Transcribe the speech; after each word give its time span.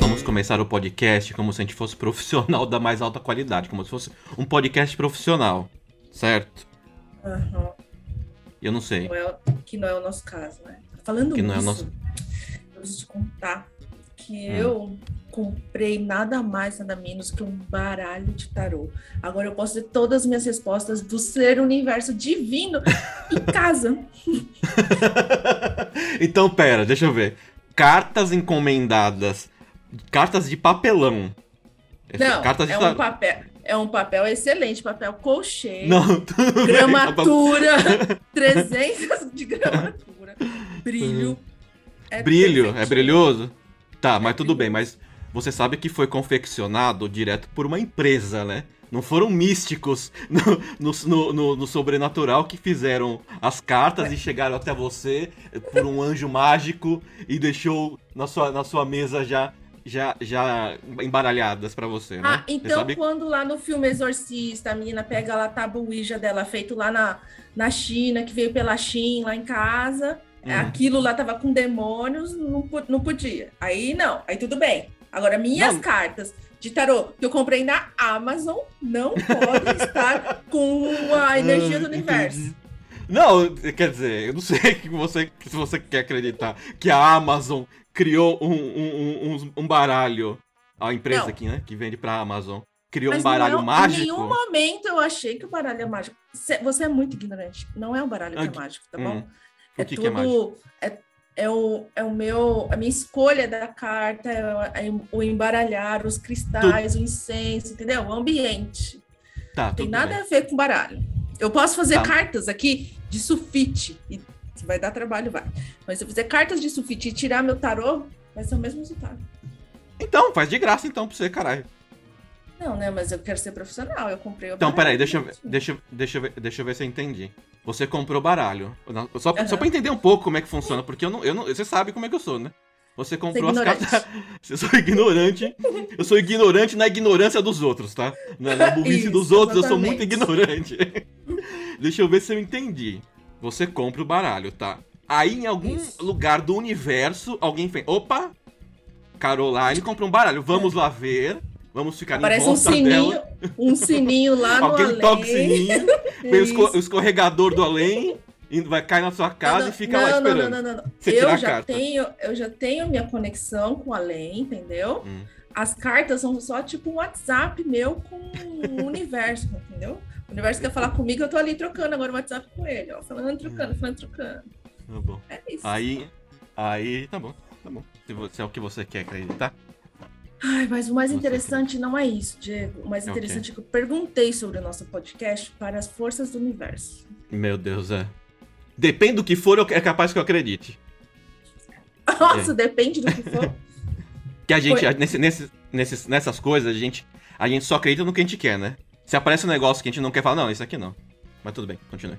Vamos 0.00 0.22
começar 0.22 0.60
o 0.60 0.66
podcast 0.66 1.34
como 1.34 1.52
se 1.52 1.60
a 1.60 1.64
gente 1.64 1.74
fosse 1.74 1.94
profissional 1.96 2.64
da 2.66 2.80
mais 2.80 3.02
alta 3.02 3.20
qualidade, 3.20 3.68
como 3.68 3.84
se 3.84 3.90
fosse 3.90 4.10
um 4.36 4.44
podcast 4.44 4.96
profissional, 4.96 5.68
certo? 6.10 6.66
Aham. 7.24 7.72
Eu 8.60 8.72
não 8.72 8.80
sei. 8.80 9.08
Não 9.08 9.14
é 9.14 9.34
que 9.64 9.76
não 9.76 9.88
é 9.88 9.94
o 9.94 10.00
nosso 10.00 10.24
caso, 10.24 10.60
né? 10.64 10.78
Falando 11.04 11.34
Que 11.34 11.42
não 11.42 11.54
é 11.54 11.58
o 11.58 11.62
nosso- 11.62 11.86
eu 12.74 12.80
preciso 12.80 13.00
te 13.00 13.06
contar 13.06 13.68
que 14.28 14.50
Hum. 14.50 14.52
eu 14.56 14.98
comprei 15.30 15.98
nada 15.98 16.42
mais, 16.42 16.78
nada 16.78 16.94
menos 16.94 17.30
que 17.30 17.42
um 17.42 17.50
baralho 17.70 18.26
de 18.26 18.48
tarô. 18.48 18.90
Agora 19.22 19.46
eu 19.48 19.52
posso 19.52 19.74
ter 19.74 19.82
todas 19.84 20.22
as 20.22 20.26
minhas 20.26 20.44
respostas 20.44 21.00
do 21.00 21.18
ser 21.18 21.58
universo 21.60 22.12
divino 22.12 22.82
em 23.32 23.40
casa. 23.52 23.96
então, 26.20 26.48
pera, 26.50 26.84
deixa 26.84 27.06
eu 27.06 27.12
ver. 27.12 27.36
Cartas 27.74 28.32
encomendadas. 28.32 29.48
Cartas 30.10 30.48
de 30.48 30.56
papelão. 30.56 31.34
Não, 32.18 32.42
cartas 32.42 32.66
de 32.66 32.72
é 32.74 32.76
um 32.78 32.80
tarô. 32.80 32.96
papel. 32.96 33.38
É 33.64 33.76
um 33.76 33.86
papel 33.88 34.26
excelente, 34.26 34.82
papel 34.82 35.12
colchê, 35.12 35.84
Não, 35.86 36.02
bem. 36.36 36.66
gramatura, 36.66 37.76
300 38.34 39.30
de 39.32 39.44
gramatura, 39.44 40.34
brilho. 40.82 41.38
É 42.10 42.22
Brilho, 42.22 42.60
é 42.60 42.72
perfeitinho. 42.72 42.88
brilhoso? 42.88 43.50
Tá, 44.00 44.18
mas 44.20 44.36
tudo 44.36 44.54
bem, 44.54 44.70
mas 44.70 44.98
você 45.32 45.50
sabe 45.52 45.76
que 45.76 45.88
foi 45.88 46.06
confeccionado 46.06 47.08
direto 47.08 47.48
por 47.54 47.66
uma 47.66 47.78
empresa, 47.78 48.44
né? 48.44 48.64
Não 48.90 49.02
foram 49.02 49.28
místicos 49.28 50.10
no, 50.30 50.92
no, 51.06 51.32
no- 51.32 51.56
no- 51.56 51.66
sobrenatural 51.66 52.44
que 52.44 52.56
fizeram 52.56 53.20
as 53.42 53.60
cartas 53.60 54.10
e 54.10 54.16
chegaram 54.16 54.56
até 54.56 54.72
você 54.72 55.30
por 55.72 55.84
um 55.84 56.00
anjo 56.00 56.28
mágico 56.28 57.02
e 57.28 57.38
deixou 57.38 57.98
na 58.14 58.26
sua, 58.26 58.50
na 58.50 58.64
sua 58.64 58.86
mesa 58.86 59.24
já, 59.26 59.52
já, 59.84 60.16
já 60.20 60.78
embaralhadas 61.02 61.74
pra 61.74 61.86
você, 61.86 62.16
né? 62.16 62.22
Ah, 62.24 62.44
Você 62.46 62.54
então 62.54 62.78
sabe- 62.78 62.96
quando 62.96 63.28
lá 63.28 63.44
no 63.44 63.58
filme 63.58 63.88
Exorcista, 63.88 64.70
a 64.70 64.74
menina 64.74 65.04
pega 65.04 65.34
lá 65.36 65.44
a 65.44 65.48
tábua 65.48 65.82
Ouija 65.82 66.18
dela, 66.18 66.46
feito 66.46 66.74
lá 66.74 66.90
na, 66.90 67.18
na 67.54 67.70
China, 67.70 68.22
que 68.22 68.32
veio 68.32 68.54
pela 68.54 68.76
China, 68.78 69.26
lá 69.26 69.36
em 69.36 69.44
casa, 69.44 70.18
Hum. 70.44 70.50
aquilo 70.52 71.00
lá 71.00 71.14
tava 71.14 71.34
com 71.38 71.52
demônios, 71.52 72.36
não, 72.36 72.68
não 72.88 73.00
podia. 73.00 73.50
Aí 73.60 73.94
não, 73.94 74.22
aí 74.26 74.36
tudo 74.36 74.56
bem. 74.56 74.90
Agora, 75.10 75.38
minhas 75.38 75.74
Não. 75.74 75.80
cartas 75.80 76.34
de 76.60 76.70
tarô 76.70 77.04
que 77.18 77.24
eu 77.24 77.30
comprei 77.30 77.64
na 77.64 77.88
Amazon 77.96 78.58
não 78.80 79.14
podem 79.14 79.74
estar 79.76 80.42
com 80.50 81.14
a 81.14 81.38
energia 81.38 81.78
do 81.78 81.86
Ah, 81.86 81.88
universo. 81.88 82.54
Não, 83.08 83.54
quer 83.54 83.90
dizer, 83.90 84.28
eu 84.28 84.34
não 84.34 84.40
sei 84.40 84.74
que 84.74 84.88
você, 84.90 85.30
se 85.46 85.56
você 85.56 85.78
quer 85.78 86.00
acreditar 86.00 86.56
que 86.78 86.90
a 86.90 87.14
Amazon 87.14 87.62
criou 87.92 88.38
um, 88.42 88.52
um, 88.52 89.32
um, 89.34 89.52
um 89.56 89.66
baralho, 89.66 90.38
a 90.78 90.92
empresa 90.92 91.22
Não. 91.22 91.28
aqui, 91.28 91.46
né, 91.46 91.62
que 91.66 91.74
vende 91.74 91.96
pra 91.96 92.20
Amazon, 92.20 92.60
criou 92.90 93.12
Mas 93.14 93.20
um 93.20 93.24
baralho 93.24 93.56
não, 93.56 93.62
mágico. 93.64 94.02
Em 94.02 94.04
nenhum 94.04 94.28
momento 94.28 94.86
eu 94.88 95.00
achei 95.00 95.36
que 95.38 95.46
o 95.46 95.50
baralho 95.50 95.80
é 95.82 95.86
mágico. 95.86 96.16
Cê- 96.34 96.58
Você 96.58 96.84
é 96.84 96.88
muito 96.88 97.14
ignorante. 97.16 97.66
Não 97.74 97.96
é 97.96 98.02
um 98.02 98.08
baralho 98.08 98.34
que 98.36 98.42
Ah, 98.42 98.44
é 98.44 98.54
mágico, 98.54 98.84
tá 98.90 98.98
bom? 98.98 99.16
Hum, 99.16 99.18
É 99.18 99.47
o 99.82 99.86
que, 99.86 99.94
tudo. 99.96 100.02
que 100.02 100.06
é 100.08 100.10
mágico? 100.10 100.58
É, 100.80 100.98
é 101.36 101.50
o, 101.50 101.86
é 101.94 102.02
o 102.04 102.10
meu, 102.14 102.68
a 102.72 102.76
minha 102.76 102.88
escolha 102.88 103.46
da 103.46 103.68
carta, 103.68 104.30
é, 104.30 104.86
é 104.86 104.92
o 105.12 105.22
embaralhar, 105.22 106.06
os 106.06 106.18
cristais, 106.18 106.94
o 106.94 106.98
incenso, 106.98 107.72
entendeu? 107.74 108.02
O 108.02 108.12
ambiente. 108.12 109.02
Tá, 109.54 109.66
Não 109.68 109.74
tem 109.74 109.86
tudo 109.86 109.92
nada 109.92 110.14
bem. 110.14 110.22
a 110.22 110.24
ver 110.24 110.48
com 110.48 110.56
baralho. 110.56 111.02
Eu 111.38 111.50
posso 111.50 111.76
fazer 111.76 111.94
Tá. 111.96 112.02
cartas 112.02 112.48
aqui 112.48 112.96
de 113.08 113.18
sulfite. 113.18 113.98
E 114.10 114.20
se 114.54 114.66
vai 114.66 114.78
dar 114.78 114.90
trabalho, 114.90 115.30
vai. 115.30 115.44
Mas 115.86 115.98
se 115.98 116.04
eu 116.04 116.08
fizer 116.08 116.24
cartas 116.24 116.60
de 116.60 116.68
sulfite 116.68 117.08
e 117.08 117.12
tirar 117.12 117.42
meu 117.42 117.56
tarô, 117.56 118.06
vai 118.34 118.42
ser 118.44 118.54
o 118.56 118.58
mesmo 118.58 118.80
resultado. 118.80 119.18
Então, 120.00 120.32
faz 120.32 120.48
de 120.48 120.58
graça 120.58 120.86
então 120.86 121.06
pra 121.06 121.16
você, 121.16 121.28
caralho. 121.30 121.64
Não, 122.58 122.76
né? 122.76 122.90
Mas 122.90 123.12
eu 123.12 123.18
quero 123.20 123.38
ser 123.38 123.52
profissional. 123.52 124.10
Eu 124.10 124.18
comprei 124.18 124.50
o 124.50 124.54
Então, 124.54 124.70
baralho, 124.72 124.76
peraí, 124.76 124.98
deixa 124.98 125.18
eu, 125.18 125.22
ver, 125.24 125.34
deixa, 125.44 125.78
deixa, 125.92 126.18
eu 126.18 126.22
ver, 126.22 126.32
deixa 126.40 126.60
eu 126.62 126.66
ver 126.66 126.74
se 126.74 126.82
eu 126.82 126.86
entendi. 126.88 127.30
Você 127.68 127.86
comprou 127.86 128.18
baralho. 128.18 128.74
Só, 129.16 129.20
só 129.20 129.30
Aham. 129.30 129.56
pra 129.58 129.66
entender 129.66 129.90
um 129.90 129.96
pouco 129.96 130.24
como 130.24 130.38
é 130.38 130.40
que 130.40 130.48
funciona, 130.48 130.82
porque 130.82 131.04
eu 131.04 131.10
não, 131.10 131.22
eu 131.22 131.34
não, 131.34 131.44
você 131.44 131.66
sabe 131.66 131.92
como 131.92 132.06
é 132.06 132.08
que 132.08 132.14
eu 132.14 132.18
sou, 132.18 132.38
né? 132.38 132.50
Você 132.96 133.14
comprou 133.14 133.50
as 133.50 133.60
cartas. 133.60 134.06
Você 134.40 134.56
sou 134.56 134.70
ignorante. 134.72 135.54
Eu 135.96 136.02
sou 136.02 136.18
ignorante 136.18 136.76
na 136.76 136.86
ignorância 136.86 137.42
dos 137.42 137.62
outros, 137.62 137.92
tá? 137.92 138.14
Na, 138.40 138.56
na 138.56 138.70
burrice 138.70 139.00
Isso, 139.00 139.10
dos 139.10 139.30
outros, 139.30 139.62
eu 139.62 139.68
sou 139.68 139.78
muito 139.78 140.02
exatamente. 140.02 140.72
ignorante. 140.72 141.06
Deixa 141.78 142.00
eu 142.00 142.08
ver 142.08 142.22
se 142.22 142.34
eu 142.34 142.40
entendi. 142.40 143.02
Você 143.40 143.66
compra 143.66 144.00
o 144.00 144.04
baralho, 144.06 144.50
tá? 144.50 144.78
Aí 145.06 145.34
em 145.34 145.46
algum 145.46 145.76
Isso. 145.76 146.02
lugar 146.02 146.40
do 146.40 146.56
universo, 146.56 147.36
alguém 147.38 147.68
fez. 147.68 147.84
Opa! 147.86 148.30
Caroline 149.18 149.82
comprou 149.82 150.08
um 150.08 150.10
baralho. 150.10 150.42
Vamos 150.42 150.72
lá 150.72 150.88
ver. 150.88 151.38
Vamos 151.78 151.96
ficar 151.96 152.16
Aparece 152.16 152.44
em 152.44 152.50
um 152.50 152.54
volta 152.56 152.72
sininho, 152.72 153.10
dela. 153.12 153.28
um 153.56 153.76
sininho 153.76 154.34
lá 154.34 154.58
no 154.58 154.66
Alguém 154.66 154.86
além. 154.86 154.98
toca 154.98 155.22
o 155.22 155.24
sininho. 155.24 155.86
Vem 156.22 156.40
o 156.40 156.76
escorregador 156.76 157.54
do 157.54 157.62
além. 157.62 158.16
Vai 158.66 158.84
cair 158.84 159.02
na 159.02 159.12
sua 159.12 159.30
casa 159.30 159.60
Não, 159.60 159.68
e 159.68 159.72
fica 159.72 159.96
não, 159.96 160.02
lá 160.02 160.20
não, 160.20 160.28
esperando. 160.28 160.50
Não, 160.50 160.62
não, 160.62 160.70
não, 160.70 160.82
não. 160.82 160.92
Você 160.98 161.10
Eu 161.12 161.36
já, 161.38 161.46
carta. 161.46 161.72
tenho, 161.72 162.04
eu 162.20 162.34
já 162.34 162.50
tenho 162.50 162.88
minha 162.88 163.06
conexão 163.06 163.76
com 163.76 163.90
o 163.90 163.94
além, 163.94 164.40
entendeu? 164.40 165.04
Hum. 165.06 165.20
As 165.54 165.72
cartas 165.72 166.20
são 166.20 166.40
só 166.40 166.64
tipo 166.64 166.90
um 166.90 166.94
WhatsApp 166.94 167.62
meu 167.62 168.02
com 168.10 168.16
o 168.16 168.84
universo, 168.84 169.48
entendeu? 169.70 170.00
O 170.28 170.32
universo 170.32 170.60
quer 170.60 170.72
falar 170.72 170.90
comigo, 170.90 171.22
eu 171.22 171.28
tô 171.28 171.36
ali 171.36 171.54
trocando 171.54 171.94
agora 171.94 172.10
o 172.10 172.14
WhatsApp 172.16 172.48
com 172.56 172.66
ele, 172.66 172.90
ó. 172.90 173.04
Falando, 173.04 173.38
trocando, 173.38 173.76
falando, 173.76 173.96
trocando. 173.96 174.42
Tá 174.64 175.00
bom. 175.00 175.20
É 175.30 175.40
isso. 175.48 175.64
Aí. 175.64 176.08
Aí. 176.56 177.06
Tá 177.06 177.20
bom. 177.20 177.32
Tá 177.62 177.70
bom. 177.70 177.84
Se, 178.04 178.34
se 178.34 178.42
é 178.42 178.44
o 178.44 178.48
que 178.48 178.58
você 178.58 178.84
quer 178.84 179.00
acreditar. 179.02 179.54
Ai, 180.42 180.66
mas 180.68 180.88
o 180.88 180.94
mais 180.94 181.10
interessante 181.10 181.78
não 181.78 181.96
é 181.98 182.06
isso, 182.06 182.38
Diego. 182.40 182.82
O 182.82 182.88
mais 182.88 183.06
interessante 183.08 183.50
é 183.50 183.54
que 183.54 183.58
eu 183.60 183.64
perguntei 183.64 184.32
sobre 184.32 184.58
o 184.58 184.60
nosso 184.62 184.84
podcast 184.84 185.50
para 185.58 185.78
as 185.78 185.86
forças 185.88 186.30
do 186.30 186.38
universo. 186.38 187.06
Meu 187.30 187.58
Deus, 187.58 187.90
é. 187.90 188.06
Depende 188.76 189.14
do 189.14 189.24
que 189.24 189.34
for, 189.34 189.58
é 189.72 189.80
capaz 189.80 190.12
que 190.12 190.18
eu 190.18 190.22
acredite. 190.22 190.78
Nossa, 192.20 192.54
depende 192.54 193.00
do 193.00 193.12
que 193.12 193.22
for. 193.22 193.52
Que 194.46 194.54
a 194.54 194.60
gente, 194.60 194.86
a- 194.86 194.92
nesse, 194.94 195.18
nesse, 195.18 195.50
nesses, 195.70 196.06
nessas 196.06 196.40
coisas, 196.40 196.74
a 196.74 196.78
gente, 196.78 197.06
a 197.38 197.46
gente 197.46 197.66
só 197.66 197.74
acredita 197.74 198.02
no 198.02 198.14
que 198.14 198.20
a 198.22 198.24
gente 198.24 198.38
quer, 198.38 198.58
né? 198.58 198.76
Se 199.04 199.14
aparece 199.14 199.44
um 199.44 199.48
negócio 199.50 199.82
que 199.82 199.90
a 199.90 199.92
gente 199.92 200.00
não 200.00 200.10
quer 200.10 200.22
falar, 200.22 200.36
não, 200.36 200.50
isso 200.50 200.62
aqui 200.62 200.78
não. 200.78 200.96
Mas 201.44 201.52
tudo 201.52 201.66
bem, 201.66 201.78
continue. 201.90 202.16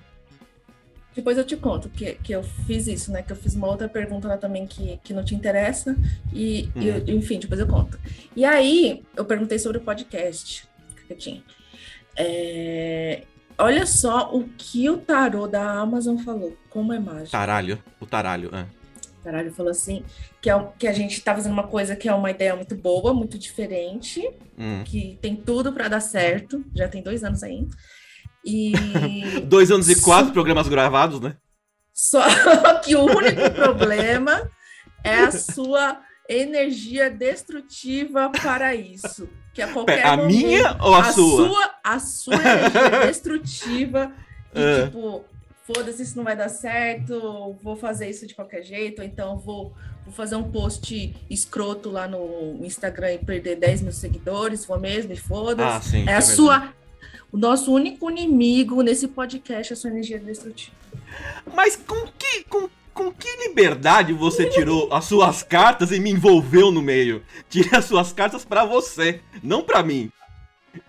Depois 1.15 1.37
eu 1.37 1.43
te 1.43 1.57
conto 1.57 1.89
que, 1.89 2.13
que 2.15 2.31
eu 2.33 2.43
fiz 2.43 2.87
isso, 2.87 3.11
né? 3.11 3.21
Que 3.23 3.31
eu 3.31 3.35
fiz 3.35 3.55
uma 3.55 3.67
outra 3.67 3.89
pergunta 3.89 4.27
lá 4.27 4.37
também 4.37 4.65
que, 4.67 4.99
que 5.03 5.13
não 5.13 5.23
te 5.23 5.35
interessa. 5.35 5.95
E, 6.31 6.69
e 6.75 6.87
eu- 6.87 7.03
enfim, 7.15 7.39
depois 7.39 7.59
eu 7.59 7.67
conto. 7.67 7.99
E 8.35 8.45
aí, 8.45 9.03
eu 9.17 9.25
perguntei 9.25 9.57
sobre 9.59 9.79
o 9.79 9.81
podcast 9.81 10.67
que 11.07 11.13
eu 11.13 11.17
tinha. 11.17 11.43
É, 12.15 13.23
olha 13.57 13.85
só 13.85 14.33
o 14.35 14.43
que 14.57 14.89
o 14.89 14.97
tarô 14.97 15.47
da 15.47 15.71
Amazon 15.79 16.17
falou. 16.17 16.55
Como 16.69 16.93
é 16.93 16.99
mágico. 16.99 17.31
Taralho. 17.31 17.81
O 17.99 18.05
taralho, 18.05 18.49
é. 18.53 18.65
Caralho, 19.23 19.51
falou 19.53 19.71
assim 19.71 20.03
que, 20.41 20.49
é, 20.49 20.55
o- 20.55 20.67
que 20.77 20.87
a 20.87 20.93
gente 20.93 21.21
tá 21.21 21.33
fazendo 21.35 21.51
uma 21.53 21.67
coisa 21.67 21.95
que 21.95 22.07
é 22.07 22.13
uma 22.13 22.31
ideia 22.31 22.55
muito 22.55 22.75
boa, 22.75 23.13
muito 23.13 23.37
diferente, 23.37 24.21
Hum. 24.57 24.83
que 24.85 25.17
tem 25.21 25.35
tudo 25.35 25.73
para 25.73 25.87
dar 25.89 25.99
certo. 25.99 26.63
Já 26.75 26.87
tem 26.87 27.01
dois 27.03 27.23
anos 27.23 27.43
aí. 27.43 27.67
E 28.45 28.73
Dois 29.45 29.71
anos 29.71 29.89
e 29.89 30.01
quatro 30.01 30.31
programas 30.31 30.67
gravados, 30.67 31.19
né? 31.19 31.35
Só 31.93 32.21
que 32.83 32.95
o 32.95 33.03
único 33.03 33.51
problema 33.51 34.49
é 35.03 35.15
a 35.19 35.31
sua 35.31 35.99
energia 36.27 37.09
destrutiva 37.09 38.29
para 38.29 38.75
isso. 38.75 39.27
Que 39.53 39.61
a 39.61 39.67
qualquer 39.73 40.05
a 40.05 40.15
momento, 40.15 40.35
minha 40.35 40.77
ou 40.79 40.95
a, 40.95 41.11
sua? 41.11 41.71
A 41.83 41.99
sua 41.99 42.35
energia 42.35 43.07
destrutiva. 43.07 44.11
E 44.53 44.61
É. 44.61 44.85
tipo, 44.85 45.25
foda-se, 45.65 46.01
isso 46.03 46.15
não 46.17 46.23
vai 46.23 46.35
dar 46.35 46.49
certo, 46.49 47.55
vou 47.61 47.75
fazer 47.75 48.09
isso 48.09 48.25
de 48.25 48.33
qualquer 48.33 48.63
jeito, 48.63 48.99
ou 48.99 49.05
então 49.05 49.37
vou, 49.37 49.73
vou 50.03 50.13
fazer 50.13 50.35
um 50.35 50.51
post 50.51 51.15
escroto 51.29 51.89
lá 51.89 52.07
no 52.07 52.59
Instagram 52.63 53.13
e 53.13 53.17
perder 53.19 53.57
10 53.57 53.81
mil 53.81 53.91
seguidores, 53.91 54.65
vou 54.65 54.79
mesmo, 54.79 55.11
e 55.13 55.17
foda-se. 55.17 55.77
Ah, 55.77 55.81
sim. 55.81 55.97
é 55.99 56.01
a 56.01 56.05
verdade. 56.19 56.25
sua. 56.25 56.73
O 57.31 57.37
nosso 57.37 57.71
único 57.71 58.09
inimigo 58.09 58.81
nesse 58.81 59.07
podcast 59.07 59.71
é 59.71 59.75
a 59.75 59.77
sua 59.77 59.89
energia 59.89 60.19
destrutiva. 60.19 60.75
Mas 61.53 61.75
com 61.75 62.07
que, 62.17 62.43
com, 62.45 62.69
com 62.93 63.11
que 63.11 63.47
liberdade 63.47 64.13
você 64.13 64.49
tirou 64.49 64.91
as 64.91 65.05
suas 65.05 65.43
cartas 65.43 65.91
e 65.91 65.99
me 65.99 66.09
envolveu 66.09 66.71
no 66.71 66.81
meio? 66.81 67.23
Tire 67.49 67.75
as 67.75 67.85
suas 67.85 68.11
cartas 68.11 68.43
pra 68.43 68.65
você, 68.65 69.21
não 69.43 69.61
pra 69.61 69.83
mim. 69.83 70.11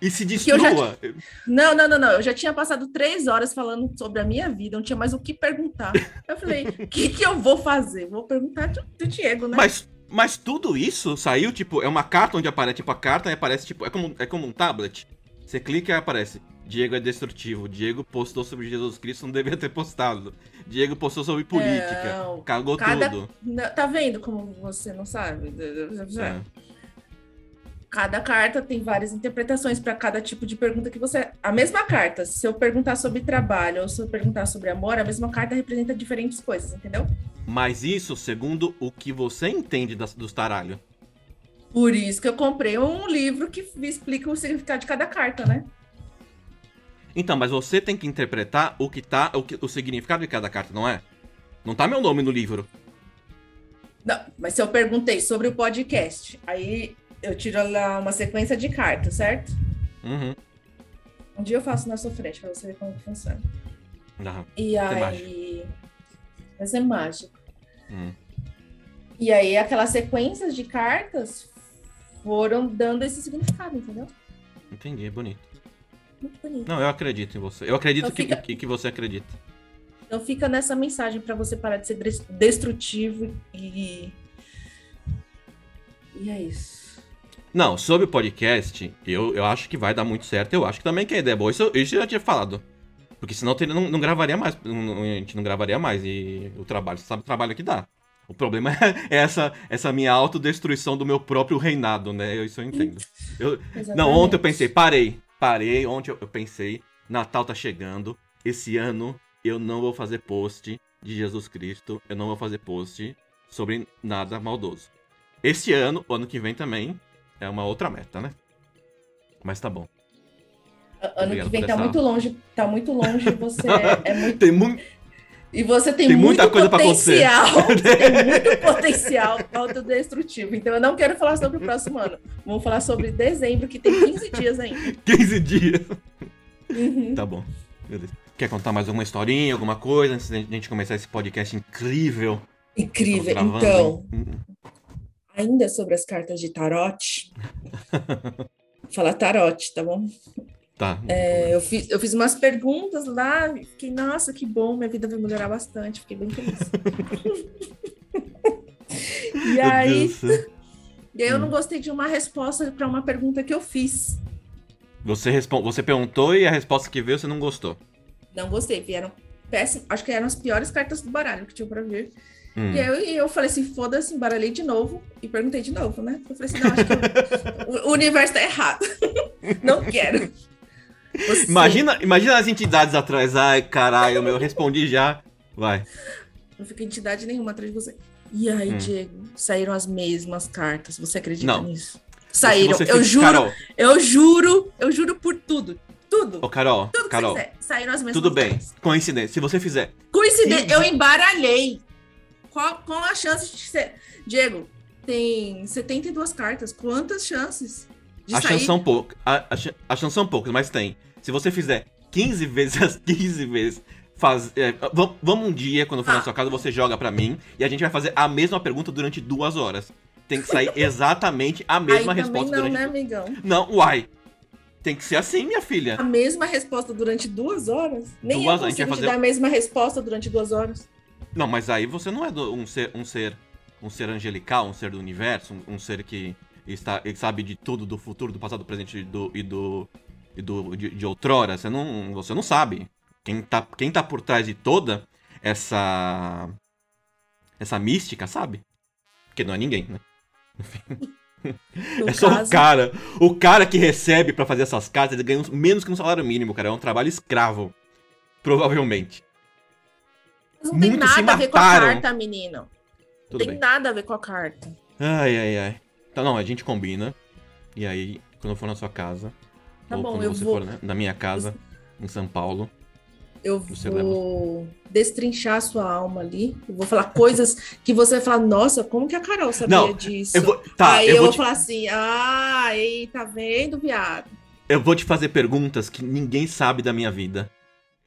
E 0.01 0.09
se 0.09 0.23
eu 0.23 0.59
já 0.59 0.69
destrua. 0.69 0.97
Não, 1.45 1.75
não, 1.75 1.87
não, 1.87 1.99
não. 1.99 2.11
Eu 2.11 2.21
já 2.21 2.33
tinha 2.33 2.53
passado 2.53 2.87
três 2.87 3.27
horas 3.27 3.53
falando 3.53 3.91
sobre 3.97 4.21
a 4.21 4.23
minha 4.23 4.49
vida, 4.49 4.77
não 4.77 4.83
tinha 4.83 4.97
mais 4.97 5.13
o 5.13 5.19
que 5.19 5.33
perguntar. 5.33 5.91
Eu 6.27 6.37
falei, 6.37 6.67
o 6.67 6.73
que, 6.87 7.09
que 7.09 7.25
eu 7.25 7.39
vou 7.39 7.57
fazer? 7.57 8.07
Vou 8.07 8.23
perguntar 8.23 8.67
do, 8.67 8.81
do 8.97 9.07
Diego, 9.07 9.47
né? 9.47 9.57
Mas, 9.57 9.87
mas 10.09 10.37
tudo 10.37 10.77
isso 10.77 11.17
saiu, 11.17 11.51
tipo, 11.51 11.81
é 11.81 11.87
uma 11.87 12.03
carta 12.03 12.37
onde 12.37 12.47
aparece, 12.47 12.77
tipo, 12.77 12.91
a 12.91 12.95
carta 12.95 13.29
e 13.29 13.33
aparece, 13.33 13.65
tipo, 13.65 13.85
é 13.85 13.89
como, 13.89 14.15
é 14.17 14.25
como 14.25 14.47
um 14.47 14.51
tablet. 14.51 15.07
Você 15.51 15.59
clica 15.59 15.91
e 15.91 15.95
aparece 15.95 16.41
Diego 16.65 16.95
é 16.95 16.99
destrutivo. 17.01 17.67
Diego 17.67 18.05
postou 18.05 18.41
sobre 18.41 18.69
Jesus 18.69 18.97
Cristo, 18.97 19.25
não 19.25 19.33
devia 19.33 19.57
ter 19.57 19.67
postado. 19.67 20.33
Diego 20.65 20.95
postou 20.95 21.25
sobre 21.25 21.43
política. 21.43 22.19
Não, 22.19 22.41
cagou 22.41 22.77
cada- 22.77 23.09
tudo. 23.09 23.29
Tá 23.75 23.85
vendo 23.85 24.21
como 24.21 24.53
você 24.61 24.93
não 24.93 25.05
sabe? 25.05 25.53
É. 26.21 26.39
Cada 27.89 28.21
carta 28.21 28.61
tem 28.61 28.81
várias 28.81 29.11
interpretações 29.11 29.77
para 29.77 29.93
cada 29.93 30.21
tipo 30.21 30.45
de 30.45 30.55
pergunta 30.55 30.89
que 30.89 30.97
você. 30.97 31.31
A 31.43 31.51
mesma 31.51 31.83
carta, 31.83 32.23
se 32.23 32.47
eu 32.47 32.53
perguntar 32.53 32.95
sobre 32.95 33.19
trabalho 33.19 33.81
ou 33.81 33.89
se 33.89 34.01
eu 34.01 34.07
perguntar 34.07 34.45
sobre 34.45 34.69
amor, 34.69 34.97
a 34.97 35.03
mesma 35.03 35.29
carta 35.29 35.53
representa 35.53 35.93
diferentes 35.93 36.39
coisas, 36.39 36.73
entendeu? 36.73 37.05
Mas 37.45 37.83
isso 37.83 38.15
segundo 38.15 38.73
o 38.79 38.89
que 38.89 39.11
você 39.11 39.49
entende 39.49 39.97
das, 39.97 40.13
dos 40.13 40.31
taralhos. 40.31 40.77
Por 41.73 41.95
isso 41.95 42.21
que 42.21 42.27
eu 42.27 42.33
comprei 42.33 42.77
um 42.77 43.07
livro 43.07 43.49
que 43.49 43.69
me 43.75 43.87
explica 43.87 44.29
o 44.29 44.35
significado 44.35 44.81
de 44.81 44.87
cada 44.87 45.05
carta, 45.05 45.45
né? 45.45 45.63
Então, 47.15 47.35
mas 47.35 47.51
você 47.51 47.79
tem 47.79 47.95
que 47.95 48.07
interpretar 48.07 48.75
o 48.79 48.89
que 48.89 49.01
tá. 49.01 49.31
O, 49.33 49.43
que, 49.43 49.57
o 49.61 49.67
significado 49.67 50.21
de 50.21 50.27
cada 50.27 50.49
carta, 50.49 50.73
não 50.73 50.87
é? 50.87 51.01
Não 51.63 51.75
tá 51.75 51.87
meu 51.87 52.01
nome 52.01 52.21
no 52.21 52.31
livro. 52.31 52.67
Não, 54.03 54.19
mas 54.37 54.53
se 54.53 54.61
eu 54.61 54.67
perguntei 54.67 55.21
sobre 55.21 55.47
o 55.47 55.53
podcast, 55.53 56.39
aí 56.45 56.95
eu 57.21 57.35
tiro 57.35 57.69
lá 57.69 57.99
uma 57.99 58.11
sequência 58.11 58.57
de 58.57 58.69
cartas, 58.69 59.15
certo? 59.15 59.51
Uhum. 60.03 60.35
Um 61.37 61.43
dia 61.43 61.57
eu 61.57 61.61
faço 61.61 61.87
na 61.87 61.97
sua 61.97 62.11
frente 62.11 62.41
pra 62.41 62.53
você 62.53 62.67
ver 62.67 62.75
como 62.75 62.93
funciona. 62.99 63.39
Aham. 64.19 64.45
E 64.57 64.75
Vai 64.75 65.03
aí. 65.03 65.65
Vai 66.57 66.67
ser 66.67 66.79
mágico. 66.79 67.37
Hum. 67.89 68.11
E 69.19 69.31
aí 69.31 69.55
aquelas 69.55 69.89
sequências 69.91 70.55
de 70.55 70.63
cartas 70.63 71.50
foram 72.23 72.67
dando 72.67 73.03
esse 73.03 73.21
significado, 73.21 73.77
entendeu? 73.77 74.07
Entendi, 74.71 75.05
é 75.05 75.09
bonito. 75.11 75.39
Muito 76.21 76.39
bonito. 76.41 76.67
Não, 76.67 76.79
eu 76.79 76.87
acredito 76.87 77.37
em 77.37 77.41
você. 77.41 77.69
Eu 77.69 77.75
acredito 77.75 78.05
Então 78.05 78.15
que, 78.15 78.21
fica- 78.23 78.35
que, 78.37 78.55
que 78.55 78.65
você 78.65 78.87
acredita. 78.89 79.27
Então 80.05 80.19
fica 80.19 80.47
nessa 80.49 80.75
mensagem 80.75 81.19
pra 81.21 81.33
você 81.35 81.55
parar 81.55 81.77
de 81.77 81.87
ser 81.87 81.95
des- 81.95 82.19
destrutivo 82.29 83.35
e. 83.53 84.11
E 86.19 86.29
é 86.29 86.41
isso. 86.41 87.01
Não, 87.53 87.77
sobre 87.77 88.05
o 88.05 88.07
podcast, 88.07 88.93
eu, 89.05 89.33
eu 89.35 89.43
acho 89.45 89.67
que 89.67 89.75
vai 89.77 89.93
dar 89.93 90.03
muito 90.03 90.25
certo. 90.25 90.53
Eu 90.53 90.65
acho 90.65 90.79
que 90.79 90.83
também 90.83 91.05
que 91.05 91.13
a 91.13 91.17
ideia 91.17 91.33
é 91.33 91.37
boa. 91.37 91.51
Isso, 91.51 91.63
eu- 91.63 91.71
isso 91.81 91.95
eu 91.95 92.01
já 92.01 92.07
tinha 92.07 92.19
falado. 92.19 92.61
Porque 93.19 93.33
senão 93.33 93.55
não, 93.67 93.89
não 93.89 93.99
gravaria 93.99 94.37
mais. 94.37 94.57
não- 94.63 95.01
a 95.01 95.05
gente 95.05 95.35
não 95.35 95.43
gravaria 95.43 95.77
mais. 95.79 96.03
E 96.05 96.51
o 96.57 96.63
trabalho, 96.65 96.97
você 96.97 97.05
sabe 97.05 97.21
o 97.21 97.25
trabalho 97.25 97.55
que 97.55 97.63
dá. 97.63 97.87
O 98.31 98.33
problema 98.33 98.71
é 98.71 98.77
essa, 99.17 99.51
essa 99.69 99.91
minha 99.91 100.11
autodestruição 100.13 100.95
do 100.95 101.05
meu 101.05 101.19
próprio 101.19 101.57
reinado, 101.57 102.13
né? 102.13 102.33
Isso 102.37 102.61
eu 102.61 102.65
entendo. 102.65 102.97
Eu, 103.37 103.59
Não, 103.93 104.09
ontem 104.09 104.37
eu 104.37 104.39
pensei, 104.39 104.69
parei, 104.69 105.19
parei, 105.37 105.85
ontem 105.85 106.11
eu 106.11 106.17
eu 106.21 106.27
pensei, 106.29 106.81
Natal 107.09 107.43
tá 107.43 107.53
chegando, 107.53 108.17
esse 108.45 108.77
ano 108.77 109.19
eu 109.43 109.59
não 109.59 109.81
vou 109.81 109.93
fazer 109.93 110.19
post 110.19 110.79
de 111.03 111.13
Jesus 111.15 111.49
Cristo, 111.49 112.01
eu 112.07 112.15
não 112.15 112.27
vou 112.27 112.37
fazer 112.37 112.59
post 112.59 113.13
sobre 113.49 113.85
nada 114.01 114.39
maldoso. 114.39 114.89
Esse 115.43 115.73
ano, 115.73 116.05
o 116.07 116.13
ano 116.13 116.25
que 116.25 116.39
vem 116.39 116.55
também, 116.55 116.97
é 117.37 117.49
uma 117.49 117.65
outra 117.65 117.89
meta, 117.89 118.21
né? 118.21 118.31
Mas 119.43 119.59
tá 119.59 119.69
bom. 119.69 119.85
Ano 121.01 121.13
Obrigado 121.25 121.45
que 121.47 121.51
vem 121.51 121.61
tá 121.65 121.73
essa- 121.73 121.83
muito 121.83 121.99
longe, 121.99 122.37
tá 122.55 122.65
muito 122.67 122.93
longe, 122.93 123.29
você 123.31 123.67
é, 124.05 124.11
é 124.11 124.13
muito. 124.13 124.37
Tem 124.39 124.51
muito. 124.51 124.81
E 125.53 125.63
você 125.63 125.91
tem, 125.91 126.07
Tem 126.07 126.15
muito 126.15 126.37
muita 126.37 126.49
coisa 126.49 126.69
pra 126.69 126.77
acontecer. 126.79 127.21
potencial. 127.21 127.67
tem 127.83 128.23
muito 128.25 128.57
potencial 128.61 129.39
autodestrutivo. 129.53 130.55
Então 130.55 130.73
eu 130.73 130.79
não 130.79 130.95
quero 130.95 131.17
falar 131.17 131.35
sobre 131.37 131.57
o 131.57 131.59
próximo 131.59 131.99
ano. 131.99 132.17
Vamos 132.45 132.63
falar 132.63 132.79
sobre 132.79 133.11
dezembro, 133.11 133.67
que 133.67 133.77
tem 133.77 133.93
15 133.93 134.31
dias 134.31 134.59
ainda. 134.59 134.93
15 135.03 135.39
dias. 135.41 135.81
Uhum. 136.69 137.13
Tá 137.15 137.25
bom. 137.25 137.43
Beleza. 137.87 138.13
Quer 138.37 138.49
contar 138.49 138.71
mais 138.71 138.87
alguma 138.87 139.03
historinha, 139.03 139.53
alguma 139.53 139.75
coisa, 139.75 140.13
antes 140.15 140.29
da 140.29 140.37
gente 140.37 140.69
começar 140.69 140.95
esse 140.95 141.07
podcast 141.07 141.55
incrível? 141.55 142.41
Incrível. 142.75 143.35
Então, 143.37 144.05
hein? 144.13 144.25
ainda 145.35 145.67
sobre 145.67 145.93
as 145.93 146.05
cartas 146.05 146.39
de 146.39 146.49
tarot. 146.49 147.31
Fala 148.95 149.13
tarot, 149.13 149.73
tá 149.73 149.83
bom? 149.83 150.07
Tá. 150.81 150.97
É, 151.07 151.53
eu, 151.53 151.61
fiz, 151.61 151.87
eu 151.91 151.99
fiz 151.99 152.15
umas 152.15 152.33
perguntas 152.33 153.05
lá, 153.05 153.53
fiquei, 153.53 153.91
nossa, 153.91 154.33
que 154.33 154.47
bom, 154.47 154.75
minha 154.75 154.89
vida 154.89 155.07
vai 155.07 155.19
melhorar 155.19 155.47
bastante, 155.47 155.99
fiquei 155.99 156.17
bem 156.17 156.31
feliz. 156.31 156.57
e 159.53 159.61
aí, 159.61 160.11
e 161.13 161.21
aí 161.21 161.29
eu 161.29 161.37
Hum. 161.37 161.41
não 161.41 161.51
gostei 161.51 161.79
de 161.79 161.91
uma 161.91 162.07
resposta 162.07 162.71
para 162.71 162.87
uma 162.87 163.03
pergunta 163.03 163.43
que 163.43 163.53
eu 163.53 163.61
fiz. 163.61 164.17
Você, 165.05 165.29
respon... 165.29 165.61
você 165.61 165.83
perguntou 165.83 166.35
e 166.35 166.47
a 166.47 166.51
resposta 166.51 166.89
que 166.89 166.99
veio 166.99 167.19
você 167.19 167.27
não 167.27 167.37
gostou. 167.37 167.77
Não 168.35 168.49
gostei, 168.49 168.81
vieram 168.81 169.11
péssimas, 169.51 169.85
acho 169.87 170.03
que 170.03 170.11
eram 170.11 170.25
as 170.25 170.33
piores 170.33 170.71
cartas 170.71 171.03
do 171.03 171.11
baralho 171.11 171.45
que 171.45 171.53
tinha 171.53 171.67
para 171.67 171.83
ver. 171.83 172.11
Hum. 172.57 172.73
E 172.73 172.79
aí 172.79 172.87
eu, 172.87 172.95
eu 172.95 173.29
falei 173.29 173.51
assim, 173.51 173.65
foda-se, 173.65 174.15
embaralhei 174.15 174.49
de 174.49 174.63
novo 174.63 174.99
e 175.21 175.27
perguntei 175.27 175.61
de 175.61 175.71
novo, 175.71 176.01
né? 176.01 176.19
Eu 176.27 176.35
falei 176.35 176.51
assim, 176.51 176.59
não, 176.59 176.71
acho 176.71 176.85
que 176.85 176.93
o, 177.69 177.89
o 177.89 177.91
universo 177.91 178.33
tá 178.33 178.41
errado. 178.41 178.83
não 179.61 179.83
quero. 179.83 180.31
Você- 181.27 181.45
Imagina, 181.45 181.97
imagina 182.01 182.37
as 182.37 182.47
entidades 182.47 182.95
atrás. 182.95 183.35
Ai, 183.35 183.61
caralho, 183.61 184.21
meu, 184.23 184.33
eu 184.33 184.39
respondi 184.39 184.87
já. 184.87 185.21
Vai. 185.55 185.83
Não 186.57 186.65
fica 186.65 186.83
entidade 186.83 187.25
nenhuma 187.25 187.51
atrás 187.51 187.71
de 187.71 187.75
você. 187.75 187.95
E 188.33 188.49
aí, 188.49 188.71
Hum. 188.73 188.77
Diego, 188.77 189.23
saíram 189.35 189.73
as 189.73 189.85
mesmas 189.85 190.47
cartas. 190.47 190.97
Você 190.97 191.17
acredita 191.17 191.45
Não. 191.47 191.63
nisso? 191.63 191.99
Saíram. 192.31 192.73
Você 192.77 192.83
eu 192.83 192.87
fica- 192.87 193.03
juro, 193.03 193.25
Carol, 193.25 193.53
eu 193.77 193.99
juro, 193.99 194.73
eu 194.79 194.91
juro 194.91 195.15
por 195.15 195.35
tudo. 195.35 195.77
Tudo. 196.09 196.39
ô, 196.41 196.49
Carol, 196.49 196.89
tudo 196.91 197.03
que 197.05 197.09
Carol, 197.09 197.33
você 197.35 197.43
quiser. 197.43 197.53
Saíram 197.61 197.93
as 197.93 197.99
mesmas 198.01 198.13
tudo 198.13 198.29
bem. 198.31 198.49
cartas. 198.49 198.73
Coincidência. 198.81 199.33
Se 199.33 199.39
você 199.39 199.59
fizer. 199.61 199.93
Coincidência, 200.11 200.67
Sim. 200.67 200.73
eu 200.73 200.83
embaralhei. 200.83 201.79
Qual, 202.49 202.83
qual 202.85 203.01
a 203.05 203.15
chance 203.15 203.55
de 203.55 203.61
ser. 203.63 203.93
Diego, 204.27 204.67
tem 205.05 205.65
72 205.65 206.33
cartas. 206.33 206.73
Quantas 206.73 207.25
chances 207.25 207.87
de 208.27 208.35
A 208.35 208.41
sair? 208.41 208.53
chance 208.53 208.65
são 208.65 208.79
poucas. 208.79 209.17
A, 209.25 209.45
a, 209.49 209.57
chan- 209.57 209.73
a 209.89 209.95
chance 209.95 210.13
são 210.13 210.25
poucas, 210.27 210.51
mas 210.53 210.69
tem. 210.69 210.95
Se 211.21 211.31
você 211.31 211.51
fizer 211.51 211.85
15 212.11 212.45
vezes 212.45 212.81
as 212.81 212.95
15 213.05 213.45
vezes. 213.45 213.81
Faz, 214.17 214.51
é, 214.55 214.73
vam- 214.93 215.15
vamos 215.23 215.47
um 215.47 215.51
dia, 215.51 215.83
quando 215.85 216.03
for 216.03 216.11
na 216.13 216.19
Ah. 216.19 216.23
sua 216.23 216.31
casa, 216.33 216.47
você 216.49 216.71
joga 216.71 216.95
pra 216.95 217.09
mim 217.09 217.39
e 217.57 217.63
a 217.63 217.67
gente 217.67 217.79
vai 217.79 217.89
fazer 217.89 218.13
a 218.15 218.27
mesma 218.27 218.59
pergunta 218.59 218.91
durante 218.91 219.19
duas 219.19 219.55
horas. 219.55 219.91
Tem 220.27 220.39
que 220.39 220.47
sair 220.47 220.71
exatamente 220.77 221.65
a 221.67 221.77
Aí 221.77 221.83
mesma 221.83 222.13
também 222.15 222.23
resposta 222.23 222.51
não, 222.55 222.57
durante. 222.63 222.73
né, 222.73 222.83
amigão? 222.85 223.25
Não, 223.43 223.71
uai. 223.71 224.07
Tem 224.83 224.95
que 224.95 225.03
ser 225.03 225.15
assim, 225.15 225.45
minha 225.45 225.61
filha. 225.61 225.95
A 225.99 226.03
mesma 226.03 226.45
resposta 226.45 226.93
durante 226.93 227.27
duas 227.27 227.67
horas? 227.67 228.09
Nem 228.21 228.43
Duas, 228.43 228.61
eu 228.61 228.67
a 228.67 228.69
gente 228.69 228.77
vai 228.79 228.87
consigo 228.87 228.87
te 228.87 228.89
fazer- 228.89 229.05
dar 229.07 229.13
a 229.15 229.17
mesma 229.19 229.47
resposta 229.47 230.01
durante 230.01 230.29
duas 230.29 230.51
horas. 230.51 230.87
Não, 231.35 231.47
mas 231.47 231.67
aí 231.69 231.85
você 231.87 232.11
não 232.11 232.23
é 232.23 232.29
um 232.29 232.65
ser, 232.67 232.91
um 232.93 233.03
ser, 233.05 233.35
um 233.81 233.89
ser 233.89 234.07
angelical, 234.09 234.67
um 234.67 234.73
ser 234.73 234.91
do 234.91 234.99
universo, 234.99 235.53
um, 235.67 235.73
um 235.75 235.79
ser 235.79 236.03
que 236.03 236.35
está, 236.67 237.01
ele 237.03 237.15
sabe 237.15 237.43
de 237.43 237.55
tudo 237.55 237.85
do 237.85 237.97
futuro, 237.97 238.31
do 238.31 238.39
passado, 238.39 238.59
do 238.59 238.65
presente 238.65 238.99
e 238.99 239.03
do 239.03 239.31
e 239.33 239.43
do, 239.43 239.89
e 240.35 240.41
do 240.41 240.75
de, 240.75 240.89
de 240.89 241.05
outrora. 241.05 241.57
Você 241.57 241.69
não, 241.69 242.13
você 242.13 242.33
não 242.33 242.43
sabe. 242.43 242.89
Quem 243.23 243.41
tá, 243.41 243.65
quem 243.77 243.91
tá 243.91 244.01
por 244.01 244.21
trás 244.21 244.45
de 244.45 244.53
toda 244.53 245.07
essa 245.41 246.49
essa 247.59 247.77
mística, 247.77 248.25
sabe? 248.27 248.61
Porque 249.27 249.43
não 249.43 249.53
é 249.53 249.57
ninguém, 249.57 249.85
né? 249.87 249.99
No 251.99 252.07
é 252.09 252.13
só 252.13 252.27
o 252.27 252.31
caso, 252.31 252.51
cara. 252.51 252.91
O 253.19 253.35
cara 253.35 253.65
que 253.65 253.77
recebe 253.77 254.33
pra 254.33 254.45
fazer 254.45 254.63
essas 254.63 254.87
cartas, 254.87 255.13
ele 255.13 255.23
ganha 255.23 255.43
menos 255.51 255.83
que 255.83 255.91
um 255.91 255.95
salário 255.95 256.23
mínimo, 256.23 256.53
cara. 256.53 256.69
É 256.69 256.71
um 256.71 256.77
trabalho 256.77 257.07
escravo. 257.07 257.73
Provavelmente. 258.43 259.23
não 260.63 260.79
tem 260.79 260.89
muitos 260.89 261.11
se 261.11 261.21
nada 261.21 261.33
a 261.33 261.35
ver 261.35 261.47
com 261.49 261.57
a 261.57 261.61
carta, 261.61 262.13
menino. 262.13 262.57
Não 262.59 262.67
Tudo 263.29 263.39
tem 263.39 263.49
bem. 263.49 263.59
nada 263.59 263.89
a 263.89 263.93
ver 263.93 264.03
com 264.03 264.13
a 264.13 264.19
carta. 264.19 264.75
Ai, 264.99 265.37
ai, 265.37 265.57
ai. 265.57 265.80
Então, 266.11 266.23
não, 266.23 266.37
a 266.37 266.43
gente 266.43 266.63
combina. 266.63 267.13
E 267.75 267.85
aí, 267.85 268.19
quando 268.39 268.51
eu 268.51 268.55
for 268.55 268.67
na 268.67 268.75
sua 268.75 268.89
casa, 268.89 269.31
Tá 269.87 269.95
ou 269.97 270.03
bom, 270.03 270.11
quando 270.13 270.23
eu 270.23 270.33
você 270.33 270.43
vou- 270.43 270.53
for 270.59 270.65
né, 270.65 270.79
na 270.81 270.93
minha 270.95 271.13
casa, 271.13 271.55
em 271.99 272.07
São 272.07 272.27
Paulo, 272.27 272.69
Eu 273.43 273.59
vou 273.59 274.67
destrinchar 274.87 275.55
a 275.57 275.61
sua 275.61 275.91
alma 275.91 276.21
ali. 276.21 276.55
Eu 276.69 276.75
vou 276.75 276.85
falar 276.85 277.05
coisas 277.05 277.55
que 277.83 277.91
você 277.91 278.17
vai 278.17 278.21
falar, 278.23 278.37
nossa, 278.45 278.83
como 278.83 279.07
que 279.07 279.15
a 279.15 279.19
Carol 279.19 279.51
sabia 279.51 279.77
Não, 279.77 279.93
disso? 279.93 280.37
eu 280.37 280.43
vou, 280.43 280.57
tá, 280.77 280.97
Aí 280.97 281.09
eu, 281.09 281.23
vou 281.23 281.31
te, 281.31 281.37
falar 281.37 281.51
assim, 281.51 281.87
ah, 281.89 282.69
ei, 282.75 283.07
tá 283.07 283.23
vendo, 283.23 283.79
viado? 283.79 284.29
eu 284.69 284.79
vou 284.79 284.95
te 284.95 285.03
fazer 285.03 285.29
perguntas 285.29 285.89
que 285.89 286.03
ninguém 286.03 286.45
sabe 286.45 286.83
da 286.83 286.93
minha 286.93 287.09
vida. 287.09 287.49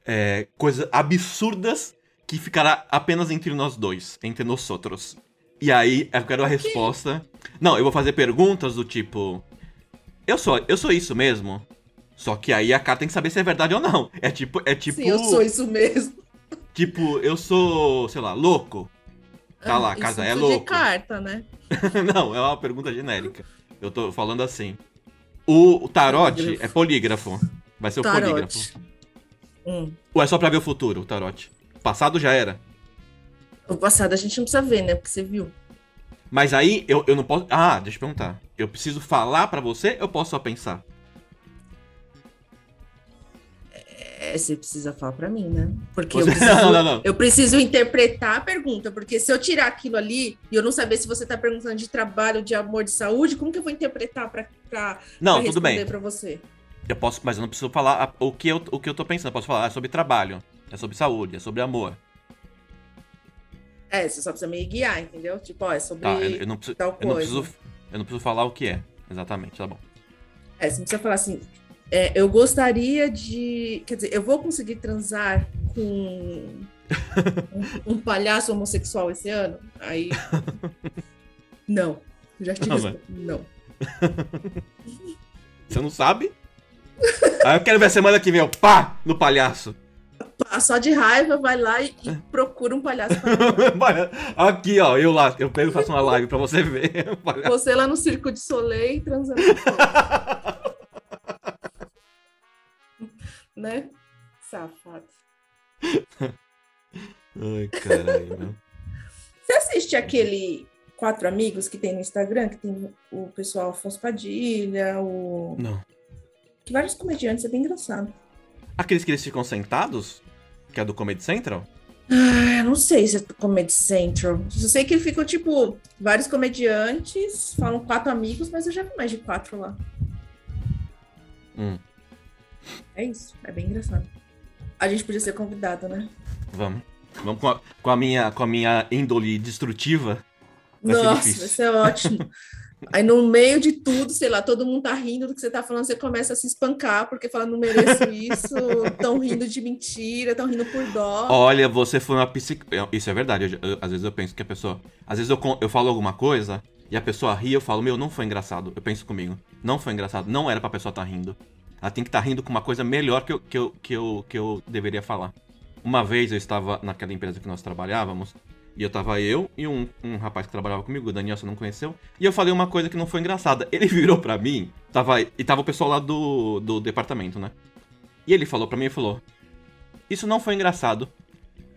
É, 0.05 0.47
coisas 0.57 0.87
absurdas 0.89 1.93
que 2.25 2.37
ficará 2.39 2.85
apenas 2.89 3.29
entre 3.29 3.53
nós 3.53 3.75
dois, 3.75 4.17
entre 4.23 4.45
nós 4.45 4.69
outros. 4.69 5.17
E 5.61 5.69
aí, 5.69 6.09
eu 6.13 6.23
quero 6.25 6.45
a 6.45 6.47
resposta. 6.47 7.25
Não, 7.59 7.77
eu 7.77 7.83
vou 7.83 7.91
fazer 7.91 8.13
perguntas 8.13 8.75
do 8.75 8.83
tipo. 8.83 9.43
Eu 10.27 10.37
sou, 10.37 10.59
eu 10.67 10.77
sou 10.77 10.91
isso 10.91 11.15
mesmo? 11.15 11.65
Só 12.15 12.35
que 12.35 12.51
aí 12.53 12.73
a 12.73 12.79
cara 12.79 12.99
tem 12.99 13.07
que 13.07 13.13
saber 13.13 13.29
se 13.29 13.39
é 13.39 13.43
verdade 13.43 13.73
ou 13.73 13.79
não. 13.79 14.09
É 14.21 14.31
tipo, 14.31 14.61
é 14.65 14.73
tipo, 14.73 15.01
Sim, 15.01 15.07
eu 15.09 15.19
sou 15.19 15.41
isso 15.41 15.67
mesmo. 15.67 16.13
tipo, 16.73 17.19
eu 17.19 17.35
sou, 17.37 18.07
sei 18.09 18.21
lá, 18.21 18.33
louco. 18.33 18.89
Tá 19.61 19.77
lá, 19.77 19.89
a 19.89 19.93
Isso 19.93 20.01
casa 20.01 20.21
é 20.23 20.25
precisa 20.31 20.45
de 20.45 20.51
louco. 20.51 20.65
carta, 20.65 21.19
né? 21.19 21.43
Não, 22.13 22.35
é 22.35 22.39
uma 22.39 22.55
pergunta 22.57 22.93
genérica. 22.93 23.43
Eu 23.81 23.89
tô 23.91 24.11
falando 24.11 24.41
assim. 24.43 24.77
O, 25.47 25.85
o 25.85 25.89
tarote 25.89 26.43
Polígrafo. 26.43 26.65
é 26.65 26.67
polígrafo. 26.67 27.39
Vai 27.79 27.91
ser 27.91 27.99
o 27.99 28.03
Tarote. 28.03 28.21
polígrafo. 28.31 28.79
Hum. 29.65 29.91
Ou 30.13 30.21
é 30.21 30.27
só 30.27 30.37
pra 30.37 30.49
ver 30.49 30.57
o 30.57 30.61
futuro, 30.61 31.01
o 31.01 31.05
tarote? 31.05 31.51
Passado 31.83 32.19
já 32.19 32.31
era. 32.31 32.59
O 33.67 33.75
passado 33.75 34.13
a 34.13 34.15
gente 34.15 34.37
não 34.37 34.45
precisa 34.45 34.61
ver, 34.61 34.83
né? 34.83 34.93
Porque 34.95 35.09
você 35.09 35.23
viu. 35.23 35.51
Mas 36.31 36.53
aí 36.53 36.83
eu, 36.87 37.03
eu 37.07 37.15
não 37.15 37.23
posso. 37.23 37.45
Ah, 37.49 37.79
deixa 37.79 37.97
eu 37.97 37.99
perguntar. 37.99 38.39
Eu 38.57 38.67
preciso 38.67 38.99
falar 38.99 39.47
pra 39.47 39.61
você 39.61 39.91
ou 39.91 40.01
eu 40.01 40.07
posso 40.09 40.31
só 40.31 40.39
pensar? 40.39 40.83
É, 44.19 44.37
você 44.37 44.55
precisa 44.55 44.93
falar 44.93 45.11
pra 45.11 45.29
mim, 45.29 45.47
né? 45.49 45.69
Porque 45.93 46.17
eu 46.17 46.25
preciso, 46.25 46.45
Não, 46.45 46.71
não, 46.71 46.83
não. 46.83 47.01
eu 47.03 47.13
preciso 47.13 47.59
interpretar 47.59 48.37
a 48.37 48.41
pergunta. 48.41 48.91
Porque 48.91 49.19
se 49.19 49.31
eu 49.31 49.39
tirar 49.39 49.67
aquilo 49.67 49.97
ali 49.97 50.37
e 50.51 50.55
eu 50.55 50.63
não 50.63 50.71
saber 50.71 50.97
se 50.97 51.07
você 51.07 51.25
tá 51.25 51.37
perguntando 51.37 51.75
de 51.75 51.87
trabalho, 51.89 52.41
de 52.41 52.55
amor, 52.55 52.83
de 52.83 52.91
saúde, 52.91 53.35
como 53.35 53.51
que 53.51 53.59
eu 53.59 53.63
vou 53.63 53.71
interpretar 53.71 54.29
pra, 54.29 54.45
pra, 54.69 54.99
Não, 55.19 55.35
pra 55.41 55.45
tudo 55.51 55.61
bem. 55.61 55.85
pra 55.85 55.99
você? 55.99 56.39
Eu 56.87 56.95
posso, 56.95 57.19
mas 57.23 57.37
eu 57.37 57.41
não 57.41 57.49
preciso 57.49 57.69
falar 57.71 58.15
o 58.19 58.31
que 58.31 58.47
eu, 58.47 58.61
o 58.71 58.79
que 58.79 58.89
eu 58.89 58.93
tô 58.93 59.03
pensando. 59.05 59.27
Eu 59.27 59.33
posso 59.33 59.47
falar, 59.47 59.63
ah, 59.63 59.67
é 59.67 59.69
sobre 59.69 59.89
trabalho, 59.89 60.41
é 60.71 60.77
sobre 60.77 60.95
saúde, 60.95 61.35
é 61.35 61.39
sobre 61.39 61.61
amor. 61.61 61.95
É, 63.95 64.07
você 64.09 64.21
só 64.21 64.31
precisa 64.31 64.49
me 64.49 64.63
guiar, 64.65 65.01
entendeu? 65.01 65.39
Tipo, 65.39 65.65
ó, 65.65 65.73
é 65.73 65.79
sobre 65.79 66.03
Tá, 66.03 66.13
eu, 66.21 66.37
eu 66.41 66.47
não 66.47 66.57
preciso. 66.57 66.75
tal 66.75 66.97
Eu 67.01 67.07
não 67.07 67.15
coisa. 67.15 67.31
preciso. 67.41 67.55
Eu 67.91 67.97
não 67.99 68.05
preciso 68.05 68.23
falar 68.23 68.43
o 68.45 68.51
que 68.51 68.67
é. 68.67 68.81
Exatamente, 69.09 69.57
tá 69.57 69.67
bom. 69.67 69.77
É, 70.59 70.69
você 70.69 70.77
não 70.77 70.83
precisa 70.85 71.01
falar 71.01 71.15
assim. 71.15 71.41
é, 71.91 72.11
eu 72.15 72.27
gostaria 72.29 73.09
de. 73.09 73.83
Quer 73.85 73.95
dizer, 73.95 74.13
eu 74.13 74.21
vou 74.23 74.39
conseguir 74.39 74.77
transar 74.77 75.47
com 75.73 75.81
um, 75.81 76.65
um 77.93 78.01
palhaço 78.01 78.51
homossexual 78.51 79.11
esse 79.11 79.29
ano? 79.29 79.57
Aí. 79.79 80.09
Não. 81.67 81.99
Já 82.41 82.53
te 82.53 82.67
Não, 82.67 82.75
respondo. 82.75 82.99
Não. 83.09 83.45
Você 85.67 85.81
não 85.81 85.89
sabe? 85.89 86.31
Aí 87.45 87.57
eu 87.57 87.63
quero 87.63 87.79
ver 87.79 87.85
a 87.85 87.89
semana 87.89 88.19
que 88.19 88.31
vem, 88.31 88.41
ó, 88.41 88.47
pá, 88.47 88.97
no 89.05 89.17
palhaço. 89.17 89.75
Só 90.59 90.77
de 90.77 90.91
raiva, 90.91 91.37
vai 91.37 91.57
lá 91.57 91.81
e, 91.81 91.95
e 92.03 92.15
procura 92.31 92.75
um 92.75 92.81
palhaço 92.81 93.15
Aqui, 94.35 94.79
ó, 94.79 94.97
eu 94.97 95.11
lá, 95.11 95.35
eu 95.39 95.51
pego 95.51 95.69
e 95.69 95.73
faço 95.73 95.91
uma 95.91 96.01
live 96.01 96.27
pra 96.27 96.37
você 96.37 96.63
ver. 96.63 96.91
Você 97.47 97.73
lá 97.75 97.87
no 97.87 97.95
Circo 97.97 98.31
de 98.31 98.39
Soleil 98.39 99.03
transando. 99.03 99.41
né? 103.55 103.89
Safado. 104.49 105.05
Ai, 106.21 107.67
caralho, 107.67 108.39
meu. 108.39 108.55
Você 109.41 109.53
assiste 109.53 109.95
aquele 109.95 110.67
Quatro 110.97 111.27
Amigos 111.27 111.67
que 111.67 111.77
tem 111.77 111.93
no 111.93 111.99
Instagram, 111.99 112.49
que 112.49 112.57
tem 112.57 112.93
o 113.11 113.27
pessoal 113.27 113.69
Afonso 113.71 113.99
Padilha, 113.99 114.99
o. 114.99 115.55
Não. 115.59 115.81
Que 116.63 116.73
vários 116.73 116.95
comediantes, 116.95 117.45
é 117.45 117.49
bem 117.49 117.61
engraçado. 117.61 118.11
Aqueles 118.77 119.03
que 119.03 119.11
eles 119.11 119.23
ficam 119.23 119.43
sentados? 119.43 120.21
Que 120.73 120.79
é 120.79 120.85
do 120.85 120.93
Comedy 120.93 121.23
Central? 121.23 121.65
Ah, 122.09 122.63
não 122.63 122.75
sei 122.75 123.07
se 123.07 123.17
é 123.17 123.19
do 123.19 123.33
Comedy 123.33 123.71
Central. 123.71 124.39
Eu 124.61 124.69
sei 124.69 124.83
que 124.85 124.97
ficam, 124.99 125.23
tipo, 125.25 125.77
vários 125.99 126.27
comediantes, 126.27 127.55
falam 127.57 127.79
quatro 127.79 128.11
amigos, 128.11 128.49
mas 128.49 128.67
eu 128.67 128.73
já 128.73 128.83
vi 128.83 128.91
mais 128.97 129.09
de 129.11 129.17
quatro 129.17 129.57
lá. 129.57 129.75
Hum, 131.57 131.79
É 132.95 133.05
isso, 133.05 133.33
é 133.43 133.51
bem 133.51 133.65
engraçado. 133.65 134.05
A 134.79 134.87
gente 134.89 135.03
podia 135.03 135.21
ser 135.21 135.33
convidado, 135.33 135.87
né? 135.87 136.09
vamos. 136.51 136.81
Vamos 137.23 137.39
com 137.39 137.47
a, 137.47 137.61
com 137.81 137.89
a 137.89 137.95
minha, 137.95 138.29
com 138.29 138.43
a 138.43 138.47
minha 138.47 138.85
índole 138.91 139.39
destrutiva. 139.39 140.23
Vai 140.83 140.95
Nossa, 140.95 141.39
vai 141.39 141.47
ser 141.47 141.73
ótimo. 141.73 142.29
Aí 142.91 143.01
no 143.01 143.27
meio 143.27 143.59
de 143.59 143.71
tudo, 143.71 144.11
sei 144.11 144.29
lá, 144.29 144.41
todo 144.41 144.65
mundo 144.65 144.83
tá 144.83 144.93
rindo 144.93 145.27
do 145.27 145.33
que 145.33 145.39
você 145.41 145.49
tá 145.49 145.63
falando, 145.63 145.85
você 145.85 145.95
começa 145.95 146.33
a 146.33 146.35
se 146.35 146.45
espancar 146.45 147.09
porque 147.09 147.29
fala, 147.29 147.45
não 147.45 147.57
mereço 147.57 148.03
isso, 148.11 148.53
tão 148.99 149.17
rindo 149.19 149.47
de 149.47 149.61
mentira, 149.61 150.35
tão 150.35 150.45
rindo 150.45 150.65
por 150.65 150.83
dó. 150.91 151.27
Olha, 151.29 151.67
você 151.69 151.99
foi 151.99 152.17
uma 152.17 152.27
psicóloga. 152.27 152.89
Isso 152.91 153.09
é 153.09 153.13
verdade. 153.13 153.57
eu- 153.61 153.69
eu- 153.71 153.77
às 153.81 153.89
vezes 153.91 154.03
eu 154.03 154.11
penso 154.11 154.35
que 154.35 154.41
a 154.41 154.45
pessoa. 154.45 154.79
Às 155.07 155.17
vezes 155.17 155.29
eu, 155.29 155.39
eu 155.61 155.69
falo 155.69 155.89
alguma 155.89 156.13
coisa 156.13 156.61
e 156.91 156.95
a 156.97 157.01
pessoa 157.01 157.33
ri 157.33 157.53
eu 157.53 157.61
falo, 157.61 157.81
meu, 157.81 157.97
não 157.97 158.09
foi 158.09 158.25
engraçado. 158.25 158.71
Eu 158.75 158.81
penso 158.81 159.05
comigo. 159.05 159.37
Não 159.63 159.79
foi 159.79 159.93
engraçado. 159.93 160.29
Não 160.29 160.51
era 160.51 160.59
pra 160.59 160.69
pessoa 160.69 160.91
estar 160.91 161.03
rindo. 161.03 161.35
Ela 161.81 161.91
tem 161.91 162.03
que 162.03 162.09
estar 162.09 162.19
rindo 162.19 162.43
com 162.43 162.49
uma 162.49 162.61
coisa 162.61 162.83
melhor 162.83 163.25
que 163.25 163.33
eu, 163.33 163.39
que, 163.39 163.57
eu, 163.57 163.73
que, 163.81 163.93
eu, 163.93 164.25
que 164.29 164.37
eu 164.37 164.61
deveria 164.67 165.01
falar. 165.01 165.33
Uma 165.83 166.03
vez 166.03 166.31
eu 166.31 166.37
estava 166.37 166.79
naquela 166.83 167.13
empresa 167.13 167.39
que 167.39 167.47
nós 167.47 167.61
trabalhávamos. 167.61 168.33
E 168.77 168.83
eu 168.83 168.89
tava 168.89 169.21
eu 169.21 169.49
e 169.57 169.65
um, 169.65 169.87
um 170.03 170.17
rapaz 170.17 170.45
que 170.45 170.51
trabalhava 170.51 170.83
comigo, 170.83 171.09
o 171.09 171.13
Daniel, 171.13 171.37
você 171.37 171.45
não 171.45 171.55
conheceu. 171.55 171.95
E 172.19 172.25
eu 172.25 172.33
falei 172.33 172.51
uma 172.51 172.67
coisa 172.67 172.89
que 172.89 172.97
não 172.97 173.07
foi 173.07 173.21
engraçada. 173.21 173.67
Ele 173.71 173.87
virou 173.87 174.17
pra 174.17 174.37
mim, 174.37 174.69
tava, 174.91 175.21
e 175.21 175.43
tava 175.43 175.61
o 175.61 175.63
pessoal 175.63 175.89
lá 175.89 175.99
do, 175.99 176.59
do 176.59 176.81
departamento, 176.81 177.39
né? 177.39 177.51
E 178.27 178.33
ele 178.33 178.45
falou 178.45 178.67
pra 178.67 178.77
mim 178.77 178.85
e 178.85 178.89
falou: 178.89 179.21
Isso 180.09 180.25
não 180.25 180.39
foi 180.39 180.55
engraçado. 180.55 181.07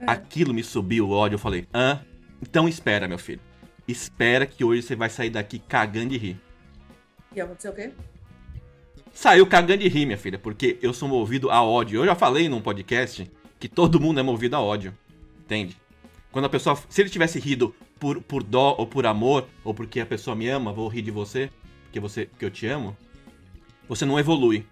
Aquilo 0.06 0.54
me 0.54 0.64
subiu 0.64 1.08
o 1.08 1.10
ódio. 1.10 1.34
Eu 1.34 1.38
falei: 1.38 1.66
Hã? 1.74 2.00
Então 2.40 2.68
espera, 2.68 3.06
meu 3.06 3.18
filho. 3.18 3.40
Espera 3.86 4.46
que 4.46 4.64
hoje 4.64 4.82
você 4.82 4.96
vai 4.96 5.10
sair 5.10 5.30
daqui 5.30 5.58
cagando 5.58 6.10
de 6.10 6.18
rir. 6.18 6.40
E 7.34 7.40
aconteceu 7.40 7.72
o 7.72 7.74
quê? 7.74 7.90
Saiu 9.12 9.46
cagando 9.46 9.82
de 9.82 9.88
rir, 9.88 10.06
minha 10.06 10.16
filha, 10.16 10.38
porque 10.38 10.78
eu 10.80 10.92
sou 10.92 11.08
movido 11.08 11.50
a 11.50 11.62
ódio. 11.62 12.00
Eu 12.00 12.06
já 12.06 12.14
falei 12.14 12.48
num 12.48 12.60
podcast 12.60 13.30
que 13.58 13.68
todo 13.68 14.00
mundo 14.00 14.20
é 14.20 14.22
movido 14.22 14.56
a 14.56 14.60
ódio. 14.60 14.96
Entende? 15.40 15.76
Quando 16.30 16.44
a 16.44 16.48
pessoa. 16.48 16.78
Se 16.88 17.00
ele 17.00 17.10
tivesse 17.10 17.38
rido 17.40 17.74
por, 17.98 18.20
por 18.22 18.42
dó 18.42 18.74
ou 18.78 18.86
por 18.86 19.06
amor, 19.06 19.46
ou 19.64 19.72
porque 19.74 20.00
a 20.00 20.06
pessoa 20.06 20.36
me 20.36 20.48
ama, 20.48 20.72
vou 20.72 20.88
rir 20.88 21.02
de 21.02 21.10
você, 21.10 21.50
porque 21.84 21.98
você 22.00 22.26
porque 22.26 22.44
eu 22.44 22.50
te 22.50 22.66
amo, 22.66 22.96
você 23.88 24.04
não 24.04 24.18
evolui. 24.18 24.66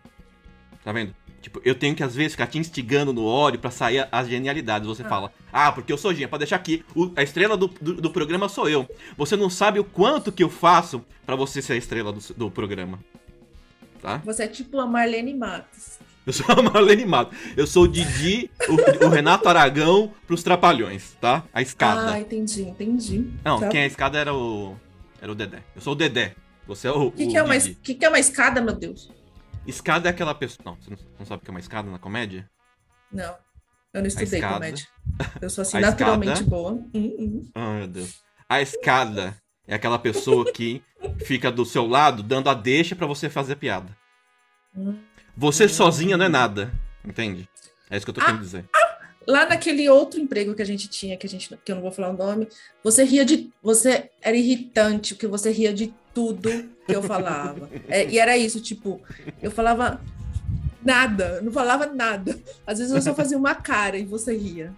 Tá 0.84 0.92
vendo? 0.92 1.14
Tipo, 1.40 1.60
eu 1.64 1.74
tenho 1.74 1.94
que 1.94 2.02
às 2.02 2.14
vezes 2.14 2.32
ficar 2.32 2.46
te 2.48 2.58
instigando 2.58 3.12
no 3.12 3.24
ódio 3.24 3.58
pra 3.60 3.70
sair 3.70 4.06
as 4.10 4.28
genialidades. 4.28 4.86
Você 4.88 5.02
Ah. 5.02 5.08
fala, 5.08 5.32
ah, 5.52 5.70
porque 5.72 5.92
eu 5.92 5.98
sou 5.98 6.12
Ginha, 6.12 6.28
pra 6.28 6.38
deixar 6.38 6.56
aqui, 6.56 6.84
o- 6.94 7.12
a 7.16 7.22
estrela 7.22 7.56
do, 7.56 7.68
do, 7.68 7.94
do 7.94 8.10
programa 8.10 8.48
sou 8.48 8.68
eu. 8.68 8.86
Você 9.16 9.36
não 9.36 9.48
sabe 9.48 9.78
o 9.78 9.84
quanto 9.84 10.32
que 10.32 10.42
eu 10.42 10.50
faço 10.50 11.04
pra 11.24 11.36
você 11.36 11.62
ser 11.62 11.74
a 11.74 11.76
estrela 11.76 12.12
do, 12.12 12.20
do 12.34 12.50
programa. 12.50 12.98
Tá? 14.02 14.18
Você 14.24 14.42
é 14.44 14.48
tipo 14.48 14.78
a 14.80 14.86
Marlene 14.86 15.34
Matos. 15.34 15.98
Eu 16.26 16.32
sou 16.32 16.44
a 16.58 16.60
Marlene 16.62 17.04
Mato. 17.06 17.34
Eu 17.56 17.66
sou 17.66 17.84
o 17.84 17.88
Didi, 17.88 18.50
o, 18.68 19.06
o 19.06 19.08
Renato 19.08 19.48
Aragão 19.48 20.12
pros 20.26 20.42
Trapalhões, 20.42 21.12
tá? 21.20 21.44
A 21.52 21.62
escada. 21.62 22.12
Ah, 22.12 22.20
entendi, 22.20 22.62
entendi. 22.62 23.30
Não, 23.44 23.60
Tá. 23.60 23.68
quem 23.68 23.80
é 23.80 23.84
a 23.84 23.86
escada 23.86 24.18
era 24.18 24.34
o. 24.34 24.76
Era 25.20 25.30
o 25.30 25.34
Dedé. 25.34 25.62
Eu 25.74 25.80
sou 25.80 25.92
o 25.92 25.96
Dedé. 25.96 26.34
Você 26.66 26.88
é 26.88 26.90
o. 26.90 27.06
O 27.06 27.12
que, 27.12 27.24
o 27.24 27.28
que, 27.30 27.36
é 27.36 27.42
uma, 27.42 27.58
que, 27.58 27.94
que 27.94 28.04
é 28.04 28.08
uma 28.08 28.18
escada, 28.18 28.60
meu 28.60 28.74
Deus? 28.74 29.08
Escada 29.66 30.08
é 30.08 30.10
aquela 30.10 30.34
pessoa. 30.34 30.62
Não, 30.64 30.76
você 30.76 30.90
não, 31.18 31.26
sabe 31.26 31.42
o 31.42 31.44
que 31.44 31.50
é 31.50 31.52
uma 31.52 31.60
escada 31.60 31.90
na 31.90 31.98
comédia? 31.98 32.48
Não, 33.12 33.34
eu 33.94 34.00
não 34.00 34.06
estudei 34.08 34.38
escada. 34.40 34.54
comédia. 34.54 34.86
Eu 35.40 35.48
sou 35.48 35.62
assim, 35.62 35.78
A 35.78 35.80
naturalmente 35.80 36.32
escada. 36.32 36.50
boa. 36.50 36.72
Hum, 36.72 36.90
hum. 37.18 37.48
Ai, 37.54 37.78
meu 37.78 37.88
Deus. 37.88 38.20
A 38.48 38.60
escada 38.60 39.36
é 39.66 39.74
aquela 39.74 39.98
pessoa 39.98 40.50
que 40.52 40.82
fica 41.24 41.50
do 41.52 41.64
seu 41.64 41.86
lado 41.86 42.22
dando 42.22 42.48
a 42.50 42.54
deixa 42.54 42.94
pra 42.96 43.06
você 43.06 43.28
fazer 43.30 43.56
piada. 43.56 43.96
Você 45.36 45.68
sozinha 45.68 46.16
não 46.16 46.24
é 46.24 46.28
nada. 46.28 46.72
Entende? 47.04 47.48
É 47.90 47.96
isso 47.96 48.04
que 48.04 48.10
eu 48.10 48.14
tô 48.14 48.20
querendo 48.20 48.40
dizer. 48.40 48.64
Lá 49.26 49.46
naquele 49.46 49.88
outro 49.88 50.20
emprego 50.20 50.54
que 50.54 50.62
a 50.62 50.66
gente 50.66 50.88
tinha, 50.88 51.16
que 51.16 51.26
a 51.26 51.30
gente 51.30 51.50
que 51.64 51.72
eu 51.72 51.76
não 51.76 51.82
vou 51.82 51.92
falar 51.92 52.10
o 52.10 52.16
nome, 52.16 52.48
você 52.82 53.04
ria 53.04 53.24
de. 53.24 53.50
Você 53.62 54.10
era 54.22 54.36
irritante, 54.36 55.14
porque 55.14 55.26
você 55.26 55.50
ria 55.50 55.74
de 55.74 55.92
tudo 56.14 56.50
que 56.86 56.94
eu 56.94 57.02
falava. 57.02 57.68
É, 57.88 58.08
e 58.08 58.18
era 58.18 58.36
isso, 58.36 58.60
tipo, 58.60 59.00
eu 59.42 59.50
falava 59.50 60.00
nada, 60.82 61.40
não 61.42 61.52
falava 61.52 61.86
nada. 61.86 62.38
Às 62.66 62.78
vezes 62.78 62.92
eu 62.94 63.02
só 63.02 63.14
fazia 63.14 63.36
uma 63.36 63.54
cara 63.54 63.98
e 63.98 64.04
você 64.04 64.36
ria. 64.36 64.72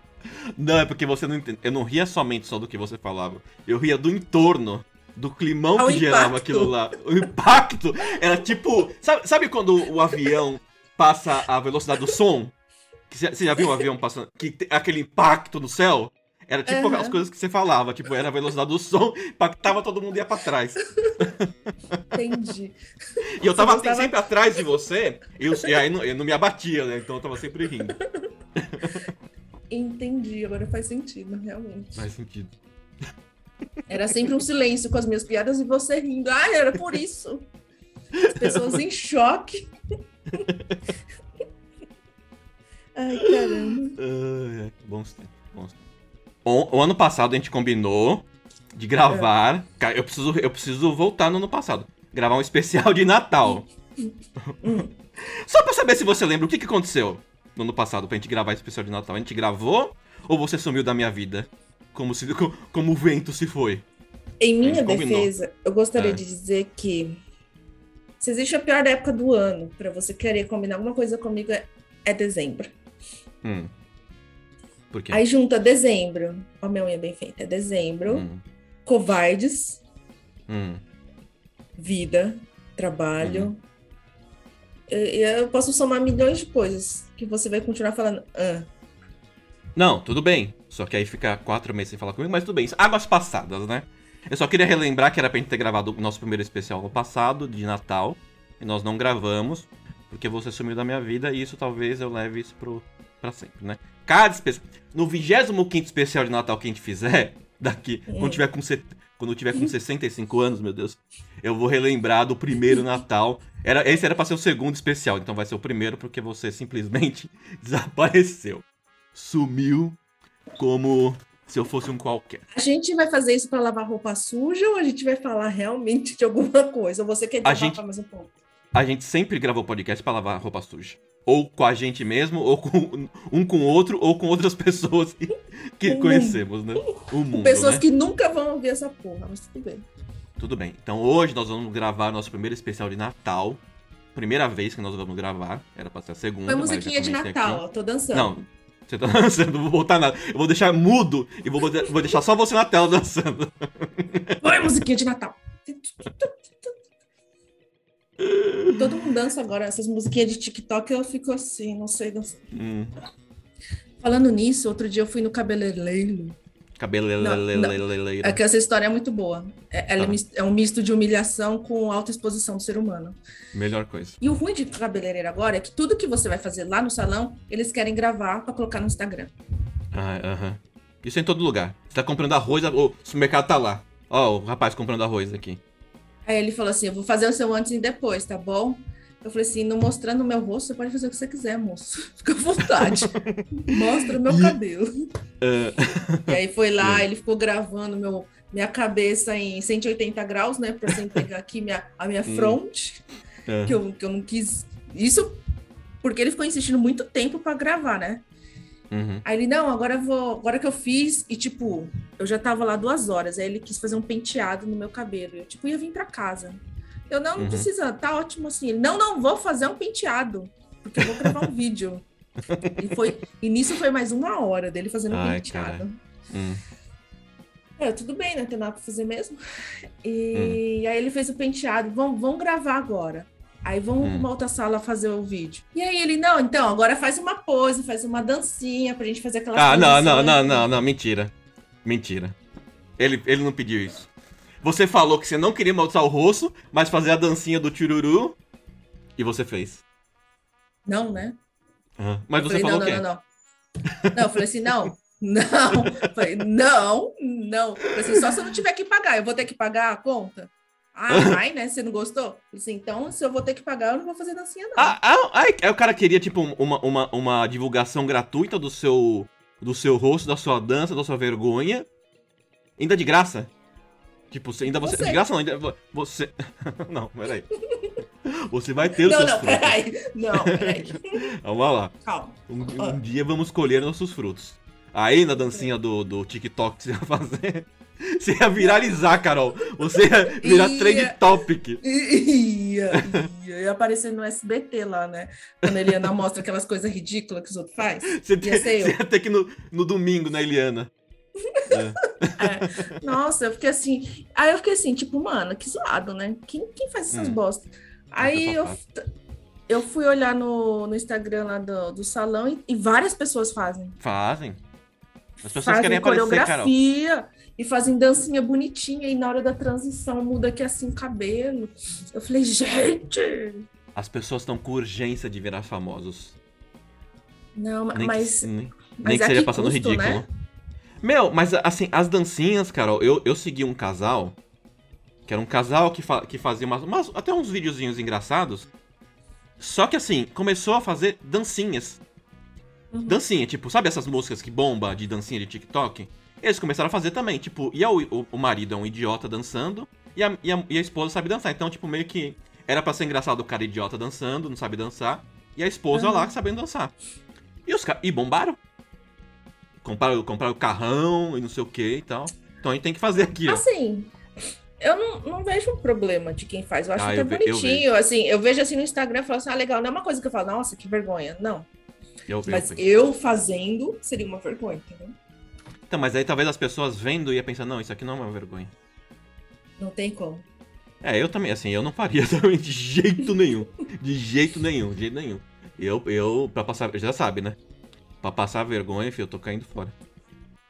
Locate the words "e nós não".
98.61-98.99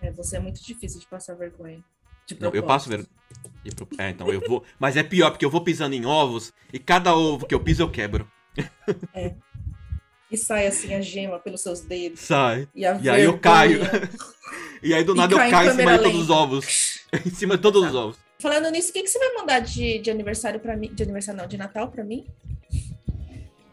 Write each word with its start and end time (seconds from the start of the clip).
É, 0.01 0.11
você 0.13 0.37
é 0.37 0.41
muito 0.41 0.63
difícil 0.63 1.01
de 1.01 1.07
passar 1.07 1.35
vergonha. 1.35 1.83
De 2.27 2.39
Não, 2.41 2.51
eu 2.53 2.63
passo 2.63 2.89
vergonha. 2.89 3.09
É, 3.99 4.11
então 4.11 4.29
eu 4.33 4.41
vou. 4.47 4.63
Mas 4.79 4.97
é 4.97 5.03
pior, 5.03 5.31
porque 5.31 5.45
eu 5.45 5.51
vou 5.51 5.63
pisando 5.63 5.95
em 5.95 6.05
ovos 6.07 6.53
e 6.73 6.79
cada 6.79 7.15
ovo 7.17 7.47
que 7.47 7.55
eu 7.55 7.61
piso 7.61 7.83
eu 7.83 7.91
quebro. 7.91 8.31
E 10.31 10.37
sai 10.37 10.67
assim 10.67 10.95
a 10.95 11.01
gema 11.01 11.39
pelos 11.39 11.63
seus 11.63 11.81
dedos. 11.81 12.21
Sai. 12.21 12.69
E, 12.75 12.83
E 12.83 13.09
aí 13.11 13.25
eu 13.25 13.39
caio. 13.39 13.81
E 14.81 14.95
aí 14.95 15.03
do 15.03 15.13
nada 15.13 15.35
eu 15.35 15.39
cai 15.39 15.49
em 15.49 15.51
caio 15.51 15.71
em 15.71 15.71
cima 15.73 15.77
de 15.83 15.85
câmera 15.87 16.03
todos 16.05 16.21
os 16.21 16.29
lenta. 16.29 16.41
ovos. 16.41 17.01
em 17.27 17.31
cima 17.31 17.57
de 17.57 17.63
todos 17.63 17.85
os 17.85 17.93
Tá. 17.93 17.99
ovos. 17.99 18.17
Falando 18.39 18.71
nisso, 18.71 18.91
o 18.91 18.93
que, 18.93 19.03
que 19.03 19.09
você 19.09 19.19
vai 19.19 19.35
mandar 19.35 19.59
de, 19.59 19.99
de 19.99 20.09
aniversário 20.09 20.61
pra 20.61 20.77
mim? 20.77 20.95
De 20.95 21.03
aniversário 21.03 21.41
não, 21.41 21.49
de 21.49 21.57
Natal 21.59 21.89
pra 21.91 22.05
mim? 22.05 22.25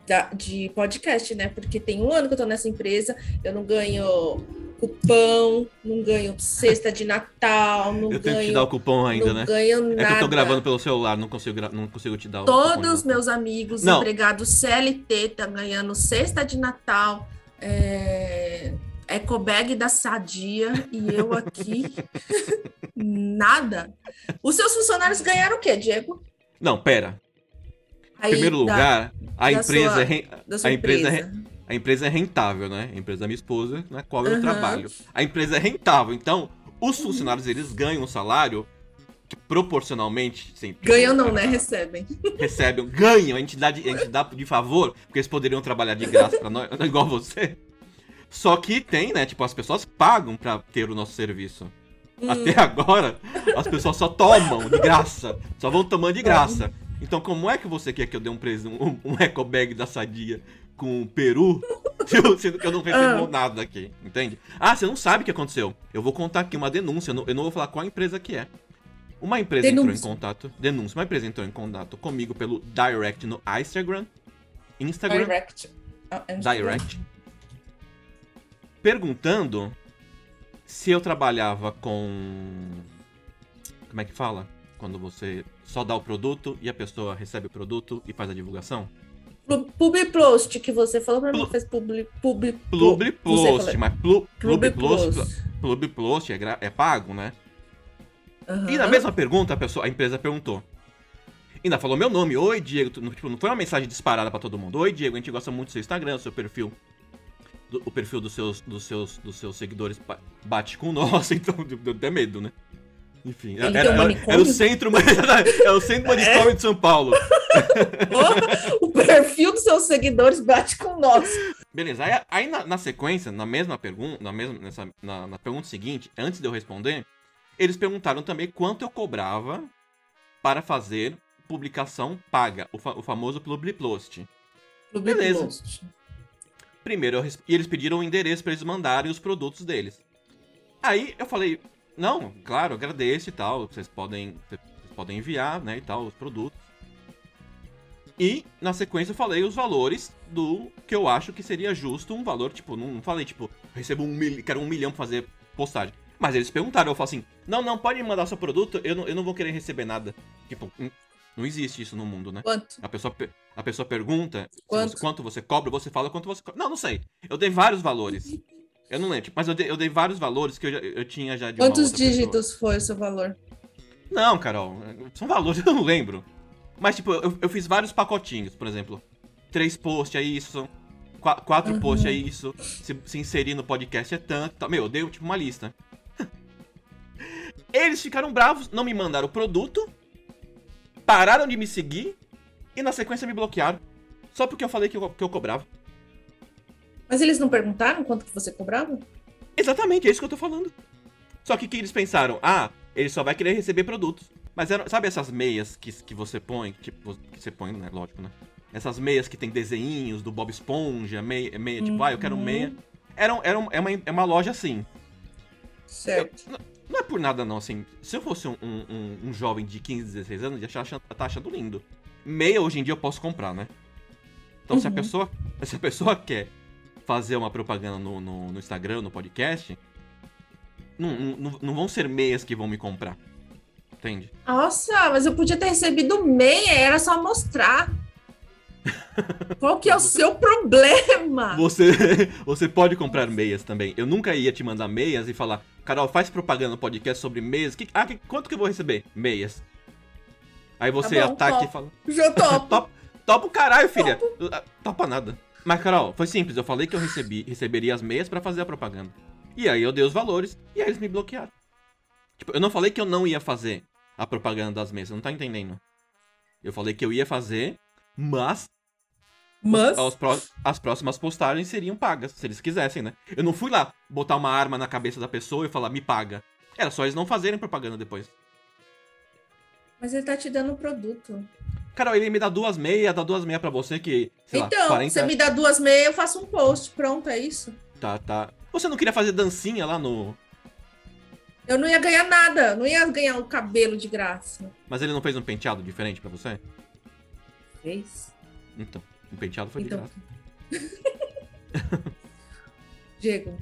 Da- 0.08 0.30
de 0.34 0.70
podcast, 0.76 1.34
né? 1.34 1.48
Porque 1.54 1.80
tem 1.80 2.02
um 2.02 2.12
ano 2.12 2.28
que 2.28 2.34
eu 2.34 2.38
tô 2.38 2.46
nessa 2.46 2.70
empresa, 2.70 3.16
eu 3.44 3.52
não 3.54 3.64
ganho 3.64 4.38
cupom, 4.80 5.66
não 5.84 6.04
ganho 6.04 6.36
cesta 6.38 6.92
de 6.92 7.06
Natal, 7.06 7.92
não 7.94 8.12
Eu 8.12 8.20
tenho 8.20 8.36
que 8.36 8.42
te 8.42 8.46
ganho. 8.46 8.54
dar 8.54 8.64
o 8.64 8.68
cupom 8.68 9.06
ainda, 9.08 9.28
não 9.28 9.34
né? 9.34 9.46
ganho 9.46 9.82
nada. 9.96 10.02
É 10.02 10.06
que 10.06 10.14
eu 10.14 10.20
tô 10.20 10.28
gravando 10.28 10.62
pelo 10.62 10.78
celular, 10.78 11.18
não 11.18 11.28
consigo, 11.30 11.60
não 11.72 11.88
consigo 11.88 12.16
te 12.18 12.28
dar 12.28 12.44
o 12.44 12.46
cupom 12.46 12.62
Todos 12.62 13.04
Natal. 13.04 13.06
meus 13.08 13.28
amigos, 13.28 13.82
Não. 13.84 13.98
empregados 14.00 14.50
CLT, 14.50 15.30
tá 15.30 15.48
ganhando 15.48 15.96
cesta 15.96 16.44
de 16.44 16.58
Natal, 16.58 17.28
é... 17.60 18.74
ecobag 19.08 19.74
da 19.76 19.90
Sadia, 19.90 20.72
e 20.92 21.16
eu 21.16 21.34
aqui, 21.34 21.92
nada. 22.96 23.92
Os 24.44 24.56
seus 24.56 24.74
funcionários 24.74 25.22
ganharam 25.22 25.58
o 25.58 25.60
quê, 25.60 25.76
Diego? 25.78 26.22
Não, 26.60 26.80
pera. 26.82 27.20
Em 28.22 28.26
Aí, 28.26 28.32
primeiro 28.32 28.56
da- 28.58 28.62
lugar, 28.62 29.14
a 29.38 29.46
da 29.46 29.52
empresa, 29.52 29.94
sua- 29.94 30.04
é 30.04 30.22
da 30.48 30.68
a 30.68 30.72
empresa 30.72 31.10
é 31.10 31.12
empresa. 31.20 31.44
a 31.68 31.76
empresa 31.76 32.06
é 32.06 32.10
rentável, 32.10 32.70
né? 32.70 32.90
A 32.94 32.98
empresa 32.98 33.20
da 33.22 33.28
minha 33.28 33.36
esposa, 33.36 33.84
na 33.90 34.02
qual 34.04 34.26
eu 34.26 34.34
Aham. 34.34 34.42
trabalho. 34.42 34.90
A 35.14 35.22
empresa 35.24 35.58
é 35.58 35.60
rentável, 35.60 36.14
então 36.14 36.50
os 36.80 37.00
funcionários 37.00 37.48
eles 37.48 37.72
ganham 37.74 38.04
um 38.04 38.08
salário 38.08 38.66
que 39.28 39.36
proporcionalmente, 39.36 40.54
sim, 40.56 40.76
Ganham 40.84 41.14
não, 41.14 41.32
né? 41.32 41.46
Recebem. 41.48 42.06
recebem, 42.40 42.88
ganham, 42.88 43.36
a 43.36 43.40
gente 43.40 43.58
dá 43.58 43.72
de, 43.72 43.90
a 43.90 44.06
dá 44.06 44.24
de 44.24 44.46
favor, 44.46 44.94
porque 45.08 45.18
eles 45.20 45.28
poderiam 45.28 45.62
trabalhar 45.62 45.96
de 45.96 46.06
graça 46.06 46.38
pra 46.38 46.50
nós, 46.50 46.70
igual 46.82 47.08
você. 47.08 47.58
Só 48.30 48.58
que 48.58 48.82
tem, 48.82 49.14
né? 49.14 49.26
Tipo, 49.26 49.44
as 49.44 49.54
pessoas 49.54 49.84
pagam 49.86 50.36
pra 50.36 50.60
ter 50.72 50.90
o 50.90 50.96
nosso 50.96 51.14
serviço. 51.14 51.72
Hum. 52.22 52.30
Até 52.30 52.60
agora, 52.60 53.18
as 53.58 53.68
pessoas 53.68 53.96
só 53.98 54.08
tomam 54.08 54.70
de 54.70 54.78
graça. 54.80 55.38
Só 55.58 55.70
vão 55.70 55.84
tomando 55.84 56.14
de 56.16 56.22
graça. 56.22 56.72
Então, 57.02 57.20
como 57.22 57.50
é 57.50 57.58
que 57.58 57.68
você 57.68 57.92
quer 57.94 58.08
que 58.08 58.16
eu 58.16 58.20
dê 58.20 58.30
um 58.30 58.38
presente, 58.38 58.82
um, 58.82 59.00
um 59.04 59.16
eco 59.20 59.44
bag 59.44 59.74
da 59.74 59.86
Sadia 59.86 60.42
com 60.78 61.06
peru, 61.08 61.62
se 62.08 62.16
eu- 62.18 62.38
sendo 62.38 62.58
que 62.58 62.66
eu 62.68 62.72
não 62.72 62.82
recebo 62.82 63.26
Ah. 63.26 63.28
nada 63.28 63.62
aqui, 63.62 63.92
entende? 64.04 64.40
Ah, 64.60 64.76
você 64.76 64.86
não 64.86 64.96
sabe 64.96 65.22
o 65.22 65.26
que 65.26 65.32
aconteceu. 65.32 65.76
Eu 65.94 66.02
vou 66.02 66.14
contar 66.14 66.42
aqui 66.42 66.56
uma 66.58 66.70
denúncia, 66.70 67.12
eu 67.12 67.16
não, 67.16 67.24
eu 67.28 67.36
não 67.36 67.44
vou 67.44 67.52
falar 67.52 67.68
qual 67.68 67.86
empresa 67.86 68.20
que 68.20 68.36
é. 68.36 68.48
Uma 69.22 69.40
empresa 69.40 69.68
entrou 69.68 69.86
em 69.86 69.88
Denúncia. 69.88 70.10
contato, 70.10 70.52
denúncia, 70.60 70.98
uma 70.98 71.04
empresa 71.06 71.26
entrou 71.26 71.46
em 71.48 71.52
contato 71.52 71.96
comigo 71.98 72.36
pelo 72.36 72.60
direct 72.62 73.26
no 73.26 73.42
Instagram, 73.46 74.06
Instagram, 74.80 75.20
Direct. 75.24 75.70
Ah, 76.12 76.24
direct, 76.34 77.00
perguntando 78.82 79.76
se 80.66 80.92
eu 80.92 81.00
trabalhava 81.02 81.72
com. 81.72 82.72
Como 83.90 84.02
é 84.02 84.06
que 84.06 84.14
fala? 84.14 84.48
Quando 84.78 85.00
você 85.00 85.46
só 85.66 85.84
dá 85.84 85.94
o 85.96 86.00
produto 86.02 86.58
e 86.62 86.70
a 86.70 86.74
pessoa 86.74 87.14
recebe 87.16 87.48
o 87.48 87.50
produto 87.50 88.02
e 88.08 88.14
faz 88.14 88.30
a 88.30 88.34
divulgação? 88.34 88.88
Pu- 89.48 89.66
Publipost, 89.78 90.60
que 90.60 90.72
você 90.72 91.00
falou 91.02 91.20
pra 91.22 91.32
mim 91.32 91.46
fez 91.52 91.64
publi, 91.66 92.08
publi, 92.22 92.54
Publipost, 92.54 93.78
mas 93.78 93.94
Publipost, 94.40 95.44
Publipost. 95.62 96.32
É, 96.32 96.58
é 96.62 96.70
pago, 96.70 97.14
né? 97.14 97.34
Aham. 98.48 98.72
E 98.72 98.78
na 98.78 98.88
mesma 98.88 99.12
pergunta, 99.12 99.54
a, 99.54 99.58
pessoa, 99.58 99.86
a 99.86 99.90
empresa 99.90 100.18
perguntou. 100.18 100.64
Ainda 101.64 101.80
falou 101.80 101.98
meu 101.98 102.10
nome. 102.10 102.38
Oi, 102.38 102.62
Diego. 102.62 102.90
Tipo, 102.90 103.28
não 103.30 103.38
foi 103.38 103.50
uma 103.50 103.56
mensagem 103.56 103.88
disparada 103.88 104.30
pra 104.30 104.40
todo 104.40 104.58
mundo. 104.58 104.78
Oi, 104.80 104.92
Diego, 104.92 105.16
a 105.16 105.20
gente 105.20 105.32
gosta 105.32 105.50
muito 105.52 105.70
do 105.70 105.72
seu 105.72 105.80
Instagram, 105.80 106.16
do 106.16 106.22
seu 106.22 106.32
perfil. 106.32 106.72
Do- 107.72 107.82
o 107.86 107.92
perfil 107.92 108.22
dos 108.22 108.34
seus, 108.34 108.62
dos, 108.62 108.84
seus, 108.84 109.18
dos 109.18 109.36
seus 109.38 109.56
seguidores 109.56 110.00
ba- 110.08 110.20
bate 110.46 110.78
com 110.78 110.90
o 110.90 110.94
nosso, 110.94 111.34
então 111.36 111.56
deu 111.64 111.94
até 111.94 112.10
medo, 112.12 112.40
né? 112.40 112.52
Enfim, 113.26 113.56
Ele 113.56 113.76
era, 113.78 113.90
tem 113.90 114.00
um 114.00 114.04
era- 114.04 114.24
era 114.34 114.42
o 114.42 114.46
centro, 114.46 114.92
é 115.66 115.72
o 115.72 115.82
centro 115.82 116.08
manicômio 116.10 116.54
de 116.56 116.62
São 116.62 116.76
Paulo. 116.76 117.12
o 118.82 118.92
perfil 118.92 119.52
dos 119.52 119.64
seus 119.64 119.84
seguidores 119.84 120.40
bate 120.40 120.78
com 120.78 120.90
o 120.96 121.00
nosso. 121.00 121.32
Beleza, 121.74 122.04
aí, 122.06 122.22
aí 122.30 122.48
na, 122.48 122.66
na 122.66 122.78
sequência, 122.78 123.32
na 123.32 123.46
mesma 123.46 123.78
pergunta, 123.78 124.24
na 124.24 124.32
mesma, 124.32 124.60
nessa, 124.60 124.88
na, 125.02 125.26
na 125.28 125.40
pergunta 125.40 125.68
seguinte, 125.68 126.12
antes 126.18 126.40
de 126.40 126.48
eu 126.48 126.52
responder, 126.52 127.06
eles 127.58 127.76
perguntaram 127.76 128.22
também 128.22 128.48
quanto 128.48 128.84
eu 128.84 128.90
cobrava 128.90 129.64
para 130.44 130.62
fazer 130.62 131.18
publicação 131.48 132.20
paga, 132.32 132.68
o, 132.72 132.78
fa- 132.78 132.94
o 132.94 133.02
famoso 133.02 133.42
Publipost. 133.42 134.24
Beleza. 134.94 135.50
Primeiro, 136.84 137.18
eu 137.18 137.26
e 137.48 137.56
eles 137.56 137.66
pediram 137.68 138.00
o 138.00 138.04
endereço 138.04 138.44
para 138.44 138.54
eles 138.54 138.64
mandarem 138.64 139.10
os 139.12 139.18
produtos 139.20 139.66
deles. 139.66 140.00
Aí 140.82 141.16
eu 141.18 141.26
falei, 141.26 141.60
não, 141.98 142.32
claro, 142.44 142.74
agradeço 142.76 143.30
e 143.30 143.32
tal, 143.32 143.68
vocês 143.68 143.88
podem, 143.88 144.36
vocês 144.48 144.62
podem 144.96 145.18
enviar, 145.18 145.62
né, 145.62 145.78
e 145.78 145.82
tal, 145.82 146.06
os 146.06 146.14
produtos. 146.14 146.58
E, 148.18 148.46
na 148.62 148.72
sequência, 148.72 149.12
eu 149.12 149.16
falei 149.16 149.44
os 149.44 149.56
valores 149.56 150.14
do 150.32 150.72
que 150.88 150.96
eu 150.96 151.08
acho 151.08 151.34
que 151.34 151.44
seria 151.44 151.76
justo 151.76 152.14
um 152.14 152.24
valor, 152.24 152.52
tipo, 152.54 152.78
não, 152.78 153.02
falei, 153.02 153.26
tipo, 153.26 153.50
recebo 153.74 154.04
um 154.04 154.08
milhão, 154.08 154.42
quero 154.42 154.60
um 154.62 154.68
milhão 154.68 154.90
pra 154.92 154.98
fazer 155.06 155.28
postagem. 155.56 155.94
Mas 156.18 156.34
eles 156.34 156.50
perguntaram, 156.50 156.92
eu 156.92 156.96
falei 156.96 157.20
assim, 157.20 157.26
não, 157.46 157.62
não, 157.62 157.78
pode 157.78 158.02
me 158.02 158.08
mandar 158.08 158.26
seu 158.26 158.38
produto, 158.38 158.80
eu 158.86 158.96
não, 158.96 159.06
eu 159.08 159.14
não 159.16 159.24
vou 159.24 159.34
querer 159.34 159.52
receber 159.52 159.84
nada. 159.84 160.16
Tipo, 160.48 160.72
hum, 160.80 160.90
não 161.36 161.46
existe 161.46 161.82
isso 161.82 161.98
no 161.98 162.06
mundo, 162.06 162.32
né? 162.32 162.42
Quanto? 162.42 162.78
A 162.82 162.88
pessoa, 162.88 163.14
pe- 163.14 163.30
a 163.54 163.62
pessoa 163.62 163.86
pergunta 163.86 164.50
Quanto? 164.66 164.92
você- 164.92 164.98
quanto 165.02 165.22
você 165.22 165.42
cobra, 165.42 165.70
você 165.70 165.90
fala 165.90 166.10
quanto 166.10 166.28
você 166.30 166.42
cobra. 166.42 166.58
Não, 166.58 166.70
não 166.70 166.78
sei. 166.78 167.02
Eu 167.30 167.38
dei 167.38 167.50
vários 167.50 167.82
valores. 167.82 168.40
Eu 168.90 169.00
não 169.00 169.10
lembro, 169.10 169.32
mas 169.36 169.48
eu 169.48 169.54
dei, 169.56 169.70
eu 169.70 169.76
dei 169.78 169.90
vários 169.90 170.20
valores 170.20 170.58
que 170.58 170.68
eu, 170.68 170.72
já, 170.72 170.78
eu 170.80 171.06
tinha 171.06 171.38
já 171.38 171.50
de 171.52 171.60
uma 171.60 171.68
Quantos 171.68 171.86
outra 171.86 171.98
pessoa. 171.98 172.12
dígitos 172.12 172.54
foi 172.54 172.78
o 172.78 172.82
seu 172.82 172.96
valor? 172.96 173.36
Não, 174.12 174.38
Carol, 174.38 174.78
são 175.16 175.28
valores, 175.28 175.62
eu 175.66 175.74
não 175.74 175.84
lembro. 175.84 176.24
Mas, 176.80 176.96
tipo, 176.96 177.12
eu, 177.14 177.38
eu 177.42 177.50
fiz 177.50 177.66
vários 177.68 177.92
pacotinhos, 177.92 178.56
por 178.56 178.68
exemplo. 178.68 179.02
Três 179.52 179.76
posts 179.76 180.20
é 180.20 180.24
isso, 180.24 180.68
qua- 181.20 181.36
quatro 181.42 181.74
Uhum. 181.74 181.80
posts 181.80 182.06
é 182.06 182.12
isso, 182.12 182.54
se, 182.60 182.96
se 183.06 183.18
inserir 183.18 183.54
no 183.56 183.64
podcast 183.64 184.14
é 184.14 184.18
tanto. 184.18 184.56
tal. 184.56 184.70
Meu, 184.70 184.84
eu 184.84 184.90
dei, 184.90 185.06
tipo, 185.10 185.26
uma 185.26 185.36
lista. 185.38 185.74
Eles 187.74 188.02
ficaram 188.02 188.32
bravos, 188.32 188.70
não 188.70 188.84
me 188.84 188.94
mandaram 188.94 189.28
o 189.28 189.32
produto, 189.32 189.88
pararam 191.06 191.48
de 191.48 191.58
me 191.58 191.66
seguir 191.68 192.16
e 192.76 192.82
na 192.84 192.92
sequência 192.92 193.26
me 193.28 193.34
bloquearam. 193.34 193.80
Só 194.34 194.46
porque 194.46 194.64
eu 194.64 194.70
falei 194.70 194.90
que 194.90 194.98
eu, 194.98 195.10
que 195.10 195.24
eu 195.24 195.30
cobrava. 195.30 195.66
Mas 197.08 197.22
eles 197.22 197.40
não 197.40 197.50
perguntaram 197.50 198.04
quanto 198.04 198.26
que 198.26 198.34
você 198.34 198.52
cobrava? 198.52 199.00
Exatamente, 199.56 200.08
é 200.08 200.12
isso 200.12 200.20
que 200.20 200.26
eu 200.26 200.30
tô 200.30 200.38
falando. 200.38 200.72
Só 201.44 201.56
que 201.56 201.66
o 201.66 201.70
que 201.70 201.78
eles 201.78 201.92
pensaram? 201.92 202.40
Ah, 202.42 202.70
ele 202.96 203.10
só 203.10 203.24
vai 203.24 203.36
querer 203.36 203.54
receber 203.54 203.84
produtos. 203.84 204.30
Mas 204.56 204.72
eram, 204.72 204.88
sabe 204.88 205.08
essas 205.08 205.30
meias 205.30 205.76
que, 205.76 205.92
que 205.92 206.16
você 206.16 206.40
põe? 206.40 206.72
Tipo, 206.82 207.16
que 207.32 207.42
você 207.42 207.52
põe, 207.52 207.72
né? 207.74 207.90
Lógico, 207.92 208.22
né? 208.22 208.32
Essas 208.74 208.98
meias 209.00 209.28
que 209.28 209.38
tem 209.38 209.50
desenhinhos 209.50 210.22
do 210.22 210.32
Bob 210.32 210.50
Esponja, 210.50 211.22
meia, 211.22 211.58
meia 211.60 211.82
tipo, 211.82 212.02
ah, 212.04 212.12
eu 212.12 212.18
quero 212.18 212.36
Uhum. 212.36 212.44
meia. 212.44 212.74
Era, 213.16 213.40
era 213.44 213.60
é, 213.72 213.80
uma, 213.80 213.92
é 213.92 214.12
uma 214.12 214.24
loja 214.24 214.52
assim. 214.52 214.86
Certo. 215.88 216.46
Não 216.90 217.00
é 217.00 217.04
por 217.04 217.20
nada 217.20 217.46
não, 217.46 217.58
assim. 217.58 217.86
Se 218.02 218.18
eu 218.18 218.22
fosse 218.22 218.48
um, 218.48 218.56
um, 218.62 219.18
um- 219.26 219.34
jovem 219.34 219.66
de 219.66 219.80
15, 219.80 220.14
16 220.14 220.44
anos, 220.44 220.62
ia 220.62 220.82
achar, 220.82 221.00
tá 221.00 221.26
achando 221.26 221.50
lindo. 221.50 221.82
Meia 222.26 222.62
hoje 222.62 222.80
em 222.80 222.84
dia 222.84 222.92
eu 222.94 222.98
posso 222.98 223.22
comprar, 223.22 223.54
né? 223.54 223.68
Então 224.64 224.80
se 224.80 224.88
a 224.88 224.90
Uhum. 224.90 224.96
pessoa. 224.96 225.30
Se 225.64 225.76
a 225.76 225.80
pessoa 225.80 226.16
quer 226.16 226.48
fazer 227.06 227.36
uma 227.36 227.50
propaganda 227.50 228.00
no, 228.00 228.20
no, 228.20 228.52
no 228.52 228.60
Instagram, 228.60 229.02
no 229.02 229.12
podcast, 229.12 229.78
não, 230.98 231.12
não, 231.12 231.60
não 231.62 231.76
vão 231.76 231.88
ser 231.88 232.08
meias 232.10 232.44
que 232.44 232.56
vão 232.56 232.68
me 232.68 232.78
comprar. 232.78 233.18
Entende? 233.94 234.32
Nossa, 234.46 235.10
mas 235.10 235.26
eu 235.26 235.34
podia 235.36 235.58
ter 235.58 235.66
recebido 235.68 236.24
meia, 236.26 236.72
era 236.72 237.00
só 237.00 237.22
mostrar. 237.22 237.90
Qual 239.60 239.80
que 239.80 239.90
é 239.90 239.96
o 239.96 240.00
seu 240.00 240.36
problema? 240.36 241.56
Você, 241.58 241.92
você 242.46 242.68
pode 242.70 242.96
comprar 242.96 243.28
meias 243.28 243.64
também. 243.64 243.94
Eu 243.98 244.06
nunca 244.06 244.36
ia 244.36 244.52
te 244.52 244.64
mandar 244.64 244.88
meias 244.88 245.28
e 245.28 245.34
falar, 245.34 245.64
Carol, 245.84 246.08
faz 246.08 246.30
propaganda 246.30 246.72
no 246.72 246.78
podcast 246.78 247.20
sobre 247.20 247.42
meias. 247.42 247.74
Que, 247.76 247.88
ah, 247.94 248.06
que, 248.06 248.18
quanto 248.28 248.48
que 248.48 248.54
eu 248.54 248.60
vou 248.60 248.68
receber? 248.68 249.04
Meias. 249.16 249.64
Aí 250.80 250.92
você 250.92 251.16
Tá 251.20 251.28
bom, 251.28 251.34
ataca 251.34 251.58
topo. 251.58 251.66
e 251.66 251.72
fala. 251.72 251.92
Já 252.10 252.32
topo. 252.34 252.68
Top, 252.68 252.92
topa 253.26 253.48
o 253.48 253.50
caralho, 253.50 253.90
filha. 253.90 254.20
Ah, 254.52 254.64
Topa 254.84 255.08
nada. 255.08 255.38
Mas, 255.66 255.82
Carol, 255.82 256.14
foi 256.14 256.28
simples. 256.28 256.56
Eu 256.56 256.64
falei 256.64 256.86
que 256.86 256.96
eu 256.96 257.00
recebi, 257.00 257.42
receberia 257.44 257.96
as 257.96 258.02
meias 258.02 258.30
pra 258.30 258.40
fazer 258.40 258.62
a 258.62 258.66
propaganda. 258.66 259.12
E 259.58 259.68
aí 259.68 259.82
eu 259.82 259.92
dei 259.92 260.04
os 260.04 260.14
valores 260.14 260.58
e 260.76 260.82
aí 260.82 260.88
eles 260.88 261.00
me 261.00 261.08
bloquearam. 261.08 261.52
Tipo, 262.38 262.52
eu 262.54 262.60
não 262.60 262.70
falei 262.70 262.92
que 262.92 263.02
eu 263.02 263.06
não 263.06 263.26
ia 263.26 263.40
fazer 263.40 263.84
a 264.18 264.28
propaganda 264.28 264.74
das 264.74 264.92
meias. 264.92 265.08
Você 265.08 265.16
não 265.16 265.22
tá 265.22 265.32
entendendo. 265.32 265.80
Eu 266.64 266.72
falei 266.72 266.94
que 266.94 267.04
eu 267.04 267.12
ia 267.12 267.26
fazer, 267.26 267.80
mas 268.16 268.66
Mas. 269.64 269.98
as 270.64 270.78
próximas 270.78 271.18
postagens 271.18 271.68
seriam 271.68 271.96
pagas, 271.96 272.34
se 272.34 272.46
eles 272.46 272.62
quisessem, 272.62 273.02
né? 273.02 273.14
Eu 273.36 273.44
não 273.44 273.54
fui 273.54 273.72
lá 273.72 273.92
botar 274.08 274.36
uma 274.36 274.52
arma 274.52 274.78
na 274.78 274.88
cabeça 274.88 275.20
da 275.20 275.28
pessoa 275.28 275.66
e 275.66 275.70
falar, 275.70 275.90
me 275.90 276.02
paga. 276.02 276.44
Era 276.78 276.92
só 276.92 277.04
eles 277.04 277.16
não 277.16 277.26
fazerem 277.26 277.58
propaganda 277.58 277.98
depois. 277.98 278.30
Mas 280.06 280.14
ele 280.14 280.22
tá 280.22 280.38
te 280.38 280.52
dando 280.52 280.72
um 280.74 280.76
produto. 280.76 281.44
Carol, 281.96 282.16
ele 282.16 282.30
me 282.30 282.38
dá 282.38 282.48
duas 282.48 282.78
meias, 282.78 283.12
dá 283.12 283.24
duas 283.24 283.44
meias 283.44 283.60
pra 283.60 283.72
você 283.72 283.98
que, 283.98 284.32
sei 284.46 284.60
lá, 284.60 284.68
então, 284.68 284.88
40... 284.88 285.10
você 285.10 285.24
me 285.24 285.36
dá 285.36 285.50
duas 285.50 285.80
meias, 285.80 286.06
eu 286.06 286.14
faço 286.14 286.40
um 286.42 286.46
post. 286.46 286.92
Pronto, 286.92 287.28
é 287.28 287.40
isso. 287.40 287.74
Tá, 288.00 288.20
tá. 288.20 288.52
Você 288.72 288.88
não 288.88 288.98
queria 288.98 289.12
fazer 289.12 289.32
dancinha 289.32 289.84
lá 289.84 289.98
no... 289.98 290.38
Eu 291.68 291.80
não 291.80 291.90
ia 291.90 291.98
ganhar 291.98 292.26
nada. 292.26 292.76
Não 292.76 292.86
ia 292.86 293.04
ganhar 293.08 293.40
o 293.40 293.46
cabelo 293.46 293.98
de 293.98 294.08
graça. 294.08 294.72
Mas 294.88 295.02
ele 295.02 295.12
não 295.12 295.24
fez 295.24 295.36
um 295.36 295.42
penteado 295.42 295.82
diferente 295.82 296.22
pra 296.22 296.30
você? 296.30 296.60
Fez. 297.82 298.32
Então, 298.78 299.02
um 299.34 299.38
penteado 299.38 299.72
foi 299.72 299.82
de 299.82 299.88
Então. 299.88 300.08
graça. 300.70 300.92
Diego. 303.20 303.58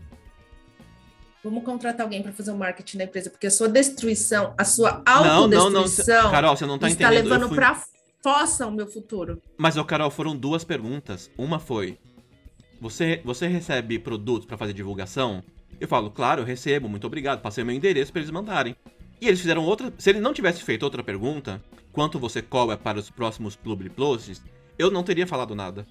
Vamos 1.43 1.63
contratar 1.63 2.01
alguém 2.06 2.23
para 2.23 2.32
fazer 2.32 2.51
o 2.51 2.58
marketing 2.58 2.97
da 2.99 3.03
empresa, 3.03 3.29
porque 3.29 3.47
a 3.47 3.51
sua 3.51 3.67
destruição, 3.67 4.53
a 4.58 4.63
sua 4.63 5.03
Não, 5.06 5.47
não, 5.47 5.69
não. 5.69 5.82
autodestruição 5.82 6.32
Carol, 6.32 6.56
você 6.56 6.65
não 6.65 6.79
tá 6.79 6.88
está 6.88 7.06
entendendo. 7.08 7.25
Eu 7.25 7.32
levando 7.34 7.47
fui- 7.49 7.58
pra 7.58 7.84
fossa 8.23 8.65
o 8.65 8.71
meu 8.71 8.88
futuro. 8.88 9.41
Mas, 9.58 9.75
ô, 9.75 9.84
Carol, 9.84 10.10
foram 10.10 10.36
duas 10.38 10.63
perguntas. 10.63 11.29
Uma 11.38 11.60
foi: 11.60 11.97
Você, 12.79 13.21
você 13.25 13.47
recebe 13.47 13.99
produtos 13.99 14.45
pra 14.45 14.58
fazer 14.58 14.73
divulgação? 14.73 15.43
Eu 15.79 15.88
falo, 15.88 16.10
claro, 16.12 16.41
eu 16.41 16.45
recebo, 16.45 16.88
muito 16.88 17.06
obrigado. 17.08 17.41
Passei 17.41 17.63
meu 17.63 17.75
endereço 17.75 18.12
pra 18.12 18.21
eles 18.21 18.32
mandarem. 18.32 18.75
E 19.19 19.27
eles 19.27 19.39
fizeram 19.41 19.63
outra. 19.65 19.91
Se 19.97 20.10
ele 20.10 20.19
não 20.19 20.34
tivesse 20.34 20.62
feito 20.63 20.84
outra 20.84 21.03
pergunta, 21.03 21.62
quanto 21.91 22.17
você 22.19 22.41
cobra 22.41 22.77
para 22.77 22.99
os 22.99 23.10
próximos 23.10 23.56
public 23.56 23.93
posts, 23.95 24.41
eu 24.77 24.89
não 24.91 25.03
teria 25.03 25.27
falado 25.27 25.56
nada. 25.56 25.86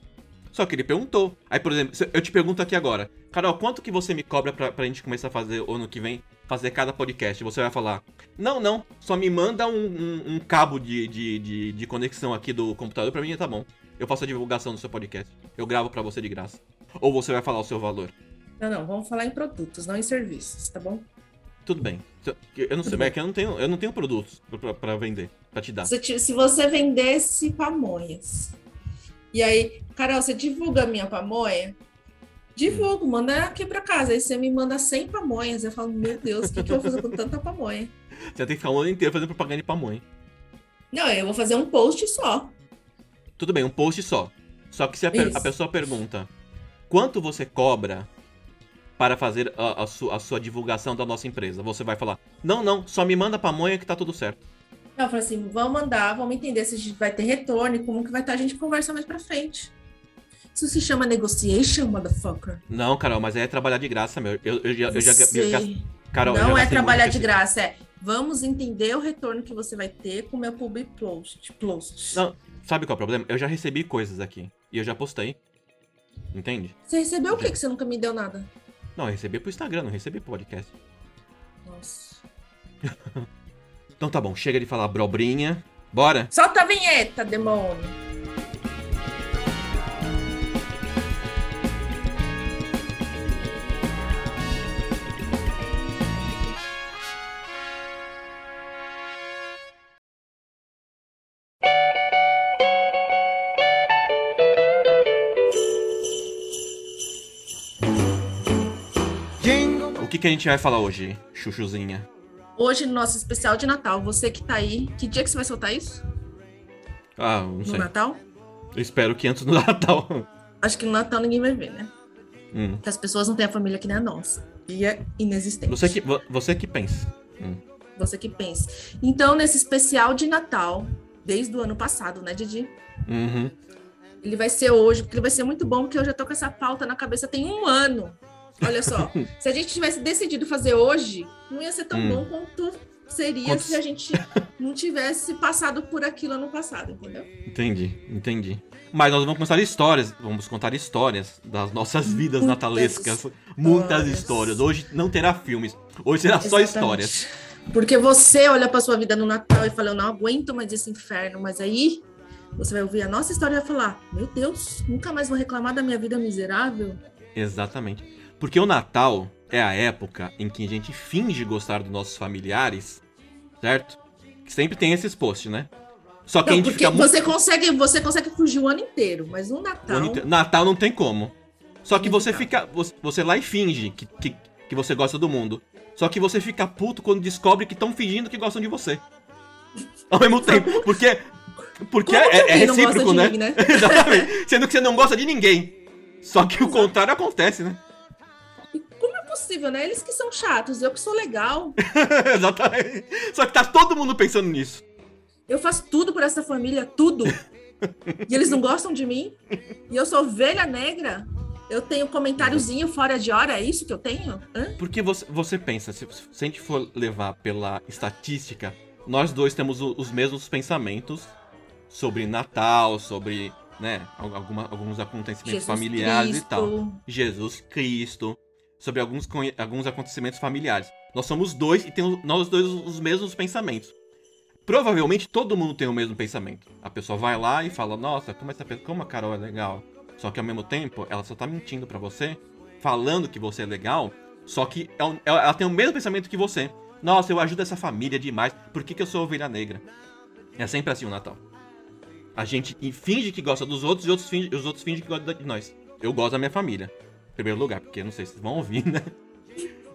Só 0.53 0.67
que 0.67 0.75
ele 0.75 0.85
perguntou. 0.85 1.37
Aí, 1.49 1.59
por 1.59 1.73
exemplo, 1.73 1.95
eu 2.12 2.21
te 2.21 2.31
pergunto 2.31 2.61
aqui 2.62 2.77
agora, 2.77 3.11
Carol, 3.33 3.55
quanto 3.57 3.81
que 3.83 3.91
você 3.91 4.12
me 4.15 4.23
cobra 4.23 4.53
pra, 4.53 4.71
pra 4.71 4.85
gente 4.85 5.03
começar 5.03 5.29
a 5.29 5.31
fazer 5.31 5.65
ano 5.69 5.88
que 5.88 5.99
vem, 5.99 6.23
fazer 6.47 6.71
cada 6.71 6.93
podcast? 6.93 7.43
Você 7.43 7.61
vai 7.62 7.71
falar, 7.71 8.03
não, 8.38 8.61
não, 8.61 8.85
só 9.01 9.17
me 9.17 9.31
manda 9.31 9.67
um, 9.67 9.87
um- 9.87 10.35
um 10.35 10.38
cabo 10.38 10.79
de, 10.79 11.09
de, 11.09 11.38
de, 11.38 11.73
de 11.73 11.87
conexão 11.87 12.35
aqui 12.35 12.53
do 12.53 12.75
computador 12.75 13.11
pra 13.11 13.23
mim 13.23 13.31
e 13.33 13.37
tá 13.37 13.47
bom. 13.47 13.65
Eu 13.99 14.07
faço 14.07 14.25
a 14.25 14.27
divulgação 14.27 14.75
do 14.75 14.79
seu 14.79 14.91
podcast. 14.91 15.31
Eu 15.57 15.67
gravo 15.67 15.88
pra 15.88 16.03
você 16.03 16.21
de 16.21 16.29
graça. 16.29 16.59
Ou 17.01 17.12
você 17.12 17.33
vai 17.33 17.41
falar 17.41 17.61
o 17.61 17.65
seu 17.65 17.81
valor. 17.81 18.11
Não, 18.61 18.69
não, 18.71 18.87
vamos 18.87 19.09
falar 19.09 19.25
em 19.25 19.31
produtos, 19.31 19.87
não 19.87 19.97
em 19.97 20.03
serviços, 20.03 20.69
tá 20.69 20.79
bom? 20.79 21.01
Tudo 21.65 21.81
bem. 21.83 22.01
Eu 22.57 22.77
não 22.77 22.85
sei, 22.85 22.99
é 23.01 23.11
que 23.11 23.19
eu 23.21 23.25
não 23.27 23.33
tenho, 23.33 23.59
eu 23.59 23.69
não 23.69 23.77
tenho 23.77 23.93
produtos 23.93 24.43
pra, 24.61 24.75
pra- 24.75 24.97
vender, 24.97 25.31
pra 25.51 25.62
te 25.62 25.73
dar. 25.73 25.85
Se, 25.87 26.19
se 26.19 26.33
você 26.33 26.67
vendesse 26.67 27.51
pamonhas, 27.53 28.53
e 29.33 29.42
aí, 29.42 29.83
Carol, 29.95 30.21
você 30.21 30.35
divulga 30.35 30.83
a 30.85 30.87
minha 30.87 31.07
pamonha? 31.07 31.75
Divulgo, 32.55 33.07
manda 33.07 33.45
aqui 33.45 33.64
pra 33.64 33.81
casa. 33.81 34.12
Aí 34.12 34.21
você 34.21 34.37
me 34.37 34.51
manda 34.51 34.79
100 34.79 35.09
pamonhas. 35.09 35.64
Eu 35.64 35.73
falo, 35.73 35.90
meu 35.90 36.18
Deus, 36.18 36.51
o 36.51 36.53
que, 36.53 36.62
que 36.62 36.71
eu 36.71 36.81
vou 36.81 36.90
fazer 36.90 37.01
com 37.03 37.11
tanta 37.11 37.38
pamonha? 37.38 37.88
Você 38.35 38.47
tem 38.47 38.49
que 38.49 38.57
ficar 38.57 38.71
o 38.71 38.79
ano 38.79 38.90
inteiro 38.90 39.11
fazendo 39.12 39.29
propaganda 39.29 39.57
de 39.57 39.62
pamonha. 39.64 40.01
Não, 40.92 41.09
eu 41.09 41.25
vou 41.25 41.35
fazer 41.35 41.55
um 41.57 41.66
post 41.66 42.07
só. 42.09 42.49
Tudo 43.38 43.53
bem, 43.53 43.64
um 43.64 43.71
post 43.71 44.03
só. 44.03 44.31
Só 44.71 44.87
que 44.87 44.99
se 44.99 45.07
a, 45.07 45.11
pe- 45.11 45.29
Isso. 45.29 45.37
a 45.38 45.40
pessoa 45.40 45.68
pergunta 45.68 46.29
quanto 46.88 47.21
você 47.21 47.45
cobra 47.47 48.07
para 48.99 49.16
fazer 49.16 49.53
a, 49.57 49.83
a 49.83 49.87
su- 49.87 50.11
a 50.11 50.21
sua 50.21 50.38
divulgação 50.38 50.95
da 50.95 51.05
nossa 51.07 51.27
empresa, 51.27 51.62
você 51.62 51.83
vai 51.83 51.97
falar: 51.97 52.18
Não, 52.45 52.62
não, 52.62 52.87
só 52.87 53.05
me 53.05 53.16
manda 53.16 53.38
pamonha 53.38 53.77
que 53.79 53.87
tá 53.87 53.97
tudo 53.97 54.12
certo. 54.12 54.47
Eu 54.98 55.07
falei 55.09 55.24
assim, 55.24 55.48
vamos 55.48 55.72
mandar, 55.81 56.14
vamos 56.16 56.35
entender 56.37 56.64
se 56.64 56.74
a 56.74 56.78
gente 56.78 56.92
vai 56.98 57.11
ter 57.12 57.22
retorno 57.24 57.76
e 57.76 57.78
como 57.81 58.05
que 58.05 58.11
vai 58.11 58.20
estar, 58.20 58.35
a 58.35 58.37
gente 58.37 58.55
conversa 58.57 58.92
mais 58.92 59.05
pra 59.05 59.18
frente. 59.18 59.72
Isso 60.55 60.68
se 60.68 60.81
chama 60.81 61.07
negotiation, 61.07 61.87
motherfucker. 61.87 62.61
Não, 62.68 62.96
Carol, 62.98 63.18
mas 63.20 63.35
é 63.37 63.46
trabalhar 63.46 63.78
de 63.78 63.88
graça, 63.88 64.20
meu. 64.20 64.38
Eu, 64.44 64.59
eu 64.62 64.74
já. 64.74 64.88
Eu 64.90 65.00
já 65.00 65.12
Você- 65.14 65.50
gas- 65.50 65.64
Carol, 66.12 66.37
eu 66.37 66.44
não 66.48 66.57
já 66.57 66.62
é 66.62 66.66
trabalhar 66.66 67.07
de 67.09 67.18
graça, 67.18 67.62
é 67.62 67.76
vamos 68.02 68.42
entender 68.42 68.94
o 68.94 69.00
retorno 69.00 69.42
que 69.42 69.55
você 69.55 69.74
vai 69.74 69.88
ter 69.88 70.24
com 70.24 70.37
o 70.37 70.40
meu 70.40 70.52
public 70.52 70.90
post. 71.00 71.52
post. 71.55 72.14
Não, 72.14 72.37
sabe 72.66 72.85
qual 72.85 72.92
é 72.92 72.94
o 72.94 72.98
problema? 72.98 73.24
Eu 73.28 73.38
já 73.38 73.46
recebi 73.46 73.83
coisas 73.83 74.20
aqui. 74.20 74.50
E 74.70 74.76
eu 74.76 74.85
já 74.85 74.94
postei. 74.94 75.37
Entende? 76.35 76.74
Você 76.87 76.98
recebeu 76.98 77.33
o 77.33 77.38
que 77.38 77.50
que 77.50 77.59
você 77.59 77.66
nunca 77.66 77.85
me 77.87 77.96
deu 77.96 78.12
nada? 78.12 78.44
Não, 78.94 79.07
eu 79.07 79.12
recebi 79.12 79.38
pro 79.40 79.48
Instagram, 79.48 79.85
não 79.85 79.90
recebi 79.90 80.20
pro 80.20 80.33
podcast. 80.33 80.70
Nossa. 81.66 82.16
Então 84.03 84.11
tá 84.11 84.21
bom, 84.21 84.35
chega 84.35 84.59
de 84.59 84.67
falar 84.67 84.88
brobrinha. 84.88 85.62
Bora? 85.93 86.27
Solta 86.29 86.62
a 86.62 86.65
vinheta, 86.65 87.25
demônio. 87.25 87.77
O 110.03 110.09
que, 110.09 110.19
que 110.19 110.27
a 110.27 110.31
gente 110.31 110.49
vai 110.49 110.59
falar 110.59 110.81
hoje, 110.81 111.17
chuchuzinha? 111.33 112.12
Hoje, 112.57 112.87
no 112.87 112.93
nosso 112.93 113.17
especial 113.17 113.57
de 113.57 113.67
Natal, 113.67 114.01
você 114.03 114.31
que 114.31 114.43
tá 114.43 114.55
aí, 114.55 114.87
que 114.99 115.07
dia 115.07 115.23
que 115.25 115.31
você 115.31 115.37
vai 115.37 115.45
soltar 115.45 115.75
isso? 115.75 116.03
Ah, 117.17 117.41
não 117.43 117.59
No 117.59 117.65
sei. 117.65 117.79
Natal? 117.79 118.17
Eu 118.75 118.83
espero 118.83 119.15
que 119.15 119.27
antes 119.29 119.45
do 119.45 119.53
Natal. 119.55 120.07
Acho 120.61 120.79
que 120.79 120.87
no 120.87 120.93
Natal 120.93 121.21
ninguém 121.21 121.41
vai 121.41 121.55
ver, 121.55 121.71
né? 121.73 121.88
Hum. 122.55 122.73
Porque 122.73 122.88
as 122.88 122.97
pessoas 122.97 123.29
não 123.29 123.35
têm 123.35 123.47
a 123.47 123.49
família 123.49 123.79
que 123.79 123.88
nem 123.88 123.97
a 123.97 124.01
nossa. 124.01 124.47
E 124.69 124.85
é 124.85 125.03
inexistente. 125.19 125.71
Você 125.71 125.88
que, 125.88 126.01
vo- 126.01 126.21
você 126.29 126.55
que 126.55 126.67
pensa. 126.67 127.12
Hum. 127.41 127.57
Você 127.99 128.17
que 128.17 128.29
pensa. 128.29 128.69
Então, 129.03 129.35
nesse 129.35 129.57
especial 129.57 130.15
de 130.15 130.27
Natal, 130.27 130.87
desde 131.25 131.57
o 131.57 131.61
ano 131.62 131.75
passado, 131.75 132.23
né, 132.23 132.33
Didi? 132.35 132.69
Uhum. 133.09 133.51
Ele 134.23 134.37
vai 134.37 134.49
ser 134.49 134.71
hoje, 134.71 135.03
porque 135.03 135.17
ele 135.17 135.23
vai 135.23 135.31
ser 135.31 135.43
muito 135.43 135.67
bom, 135.67 135.83
porque 135.83 135.99
eu 135.99 136.05
já 136.05 136.12
tô 136.12 136.25
com 136.25 136.33
essa 136.33 136.51
pauta 136.51 136.87
na 136.87 136.95
cabeça 136.95 137.27
tem 137.27 137.45
um 137.47 137.67
ano. 137.67 138.17
Olha 138.65 138.83
só, 138.83 139.11
se 139.41 139.49
a 139.49 139.53
gente 139.53 139.69
tivesse 139.69 140.01
decidido 140.01 140.47
fazer 140.47 140.75
hoje, 140.75 141.27
não 141.51 141.61
ia 141.62 141.73
ser 141.73 141.85
tão 141.85 141.99
Hum. 141.99 142.09
bom 142.09 142.25
quanto 142.27 142.73
seria 143.09 143.59
se 143.59 143.75
a 143.75 143.81
gente 143.81 144.12
não 144.59 144.73
tivesse 144.73 145.35
passado 145.35 145.83
por 145.83 146.05
aquilo 146.05 146.35
ano 146.35 146.49
passado, 146.49 146.93
entendeu? 146.93 147.25
Entendi, 147.47 147.99
entendi. 148.09 148.62
Mas 148.93 149.11
nós 149.12 149.25
vamos 149.25 149.38
contar 149.38 149.59
histórias, 149.59 150.15
vamos 150.21 150.47
contar 150.49 150.73
histórias 150.75 151.41
das 151.45 151.73
nossas 151.73 152.07
vidas 152.12 152.41
Muitas 152.41 152.47
natalescas. 152.49 153.27
Muitas 153.57 154.07
histórias. 154.07 154.19
histórias. 154.19 154.61
Hoje 154.61 154.87
não 154.93 155.11
terá 155.11 155.35
filmes, 155.35 155.77
hoje 156.05 156.23
será 156.23 156.41
só 156.41 156.59
Exatamente. 156.61 157.03
histórias. 157.05 157.27
Porque 157.73 157.97
você 157.99 158.49
olha 158.49 158.69
pra 158.69 158.81
sua 158.81 158.97
vida 158.97 159.15
no 159.15 159.25
Natal 159.27 159.65
e 159.67 159.71
fala, 159.71 159.91
eu 159.91 159.95
não 159.95 160.07
aguento 160.07 160.55
mais 160.55 160.73
esse 160.73 160.91
inferno, 160.91 161.41
mas 161.41 161.61
aí 161.61 162.03
você 162.53 162.75
vai 162.75 162.83
ouvir 162.83 163.03
a 163.03 163.09
nossa 163.09 163.33
história 163.33 163.55
e 163.55 163.59
vai 163.59 163.67
falar, 163.67 164.01
meu 164.12 164.27
Deus, 164.27 164.83
nunca 164.88 165.12
mais 165.12 165.29
vou 165.29 165.38
reclamar 165.38 165.73
da 165.75 165.83
minha 165.83 165.99
vida 165.99 166.19
miserável. 166.19 166.97
Exatamente. 167.37 168.05
Porque 168.42 168.59
o 168.59 168.66
Natal 168.66 169.31
é 169.48 169.62
a 169.62 169.72
época 169.72 170.33
em 170.37 170.48
que 170.48 170.66
a 170.66 170.68
gente 170.68 170.92
finge 170.92 171.44
gostar 171.44 171.81
dos 171.81 171.92
nossos 171.92 172.16
familiares, 172.16 173.00
certo? 173.61 173.96
Que 174.44 174.52
sempre 174.52 174.76
tem 174.76 174.92
esses 174.92 175.14
posts, 175.14 175.48
né? 175.48 175.68
Só 176.26 176.42
que 176.42 176.48
a 176.48 176.50
Não, 176.50 176.57
gente 176.57 176.64
porque 176.72 176.78
fica 176.85 176.90
muito. 176.90 177.09
você 177.09 177.22
consegue, 177.22 177.70
você 177.70 178.00
consegue 178.00 178.31
fugir 178.31 178.59
o 178.59 178.66
ano 178.66 178.81
inteiro, 178.81 179.28
mas 179.31 179.48
no 179.48 179.62
Natal. 179.62 180.05
inteiro- 180.07 180.28
Natal 180.28 180.64
não 180.64 180.74
tem 180.74 180.90
como. 180.90 181.31
Só 181.85 182.00
que 182.00 182.09
você 182.09 182.33
fica. 182.33 182.66
Você, 182.72 182.92
você 183.00 183.22
lá 183.22 183.37
e 183.37 183.42
finge 183.42 183.90
que, 183.90 184.07
que, 184.07 184.35
que 184.68 184.74
você 184.74 184.92
gosta 184.92 185.16
do 185.16 185.28
mundo. 185.28 185.62
Só 185.94 186.09
que 186.09 186.18
você 186.18 186.40
fica 186.40 186.66
puto 186.66 187.00
quando 187.00 187.20
descobre 187.20 187.64
que 187.64 187.74
estão 187.74 187.92
fingindo 187.92 188.28
que 188.28 188.37
gostam 188.37 188.61
de 188.61 188.66
você. 188.66 188.98
Ao 190.11 190.18
mesmo 190.18 190.40
tempo. 190.42 190.83
Porque. 190.83 191.16
Porque 191.92 192.16
é, 192.16 192.50
é 192.50 192.55
recíproco, 192.57 193.12
né? 193.12 193.28
mim, 193.28 193.38
né? 193.38 193.55
Exatamente. 193.68 194.48
Sendo 194.48 194.66
que 194.66 194.72
você 194.72 194.81
não 194.81 194.96
gosta 194.96 195.16
de 195.16 195.24
ninguém. 195.24 195.87
Só 196.20 196.44
que 196.44 196.64
o 196.64 196.68
contrário 196.68 197.12
acontece, 197.12 197.62
né? 197.62 197.76
É 199.33 199.35
possível, 199.35 199.71
né? 199.71 199.85
Eles 199.85 200.03
que 200.03 200.12
são 200.12 200.31
chatos, 200.31 200.83
eu 200.83 200.90
que 200.90 201.01
sou 201.01 201.14
legal. 201.14 201.75
Exatamente. 202.37 203.07
Só 203.33 203.47
que 203.47 203.53
tá 203.53 203.64
todo 203.64 203.97
mundo 203.97 204.14
pensando 204.14 204.49
nisso. 204.49 204.83
Eu 205.49 205.59
faço 205.59 205.85
tudo 205.90 206.12
por 206.12 206.23
essa 206.23 206.42
família, 206.42 206.85
tudo. 206.85 207.25
E 208.29 208.35
eles 208.35 208.51
não 208.51 208.61
gostam 208.61 208.92
de 208.92 209.07
mim? 209.07 209.33
E 209.90 209.97
eu 209.97 210.05
sou 210.05 210.21
ovelha 210.21 210.66
negra? 210.66 211.27
Eu 211.71 211.81
tenho 211.81 212.07
comentáriozinho 212.07 212.87
fora 212.87 213.18
de 213.18 213.33
hora, 213.33 213.59
é 213.59 213.62
isso 213.62 213.87
que 213.87 213.92
eu 213.92 213.99
tenho? 213.99 214.40
Hã? 214.55 214.75
Porque 214.79 215.01
você, 215.01 215.25
você 215.29 215.59
pensa, 215.59 215.92
se, 215.92 216.07
se 216.11 216.45
a 216.45 216.47
gente 216.47 216.61
for 216.61 216.90
levar 216.95 217.33
pela 217.35 217.81
estatística, 217.88 218.75
nós 219.07 219.33
dois 219.33 219.55
temos 219.55 219.81
o, 219.81 219.95
os 219.97 220.11
mesmos 220.11 220.49
pensamentos 220.49 221.27
sobre 221.88 222.27
Natal, 222.27 222.99
sobre 222.99 223.51
né, 223.81 224.07
alguma, 224.18 224.68
alguns 224.71 225.01
acontecimentos 225.01 225.64
Jesus 225.64 225.66
familiares 225.66 226.31
Cristo. 226.31 226.47
e 226.47 226.49
tal. 226.49 226.92
Jesus 227.07 227.61
Cristo. 227.62 228.37
Sobre 228.83 229.01
alguns, 229.01 229.29
alguns 229.57 229.87
acontecimentos 229.87 230.40
familiares. 230.40 230.92
Nós 231.14 231.27
somos 231.27 231.55
dois 231.55 231.85
e 231.85 231.92
temos 231.92 232.18
nós 232.25 232.49
dois 232.49 232.66
os 232.66 232.99
mesmos 232.99 233.33
pensamentos. 233.33 233.95
Provavelmente 234.66 235.29
todo 235.29 235.57
mundo 235.57 235.73
tem 235.73 235.87
o 235.87 235.92
mesmo 235.92 236.16
pensamento. 236.16 236.66
A 236.83 236.90
pessoa 236.90 237.16
vai 237.16 237.38
lá 237.38 237.62
e 237.62 237.71
fala: 237.71 237.97
Nossa, 237.97 238.35
como 238.35 238.51
essa 238.51 238.64
como 238.79 239.01
a 239.01 239.07
Carol 239.07 239.35
é 239.35 239.37
legal. 239.37 239.85
Só 240.16 240.33
que 240.33 240.40
ao 240.40 240.45
mesmo 240.45 240.64
tempo, 240.64 241.07
ela 241.09 241.23
só 241.23 241.37
tá 241.37 241.47
mentindo 241.47 241.87
para 241.87 241.97
você, 241.97 242.37
falando 242.81 243.29
que 243.29 243.38
você 243.38 243.62
é 243.62 243.66
legal, 243.66 244.12
só 244.45 244.66
que 244.66 244.90
é 244.99 245.21
ela 245.25 245.55
tem 245.55 245.64
o 245.64 245.71
mesmo 245.71 245.92
pensamento 245.92 246.29
que 246.29 246.37
você. 246.37 246.68
Nossa, 247.01 247.33
eu 247.33 247.38
ajudo 247.38 247.62
essa 247.62 247.77
família 247.77 248.18
demais. 248.18 248.53
Por 248.73 248.83
que, 248.83 248.95
que 248.95 249.03
eu 249.03 249.07
sou 249.07 249.23
ovelha 249.23 249.49
negra? 249.49 249.81
É 250.59 250.66
sempre 250.66 250.92
assim 250.92 251.07
o 251.07 251.11
Natal. 251.11 251.38
A 252.35 252.45
gente 252.45 252.77
finge 252.90 253.31
que 253.31 253.42
gosta 253.42 253.64
dos 253.64 253.85
outros 253.85 254.09
e 254.09 254.11
outros 254.11 254.29
finge, 254.29 254.53
os 254.53 254.66
outros 254.66 254.83
fingem 254.83 255.03
que 255.03 255.09
gostam 255.09 255.35
de 255.35 255.45
nós. 255.45 255.73
Eu 256.01 256.12
gosto 256.12 256.33
da 256.33 256.38
minha 256.38 256.51
família. 256.51 256.90
Primeiro 257.35 257.59
lugar, 257.59 257.81
porque 257.81 258.05
não 258.05 258.12
sei 258.12 258.27
se 258.27 258.33
vocês 258.33 258.42
vão 258.42 258.57
ouvir, 258.57 258.87
né? 258.87 259.03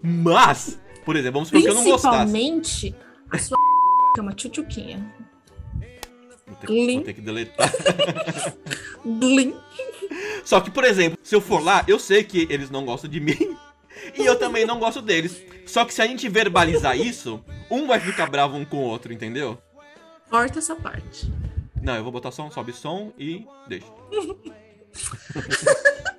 Mas, 0.02 0.80
por 1.06 1.16
exemplo, 1.16 1.34
vamos 1.34 1.50
supor 1.50 1.62
que 1.62 1.70
eu 1.70 1.76
não 1.76 1.84
gostasse. 1.84 2.32
Principalmente 2.32 2.96
a 3.32 3.38
sua 3.38 3.58
é 4.18 4.22
uma 4.22 4.34
tchutchuquinha. 4.34 5.14
Vou 6.46 6.56
ter, 6.56 6.68
que, 6.68 6.94
vou 6.94 7.04
ter 7.04 7.14
que 7.14 7.22
deletar. 7.22 7.72
Só 10.44 10.62
que, 10.62 10.72
por 10.72 10.86
exemplo, 10.86 11.20
se 11.22 11.36
eu 11.36 11.42
for 11.42 11.62
lá, 11.62 11.84
eu 11.88 12.00
sei 12.00 12.24
que 12.24 12.48
eles 12.50 12.70
não 12.70 12.86
gostam 12.86 13.10
de 13.10 13.20
mim. 13.20 13.58
E 14.18 14.26
eu 14.26 14.40
também 14.40 14.66
não 14.66 14.80
gosto 14.80 15.02
deles. 15.02 15.44
Só 15.66 15.84
que 15.84 15.94
se 15.94 16.02
a 16.02 16.08
gente 16.08 16.30
verbalizar 16.30 16.98
isso, 16.98 17.44
um 17.70 17.86
vai 17.86 18.00
ficar 18.00 18.30
bravo 18.30 18.56
um 18.56 18.64
com 18.64 18.78
o 18.78 18.84
outro, 18.84 19.12
entendeu? 19.12 19.58
Corta 20.30 20.60
essa 20.60 20.76
parte. 20.76 21.32
Não, 21.82 21.96
eu 21.96 22.04
vou 22.04 22.12
botar 22.12 22.32
só 22.32 22.44
um 22.44 22.52
sobe 22.52 22.74
som 22.74 23.14
e 23.18 23.46
deixa. 23.68 23.88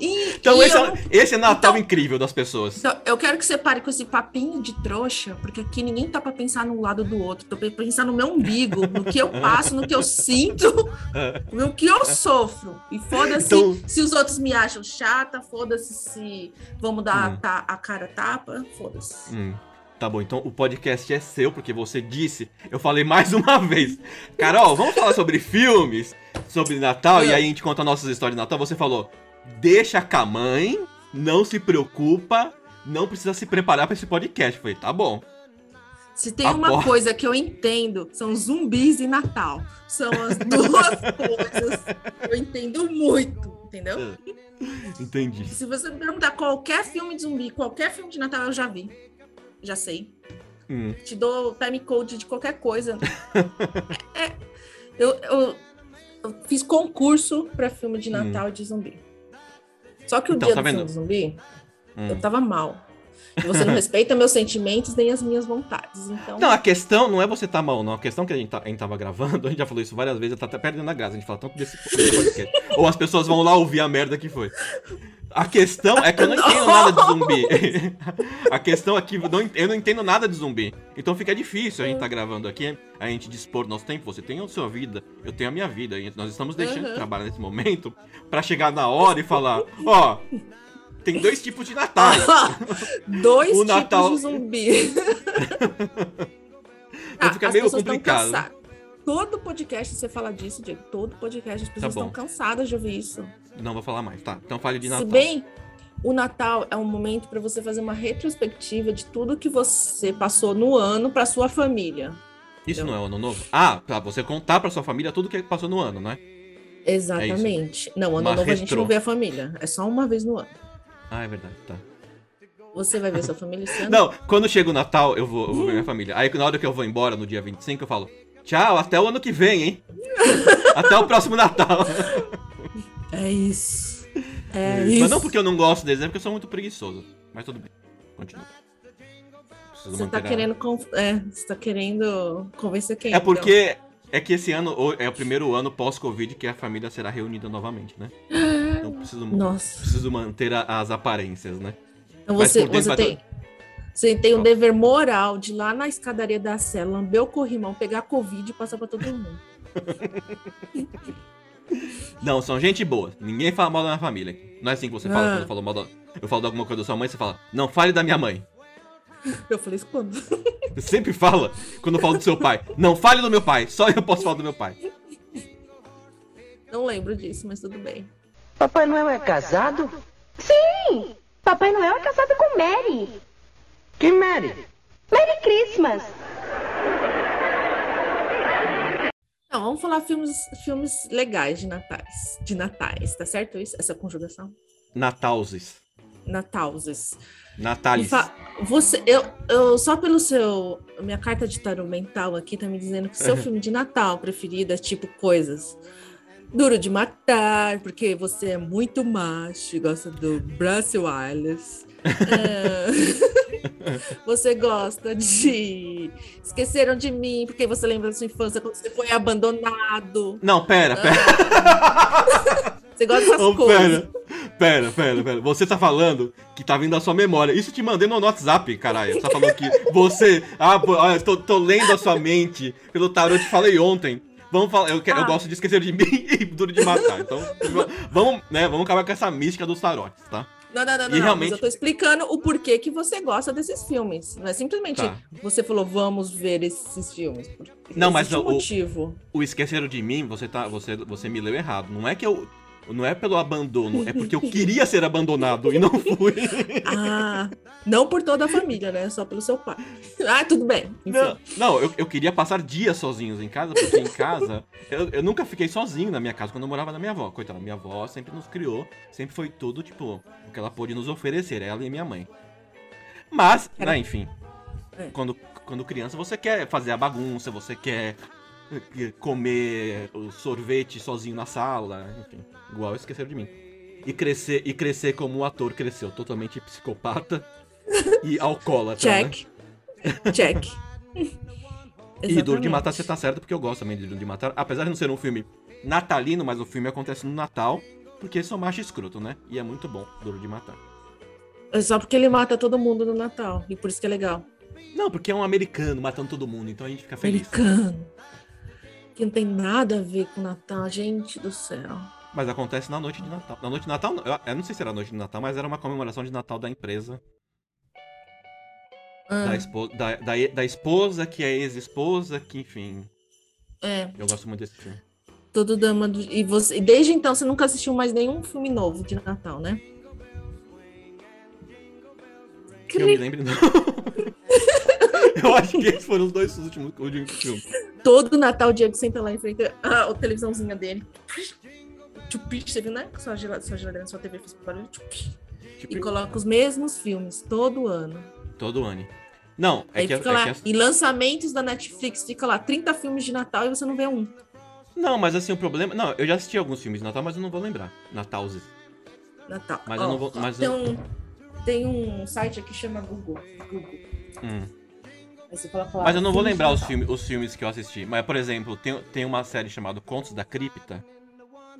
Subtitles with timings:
[0.00, 0.86] E, então e esse, eu...
[0.86, 2.78] é, esse é Natal então, incrível das pessoas.
[2.78, 6.20] Então, eu quero que você pare com esse papinho de trouxa, porque aqui ninguém tá
[6.20, 7.46] pra pensar no lado do outro.
[7.46, 10.88] Tô pra pensar no meu umbigo, no que eu passo, no que eu sinto,
[11.52, 12.80] no que eu sofro.
[12.90, 13.78] E foda-se então...
[13.86, 17.38] se os outros me acham chata, foda-se se vamos dar hum.
[17.42, 19.34] a, a cara tapa, foda-se.
[19.34, 19.54] Hum.
[19.98, 22.48] Tá bom, então o podcast é seu, porque você disse.
[22.70, 23.98] Eu falei mais uma vez.
[24.36, 26.14] Carol, vamos falar sobre filmes,
[26.48, 28.56] sobre Natal, e aí a gente conta nossas histórias de Natal.
[28.58, 29.10] Você falou,
[29.60, 30.78] deixa com a mãe,
[31.12, 32.52] não se preocupa,
[32.84, 34.56] não precisa se preparar para esse podcast.
[34.56, 35.22] Eu falei, tá bom.
[36.14, 39.62] Se tem uma coisa que eu entendo, são zumbis e Natal.
[39.86, 44.16] São as duas coisas que eu entendo muito, entendeu?
[44.26, 44.38] É.
[45.00, 45.48] Entendi.
[45.48, 48.90] Se você me perguntar qualquer filme de zumbi, qualquer filme de Natal, eu já vi.
[49.62, 50.12] Já sei.
[50.68, 50.92] Hum.
[51.04, 52.98] Te dou time code de qualquer coisa.
[54.14, 54.36] é, é,
[54.98, 55.56] eu, eu,
[56.24, 58.12] eu, fiz concurso para filme de hum.
[58.12, 58.50] Natal hum.
[58.50, 58.98] de zumbi.
[60.08, 61.36] Só que o então, dia tá do filme zumbi,
[61.96, 62.08] hum.
[62.08, 62.88] eu tava mal.
[63.36, 66.10] E você não respeita meus sentimentos nem as minhas vontades.
[66.10, 66.38] Então...
[66.38, 67.92] Não, a questão não é você tá mal, não.
[67.92, 69.94] A questão que a gente, tá, a gente tava gravando, a gente já falou isso
[69.94, 71.12] várias vezes, tá até perdendo a graça.
[71.12, 72.52] A gente fala tanto desse, desse podcast.
[72.76, 74.50] Ou as pessoas vão lá ouvir a merda que foi.
[75.30, 77.46] A questão é que eu não entendo nada de zumbi.
[78.50, 80.74] a questão é que eu não entendo nada de zumbi.
[80.96, 84.04] Então fica difícil a gente tá gravando aqui, a gente dispor nosso tempo.
[84.12, 85.98] Você tem a sua vida, eu tenho a minha vida.
[85.98, 86.90] E nós estamos deixando uhum.
[86.90, 87.92] de trabalhar nesse momento
[88.30, 90.38] para chegar na hora e falar: ó, oh,
[91.04, 92.12] tem dois tipos de Natal.
[93.06, 94.10] dois tipos Natal...
[94.10, 94.94] de zumbi.
[97.14, 98.57] Então fica ah, meio complicado.
[99.08, 100.82] Todo podcast você fala disso, Diego.
[100.92, 103.24] Todo podcast as pessoas tá estão cansadas de ouvir isso.
[103.58, 104.38] Não vou falar mais, tá?
[104.44, 105.06] Então fale de Natal.
[105.06, 105.42] Se bem,
[106.04, 110.52] o Natal é um momento para você fazer uma retrospectiva de tudo que você passou
[110.54, 112.12] no ano para sua família.
[112.66, 113.42] Isso não é o ano novo?
[113.50, 116.18] Ah, pra você contar para sua família tudo que passou no ano, né?
[116.84, 117.88] Exatamente.
[117.88, 118.52] É não, ano uma novo retrô.
[118.52, 119.54] a gente não vê a família.
[119.58, 120.50] É só uma vez no ano.
[121.10, 121.76] Ah, é verdade, tá.
[122.74, 123.90] Você vai ver sua família esse ano?
[123.90, 126.14] Não, quando chega o Natal, eu vou, eu vou ver minha família.
[126.14, 128.10] Aí na hora que eu vou embora, no dia 25, eu falo,
[128.48, 129.82] tchau, até o ano que vem, hein?
[130.74, 131.86] até o próximo Natal.
[133.12, 134.08] É isso.
[134.54, 135.00] É isso.
[135.00, 137.04] Mas não porque eu não gosto deles, é porque eu sou muito preguiçoso.
[137.34, 137.70] Mas tudo bem.
[138.16, 138.44] Continua.
[139.84, 140.86] você tá, querendo conf...
[140.94, 143.12] é, você tá querendo convencer quem?
[143.14, 143.88] É porque então?
[144.12, 147.94] é que esse ano é o primeiro ano pós-Covid que a família será reunida novamente,
[147.98, 148.10] né?
[148.78, 149.80] Então preciso, Nossa.
[149.80, 151.74] preciso manter as aparências, né?
[152.22, 153.18] Então você, você tem,
[153.98, 157.74] você tem um dever moral de ir lá na escadaria da cela, lamber o corrimão,
[157.74, 159.36] pegar Covid e passar pra todo mundo.
[162.22, 163.10] Não, são gente boa.
[163.18, 164.38] Ninguém fala mal da minha família.
[164.62, 165.30] Não é assim que você fala ah.
[165.30, 165.84] quando eu falo mal da...
[166.22, 168.46] Eu falo de alguma coisa da sua mãe, você fala, não fale da minha mãe.
[169.50, 170.14] Eu falei isso quando?
[170.76, 171.50] Você sempre fala
[171.82, 172.60] quando eu falo do seu pai.
[172.76, 174.76] Não fale do meu pai, só eu posso falar do meu pai.
[176.70, 178.08] Não lembro disso, mas tudo bem.
[178.56, 179.90] Papai Noel é casado?
[180.38, 181.16] Sim!
[181.42, 183.08] Papai Noel é casado com Mary.
[183.98, 184.54] Que Mary?
[185.10, 186.02] Merry Christmas!
[189.52, 192.38] Não, vamos falar filmes, filmes legais de natais.
[192.42, 193.74] De natais, tá certo isso?
[193.76, 194.52] Essa conjugação?
[194.94, 195.76] Natalses.
[196.24, 197.18] Natalses.
[197.58, 198.10] Natalis.
[198.62, 200.78] Você, eu, eu, só pelo seu.
[201.00, 204.72] Minha carta de tarô mental aqui tá me dizendo que seu filme de Natal preferido
[204.72, 205.76] é tipo coisas.
[206.54, 211.87] Duro de matar, porque você é muito macho e gosta do Bruce Willis.
[214.26, 216.10] você gosta de?
[216.44, 220.38] Esqueceram de mim, porque você lembra da sua infância quando você foi abandonado.
[220.42, 221.16] Não, pera, pera.
[222.98, 223.78] Você gosta dessas Ô, coisas.
[223.78, 224.10] pera,
[224.58, 225.40] pera, pera, pera.
[225.40, 227.52] Você tá falando que tá vindo da sua memória.
[227.52, 229.14] Isso te mandei no WhatsApp, caralho.
[229.14, 230.42] Você tá falando que você.
[230.58, 234.20] Ah, ah, eu tô, tô lendo a sua mente pelo tarô, eu te falei ontem.
[234.50, 235.26] Vamos falar, eu, quero, eu Ah.
[235.28, 236.08] gosto de esquecer de mim
[236.40, 237.20] e duro de matar.
[237.20, 237.40] Então,
[238.10, 240.44] vamos, né, vamos acabar com essa mística dos tarotes, tá?
[240.74, 243.52] Não, não, não, não, não, realmente- mas eu tô explicando o porquê que você gosta
[243.52, 244.36] desses filmes.
[244.36, 245.16] Não é simplesmente Tá.
[245.42, 247.48] você falou, vamos ver esses filmes.
[247.96, 249.14] Não, mas um o- motivo.
[249.32, 251.90] O esqueceram de mim, você tá, você, você me leu errado.
[251.90, 252.46] Não é que eu
[252.92, 256.34] não é pelo abandono, é porque eu queria ser abandonado e não fui.
[256.86, 257.50] Ah,
[257.84, 259.08] não por toda a família, né?
[259.10, 259.76] Só pelo seu pai.
[260.26, 260.84] Ah, tudo bem.
[261.04, 261.18] Enfim.
[261.18, 265.22] Não, não eu, eu queria passar dias sozinhos em casa, porque em casa eu, eu
[265.22, 267.30] nunca fiquei sozinho na minha casa quando eu morava na minha avó.
[267.30, 271.08] Coitada, minha avó sempre nos criou, sempre foi tudo, tipo, o que ela pôde nos
[271.08, 272.26] oferecer, ela e minha mãe.
[273.30, 274.26] Mas, né, enfim,
[274.96, 275.08] É.
[275.12, 275.34] quando,
[275.66, 278.16] quando criança você quer fazer a bagunça, você quer
[279.18, 283.48] comer o sorvete sozinho na sala, enfim, igual esqueceram de mim.
[284.06, 287.44] E crescer, e crescer como o ator cresceu, totalmente psicopata
[288.22, 289.30] e alcoólatra, né?
[289.30, 289.46] Check.
[290.32, 290.66] Check.
[292.22, 292.68] E Duro de.
[292.68, 294.52] Matar você tá certo, porque eu gosto também de Duro de Matar.
[294.56, 295.44] Apesar de não ser um filme
[295.84, 297.80] natalino, mas o filme acontece no Natal,
[298.20, 299.36] porque sou macho escroto, né?
[299.48, 300.76] E é muito bom, Duro de Matar.
[301.72, 303.64] É só porque ele mata todo mundo no Natal.
[303.68, 304.44] E por isso que é legal.
[304.96, 307.46] Não, porque é um americano matando todo mundo, então a gente fica feliz.
[307.52, 308.06] Americano.
[309.18, 311.98] Que não tem nada a ver com Natal, gente do céu.
[312.32, 313.58] Mas acontece na noite de Natal.
[313.60, 314.14] Na noite de Natal,
[314.46, 316.56] eu, não sei se era a noite de Natal, mas era uma comemoração de Natal
[316.56, 317.20] da empresa.
[319.28, 323.10] Ah, Da, esposa, da, da, da esposa, que é ex-esposa, que enfim.
[323.82, 325.02] é, Eu gosto muito desse filme.
[325.52, 326.20] todo dama do...
[326.20, 326.80] E você...
[326.80, 329.80] desde então você nunca assistiu mais nenhum filme novo de Natal, né?
[332.88, 333.52] Que eu me lembro, não.
[335.44, 336.92] eu acho que esses foram os dois últimos,
[337.30, 337.64] filmes.
[338.02, 341.04] Todo Natal o Diego senta lá em frente à televisãozinha dele.
[342.28, 343.08] Tchupi, você viu, né?
[343.18, 344.86] Sua geladeira, sua, TV fez barulho.
[344.88, 345.36] Tchupi.
[345.88, 348.22] E coloca os mesmos filmes todo ano.
[348.58, 349.06] todo ano.
[349.56, 350.54] Não, é Aí que, fica é lá.
[350.54, 354.06] que E lançamentos da Netflix, fica lá 30 filmes de Natal e você não vê
[354.06, 354.26] um.
[354.96, 355.94] Não, mas assim, o problema.
[355.94, 357.92] Não, eu já assisti alguns filmes de Natal, mas eu não vou lembrar.
[358.12, 358.62] Natalzes.
[359.48, 359.80] Natal.
[359.86, 360.96] Mas eu não vou- mas tem, eu- um,
[361.64, 363.38] tem um site aqui que chama Google.
[363.70, 363.98] Google.
[364.42, 364.66] Hum.
[366.04, 368.04] Mas eu não vou de lembrar os filmes, os filmes que eu assisti.
[368.04, 371.04] Mas, por exemplo, tem, tem uma série chamada Contos da Cripta.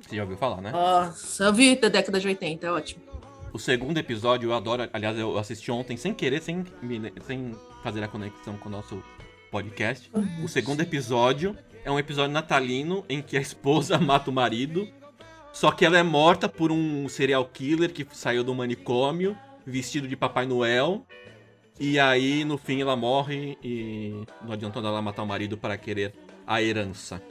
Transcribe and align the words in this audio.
Você 0.01 0.15
já 0.15 0.23
ouviu 0.23 0.37
falar, 0.37 0.61
né? 0.61 0.71
Nossa, 0.71 1.43
eu 1.43 1.53
vi 1.53 1.75
da 1.75 1.89
década 1.89 2.19
de 2.19 2.27
80, 2.27 2.65
é 2.65 2.71
ótimo. 2.71 3.03
O 3.51 3.59
segundo 3.59 3.97
episódio 3.97 4.49
eu 4.49 4.53
adoro. 4.53 4.89
Aliás, 4.93 5.17
eu 5.17 5.37
assisti 5.37 5.71
ontem 5.71 5.97
sem 5.97 6.13
querer, 6.13 6.41
sem, 6.41 6.63
sem 7.25 7.55
fazer 7.83 8.03
a 8.03 8.07
conexão 8.07 8.57
com 8.57 8.69
o 8.69 8.71
nosso 8.71 9.03
podcast. 9.51 10.11
O 10.43 10.47
segundo 10.47 10.81
episódio 10.81 11.57
é 11.83 11.91
um 11.91 11.99
episódio 11.99 12.31
natalino 12.31 13.03
em 13.09 13.21
que 13.21 13.37
a 13.37 13.41
esposa 13.41 13.97
mata 13.99 14.29
o 14.29 14.33
marido. 14.33 14.87
Só 15.51 15.71
que 15.71 15.83
ela 15.83 15.97
é 15.97 16.03
morta 16.03 16.47
por 16.47 16.71
um 16.71 17.09
serial 17.09 17.43
killer 17.45 17.91
que 17.91 18.05
saiu 18.11 18.43
do 18.43 18.53
manicômio, 18.53 19.35
vestido 19.65 20.07
de 20.07 20.15
Papai 20.15 20.45
Noel. 20.45 21.05
E 21.79 21.97
aí, 21.97 22.43
no 22.43 22.57
fim, 22.57 22.81
ela 22.81 22.95
morre 22.95 23.57
e 23.63 24.23
não 24.43 24.51
adiantou 24.51 24.83
ela 24.85 25.01
matar 25.01 25.23
o 25.23 25.27
marido 25.27 25.57
para 25.57 25.77
querer 25.77 26.13
a 26.45 26.61
herança. 26.61 27.21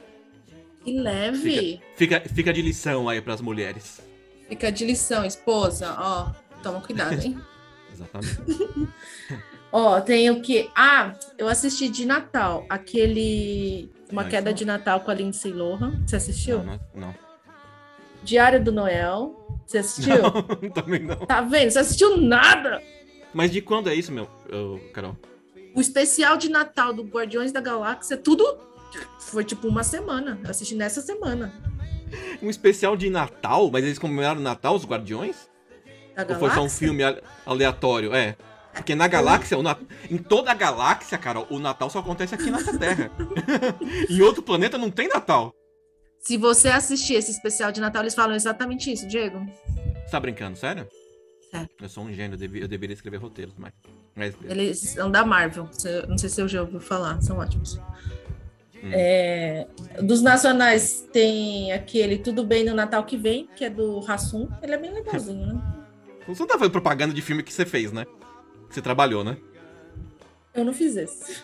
Que 0.83 0.99
leve. 0.99 1.81
Fica, 1.97 2.21
fica 2.21 2.53
de 2.53 2.63
lição 2.63 3.09
aí 3.09 3.21
pras 3.21 3.41
mulheres. 3.41 4.01
Fica 4.49 4.73
de 4.73 4.87
lição, 4.87 5.25
esposa. 5.25 5.95
Ó, 5.99 6.31
toma 6.63 6.81
cuidado, 6.81 7.21
hein? 7.21 7.39
Exatamente. 7.93 8.89
Ó, 9.71 10.01
tem 10.01 10.31
o 10.31 10.41
que? 10.41 10.71
Ah, 10.75 11.15
eu 11.37 11.47
assisti 11.47 11.91
de 11.91 12.07
Natal, 12.07 12.65
aquele 12.71 13.91
Uma 14.11 14.23
Ai, 14.23 14.31
Queda 14.31 14.51
não. 14.51 14.57
de 14.57 14.65
Natal 14.65 15.01
com 15.01 15.11
a 15.11 15.15
Lindsay 15.15 15.53
Lohan. 15.53 16.03
Você 16.07 16.17
assistiu? 16.17 16.63
Não, 16.63 16.81
não. 16.95 17.15
Diário 18.23 18.65
do 18.65 18.73
Noel. 18.73 19.35
Você 19.67 19.79
assistiu? 19.79 20.23
Não, 20.63 20.71
também 20.71 21.01
não. 21.01 21.17
Tá 21.27 21.43
vendo? 21.43 21.71
Você 21.71 21.79
assistiu 21.81 22.17
nada? 22.17 22.83
Mas 23.35 23.51
de 23.51 23.61
quando 23.61 23.89
é 23.89 23.95
isso, 23.95 24.11
meu, 24.13 24.29
Carol? 24.93 25.17
O 25.75 25.81
especial 25.81 26.37
de 26.37 26.49
Natal 26.49 26.93
do 26.93 27.03
Guardiões 27.05 27.53
da 27.53 27.61
Galáxia, 27.61 28.17
tudo 28.17 28.59
foi 29.21 29.45
tipo 29.45 29.69
uma 29.69 29.83
semana. 29.85 30.39
Eu 30.43 30.51
assisti 30.51 30.75
nessa 30.75 31.01
semana. 31.01 31.53
Um 32.41 32.49
especial 32.49 32.97
de 32.97 33.11
Natal? 33.11 33.71
Mas 33.71 33.85
eles 33.85 33.99
comemoraram 33.99 34.41
o 34.41 34.43
Natal, 34.43 34.75
os 34.75 34.87
Guardiões? 34.87 35.47
Da 36.17 36.25
Ou 36.35 36.39
foi 36.41 36.51
só 36.53 36.63
um 36.63 36.69
filme 36.71 37.03
ale- 37.03 37.23
aleatório? 37.45 38.15
É. 38.15 38.35
Porque 38.73 38.95
na 38.95 39.07
galáxia, 39.07 39.59
o 39.59 39.63
Nat- 39.63 39.83
em 40.11 40.17
toda 40.17 40.51
a 40.51 40.55
galáxia, 40.55 41.19
Carol, 41.19 41.47
o 41.51 41.59
Natal 41.59 41.91
só 41.91 41.99
acontece 41.99 42.35
aqui 42.35 42.51
nessa 42.51 42.79
Terra. 42.79 43.11
em 44.09 44.23
outro 44.23 44.43
planeta 44.43 44.79
não 44.79 44.91
tem 44.91 45.07
Natal. 45.07 45.53
Se 46.21 46.39
você 46.39 46.69
assistir 46.69 47.13
esse 47.15 47.31
especial 47.31 47.71
de 47.73 47.81
Natal, 47.81 48.03
eles 48.03 48.15
falam 48.15 48.35
exatamente 48.35 48.91
isso, 48.91 49.07
Diego. 49.07 49.39
Você 50.05 50.11
tá 50.11 50.19
brincando, 50.19 50.57
sério? 50.57 50.89
Sério. 51.51 51.71
Eu 51.81 51.89
sou 51.89 52.05
um 52.05 52.13
gênio, 52.13 52.35
eu, 52.35 52.39
devia, 52.39 52.63
eu 52.63 52.69
deveria 52.69 52.95
escrever 52.95 53.17
roteiros, 53.17 53.55
mas. 53.57 53.73
mas. 54.15 54.35
Eles 54.45 54.79
são 54.79 55.11
da 55.11 55.25
Marvel. 55.25 55.69
Não 56.09 56.19
sei 56.19 56.29
se 56.29 56.41
eu 56.41 56.49
já 56.49 56.61
ouviu 56.61 56.81
falar, 56.81 57.21
são 57.23 57.39
ótimos. 57.39 57.81
Hum. 58.83 58.91
É, 58.93 59.67
dos 60.03 60.23
nacionais 60.23 61.09
tem 61.13 61.73
aquele 61.73 62.19
Tudo 62.19 62.45
Bem 62.45 62.65
no 62.65 62.75
Natal 62.75 63.05
que 63.05 63.17
Vem, 63.17 63.49
que 63.57 63.65
é 63.65 63.71
do 63.71 64.01
Rassum. 64.01 64.49
Ele 64.63 64.75
é 64.75 64.79
bem 64.79 64.93
legalzinho, 64.93 65.47
né? 65.47 65.75
Você 66.29 66.41
não 66.41 66.47
tá 66.47 66.59
fazendo 66.59 66.73
propaganda 66.73 67.15
de 67.15 67.23
filme 67.23 67.43
que 67.43 67.51
você 67.51 67.65
fez, 67.65 67.91
né? 67.91 68.05
Que 68.69 68.75
você 68.75 68.83
trabalhou, 68.83 69.25
né? 69.25 69.39
Eu 70.55 70.63
não 70.63 70.75
fiz 70.75 70.95
esse. 70.95 71.43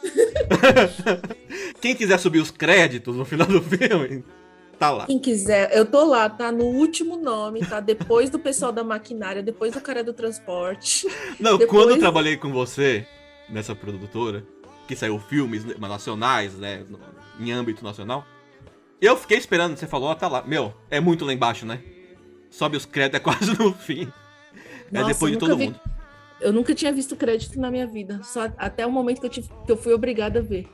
Quem 1.81 1.95
quiser 1.95 2.19
subir 2.19 2.41
os 2.41 2.51
créditos 2.51 3.17
no 3.17 3.25
final 3.25 3.47
do 3.47 3.63
filme, 3.63 4.23
tá 4.75 4.91
lá. 4.91 5.07
Quem 5.07 5.19
quiser, 5.19 5.71
eu 5.77 5.87
tô 5.87 6.05
lá, 6.05 6.29
tá 6.29 6.51
no 6.53 6.65
último 6.65 7.17
nome, 7.17 7.65
tá 7.65 7.81
depois 7.81 8.29
do 8.31 8.39
pessoal 8.39 8.71
da 8.73 8.85
maquinária, 8.85 9.43
depois 9.43 9.73
do 9.73 9.81
cara 9.81 10.03
do 10.05 10.13
transporte. 10.13 11.07
Não, 11.41 11.57
Depois- 11.59 11.71
quando 11.71 11.91
eu 11.91 11.99
trabalhei 11.99 12.37
com 12.37 12.53
você 12.53 13.07
nessa 13.49 13.75
produtora, 13.75 14.45
que 14.87 14.95
saiu 14.95 15.19
filmes 15.19 15.65
né, 15.65 15.75
nacionais, 15.79 16.55
né, 16.55 16.85
em 17.41 17.51
âmbito 17.53 17.83
nacional, 17.85 18.25
eu 19.01 19.17
fiquei 19.17 19.39
esperando, 19.39 19.77
você 19.77 19.87
falou, 19.87 20.09
ó, 20.09 20.15
tá 20.15 20.29
lá. 20.29 20.43
Meu, 20.47 20.73
é 20.91 21.01
muito 21.01 21.25
lá 21.25 21.33
embaixo, 21.33 21.65
né? 21.67 21.81
Sobe 22.51 22.77
os 22.77 22.87
créditos, 22.87 23.21
é 23.21 23.23
quase 23.25 23.59
no 23.59 23.73
fim. 23.73 24.11
é 24.93 24.99
Nossa, 25.01 25.09
depois 25.13 25.33
de 25.33 25.39
todo 25.39 25.57
vi- 25.57 25.67
mundo. 25.67 25.81
Eu 26.41 26.53
nunca 26.53 26.75
tinha 26.75 26.93
visto 26.93 27.17
crédito 27.17 27.59
na 27.59 27.71
minha 27.71 27.87
vida, 27.87 28.21
só 28.23 28.51
até 28.59 28.87
o 28.87 28.91
momento 28.91 29.21
que 29.21 29.27
eu, 29.27 29.31
tive, 29.31 29.49
que 29.65 29.73
eu 29.73 29.77
fui 29.77 29.95
obrigada 29.95 30.41
a 30.41 30.43
ver. 30.43 30.69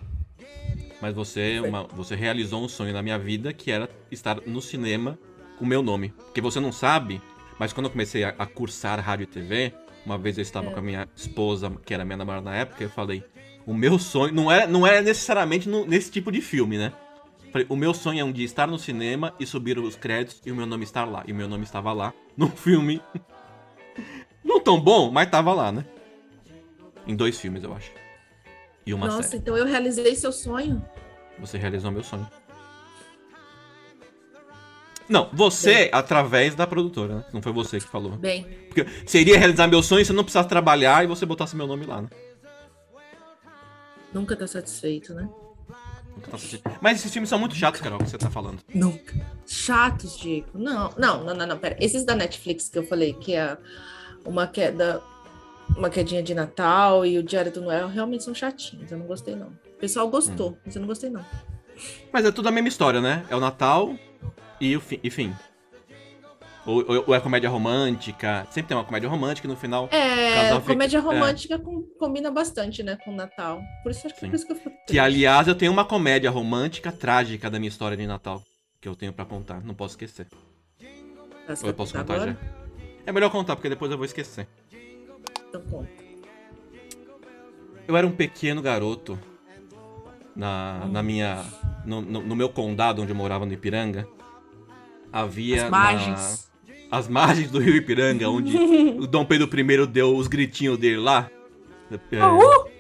Mas 1.01 1.15
você, 1.15 1.61
uma, 1.61 1.85
você 1.85 2.15
realizou 2.15 2.63
um 2.63 2.69
sonho 2.69 2.93
na 2.93 3.03
minha 3.03 3.19
vida, 3.19 3.53
que 3.53 3.71
era 3.71 3.89
estar 4.11 4.41
no 4.47 4.61
cinema 4.61 5.19
com 5.59 5.65
o 5.65 5.69
meu 5.69 5.83
nome. 5.83 6.11
Porque 6.11 6.41
você 6.41 6.61
não 6.61 6.73
sabe, 6.73 7.21
mas 7.59 7.73
quando 7.73 7.87
eu 7.87 7.91
comecei 7.91 8.23
a, 8.25 8.35
a 8.39 8.47
cursar 8.47 9.01
rádio 9.01 9.25
e 9.25 9.27
TV, 9.27 9.73
uma 10.05 10.19
vez 10.19 10.37
eu 10.39 10.43
estava 10.43 10.69
É. 10.69 10.73
com 10.73 10.79
a 10.79 10.83
minha 10.83 11.09
esposa, 11.17 11.71
que 11.85 11.95
era 11.95 12.05
minha 12.05 12.17
namorada 12.19 12.51
na 12.51 12.57
época, 12.57 12.83
eu 12.85 12.91
falei, 12.91 13.25
O 13.67 13.75
meu 13.75 13.99
sonho. 13.99 14.33
Não 14.35 14.51
era, 14.51 14.67
não 14.67 14.87
era 14.87 15.01
necessariamente 15.03 15.69
no- 15.69 15.85
nesse 15.87 16.11
tipo 16.11 16.33
de 16.33 16.41
filme, 16.41 16.79
né? 16.79 16.93
Falei, 17.53 17.67
o 17.69 17.77
meu 17.77 17.93
sonho 17.93 18.19
é 18.21 18.25
um 18.25 18.33
dia 18.33 18.45
estar 18.45 18.67
no 18.67 18.79
cinema 18.79 19.35
e 19.39 19.45
subir 19.47 19.79
os 19.79 19.97
créditos 19.97 20.41
e 20.47 20.51
o 20.51 20.57
meu 20.57 20.65
nome 20.67 20.83
estar 20.85 21.05
lá. 21.05 21.23
E 21.27 21.33
o 21.33 21.35
meu 21.35 21.47
nome 21.49 21.65
estava 21.65 21.93
lá, 21.93 22.13
num 22.37 22.49
filme. 22.49 23.01
Não 24.43 24.59
tão 24.61 24.81
bom, 24.81 25.11
mas 25.11 25.29
tava 25.31 25.53
lá, 25.53 25.71
né? 25.71 25.85
Em 27.07 27.15
dois 27.15 27.39
filmes, 27.39 27.63
eu 27.63 27.73
acho. 27.75 27.91
E 28.91 28.95
uma 28.95 29.07
Nossa, 29.07 29.23
série. 29.23 29.37
então 29.37 29.57
eu 29.57 29.65
realizei 29.65 30.17
seu 30.17 30.33
sonho. 30.33 30.85
Você 31.39 31.57
realizou 31.57 31.93
meu 31.93 32.03
sonho. 32.03 32.29
Não, 35.09 35.31
você 35.33 35.89
através 35.93 36.57
da 36.57 36.67
produtora, 36.67 37.17
né? 37.17 37.25
Não 37.33 37.41
foi 37.41 37.53
você 37.53 37.79
que 37.79 37.87
falou. 37.87 38.17
Bem, 38.17 38.43
Porque 38.67 38.85
seria 39.07 39.39
realizar 39.39 39.69
meu 39.69 39.81
sonho 39.81 40.05
se 40.05 40.11
eu 40.11 40.17
não 40.17 40.25
precisasse 40.25 40.49
trabalhar 40.49 41.05
e 41.05 41.07
você 41.07 41.25
botasse 41.25 41.55
meu 41.55 41.69
nome 41.69 41.87
lá, 41.87 42.03
né? 42.03 42.09
nunca 44.13 44.35
tá 44.35 44.45
satisfeito, 44.45 45.15
né? 45.15 45.29
Nunca 46.17 46.31
tá 46.31 46.37
assistindo. 46.37 46.63
Mas 46.81 46.99
esses 46.99 47.13
filmes 47.13 47.29
são 47.29 47.39
muito 47.39 47.55
chatos, 47.55 47.81
Carol, 47.81 47.99
que 48.01 48.11
você 48.11 48.19
tá 48.19 48.29
falando. 48.29 48.59
Nunca. 48.75 49.15
Chatos, 49.47 50.19
Diego. 50.19 50.49
Não, 50.53 50.93
não, 50.99 51.23
não, 51.23 51.35
não, 51.35 51.47
não, 51.47 51.59
pera. 51.59 51.77
Esses 51.79 52.05
da 52.05 52.17
Netflix 52.17 52.69
que 52.69 52.77
eu 52.77 52.83
falei, 52.83 53.13
que 53.13 53.35
é 53.35 53.57
uma 54.25 54.49
queda, 54.49 55.01
uma 55.77 55.91
quedinha 55.91 56.23
de 56.23 56.35
Natal 56.35 57.05
e 57.07 57.19
o 57.19 57.23
Diário 57.23 57.51
do 57.53 57.61
Noel, 57.61 57.89
realmente 57.89 58.25
são 58.25 58.35
chatinhos. 58.35 58.91
Eu 58.91 58.99
não 58.99 59.07
gostei, 59.07 59.35
não. 59.35 59.49
O 59.49 59.79
pessoal 59.81 60.09
gostou, 60.09 60.57
mas 60.65 60.75
eu 60.77 60.81
não 60.81 60.89
gostei, 60.89 61.11
não. 61.11 61.25
Mas 62.13 62.25
é 62.25 62.31
tudo 62.31 62.49
a 62.49 62.51
mesma 62.53 62.69
história, 62.69 63.01
né? 63.01 63.25
É 63.31 63.37
o 63.37 63.41
Natal 63.41 63.95
e 64.61 64.77
o 64.77 64.81
fim. 64.81 65.01
E 65.03 65.09
fim. 65.11 65.35
Ou, 66.67 66.85
ou- 66.87 67.05
ou 67.09 67.15
é 67.15 67.21
comédia 67.21 67.49
romântica. 67.49 68.47
Sempre 68.51 68.69
tem 68.69 68.77
uma 68.77 68.85
comédia 68.85 69.09
romântica 69.09 69.47
e 69.47 69.51
no 69.51 69.57
final. 69.57 69.89
É, 69.91 70.35
Casal 70.35 70.61
fica- 70.61 70.73
comédia 70.75 70.99
é. 70.99 71.01
romântica 71.01 71.59
com- 71.59 71.83
combina 71.99 72.31
bastante, 72.31 72.83
né, 72.83 72.99
com 73.03 73.13
o 73.13 73.17
Natal. 73.17 73.63
Por 73.83 73.91
isso 73.91 74.07
acho 74.07 74.15
que 74.15 74.27
por 74.27 74.35
isso 74.35 74.47
que 74.47 74.53
eu 74.53 74.57
fico 74.57 74.77
Que, 74.87 74.99
aliás, 74.99 75.49
eu 75.49 75.55
tenho 75.55 75.73
uma 75.73 75.85
comédia 75.87 76.31
romântica 76.31 76.93
trágica 76.93 77.49
da 77.51 77.59
minha 77.59 77.69
história 77.71 77.97
de 77.97 78.07
Natal. 78.07 78.43
Que 78.79 78.87
eu 78.89 78.95
tenho 78.95 79.13
pra 79.13 79.25
contar. 79.25 79.63
Não 79.65 79.75
posso 79.75 79.93
esquecer. 79.95 80.27
Tá, 81.47 81.55
Ou 81.63 81.69
eu 81.69 81.75
posso 81.75 81.93
contar 81.93 82.05
contar 82.05 82.15
agora? 82.15 82.33
já? 82.33 82.61
É 83.07 83.13
melhor 83.13 83.31
contar, 83.31 83.57
porque 83.57 83.69
depois 83.71 83.91
eu 83.91 83.97
vou 83.97 84.05
esquecer. 84.05 84.47
Então 85.51 85.61
conta. 85.69 85.91
Eu 87.87 87.97
era 87.97 88.07
um 88.07 88.13
pequeno 88.13 88.63
garoto 88.63 89.19
na, 90.35 90.87
na 90.91 91.03
minha. 91.03 91.45
No, 91.85 92.01
no- 92.01 92.23
no 92.23 92.37
meu 92.37 92.49
condado 92.49 93.03
onde 93.03 93.11
eu 93.11 93.17
morava 93.17 93.45
no 93.45 93.53
Ipiranga. 93.53 94.07
Havia. 95.13 95.57
As 95.57 95.63
na- 95.65 95.71
margens. 95.71 96.51
as 96.91 97.09
margens 97.09 97.51
do 97.51 97.59
rio 97.59 97.75
Ipiranga, 97.77 98.29
onde 98.31 98.57
o 98.57 99.07
Dom 99.09 99.25
Pedro 99.25 99.49
I 99.59 99.87
deu 99.87 100.17
os 100.17 100.29
gritinhos 100.29 100.79
dele 100.79 100.99
lá. 100.99 101.29
É, 102.13 102.25
Uhul! 102.25 102.71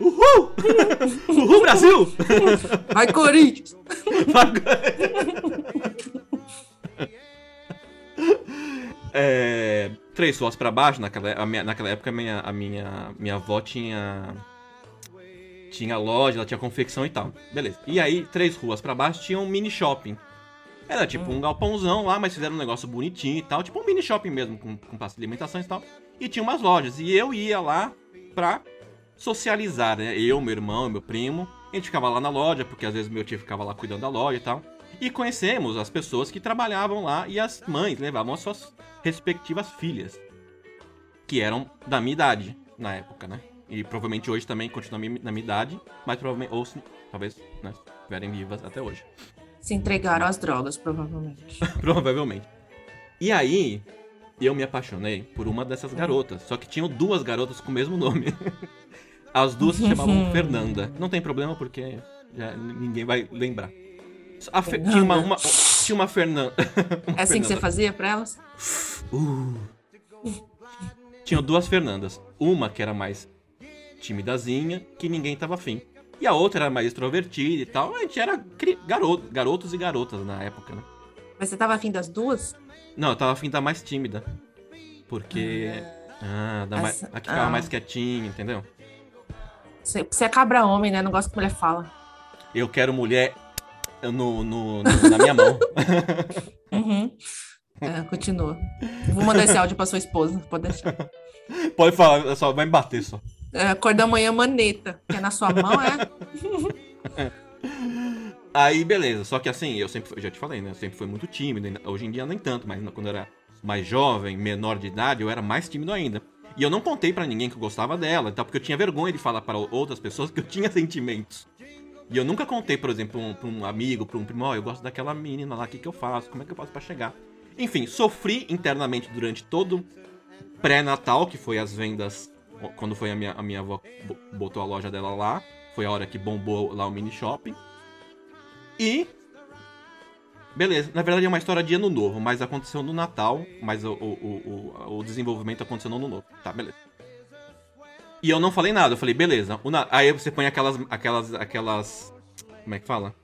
Uhul! 0.00 0.52
Uhul, 1.28 1.60
Brasil! 1.62 2.12
Vai, 2.92 3.06
Corinthians! 3.12 3.76
É, 9.12 9.45
três 10.16 10.36
ruas 10.38 10.56
pra 10.56 10.70
baixo, 10.72 11.00
naquela, 11.00 11.46
minha- 11.46 11.62
naquela 11.62 11.90
época 11.90 12.10
a 12.10 12.12
minha, 12.12 12.40
a 12.40 12.52
minha, 12.52 13.12
minha 13.18 13.34
avó 13.36 13.60
tinha. 13.60 14.34
Tinha 15.70 15.98
loja, 15.98 16.38
ela 16.38 16.46
tinha 16.46 16.56
confecção 16.58 17.04
e 17.04 17.10
tal. 17.10 17.32
Beleza. 17.52 17.78
E 17.86 18.00
aí, 18.00 18.24
três 18.32 18.56
ruas 18.56 18.80
pra 18.80 18.94
baixo 18.94 19.22
tinha 19.22 19.38
um 19.38 19.46
mini 19.46 19.70
shopping. 19.70 20.16
Era 20.88 21.06
tipo 21.06 21.30
um 21.30 21.40
galpãozão 21.40 22.04
lá, 22.06 22.18
mas 22.18 22.32
fizeram 22.34 22.54
um 22.54 22.58
negócio 22.58 22.88
bonitinho 22.88 23.38
e 23.38 23.42
tal. 23.42 23.62
Tipo 23.62 23.80
um 23.80 23.84
mini 23.84 24.00
shopping 24.02 24.30
mesmo, 24.30 24.56
com, 24.56 24.76
com 24.76 24.96
praça 24.96 25.16
de 25.16 25.20
alimentação 25.20 25.60
e 25.60 25.64
tal. 25.64 25.82
E 26.18 26.28
tinha 26.28 26.42
umas 26.42 26.62
lojas. 26.62 26.98
E 26.98 27.12
eu 27.12 27.34
ia 27.34 27.60
lá 27.60 27.92
pra 28.34 28.62
socializar, 29.16 29.98
né? 29.98 30.16
Eu, 30.18 30.40
meu 30.40 30.52
irmão, 30.52 30.88
meu 30.88 31.02
primo. 31.02 31.46
A 31.72 31.76
gente 31.76 31.86
ficava 31.86 32.08
lá 32.08 32.20
na 32.20 32.28
loja, 32.30 32.64
porque 32.64 32.86
às 32.86 32.94
vezes 32.94 33.10
meu 33.10 33.24
tio 33.24 33.38
ficava 33.38 33.64
lá 33.64 33.74
cuidando 33.74 34.00
da 34.02 34.08
loja 34.08 34.38
e 34.38 34.40
tal. 34.40 34.62
E 35.00 35.10
conhecemos 35.10 35.76
as 35.76 35.90
pessoas 35.90 36.30
que 36.30 36.40
trabalhavam 36.40 37.04
lá 37.04 37.26
e 37.28 37.38
as 37.38 37.62
mães 37.66 37.98
levavam 37.98 38.32
as 38.34 38.40
suas 38.40 38.74
respectivas 39.02 39.70
filhas. 39.74 40.18
Que 41.26 41.40
eram 41.40 41.68
da 41.86 42.00
minha 42.00 42.12
idade 42.12 42.56
na 42.78 42.94
época, 42.94 43.26
né? 43.26 43.40
E 43.68 43.82
provavelmente 43.82 44.30
hoje 44.30 44.46
também 44.46 44.68
continuam 44.68 45.18
na 45.22 45.32
minha- 45.32 45.44
idade, 45.44 45.78
mas 46.06 46.16
provavelmente, 46.18 46.54
ou 46.54 46.64
se, 46.64 46.80
talvez, 47.10 47.36
né, 47.62 47.72
estiverem 47.98 48.30
vivas 48.30 48.64
até 48.64 48.80
hoje. 48.80 49.04
Se 49.60 49.74
entregaram 49.74 50.24
às 50.26 50.38
drogas, 50.38 50.76
provavelmente. 50.76 51.58
Provavelmente. 51.80 52.46
E 53.20 53.32
aí, 53.32 53.82
eu 54.40 54.54
me 54.54 54.62
apaixonei 54.62 55.22
por 55.34 55.48
uma 55.48 55.64
dessas 55.64 55.92
garotas. 55.92 56.42
Só 56.42 56.56
que 56.56 56.68
tinham 56.68 56.88
duas 56.88 57.24
garotas 57.24 57.60
com 57.60 57.70
o 57.70 57.74
mesmo 57.74 57.96
nome. 57.96 58.26
As 59.34 59.56
duas 59.56 59.74
se 59.76 59.82
chamavam 59.88 60.30
Fernanda. 60.30 60.92
Não 61.00 61.08
tem 61.08 61.20
problema 61.20 61.56
porque 61.56 61.98
já 62.36 62.56
ninguém 62.56 63.04
vai 63.04 63.28
lembrar. 63.32 63.68
A 64.52 64.62
tinha 64.62 65.02
uma, 65.02 65.16
uma- 65.16 65.36
tinha 65.36 65.94
uma 65.94 66.08
Fernanda. 66.08 66.52
É 67.16 67.22
assim 67.22 67.40
que 67.40 67.46
você 67.46 67.56
fazia 67.56 67.92
pra 67.92 68.08
elas? 68.08 68.38
Uh. 69.12 69.54
Tinham 71.24 71.42
duas 71.42 71.66
Fernandas. 71.68 72.20
Uma 72.38 72.68
que 72.68 72.82
era 72.82 72.94
mais 72.94 73.28
timidazinha, 74.00 74.80
que 74.98 75.08
ninguém 75.08 75.36
tava 75.36 75.54
afim. 75.54 75.82
E 76.20 76.26
a 76.26 76.32
outra 76.32 76.64
era 76.64 76.70
mais 76.70 76.86
extrovertida 76.86 77.62
e 77.62 77.66
tal. 77.66 77.94
A 77.94 78.00
gente 78.00 78.18
era 78.18 78.42
garoto, 78.86 79.28
garotos 79.30 79.72
e 79.72 79.76
garotas 79.76 80.24
na 80.24 80.42
época, 80.42 80.74
né? 80.74 80.82
Mas 81.38 81.48
você 81.48 81.56
tava 81.56 81.74
afim 81.74 81.90
das 81.90 82.08
duas? 82.08 82.54
Não, 82.96 83.10
eu 83.10 83.16
tava 83.16 83.32
afim 83.32 83.50
da 83.50 83.60
mais 83.60 83.82
tímida. 83.82 84.24
Porque. 85.08 85.70
Ah, 86.22 86.66
da 86.68 86.80
mais, 86.80 87.04
a 87.04 87.20
que 87.20 87.28
ficava 87.28 87.46
ah. 87.46 87.50
mais 87.50 87.68
quietinha, 87.68 88.26
entendeu? 88.26 88.64
Você, 89.82 90.06
você 90.10 90.24
é 90.24 90.28
cabra 90.28 90.64
homem, 90.64 90.90
né? 90.90 91.02
Não 91.02 91.10
gosta 91.10 91.30
que 91.30 91.36
mulher 91.36 91.50
fala. 91.50 91.92
Eu 92.54 92.68
quero 92.68 92.92
mulher 92.92 93.34
no, 94.02 94.42
no- 94.44 94.82
no- 94.82 95.08
na 95.10 95.18
minha 95.18 95.34
mão. 95.34 95.58
Uhum. 96.72 97.10
É, 97.80 98.02
continua. 98.02 98.56
Vou 99.12 99.24
mandar 99.24 99.44
esse 99.44 99.56
áudio 99.56 99.76
pra 99.76 99.86
sua 99.86 99.98
esposa, 99.98 100.38
pode 100.50 100.64
deixar. 100.64 100.94
Pode 101.76 101.94
falar, 101.96 102.34
só 102.36 102.52
vai 102.52 102.64
me 102.66 102.70
bater 102.72 103.02
só. 103.02 103.20
É, 103.52 103.74
cor 103.74 103.94
da 103.94 104.06
manhã 104.06 104.32
maneta, 104.32 105.00
que 105.08 105.16
é 105.16 105.20
na 105.20 105.30
sua 105.30 105.50
mão, 105.50 105.72
é? 107.16 107.30
Aí, 108.52 108.84
beleza. 108.84 109.24
Só 109.24 109.38
que 109.38 109.48
assim, 109.48 109.74
eu 109.76 109.88
sempre, 109.88 110.12
eu 110.16 110.22
já 110.22 110.30
te 110.30 110.38
falei, 110.38 110.60
né? 110.60 110.70
Eu 110.70 110.74
sempre 110.74 110.96
fui 110.98 111.06
muito 111.06 111.26
tímido. 111.26 111.68
Hoje 111.88 112.04
em 112.06 112.10
dia 112.10 112.26
nem 112.26 112.38
tanto, 112.38 112.66
mas 112.66 112.82
quando 112.90 113.06
eu 113.06 113.10
era 113.16 113.28
mais 113.62 113.86
jovem, 113.86 114.36
menor 114.36 114.78
de 114.78 114.86
idade, 114.88 115.22
eu 115.22 115.30
era 115.30 115.40
mais 115.42 115.68
tímido 115.68 115.92
ainda. 115.92 116.20
E 116.56 116.62
eu 116.62 116.70
não 116.70 116.80
contei 116.80 117.12
pra 117.12 117.26
ninguém 117.26 117.50
que 117.50 117.56
eu 117.56 117.60
gostava 117.60 117.96
dela, 117.98 118.32
tá? 118.32 118.42
Porque 118.44 118.56
eu 118.56 118.62
tinha 118.62 118.76
vergonha 118.78 119.12
de 119.12 119.18
falar 119.18 119.42
para 119.42 119.58
outras 119.58 120.00
pessoas 120.00 120.30
que 120.30 120.40
eu 120.40 120.44
tinha 120.44 120.70
sentimentos. 120.70 121.46
E 122.08 122.16
eu 122.16 122.24
nunca 122.24 122.46
contei, 122.46 122.76
por 122.76 122.88
exemplo, 122.90 123.20
um, 123.20 123.34
pra 123.34 123.48
um 123.48 123.64
amigo, 123.64 124.06
pra 124.06 124.16
um 124.16 124.24
primo, 124.24 124.44
ó, 124.44 124.54
eu 124.54 124.62
gosto 124.62 124.82
daquela 124.82 125.12
menina 125.12 125.54
lá, 125.56 125.64
o 125.64 125.68
que, 125.68 125.78
que 125.78 125.88
eu 125.88 125.92
faço? 125.92 126.30
Como 126.30 126.42
é 126.42 126.46
que 126.46 126.52
eu 126.52 126.56
faço 126.56 126.70
pra 126.70 126.80
chegar? 126.80 127.12
Enfim, 127.58 127.86
sofri 127.86 128.46
internamente 128.48 129.08
durante 129.10 129.42
todo 129.42 129.84
pré-natal, 130.62 131.26
que 131.26 131.36
foi 131.36 131.58
as 131.58 131.74
vendas, 131.74 132.30
quando 132.76 132.94
foi 132.94 133.10
a 133.10 133.16
minha, 133.16 133.32
a 133.32 133.42
minha 133.42 133.60
avó 133.60 133.80
bo- 134.04 134.16
botou 134.38 134.62
a 134.62 134.66
loja 134.66 134.90
dela 134.90 135.14
lá. 135.14 135.42
Foi 135.74 135.84
a 135.84 135.90
hora 135.90 136.06
que 136.06 136.16
bombou 136.16 136.72
lá 136.72 136.86
o 136.86 136.90
mini 136.90 137.10
shopping. 137.10 137.54
E. 138.78 139.06
Beleza, 140.54 140.90
na 140.94 141.02
verdade 141.02 141.26
é 141.26 141.28
uma 141.28 141.36
história 141.36 141.62
de 141.62 141.74
ano 141.74 141.90
novo, 141.90 142.18
mas 142.18 142.40
aconteceu 142.40 142.82
no 142.82 142.92
Natal, 142.94 143.44
mas 143.60 143.84
o, 143.84 143.92
o, 143.92 144.72
o, 144.88 144.98
o 144.98 145.04
desenvolvimento 145.04 145.62
aconteceu 145.62 145.90
no 145.90 145.96
ano 145.96 146.08
novo. 146.08 146.24
Tá, 146.42 146.50
beleza. 146.50 146.76
E 148.22 148.30
eu 148.30 148.40
não 148.40 148.50
falei 148.50 148.72
nada, 148.72 148.94
eu 148.94 148.98
falei, 148.98 149.14
beleza. 149.14 149.60
Aí 149.90 150.12
você 150.12 150.30
põe 150.30 150.46
aquelas. 150.46 150.78
aquelas. 150.90 151.34
aquelas. 151.34 152.14
Como 152.64 152.74
é 152.74 152.78
que 152.78 152.86
fala? 152.86 153.14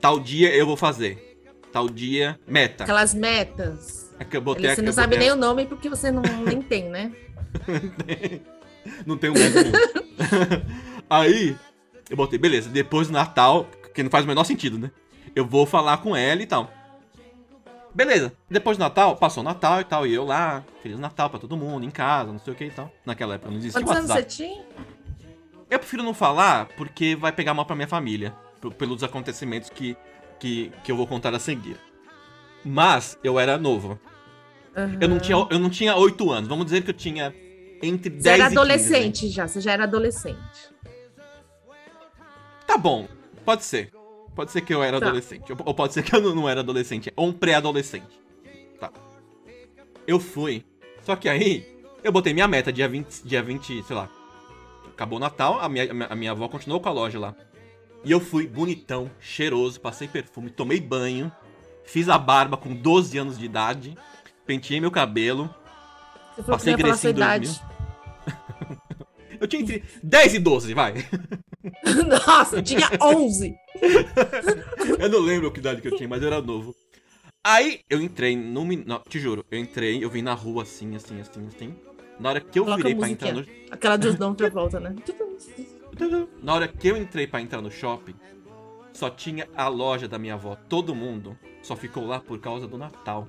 Tal 0.00 0.18
dia 0.18 0.54
eu 0.54 0.66
vou 0.66 0.76
fazer. 0.76 1.32
Tal 1.72 1.88
dia, 1.88 2.38
meta. 2.46 2.84
Aquelas 2.84 3.14
metas. 3.14 4.12
É 4.18 4.40
botei 4.40 4.74
Você 4.74 4.82
não 4.82 4.92
sabe 4.92 5.16
botei 5.16 5.28
nem 5.28 5.30
o 5.30 5.36
nome 5.36 5.66
porque 5.66 5.88
você 5.88 6.10
não 6.10 6.22
nem 6.46 6.60
tem, 6.60 6.88
né? 6.88 7.12
Não 9.06 9.16
tem 9.16 9.30
um 9.30 9.34
mesmo. 9.34 9.72
Aí, 11.08 11.56
eu 12.10 12.16
botei, 12.16 12.36
beleza, 12.38 12.68
depois 12.68 13.06
do 13.06 13.12
Natal, 13.12 13.68
que 13.94 14.02
não 14.02 14.10
faz 14.10 14.24
o 14.24 14.28
menor 14.28 14.42
sentido, 14.42 14.76
né? 14.76 14.90
Eu 15.36 15.46
vou 15.46 15.66
falar 15.66 15.98
com 15.98 16.16
ela 16.16 16.42
e 16.42 16.46
tal. 16.46 16.68
Beleza, 17.94 18.32
depois 18.48 18.78
do 18.78 18.80
Natal, 18.80 19.16
passou 19.16 19.42
o 19.42 19.44
Natal 19.44 19.80
e 19.80 19.84
tal, 19.84 20.06
e 20.06 20.14
eu 20.14 20.24
lá, 20.24 20.64
Feliz 20.82 20.98
Natal 20.98 21.28
pra 21.28 21.38
todo 21.38 21.56
mundo, 21.56 21.84
em 21.84 21.90
casa, 21.90 22.32
não 22.32 22.38
sei 22.38 22.52
o 22.52 22.56
que 22.56 22.64
e 22.64 22.70
tal. 22.70 22.90
Naquela 23.04 23.34
época 23.34 23.50
não 23.50 23.58
existia 23.58 23.82
Quantos 23.82 23.96
anos 23.96 24.10
você 24.10 24.22
tinha? 24.22 24.64
Eu 25.68 25.78
prefiro 25.78 26.02
não 26.02 26.14
falar 26.14 26.68
porque 26.76 27.14
vai 27.14 27.32
pegar 27.32 27.54
mal 27.54 27.66
pra 27.66 27.76
minha 27.76 27.88
família, 27.88 28.34
pelos 28.78 29.02
acontecimentos 29.02 29.68
que, 29.70 29.96
que, 30.38 30.72
que 30.82 30.90
eu 30.90 30.96
vou 30.96 31.06
contar 31.06 31.34
a 31.34 31.38
seguir. 31.38 31.76
Mas 32.64 33.18
eu 33.22 33.38
era 33.38 33.58
novo. 33.58 33.98
Eu 35.00 35.08
não 35.08 35.18
tinha, 35.18 35.36
eu 35.50 35.58
não 35.58 35.68
tinha 35.68 35.94
8 35.94 36.30
anos, 36.30 36.48
vamos 36.48 36.64
dizer 36.64 36.82
que 36.82 36.90
eu 36.90 36.94
tinha 36.94 37.34
entre 37.82 38.08
10 38.08 38.22
Você 38.22 38.28
era 38.28 38.38
e 38.38 38.42
15, 38.42 38.54
né? 38.54 38.60
adolescente 38.60 39.28
já, 39.28 39.46
você 39.46 39.60
já 39.60 39.72
era 39.72 39.84
adolescente. 39.84 40.72
Tá 42.66 42.78
bom, 42.78 43.06
pode 43.44 43.64
ser. 43.64 43.92
Pode 44.34 44.50
ser 44.50 44.60
que 44.62 44.72
eu 44.74 44.82
era 44.82 44.98
Tá. 44.98 45.06
adolescente. 45.06 45.52
Ou, 45.64 45.74
pode 45.74 45.92
ser 45.92 46.02
que 46.02 46.14
eu 46.14 46.34
não, 46.34 46.48
era 46.48 46.60
adolescente. 46.60 47.12
Ou 47.16 47.28
um 47.28 47.32
pré-adolescente. 47.32 48.20
Tá. 48.80 48.90
Eu 50.06 50.18
fui. 50.18 50.64
Só 51.02 51.16
que 51.16 51.28
aí, 51.28 51.66
eu 52.02 52.10
botei 52.12 52.32
minha 52.32 52.48
meta 52.48 52.72
dia 52.72 52.88
20, 52.88 53.22
dia 53.24 53.42
20, 53.42 53.82
sei 53.82 53.96
lá. 53.96 54.08
acabou 54.92 55.16
o 55.18 55.20
Natal, 55.20 55.60
a 55.60 55.68
minha, 55.68 55.88
a 56.08 56.14
minha 56.14 56.30
avó 56.30 56.48
continuou 56.48 56.80
com 56.80 56.88
a 56.88 56.92
loja 56.92 57.18
lá. 57.18 57.34
E 58.04 58.10
eu 58.10 58.20
fui 58.20 58.46
bonitão, 58.46 59.10
cheiroso, 59.20 59.80
passei 59.80 60.08
perfume, 60.08 60.50
tomei 60.50 60.80
banho, 60.80 61.30
fiz 61.84 62.08
a 62.08 62.18
barba 62.18 62.56
com 62.56 62.74
12 62.74 63.16
anos 63.18 63.38
de 63.38 63.44
idade, 63.44 63.96
penteei 64.44 64.80
meu 64.80 64.90
cabelo, 64.90 65.44
Você 66.34 66.42
falou 66.42 66.58
Passei 66.58 66.72
sua 66.74 66.82
Grecinho 66.82 67.10
idade. 67.10 67.62
Eu 69.42 69.48
tinha 69.48 69.60
entre 69.60 69.82
10 70.04 70.34
e 70.34 70.38
12, 70.38 70.72
vai. 70.72 70.94
Nossa, 72.06 72.56
eu 72.56 72.62
tinha 72.62 72.88
11. 73.00 73.52
Eu 75.00 75.08
não 75.08 75.18
lembro 75.18 75.50
que 75.50 75.58
idade 75.58 75.82
que 75.82 75.88
eu 75.88 75.96
tinha, 75.96 76.08
mas 76.08 76.22
eu 76.22 76.28
era 76.28 76.40
novo. 76.40 76.72
Aí 77.42 77.80
eu 77.90 78.00
entrei 78.00 78.36
no. 78.36 78.64
Não, 78.64 79.00
te 79.00 79.18
juro, 79.18 79.44
eu 79.50 79.58
entrei, 79.58 80.02
eu 80.02 80.08
vim 80.08 80.22
na 80.22 80.32
rua 80.32 80.62
assim, 80.62 80.94
assim, 80.94 81.20
assim, 81.20 81.44
assim. 81.48 81.74
Na 82.20 82.28
hora 82.28 82.40
que 82.40 82.56
eu 82.56 82.62
Coloca 82.62 82.84
virei 82.84 82.94
pra 82.94 83.10
entrar 83.10 83.32
no. 83.32 83.44
Aquela 83.68 83.96
dos 83.96 84.16
não 84.16 84.28
outra 84.28 84.48
volta, 84.48 84.78
né? 84.78 84.94
Na 86.40 86.54
hora 86.54 86.68
que 86.68 86.86
eu 86.86 86.96
entrei 86.96 87.26
pra 87.26 87.40
entrar 87.40 87.60
no 87.60 87.70
shopping, 87.70 88.14
só 88.92 89.10
tinha 89.10 89.48
a 89.56 89.66
loja 89.66 90.06
da 90.06 90.20
minha 90.20 90.34
avó. 90.34 90.56
Todo 90.68 90.94
mundo 90.94 91.36
só 91.62 91.74
ficou 91.74 92.06
lá 92.06 92.20
por 92.20 92.38
causa 92.38 92.68
do 92.68 92.78
Natal. 92.78 93.26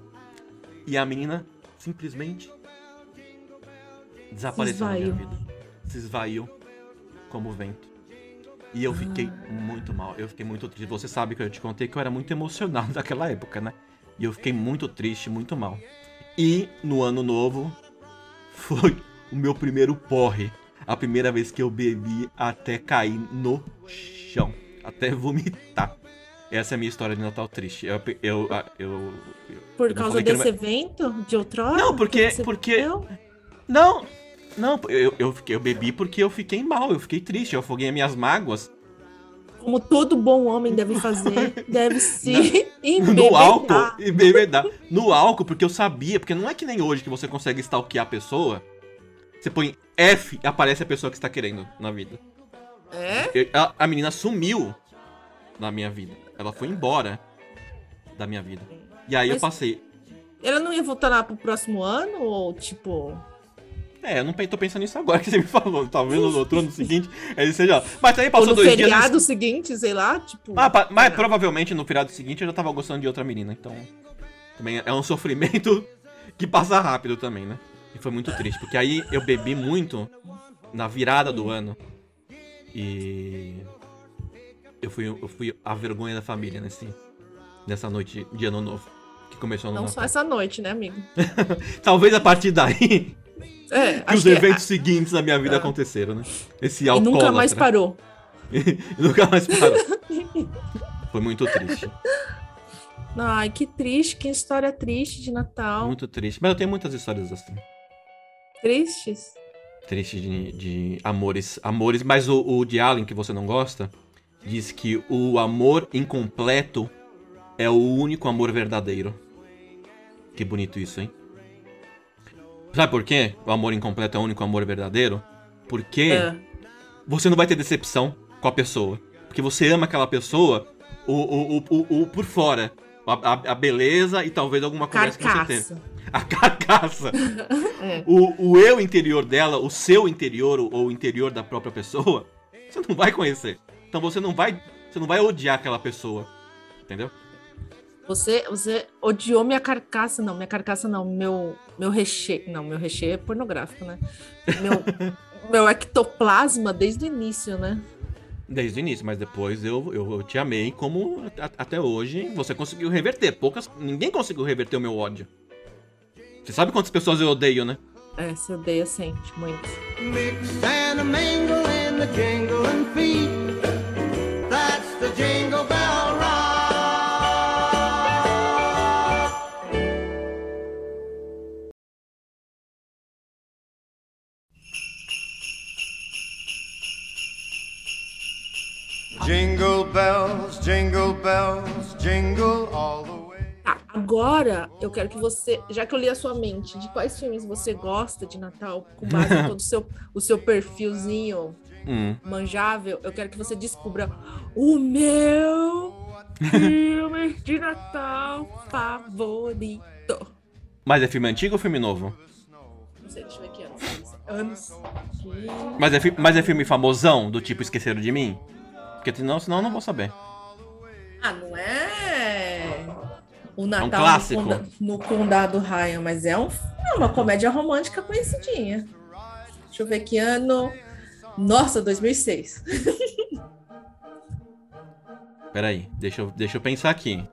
E 0.86 0.96
a 0.96 1.06
menina 1.08 1.44
simplesmente 1.80 2.52
desapareceu 4.32 4.86
na 4.86 4.94
minha 4.94 5.08
esvaiu. 5.08 5.28
vida. 5.28 5.53
Se 5.94 6.00
esvaiu 6.00 6.50
como 7.30 7.52
vento. 7.52 7.88
E 8.74 8.84
eu 8.84 8.92
fiquei 8.96 9.30
muito 9.48 9.94
mal. 9.94 10.16
Eu 10.18 10.28
fiquei 10.28 10.44
muito 10.44 10.68
triste. 10.68 10.90
Você 10.90 11.08
sabe 11.08 11.36
que 11.36 11.44
eu 11.44 11.50
te 11.52 11.62
contei 11.62 11.88
que 11.88 11.96
eu 11.96 12.00
era 12.02 12.10
muito 12.10 12.32
emocionado 12.32 12.92
naquela 12.98 13.30
época, 13.30 13.62
né? 13.62 13.74
E 14.18 14.24
eu 14.26 14.34
fiquei 14.34 14.52
muito 14.52 14.88
triste, 14.88 15.30
muito 15.30 15.56
mal. 15.56 15.78
E 16.36 16.68
no 16.84 17.04
ano 17.04 17.22
novo 17.22 17.72
foi 18.54 18.98
o 19.32 19.36
meu 19.36 19.54
primeiro 19.54 19.94
porre. 19.96 20.52
A 20.88 20.98
primeira 20.98 21.32
vez 21.32 21.52
que 21.52 21.62
eu 21.62 21.70
bebi 21.70 22.28
até 22.36 22.80
cair 22.80 23.20
no 23.32 23.64
chão. 23.88 24.52
Até 24.84 25.12
vomitar. 25.12 25.96
Essa 26.50 26.74
é 26.74 26.76
a 26.76 26.80
minha 26.80 26.90
história 26.90 27.16
de 27.16 27.22
Natal 27.22 27.48
triste. 27.48 27.86
Eu. 27.86 28.02
eu, 28.24 28.50
eu, 28.80 29.14
eu- 29.48 29.60
Por 29.78 29.94
causa 29.94 30.24
desse 30.24 30.48
evento 30.48 31.14
de 31.28 31.36
outrora? 31.36 31.78
Não, 31.78 31.96
porque- 31.96 32.30
porque-? 32.44 32.84
Não! 33.68 34.08
Não, 34.58 34.80
eu, 34.90 35.14
eu, 35.18 35.34
fiquei, 35.34 35.56
eu 35.56 35.60
bebi 35.60 35.92
porque 35.92 36.22
eu 36.24 36.30
fiquei 36.30 36.64
mal, 36.64 36.92
eu 36.92 37.00
fiquei 37.00 37.20
triste, 37.20 37.54
eu 37.54 37.60
afoguei 37.60 37.88
as 37.88 37.94
minhas 37.94 38.16
mágoas 38.16 38.72
Como 39.60 39.80
todo 39.80 40.16
bom 40.16 40.46
homem 40.46 40.74
deve 40.76 41.00
fazer, 41.00 41.66
deve 41.68 42.00
se 42.00 42.68
no 43.16 43.36
álcool 43.36 43.74
embebedar. 44.00 44.64
bebedar. 44.64 44.66
No 44.92 45.12
álcool, 45.14 45.46
porque 45.46 45.64
eu 45.66 45.70
sabia, 45.70 46.20
porque 46.20 46.36
não 46.36 46.50
é 46.50 46.54
que 46.54 46.66
nem 46.66 46.82
hoje 46.82 47.02
que 47.04 47.10
você 47.10 47.28
consegue 47.28 47.62
stalkear 47.62 48.04
a 48.06 48.10
pessoa. 48.10 48.62
Você 49.42 49.50
põe 49.50 49.76
F 49.98 50.40
e 50.44 50.48
aparece 50.48 50.84
a 50.84 50.86
pessoa 50.86 51.10
que 51.12 51.18
está 51.18 51.28
querendo 51.30 51.68
na 51.80 51.92
vida. 51.92 52.20
É? 52.92 53.30
Eu- 53.34 53.50
a, 53.54 53.74
a 53.80 53.88
menina 53.88 54.12
sumiu 54.12 54.74
na 55.60 55.72
minha 55.72 55.90
vida. 55.90 56.14
Ela 56.38 56.52
foi 56.54 56.68
embora 56.68 57.20
da 58.18 58.28
minha 58.28 58.42
vida. 58.42 58.62
E 59.10 59.16
aí 59.16 59.30
eu 59.30 59.36
Mas- 59.36 59.42
passei. 59.42 59.82
Ela 60.42 60.60
não 60.60 60.74
ia 60.74 60.84
voltar 60.84 61.08
lá 61.10 61.24
pro 61.24 61.36
próximo 61.38 61.82
ano? 61.84 62.22
Ou 62.22 62.54
tipo. 62.54 63.18
É, 64.04 64.20
eu 64.20 64.24
não 64.26 64.34
tô 64.34 64.58
pensando 64.58 64.82
nisso 64.82 65.00
agora 65.00 65.20
que 65.20 65.30
você 65.32 65.38
me 65.38 65.44
falou. 65.46 65.88
Talvez 65.88 66.20
no 66.22 66.38
outro 66.38 66.60
ano 66.60 66.70
seguinte 66.74 67.10
ele 67.38 67.54
seja. 67.54 67.82
Mas 68.02 68.20
aí 68.20 68.26
Ou 68.26 68.32
passou 68.32 68.48
no 68.48 68.56
dois 68.56 68.68
dias. 68.68 68.80
feriado 68.82 69.20
seguinte, 69.20 69.78
sei 69.78 69.94
lá, 69.94 70.20
tipo. 70.20 70.54
Ah, 70.58 70.70
pa- 70.70 70.88
mas 70.92 71.14
provavelmente 71.14 71.74
no 71.74 71.86
feriado 71.86 72.12
seguinte 72.12 72.42
eu 72.42 72.48
já 72.48 72.54
tava 72.54 72.72
gostando 72.72 73.00
de 73.02 73.08
outra 73.08 73.24
menina, 73.24 73.54
então. 73.54 73.76
Também 74.58 74.82
é 74.86 74.94
um 74.94 75.02
sofrimento 75.02 75.84
que 76.38 76.46
passa 76.46 76.80
rápido 76.82 77.16
também, 77.18 77.46
né? 77.46 77.58
E 77.96 78.00
foi 78.00 78.12
muito 78.12 78.36
triste, 78.36 78.60
porque 78.60 78.76
aí 78.76 79.04
eu 79.12 79.24
bebi 79.26 79.56
muito 79.56 80.10
na 80.74 80.88
virada 80.88 81.32
do 81.32 81.50
ano. 81.50 81.78
E. 82.76 83.56
Eu 84.82 84.92
fui, 84.92 85.08
eu 85.08 85.28
fui 85.30 85.56
a 85.64 85.74
vergonha 85.74 86.14
da 86.16 86.22
família 86.22 86.60
nesse, 86.60 86.88
nessa 87.66 87.90
noite 87.90 88.28
de 88.34 88.46
ano 88.46 88.60
novo. 88.60 88.86
Que 89.32 89.38
começou 89.38 89.72
no 89.72 89.76
Não 89.80 89.88
só 89.88 90.02
Natal. 90.02 90.04
essa 90.06 90.24
noite, 90.26 90.62
né, 90.62 90.72
amigo? 90.72 91.02
Talvez 91.82 92.14
a 92.14 92.20
partir 92.20 92.52
daí 92.52 93.16
É, 93.74 94.00
que 94.02 94.14
os 94.16 94.24
que 94.24 94.30
eventos 94.30 94.64
seguintes 94.64 95.12
na 95.14 95.22
minha 95.22 95.38
vida 95.40 95.56
Ah. 95.56 95.60
aconteceram, 95.60 96.16
né? 96.16 96.24
Esse 96.62 96.86
e 96.86 96.90
alcoólatra. 96.90 97.26
nunca 97.26 97.32
mais 97.36 97.54
parou. 97.54 97.98
E 98.54 99.02
nunca 99.02 99.26
mais 99.28 99.48
parou. 99.48 99.78
Foi 101.12 101.20
muito 101.22 101.44
triste. 101.46 101.90
Ai, 103.18 103.50
que 103.50 103.66
triste, 103.66 104.16
que 104.16 104.28
história 104.30 104.72
triste 104.72 105.22
de 105.24 105.32
Natal. 105.32 105.88
Muito 105.88 106.08
triste. 106.08 106.40
Mas 106.42 106.50
eu 106.52 106.56
tenho 106.58 106.70
muitas 106.70 106.94
histórias 106.94 107.32
assim. 107.32 107.54
Tristes. 108.62 109.34
Triste 109.88 110.20
de, 110.20 110.52
de 110.52 110.98
amores. 111.04 111.60
Amores, 111.64 112.04
mas 112.04 112.30
o, 112.30 112.42
o 112.42 112.64
de 112.66 112.80
Allen, 112.80 113.06
que 113.06 113.14
você 113.14 113.34
não 113.34 113.46
gosta, 113.46 113.90
diz 114.46 114.72
que 114.72 115.04
o 115.10 115.40
amor 115.40 115.88
incompleto 115.94 116.90
é 117.58 117.70
o 117.70 117.74
único 117.96 118.28
amor 118.28 118.52
verdadeiro. 118.52 119.14
Que 120.36 120.44
bonito 120.46 120.80
isso, 120.80 121.02
hein? 121.02 121.12
Sabe 122.74 122.92
por 122.92 123.04
quê? 123.04 123.36
O 123.46 123.52
amor 123.52 123.74
incompleto 123.74 124.18
é 124.18 124.20
o 124.20 124.24
único 124.24 124.44
amor 124.44 124.66
verdadeiro? 124.66 125.22
Porque 125.68 126.12
É. 126.14 126.36
você 127.08 127.30
não 127.30 127.38
vai 127.38 127.46
ter 127.48 127.56
decepção 127.56 128.16
com 128.42 128.48
a 128.48 128.52
pessoa. 128.52 129.00
Porque 129.28 129.42
você 129.42 129.68
ama 129.72 129.86
aquela 129.86 130.08
pessoa 130.08 130.68
o, 131.08 131.14
o, 131.14 131.58
o, 131.70 132.02
o, 132.02 132.08
por 132.08 132.26
fora. 132.26 132.72
A, 133.06 133.14
a- 133.34 133.52
a 133.52 133.56
beleza 133.56 134.24
e 134.24 134.30
talvez 134.30 134.64
alguma 134.64 134.88
conversa 134.88 135.18
que 135.18 135.24
você 135.24 135.46
teve. 135.46 135.64
Carcaça. 135.64 135.82
A 136.12 136.22
carcaça. 136.22 137.12
É. 137.82 138.04
O, 138.08 138.52
o 138.54 138.58
eu 138.58 138.80
interior 138.80 139.26
dela, 139.26 139.58
o 139.58 139.70
seu 139.70 140.08
interior 140.08 140.58
ou 140.60 140.88
o 140.88 140.92
interior 140.92 141.32
da 141.32 141.44
própria 141.44 141.72
pessoa, 141.72 142.26
você 142.70 142.82
não 142.88 142.96
vai 142.96 143.12
conhecer. 143.12 143.60
Então 143.90 144.00
você 144.00 144.20
não 144.22 144.34
vai, 144.34 144.60
você 144.90 145.00
não 145.00 145.06
vai 145.08 145.20
odiar 145.20 145.56
aquela 145.56 145.78
pessoa, 145.78 146.26
entendeu? 146.82 147.12
Você, 148.08 148.44
você 148.50 148.86
odiou 149.02 149.44
minha 149.44 149.60
carcaça, 149.60 150.22
não, 150.22 150.36
minha 150.36 150.48
carcaça 150.48 150.88
não, 150.88 151.06
meu, 151.06 151.56
meu 151.80 151.90
recheio. 151.90 152.44
Não, 152.48 152.64
meu 152.64 152.78
recheio 152.78 153.14
é 153.14 153.18
pornográfico, 153.18 153.86
né? 153.86 153.98
Meu, 154.62 154.84
meu 155.50 155.70
ectoplasma 155.70 156.74
desde 156.74 157.06
o 157.06 157.08
início, 157.08 157.58
né? 157.58 157.80
Desde 158.48 158.78
o 158.78 158.82
início, 158.82 159.06
mas 159.06 159.18
depois 159.18 159.64
eu, 159.64 159.94
eu, 159.94 160.12
eu 160.14 160.24
te 160.24 160.38
amei 160.38 160.72
como 160.72 161.24
a- 161.40 161.50
até 161.58 161.80
hoje 161.80 162.30
você 162.36 162.54
conseguiu 162.54 162.90
reverter. 162.90 163.32
Poucas, 163.32 163.70
ninguém 163.80 164.12
conseguiu 164.12 164.44
reverter 164.44 164.76
o 164.76 164.82
meu 164.82 164.98
ódio. 164.98 165.26
Você 166.44 166.52
sabe 166.52 166.74
quantas 166.74 166.92
pessoas 166.92 167.22
eu 167.22 167.30
odeio, 167.30 167.64
né? 167.64 167.78
É, 168.18 168.30
você 168.36 168.54
odeia 168.54 168.86
sente 168.86 169.32
muito. 169.40 169.62
Mix 170.02 170.62
and 170.62 171.00
a 171.00 171.04
mingle 171.04 171.62
in 171.72 171.98
the 172.00 172.08
jingling 172.14 172.86
feet. 172.94 173.30
That's 174.50 174.94
the 175.00 175.10
jingle 175.16 175.64
bell 175.64 176.03
Jingle 189.26 189.86
bells, 189.86 190.60
jingle 190.60 191.14
bells, 191.14 191.96
jingle 191.98 192.68
all 192.74 193.04
the 193.04 193.12
way. 193.30 193.40
Tá, 193.64 193.78
agora 193.88 194.70
eu 194.82 194.92
quero 194.92 195.08
que 195.08 195.18
você, 195.18 195.62
já 195.70 195.86
que 195.86 195.96
eu 195.96 196.00
li 196.00 196.10
a 196.10 196.16
sua 196.16 196.34
mente, 196.36 196.78
de 196.78 196.90
quais 196.90 197.18
filmes 197.18 197.46
você 197.46 197.74
gosta 197.74 198.26
de 198.26 198.38
Natal, 198.38 198.86
com 198.98 199.08
base 199.08 199.34
em 199.34 199.48
todo 199.48 199.60
o 199.60 199.62
seu, 199.62 199.88
o 200.14 200.20
seu 200.22 200.38
perfilzinho 200.38 201.56
Hum. 201.86 202.16
manjável, 202.24 203.00
eu 203.04 203.12
quero 203.12 203.30
que 203.30 203.38
você 203.38 203.56
descubra 203.58 204.10
o 204.56 204.80
meu 204.80 205.94
filme 206.50 207.34
de 207.34 207.60
Natal 207.60 208.66
favorito. 208.70 209.82
Mas 210.86 211.04
é 211.04 211.08
filme 211.08 211.28
antigo 211.30 211.56
ou 211.56 211.60
filme 211.60 211.80
novo? 211.80 212.14
Não 213.02 213.10
sei, 213.10 213.24
deixa 213.24 213.38
eu 213.38 213.42
ver 213.42 213.48
aqui 213.50 213.64
anos. 213.64 214.16
Anos. 214.28 214.72
Mas 215.80 215.94
é, 215.94 216.00
mas 216.18 216.38
é 216.38 216.42
filme 216.42 216.64
famosão, 216.64 217.30
do 217.30 217.42
tipo 217.42 217.62
Esqueceram 217.62 218.00
de 218.02 218.12
Mim? 218.12 218.38
Porque 219.04 219.18
senão, 219.18 219.38
senão 219.38 219.58
eu 219.58 219.64
não 219.64 219.72
vou 219.72 219.82
saber. 219.82 220.10
Ah, 221.22 221.34
não 221.34 221.58
é 221.58 222.86
o 223.54 223.66
Natal 223.68 223.84
É 223.84 223.88
um 223.88 223.90
clássico. 223.90 224.42
No, 224.42 224.48
conda- 224.50 224.70
no 224.80 224.98
Condado 224.98 225.60
Ryan, 225.60 226.00
mas 226.00 226.26
é, 226.26 226.38
um, 226.38 226.48
é 226.48 226.94
uma 226.96 227.10
comédia 227.10 227.50
romântica 227.50 228.02
conhecidinha. 228.02 228.88
Deixa 229.66 229.84
eu 229.84 229.88
ver 229.88 230.00
que 230.06 230.18
ano. 230.18 230.72
Nossa, 231.38 231.82
2006. 231.82 232.64
Peraí, 235.52 235.90
deixa 236.00 236.22
eu, 236.22 236.32
deixa 236.32 236.56
eu 236.56 236.62
pensar 236.62 236.90
aqui. 236.90 237.28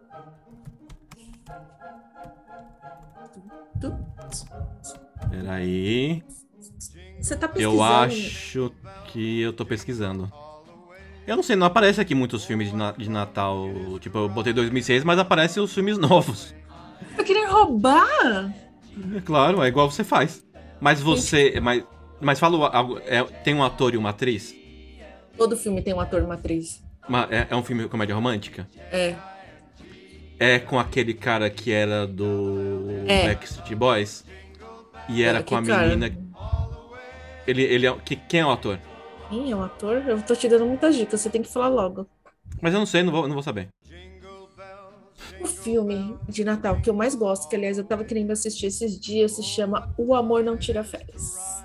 Peraí. 5.31 6.23
Você 7.21 7.37
tá 7.37 7.47
pesquisando? 7.49 7.75
Eu 7.75 7.83
acho 7.83 8.73
que 9.13 9.41
eu 9.41 9.53
tô 9.53 9.65
pesquisando. 9.65 10.33
Eu 11.27 11.37
não 11.37 11.43
sei, 11.43 11.55
não 11.57 11.67
aparece 11.67 12.01
aqui 12.01 12.15
muitos 12.15 12.45
filmes 12.45 12.71
de, 12.71 12.77
na- 12.77 12.93
de 12.93 13.09
Natal. 13.09 13.69
Tipo, 14.01 14.19
eu 14.19 14.29
botei 14.29 14.53
2006, 14.53 15.05
mas 15.05 15.19
aparecem 15.19 15.63
os 15.63 15.73
filmes 15.73 15.97
novos. 15.99 16.55
Tá 17.17 17.23
querendo 17.25 17.51
roubar? 17.53 18.53
É 19.17 19.21
claro, 19.25 19.63
é 19.63 19.69
igual 19.69 19.91
você 19.91 20.03
faz. 20.05 20.45
Mas 20.81 21.01
você. 21.01 21.59
Mas 21.61 21.85
Mas 22.21 22.39
fala, 22.39 22.69
algo- 22.69 23.01
é- 23.07 23.23
tem 23.23 23.55
um 23.55 23.63
ator 23.63 23.95
e 23.95 23.97
uma 23.97 24.11
atriz? 24.11 24.55
Todo 25.39 25.57
filme 25.57 25.81
tem 25.81 25.95
um 25.95 26.01
ator 26.01 26.21
e 26.21 26.25
uma 26.25 26.35
atriz. 26.35 26.83
Uma- 27.09 27.27
é, 27.31 27.47
é 27.49 27.57
um 27.57 27.63
filme 27.63 27.83
de 27.85 27.89
comédia 27.89 28.15
romântica? 28.15 28.69
É. 28.93 29.15
É 30.39 30.59
com 30.59 30.79
aquele 30.79 31.15
cara 31.15 31.49
que 31.49 31.71
era 31.73 32.07
do 32.07 33.05
É. 33.07 33.29
Backstreet 33.29 33.75
Boys? 33.75 34.25
E 35.09 35.23
era 35.23 35.39
É, 35.39 35.43
com 35.43 35.57
a 35.57 35.63
que 35.63 35.69
cara? 35.69 35.87
menina. 35.89 36.15
Ele, 37.47 37.63
ele 37.63 37.87
é. 37.87 37.95
que- 38.05 38.17
quem 38.17 38.41
é 38.41 38.47
o 38.47 38.51
ator? 38.51 38.79
Quem 39.31 39.51
é 39.51 39.57
um 39.57 39.63
ator? 39.63 39.97
Eu 40.07 40.21
tô 40.23 40.35
te 40.35 40.49
dando 40.49 40.67
muitas 40.67 40.95
dicas, 40.97 41.21
você 41.21 41.31
tem 41.31 41.41
que 41.43 41.49
falar 41.49 41.69
logo. 41.69 42.07
Mas 42.61 42.75
eu 42.75 42.81
não 42.81 42.87
sei, 42.87 43.03
não 43.03 43.13
vou, 43.13 43.27
não 43.27 43.35
vou 43.35 43.43
saber. 43.43 43.69
O 45.41 45.47
filme 45.47 46.19
de 46.29 46.45
Natal 46.45 46.81
que 46.81 46.91
eu 46.91 46.95
mais 46.95 47.15
gosto, 47.15 47.49
que 47.49 47.57
aliás 47.57 47.79
eu 47.79 47.85
tava 47.85 48.05
querendo 48.05 48.31
assistir 48.33 48.67
esses 48.67 48.99
dias, 48.99 49.33
se 49.33 49.43
chama 49.43 49.95
O 49.97 50.15
Amor 50.15 50.43
Não 50.43 50.57
Tira 50.57 50.83
Férias. 50.83 51.65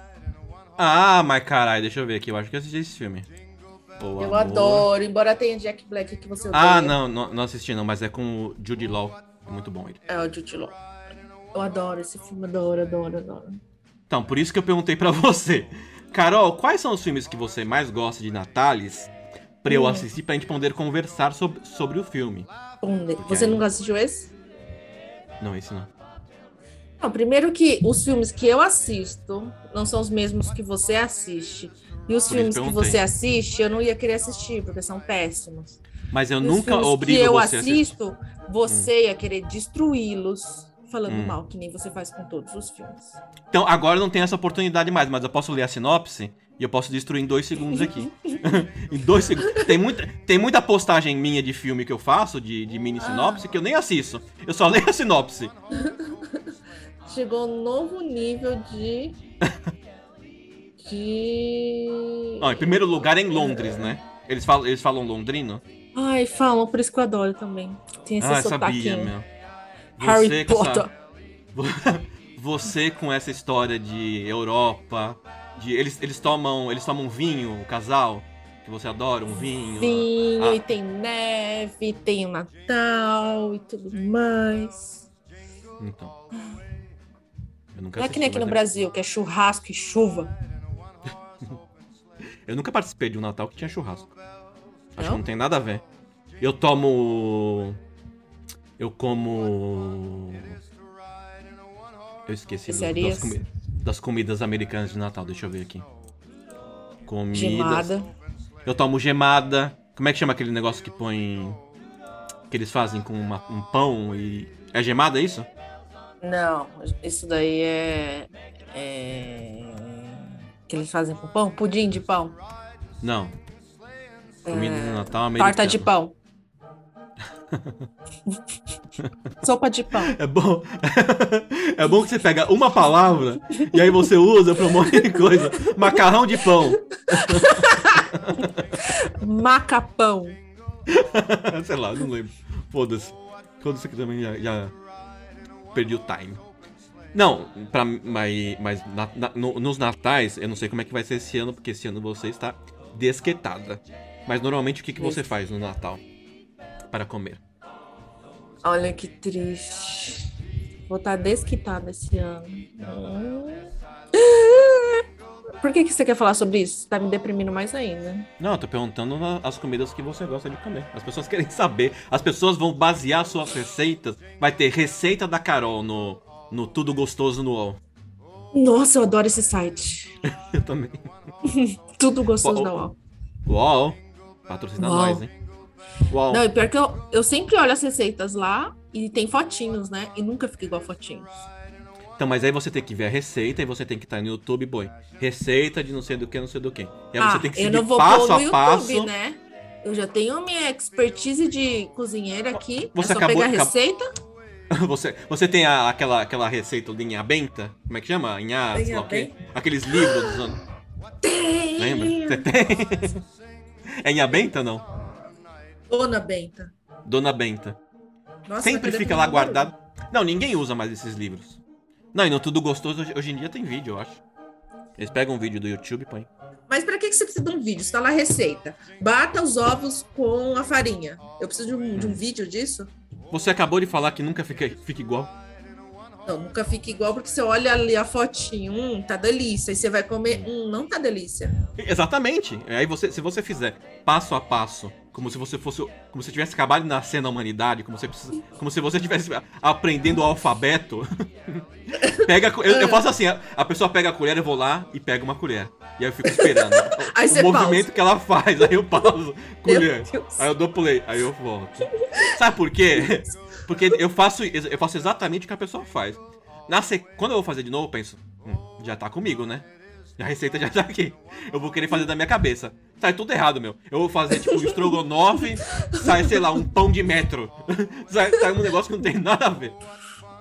Ah, 0.78 1.24
mas 1.24 1.44
caralho, 1.44 1.82
deixa 1.82 2.00
eu 2.00 2.06
ver 2.06 2.16
aqui. 2.16 2.30
Eu 2.32 2.38
acho 2.38 2.50
que 2.50 2.56
eu 2.56 2.60
assisti 2.60 2.78
esse 2.78 2.98
filme. 2.98 3.24
O 4.02 4.06
Eu 4.06 4.24
Amor- 4.26 4.36
adoro, 4.36 5.04
embora 5.04 5.36
tenha 5.36 5.58
Jack 5.58 5.86
Black 5.86 6.18
que 6.18 6.28
você 6.28 6.50
odeia. 6.50 6.64
Ah, 6.64 6.82
não, 6.82 7.08
não, 7.08 7.34
não 7.34 7.44
assisti 7.44 7.74
não, 7.74 7.86
mas 7.86 8.02
é 8.02 8.10
com 8.10 8.48
o 8.48 8.56
Jude 8.64 8.88
Law. 8.88 9.12
É 9.48 9.52
muito 9.52 9.72
bom 9.72 9.88
ele. 9.90 10.00
É 10.08 10.18
o 10.20 10.32
Jude 10.32 10.58
Law. 10.58 10.70
Eu 11.54 11.62
adoro 11.62 12.02
esse 12.02 12.20
filme, 12.20 12.46
adoro, 12.46 12.82
adoro, 12.82 13.18
adoro. 13.18 13.54
Então, 14.06 14.22
por 14.22 14.38
isso 14.38 14.52
que 14.52 14.60
eu 14.60 14.64
perguntei 14.64 14.96
pra 14.96 15.12
você. 15.12 15.66
Carol, 16.16 16.54
quais 16.56 16.80
são 16.80 16.94
os 16.94 17.04
filmes 17.04 17.28
que 17.28 17.36
você 17.36 17.66
mais 17.66 17.90
gosta 17.92 18.24
de 18.24 18.32
Natales? 18.32 19.10
Pra 19.62 19.74
eu 19.74 19.84
Hum. 19.84 19.88
assistir 19.88 20.24
pra 20.24 20.34
gente 20.34 20.46
poder 20.46 20.72
conversar 20.72 21.34
sobre, 21.34 21.60
sobre 21.66 22.00
o 22.00 22.06
filme. 22.06 22.46
Porque 22.80 23.36
Você 23.36 23.44
aí- 23.44 23.52
nunca 23.52 23.66
assistiu 23.66 23.98
esse? 23.98 24.32
Não, 25.42 25.54
esse 25.58 25.74
não. 25.74 25.86
Não, 27.02 27.12
primeiro 27.12 27.52
que 27.52 27.82
os 27.84 28.06
filmes 28.06 28.32
que 28.32 28.48
eu 28.48 28.62
assisto 28.62 29.52
não 29.74 29.86
são 29.86 30.00
os 30.00 30.10
mesmos 30.10 30.52
que 30.52 30.64
você 30.64 30.96
assiste. 30.96 31.70
E 32.08 32.16
os 32.16 32.30
Por 32.30 32.36
filmes 32.38 32.58
que 32.58 32.70
você 32.70 32.98
assiste, 32.98 33.62
eu 33.62 33.70
não 33.70 33.82
ia 33.82 33.94
querer 33.94 34.14
assistir, 34.14 34.64
porque 34.64 34.82
são 34.82 35.02
péssimos. 35.02 35.82
Mas 36.14 36.32
eu 36.32 36.38
E 36.40 36.42
os 36.42 36.48
nunca 36.48 36.72
filmes 36.72 36.88
obrigo 36.88 37.20
que 37.20 37.26
eu 37.26 37.34
você 37.34 37.38
a 37.58 37.60
assistir. 37.60 37.72
assisto, 37.82 38.18
você 38.50 39.08
ia 39.08 39.16
querer 39.16 39.42
destruí-los 39.48 40.66
falando 40.96 41.14
Hum. 41.14 41.26
mal, 41.26 41.44
que 41.44 41.58
nem 41.58 41.70
você 41.70 41.92
faz 41.92 42.10
com 42.10 42.24
todos 42.24 42.54
os 42.56 42.70
filmes. 42.70 43.12
Então, 43.50 43.68
agora 43.68 43.98
eu 43.98 44.00
não 44.00 44.10
tenho 44.10 44.24
essa 44.24 44.36
oportunidade 44.36 44.90
mais, 44.90 45.10
mas 45.10 45.22
eu 45.24 45.30
posso 45.30 45.52
ler 45.52 45.64
a 45.64 45.68
sinopse 45.68 46.32
e 46.58 46.64
eu 46.64 46.70
posso 46.70 46.90
destruir 46.90 47.22
em 47.22 47.26
dois 47.26 47.46
segundos 47.46 47.82
aqui. 47.82 48.10
em 48.92 48.98
dois 49.00 49.26
segundos. 49.26 49.66
Tem 49.66 49.78
muita, 49.78 50.08
tem 50.26 50.38
muita 50.38 50.62
postagem 50.62 51.14
minha 51.18 51.44
de 51.44 51.52
filme 51.52 51.84
que 51.84 51.92
eu 51.92 52.00
faço, 52.00 52.40
de, 52.40 52.66
de 52.66 52.80
mini 52.80 53.02
sinopse, 53.02 53.50
que 53.50 53.58
eu 53.58 53.62
nem 53.62 53.76
assisto. 53.76 54.22
Eu 54.48 54.54
só 54.54 54.68
leio 54.70 54.90
a 54.90 54.94
sinopse. 54.94 55.52
Chegou 57.14 57.46
um 57.46 57.62
novo 57.62 58.00
nível 58.00 58.56
de. 58.72 59.12
de. 60.90 62.40
Ó, 62.42 62.52
em 62.52 62.56
primeiro 62.56 62.86
lugar 62.86 63.18
é 63.18 63.22
em 63.22 63.30
Londres, 63.30 63.78
né? 63.78 64.00
Eles 64.30 64.46
falam, 64.46 64.66
eles 64.66 64.82
falam 64.82 65.04
londrino? 65.04 65.62
Ai, 65.96 66.26
falam, 66.26 66.66
por 66.68 66.80
isso 66.80 66.92
que 66.92 67.00
eu 67.00 67.04
adoro 67.04 67.34
também. 67.34 67.76
Tem 68.06 68.18
esse 68.18 68.28
Ah, 68.28 68.42
sotaquinho. 68.42 68.84
sabia, 68.84 68.98
meu. 68.98 69.35
Harry 70.00 70.28
Você 70.28 70.46
com 70.46 70.54
essa- 70.66 70.90
Potter. 71.54 72.02
Você 72.40 72.92
com 72.92 73.12
essa 73.12 73.32
história 73.32 73.80
de 73.80 74.22
Europa, 74.28 75.18
de 75.60 75.74
eles, 75.74 76.00
eles 76.02 76.20
tomam 76.20 76.72
eles 76.72 76.86
tomam 76.86 77.10
vinho, 77.10 77.60
o 77.62 77.66
casal, 77.66 78.22
que 78.64 78.70
você 78.70 78.88
adora, 78.88 79.26
um 79.26 79.34
vinho. 79.34 79.80
Vinho, 79.80 80.44
Ah. 80.44 80.56
e 80.56 80.60
tem 80.60 80.84
neve, 80.84 81.94
tem 81.94 82.26
o 82.26 82.30
Natal 82.30 83.56
e 83.56 83.60
tudo 83.60 83.92
mais. 83.92 85.12
Então. 85.82 86.28
Eu 87.76 87.82
nunca 87.84 88.00
Não 88.00 88.06
é 88.06 88.10
que 88.10 88.20
nem 88.20 88.28
aqui 88.30 88.38
no 88.40 88.46
mas 88.46 88.52
Brasil, 88.52 88.92
que 88.92 89.00
é 89.00 89.04
churrasco 89.04 89.72
e 89.72 89.74
chuva. 89.74 90.38
Eu 92.48 92.56
nunca 92.56 92.72
participei 92.72 93.10
de 93.10 93.18
um 93.18 93.22
Natal 93.22 93.48
que 93.48 93.56
tinha 93.56 93.68
churrasco. 93.68 94.10
Acho 94.96 94.98
que 94.98 95.04
Não? 95.10 95.18
não 95.18 95.24
tem 95.24 95.36
nada 95.36 95.56
a 95.58 95.60
ver. 95.60 95.82
Eu 96.42 96.54
tomo. 96.54 97.76
Eu 98.78 98.92
como. 98.92 100.32
Eu 102.28 102.34
esqueci 102.34 102.72
do- 102.72 102.80
das, 103.10 103.20
comi- 103.20 103.42
das 103.84 104.00
comidas 104.00 104.42
americanas 104.42 104.92
de 104.92 104.98
Natal, 104.98 105.24
deixa 105.26 105.46
eu 105.46 105.50
ver 105.50 105.62
aqui. 105.62 105.82
Comidas. 107.06 107.40
Gemada. 107.40 108.04
Eu 108.66 108.74
tomo 108.74 109.00
gemada. 109.00 109.78
Como 109.96 110.10
é 110.10 110.14
que 110.14 110.20
chama 110.20 110.34
aquele 110.34 110.52
negócio 110.52 110.84
que 110.84 110.90
põe. 110.92 111.56
Que 112.50 112.58
eles 112.58 112.72
fazem 112.72 113.02
com 113.02 113.14
uma- 113.14 113.44
um 113.50 113.62
pão 113.62 114.16
e. 114.16 114.48
É 114.74 114.82
gemada 114.84 115.20
isso? 115.22 115.46
Não, 116.22 116.68
isso 117.04 117.28
daí 117.28 117.62
é. 117.62 118.28
é... 118.74 119.62
Que 120.68 120.76
eles 120.76 120.90
fazem 120.90 121.16
com 121.16 121.28
pão? 121.28 121.52
Pudim 121.52 121.88
de 121.88 122.00
pão. 122.00 122.34
Não. 123.02 123.30
Comida 124.44 124.76
de 124.76 124.90
Natal 124.90 125.24
americana. 125.26 125.54
Torta 125.54 125.68
de 125.68 125.78
pão. 125.78 126.14
Sopa 129.44 129.70
de 129.70 129.84
pão. 129.84 130.02
É 130.18 130.28
bom. 130.28 130.64
é 131.78 131.88
bom 131.88 132.04
que 132.04 132.10
você 132.10 132.20
pega 132.20 132.52
uma 132.52 132.72
palavra 132.72 133.40
e 133.74 133.82
aí 133.82 133.90
você 133.90 134.16
usa 134.16 134.56
pra 134.56 134.66
um 134.66 134.72
monte 134.72 135.00
de 135.02 135.10
coisa. 135.12 135.52
Macarrão 135.78 136.26
de 136.26 136.38
pão. 136.38 136.72
Macapão. 139.26 140.26
Sei 141.66 141.76
lá, 141.76 141.94
não 141.94 142.08
lembro. 142.10 142.32
Foda-se. 142.70 143.14
Foda-se 143.62 143.88
que 143.88 143.96
também 143.96 144.22
já, 144.22 144.38
já 144.38 144.68
perdi 145.74 145.96
o 145.96 146.00
time. 146.00 146.34
Não, 147.14 147.46
pra, 147.72 147.86
mas, 147.86 148.58
mas 148.60 148.82
na- 148.94 149.10
na- 149.16 149.32
no- 149.34 149.60
nos 149.60 149.78
natais, 149.78 150.38
eu 150.38 150.48
não 150.50 150.56
sei 150.56 150.68
como 150.68 150.82
é 150.82 150.84
que 150.84 150.92
vai 150.92 151.04
ser 151.04 151.16
esse 151.16 151.38
ano, 151.38 151.54
porque 151.54 151.72
esse 151.72 151.88
ano 151.88 152.02
você 152.02 152.28
está 152.28 152.54
desquetada. 152.98 153.82
Mas 154.28 154.42
normalmente 154.42 154.82
o 154.82 154.86
que, 154.86 154.92
que 154.92 155.02
você 155.02 155.24
faz 155.24 155.50
no 155.50 155.58
Natal 155.60 155.98
para 156.96 157.06
comer? 157.06 157.38
Olha 158.64 158.94
que 158.94 159.06
triste. 159.06 160.32
Vou 160.88 160.98
estar 160.98 161.18
desquitada 161.18 161.92
esse 161.92 162.18
ano. 162.18 162.48
Por 165.62 165.74
que, 165.74 165.84
que 165.84 165.92
você 165.92 166.06
quer 166.06 166.16
falar 166.16 166.34
sobre 166.36 166.62
isso? 166.62 166.84
Você 166.84 166.88
tá 166.88 166.98
me 166.98 167.10
deprimindo 167.10 167.52
mais 167.52 167.76
ainda. 167.76 168.26
Não, 168.40 168.54
eu 168.54 168.58
tô 168.58 168.66
perguntando 168.68 169.18
as 169.44 169.58
comidas 169.58 169.94
que 169.94 170.02
você 170.02 170.26
gosta 170.26 170.50
de 170.50 170.56
comer. 170.58 170.86
As 170.94 171.04
pessoas 171.04 171.28
querem 171.32 171.50
saber. 171.50 171.92
As 172.10 172.22
pessoas 172.22 172.56
vão 172.56 172.72
basear 172.72 173.26
suas 173.26 173.54
receitas. 173.54 174.16
Vai 174.40 174.54
ter 174.54 174.72
receita 174.72 175.28
da 175.28 175.38
Carol 175.38 175.84
no, 175.84 176.22
no 176.50 176.66
Tudo 176.66 176.94
Gostoso 176.94 177.44
no 177.44 177.52
UOL. 177.52 177.76
Nossa, 178.56 179.00
eu 179.00 179.04
adoro 179.04 179.28
esse 179.28 179.44
site. 179.44 180.18
Eu 180.54 180.62
também. 180.62 180.90
Tudo 182.00 182.24
gostoso 182.24 182.60
Pô, 182.60 182.64
da 182.64 182.74
UOL. 182.74 182.96
UOL. 183.46 183.94
Patrocina 184.48 184.88
nós, 184.88 185.22
hein? 185.22 185.30
UOL. 186.12 186.34
Não, 186.34 186.44
e 186.44 186.50
pior 186.50 186.68
que 186.70 186.78
eu, 186.78 187.02
eu 187.12 187.24
sempre 187.24 187.56
olho 187.58 187.72
as 187.72 187.82
receitas 187.82 188.34
lá 188.34 188.76
e 188.94 189.10
tem 189.10 189.28
fotinhos, 189.28 189.90
né? 189.90 190.10
E 190.16 190.22
nunca 190.22 190.48
fica 190.48 190.66
igual 190.66 190.82
fotinhos. 190.82 191.30
Então, 192.16 192.26
mas 192.28 192.44
aí 192.46 192.52
você 192.52 192.72
tem 192.72 192.82
que 192.82 192.96
ver 192.96 193.08
a 193.08 193.10
receita 193.10 193.62
e 193.62 193.66
você 193.66 193.84
tem 193.86 193.98
que 194.00 194.06
estar 194.06 194.22
no 194.22 194.28
YouTube, 194.28 194.66
boy. 194.66 194.90
Receita 195.20 195.84
de 195.84 195.92
não 195.92 196.02
sei 196.02 196.16
do 196.16 196.26
que, 196.28 196.40
não 196.40 196.48
sei 196.48 196.62
do 196.62 196.72
que. 196.72 196.84
E 196.84 196.86
aí 196.86 197.20
ah, 197.20 197.32
você 197.32 197.40
tem 197.40 197.52
que 197.52 197.60
eu 197.60 197.64
seguir 197.66 197.76
não 197.78 197.86
vou 197.86 197.98
passo 197.98 198.20
pôr 198.20 198.28
no 198.28 198.36
a 198.36 198.42
YouTube, 198.42 198.52
passo. 198.52 199.06
né? 199.06 199.36
Eu 199.84 199.94
já 199.94 200.08
tenho 200.08 200.44
minha 200.46 200.70
expertise 200.72 201.48
de 201.48 201.88
cozinheira 201.94 202.50
aqui. 202.52 202.90
Você 202.96 203.12
é 203.12 203.16
só 203.16 203.20
acabou- 203.20 203.42
pegar 203.44 203.48
a 203.62 203.64
receita. 203.64 204.12
Você, 204.88 205.14
você 205.30 205.48
tem 205.48 205.64
a- 205.64 205.90
aquela, 205.90 206.22
aquela 206.24 206.50
receita 206.50 206.92
de 206.92 207.04
Inha 207.04 207.22
Benta? 207.22 207.70
Como 207.86 208.00
é 208.00 208.02
que 208.02 208.08
chama? 208.08 208.42
Inha, 208.42 208.74
sei 208.84 208.96
lá 208.96 209.02
o 209.02 209.08
quê? 209.08 209.32
Aqueles 209.54 209.84
livros 209.84 210.24
dos 210.24 210.40
anos. 210.40 210.60
Tem! 211.22 211.78
Lembra? 211.78 212.08
Você 212.30 212.38
tem? 212.38 213.22
É 214.04 214.12
Inha 214.12 214.26
Benta 214.28 214.64
não? 214.64 214.78
Dona 215.90 216.20
Benta. 216.20 216.74
Dona 217.06 217.34
Benta. 217.34 217.78
Nossa, 218.48 218.62
Sempre 218.62 218.92
vai 218.92 219.00
fica 219.00 219.16
lá 219.16 219.28
guardado. 219.28 219.76
Não, 220.12 220.24
ninguém 220.24 220.56
usa 220.56 220.76
mais 220.76 220.92
esses 220.92 221.16
livros. 221.16 221.60
Não, 222.14 222.26
e 222.26 222.30
no 222.30 222.40
Tudo 222.40 222.62
Gostoso 222.62 223.06
hoje, 223.16 223.32
em 223.32 223.36
dia 223.36 223.50
tem 223.50 223.64
vídeo, 223.64 223.96
eu 223.96 224.00
acho. 224.00 224.24
Eles 224.98 225.10
pegam 225.10 225.36
um 225.36 225.40
vídeo 225.40 225.60
do 225.60 225.68
YouTube 225.68 226.04
e 226.04 226.06
põem. 226.06 226.26
Mas 226.70 226.84
pra 226.84 226.98
que 226.98 227.10
que 227.10 227.16
você 227.16 227.26
precisa 227.26 227.44
de 227.44 227.56
um 227.56 227.60
vídeo? 227.62 227.82
Está 227.82 228.00
lá 228.00 228.10
a 228.10 228.14
receita. 228.14 228.76
Bata 229.02 229.42
os 229.42 229.58
ovos 229.58 230.06
com 230.16 230.56
a 230.58 230.64
farinha. 230.64 231.20
Eu 231.42 231.48
preciso 231.48 231.68
de 231.70 231.76
um, 231.76 231.98
de 231.98 232.08
um 232.08 232.14
vídeo 232.14 232.48
disso? 232.48 232.88
Você 233.32 233.50
acabou 233.50 233.80
de 233.80 233.86
falar 233.86 234.12
que 234.12 234.24
nunca 234.24 234.44
fica, 234.44 234.70
fica 234.70 235.02
igual. 235.02 235.28
Não, 236.28 236.40
nunca 236.40 236.64
fica 236.64 236.90
igual, 236.90 237.14
porque 237.14 237.30
você 237.30 237.42
olha 237.42 237.74
ali 237.74 237.96
a 237.96 238.04
fotinho, 238.04 238.74
hum, 238.74 239.02
tá 239.02 239.16
delícia. 239.16 239.72
E 239.72 239.76
você 239.76 239.90
vai 239.90 240.02
comer, 240.02 240.44
hum, 240.48 240.70
não 240.70 240.88
tá 240.88 240.98
delícia. 240.98 241.52
Exatamente. 241.78 242.60
Aí 242.68 242.86
você, 242.86 243.12
se 243.12 243.22
você 243.22 243.42
fizer 243.44 243.76
passo 244.04 244.34
a 244.34 244.42
passo, 244.42 244.92
como 245.16 245.30
se 245.32 245.38
você 245.38 245.58
fosse, 245.58 245.82
como 246.12 246.22
se 246.22 246.30
tivesse 246.30 246.54
acabado 246.54 246.82
de 246.82 246.90
nascer 246.90 247.22
na 247.22 247.30
humanidade, 247.30 247.84
como 247.84 247.98
se, 247.98 248.06
como 248.60 248.70
se 248.70 248.82
você 248.82 248.98
estivesse 248.98 249.32
aprendendo 249.62 250.20
o 250.20 250.24
alfabeto. 250.26 251.08
pega, 252.28 252.54
eu, 252.58 252.82
eu 252.82 252.90
faço 252.90 253.08
assim, 253.08 253.26
a, 253.26 253.40
a 253.56 253.64
pessoa 253.64 253.90
pega 253.90 254.10
a 254.10 254.12
colher, 254.12 254.36
eu 254.36 254.44
vou 254.44 254.56
lá 254.56 254.86
e 254.94 255.00
pego 255.00 255.24
uma 255.24 255.34
colher. 255.34 255.70
E 255.98 256.04
aí 256.04 256.10
eu 256.10 256.14
fico 256.14 256.28
esperando 256.28 256.74
Aí 257.16 257.30
o 257.30 257.44
movimento 257.44 257.94
que 257.94 258.00
ela 258.02 258.20
faz. 258.20 258.62
Aí 258.62 258.74
eu 258.74 258.84
pauso, 258.84 259.34
colher. 259.64 260.04
Aí 260.38 260.48
eu 260.50 260.54
dou 260.54 260.68
play, 260.68 261.02
aí 261.08 261.22
eu 261.22 261.32
volto. 261.32 261.82
Sabe 262.38 262.58
por 262.58 262.70
quê? 262.70 263.24
Porque 263.66 263.90
eu 263.98 264.10
faço, 264.10 264.44
eu 264.44 264.78
faço 264.78 264.98
exatamente 264.98 265.46
o 265.46 265.48
que 265.48 265.54
a 265.54 265.58
pessoa 265.58 265.86
faz. 265.86 266.20
Na 266.68 266.82
se- 266.82 267.00
Quando 267.16 267.32
eu 267.32 267.36
vou 267.38 267.44
fazer 267.44 267.64
de 267.64 267.70
novo, 267.72 267.86
eu 267.86 267.92
penso, 267.92 268.18
hum, 268.46 268.54
já 268.84 268.98
tá 268.98 269.10
comigo, 269.10 269.46
né? 269.46 269.64
A 270.18 270.24
receita 270.24 270.58
já 270.58 270.70
tá 270.70 270.80
aqui. 270.82 271.14
Eu 271.52 271.60
vou 271.60 271.70
querer 271.72 271.90
fazer 271.90 272.06
da 272.06 272.16
minha 272.16 272.28
cabeça. 272.28 272.72
Sai 273.02 273.14
tudo 273.14 273.34
errado, 273.34 273.60
meu. 273.60 273.76
Eu 273.92 274.00
vou 274.00 274.08
fazer, 274.10 274.40
tipo, 274.40 274.56
um 274.56 274.64
estrogonofe, 274.64 275.56
sai, 276.04 276.24
sei 276.24 276.40
lá, 276.40 276.52
um 276.52 276.64
pão 276.64 276.90
de 276.92 277.04
metro. 277.04 277.52
Sai, 278.08 278.32
sai 278.32 278.52
um 278.54 278.62
negócio 278.62 278.90
que 278.92 278.96
não 278.96 279.02
tem 279.02 279.20
nada 279.22 279.48
a 279.48 279.50
ver. 279.50 279.74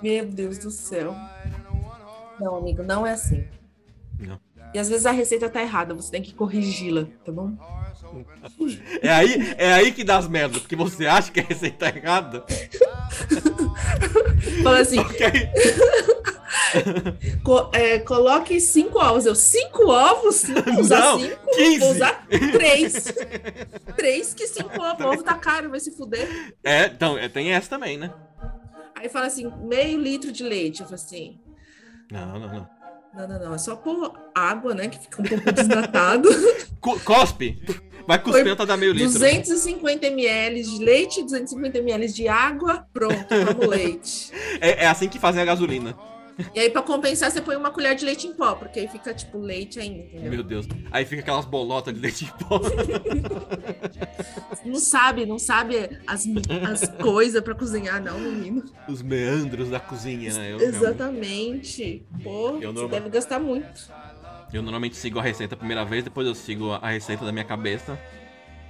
Meu 0.01 0.25
Deus 0.27 0.59
do 0.59 0.71
céu. 0.71 1.15
Não, 2.39 2.57
amigo, 2.57 2.83
não 2.85 3.05
é 3.07 3.13
assim. 3.13 3.45
Não. 4.21 4.39
E 4.73 4.79
às 4.79 4.89
vezes 4.89 5.07
a 5.07 5.11
receita 5.13 5.49
tá 5.49 5.61
errada, 5.63 5.95
você 5.95 6.11
tem 6.11 6.23
que 6.23 6.35
corrigi-la, 6.35 7.07
tá 7.25 7.31
bom? 7.33 7.53
É 9.03 9.13
aí, 9.13 9.55
é 9.57 9.73
aí 9.73 9.93
que 9.93 10.05
dá 10.05 10.19
as 10.19 10.29
merdas, 10.29 10.61
porque 10.63 10.77
você 10.77 11.07
acha 11.07 11.31
que 11.33 11.41
a 11.41 11.45
receita 11.45 11.87
é 11.87 11.97
errada. 11.97 12.45
Fala 14.63 14.81
assim, 14.81 14.99
aí- 15.01 15.49
co- 17.43 17.71
é, 17.73 17.99
coloque 17.99 18.61
cinco 18.61 18.99
ovos. 18.99 19.27
Eu, 19.27 19.35
cinco 19.35 19.89
ovos? 19.91 20.45
Não 20.45 20.63
vou 20.63 20.81
usar 20.81 21.01
Não, 21.01 21.21
cinco, 21.21 21.51
15. 21.57 21.79
vou 21.79 21.91
usar 21.91 22.27
três. 22.29 23.05
três 23.97 24.35
que 24.35 24.47
cinco 24.47 24.81
ovos. 24.83 25.05
O 25.05 25.09
ovo 25.11 25.23
tá 25.23 25.35
caro, 25.35 25.71
vai 25.71 25.81
se 25.81 25.91
fuder. 25.97 26.55
É, 26.63 26.87
então, 26.87 27.17
é, 27.19 27.29
tem 27.29 27.53
essa 27.53 27.69
também, 27.71 27.97
né? 27.99 28.13
Aí 28.97 29.09
fala 29.09 29.27
assim, 29.27 29.51
meio 29.63 29.99
litro 29.99 30.33
de 30.33 30.43
leite. 30.43 30.81
Eu 30.81 30.87
falo 30.87 30.95
assim, 30.95 31.39
Não, 32.11 32.39
não, 32.39 32.49
não. 32.49 32.69
não, 33.15 33.29
não, 33.29 33.39
não. 33.47 33.55
É 33.55 33.59
só 33.59 33.77
pôr 33.77 34.13
água, 34.35 34.75
né? 34.75 34.89
Que 34.89 34.99
fica 34.99 35.21
um 35.21 35.25
pouco 35.25 35.53
desnatado. 35.53 36.29
Co- 36.81 36.99
cospe! 37.01 37.63
Vai 38.07 38.19
cuspir 38.23 38.53
até 38.53 38.67
dar 38.67 38.77
meio 38.77 38.93
litro. 38.93 39.13
250 39.15 40.07
ml 40.09 40.63
de 40.63 40.85
leite, 40.85 41.23
250 41.23 41.79
ml 41.79 42.07
de 42.13 42.29
água. 42.29 42.87
Pronto, 42.93 43.27
vamos 43.47 43.67
leite. 43.67 44.31
É, 44.61 44.85
é 44.85 44.87
assim 44.87 45.09
que 45.09 45.19
fazem 45.19 45.41
a 45.41 45.45
gasolina. 45.47 45.97
E 46.55 46.61
aí, 46.61 46.71
pra 46.71 46.83
compensar, 46.83 47.31
você 47.31 47.41
põe 47.41 47.55
uma 47.57 47.71
colher 47.71 47.95
de 47.95 48.05
leite 48.05 48.27
em 48.27 48.33
pó, 48.35 48.55
porque 48.55 48.81
aí 48.81 48.89
fica 48.89 49.15
tipo 49.15 49.39
leite 49.39 49.79
ainda, 49.79 50.03
entendeu? 50.05 50.31
Meu 50.33 50.43
Deus. 50.43 50.67
Aí 50.91 51.05
fica 51.05 51.23
aquelas 51.23 51.45
bolotas 51.45 51.95
de 51.95 52.01
leite 52.01 52.25
em 52.25 52.45
pó. 52.45 52.61
Não 54.65 54.77
sabe, 54.81 55.27
não 55.27 55.39
sabe 55.39 55.89
as, 56.07 56.25
as 56.71 56.89
coisas 57.01 57.41
pra 57.43 57.55
cozinhar, 57.55 58.03
não, 58.03 58.19
menino. 58.19 58.65
Os 58.89 59.03
meandros 59.03 59.71
da 59.71 59.79
cozinha, 59.81 60.33
né? 60.35 60.53
Eu, 60.53 60.59
eu, 60.59 60.69
Exatamente. 60.69 62.05
Pô, 62.23 62.49
Eu 62.61 62.61
você 62.61 62.67
normal- 62.73 62.89
deve 62.89 63.11
gastar 63.11 63.39
muito. 63.39 63.89
eu 64.53 64.63
normalmente 64.63 64.97
sigo 64.97 65.19
a 65.19 65.23
receita 65.23 65.55
a 65.55 65.59
primeira 65.59 65.85
vez, 65.85 66.03
depois 66.05 66.27
eu 66.27 66.35
sigo 66.35 66.73
a 66.73 66.91
receita 66.91 67.25
da 67.25 67.33
minha 67.33 67.45
cabeça. 67.45 67.99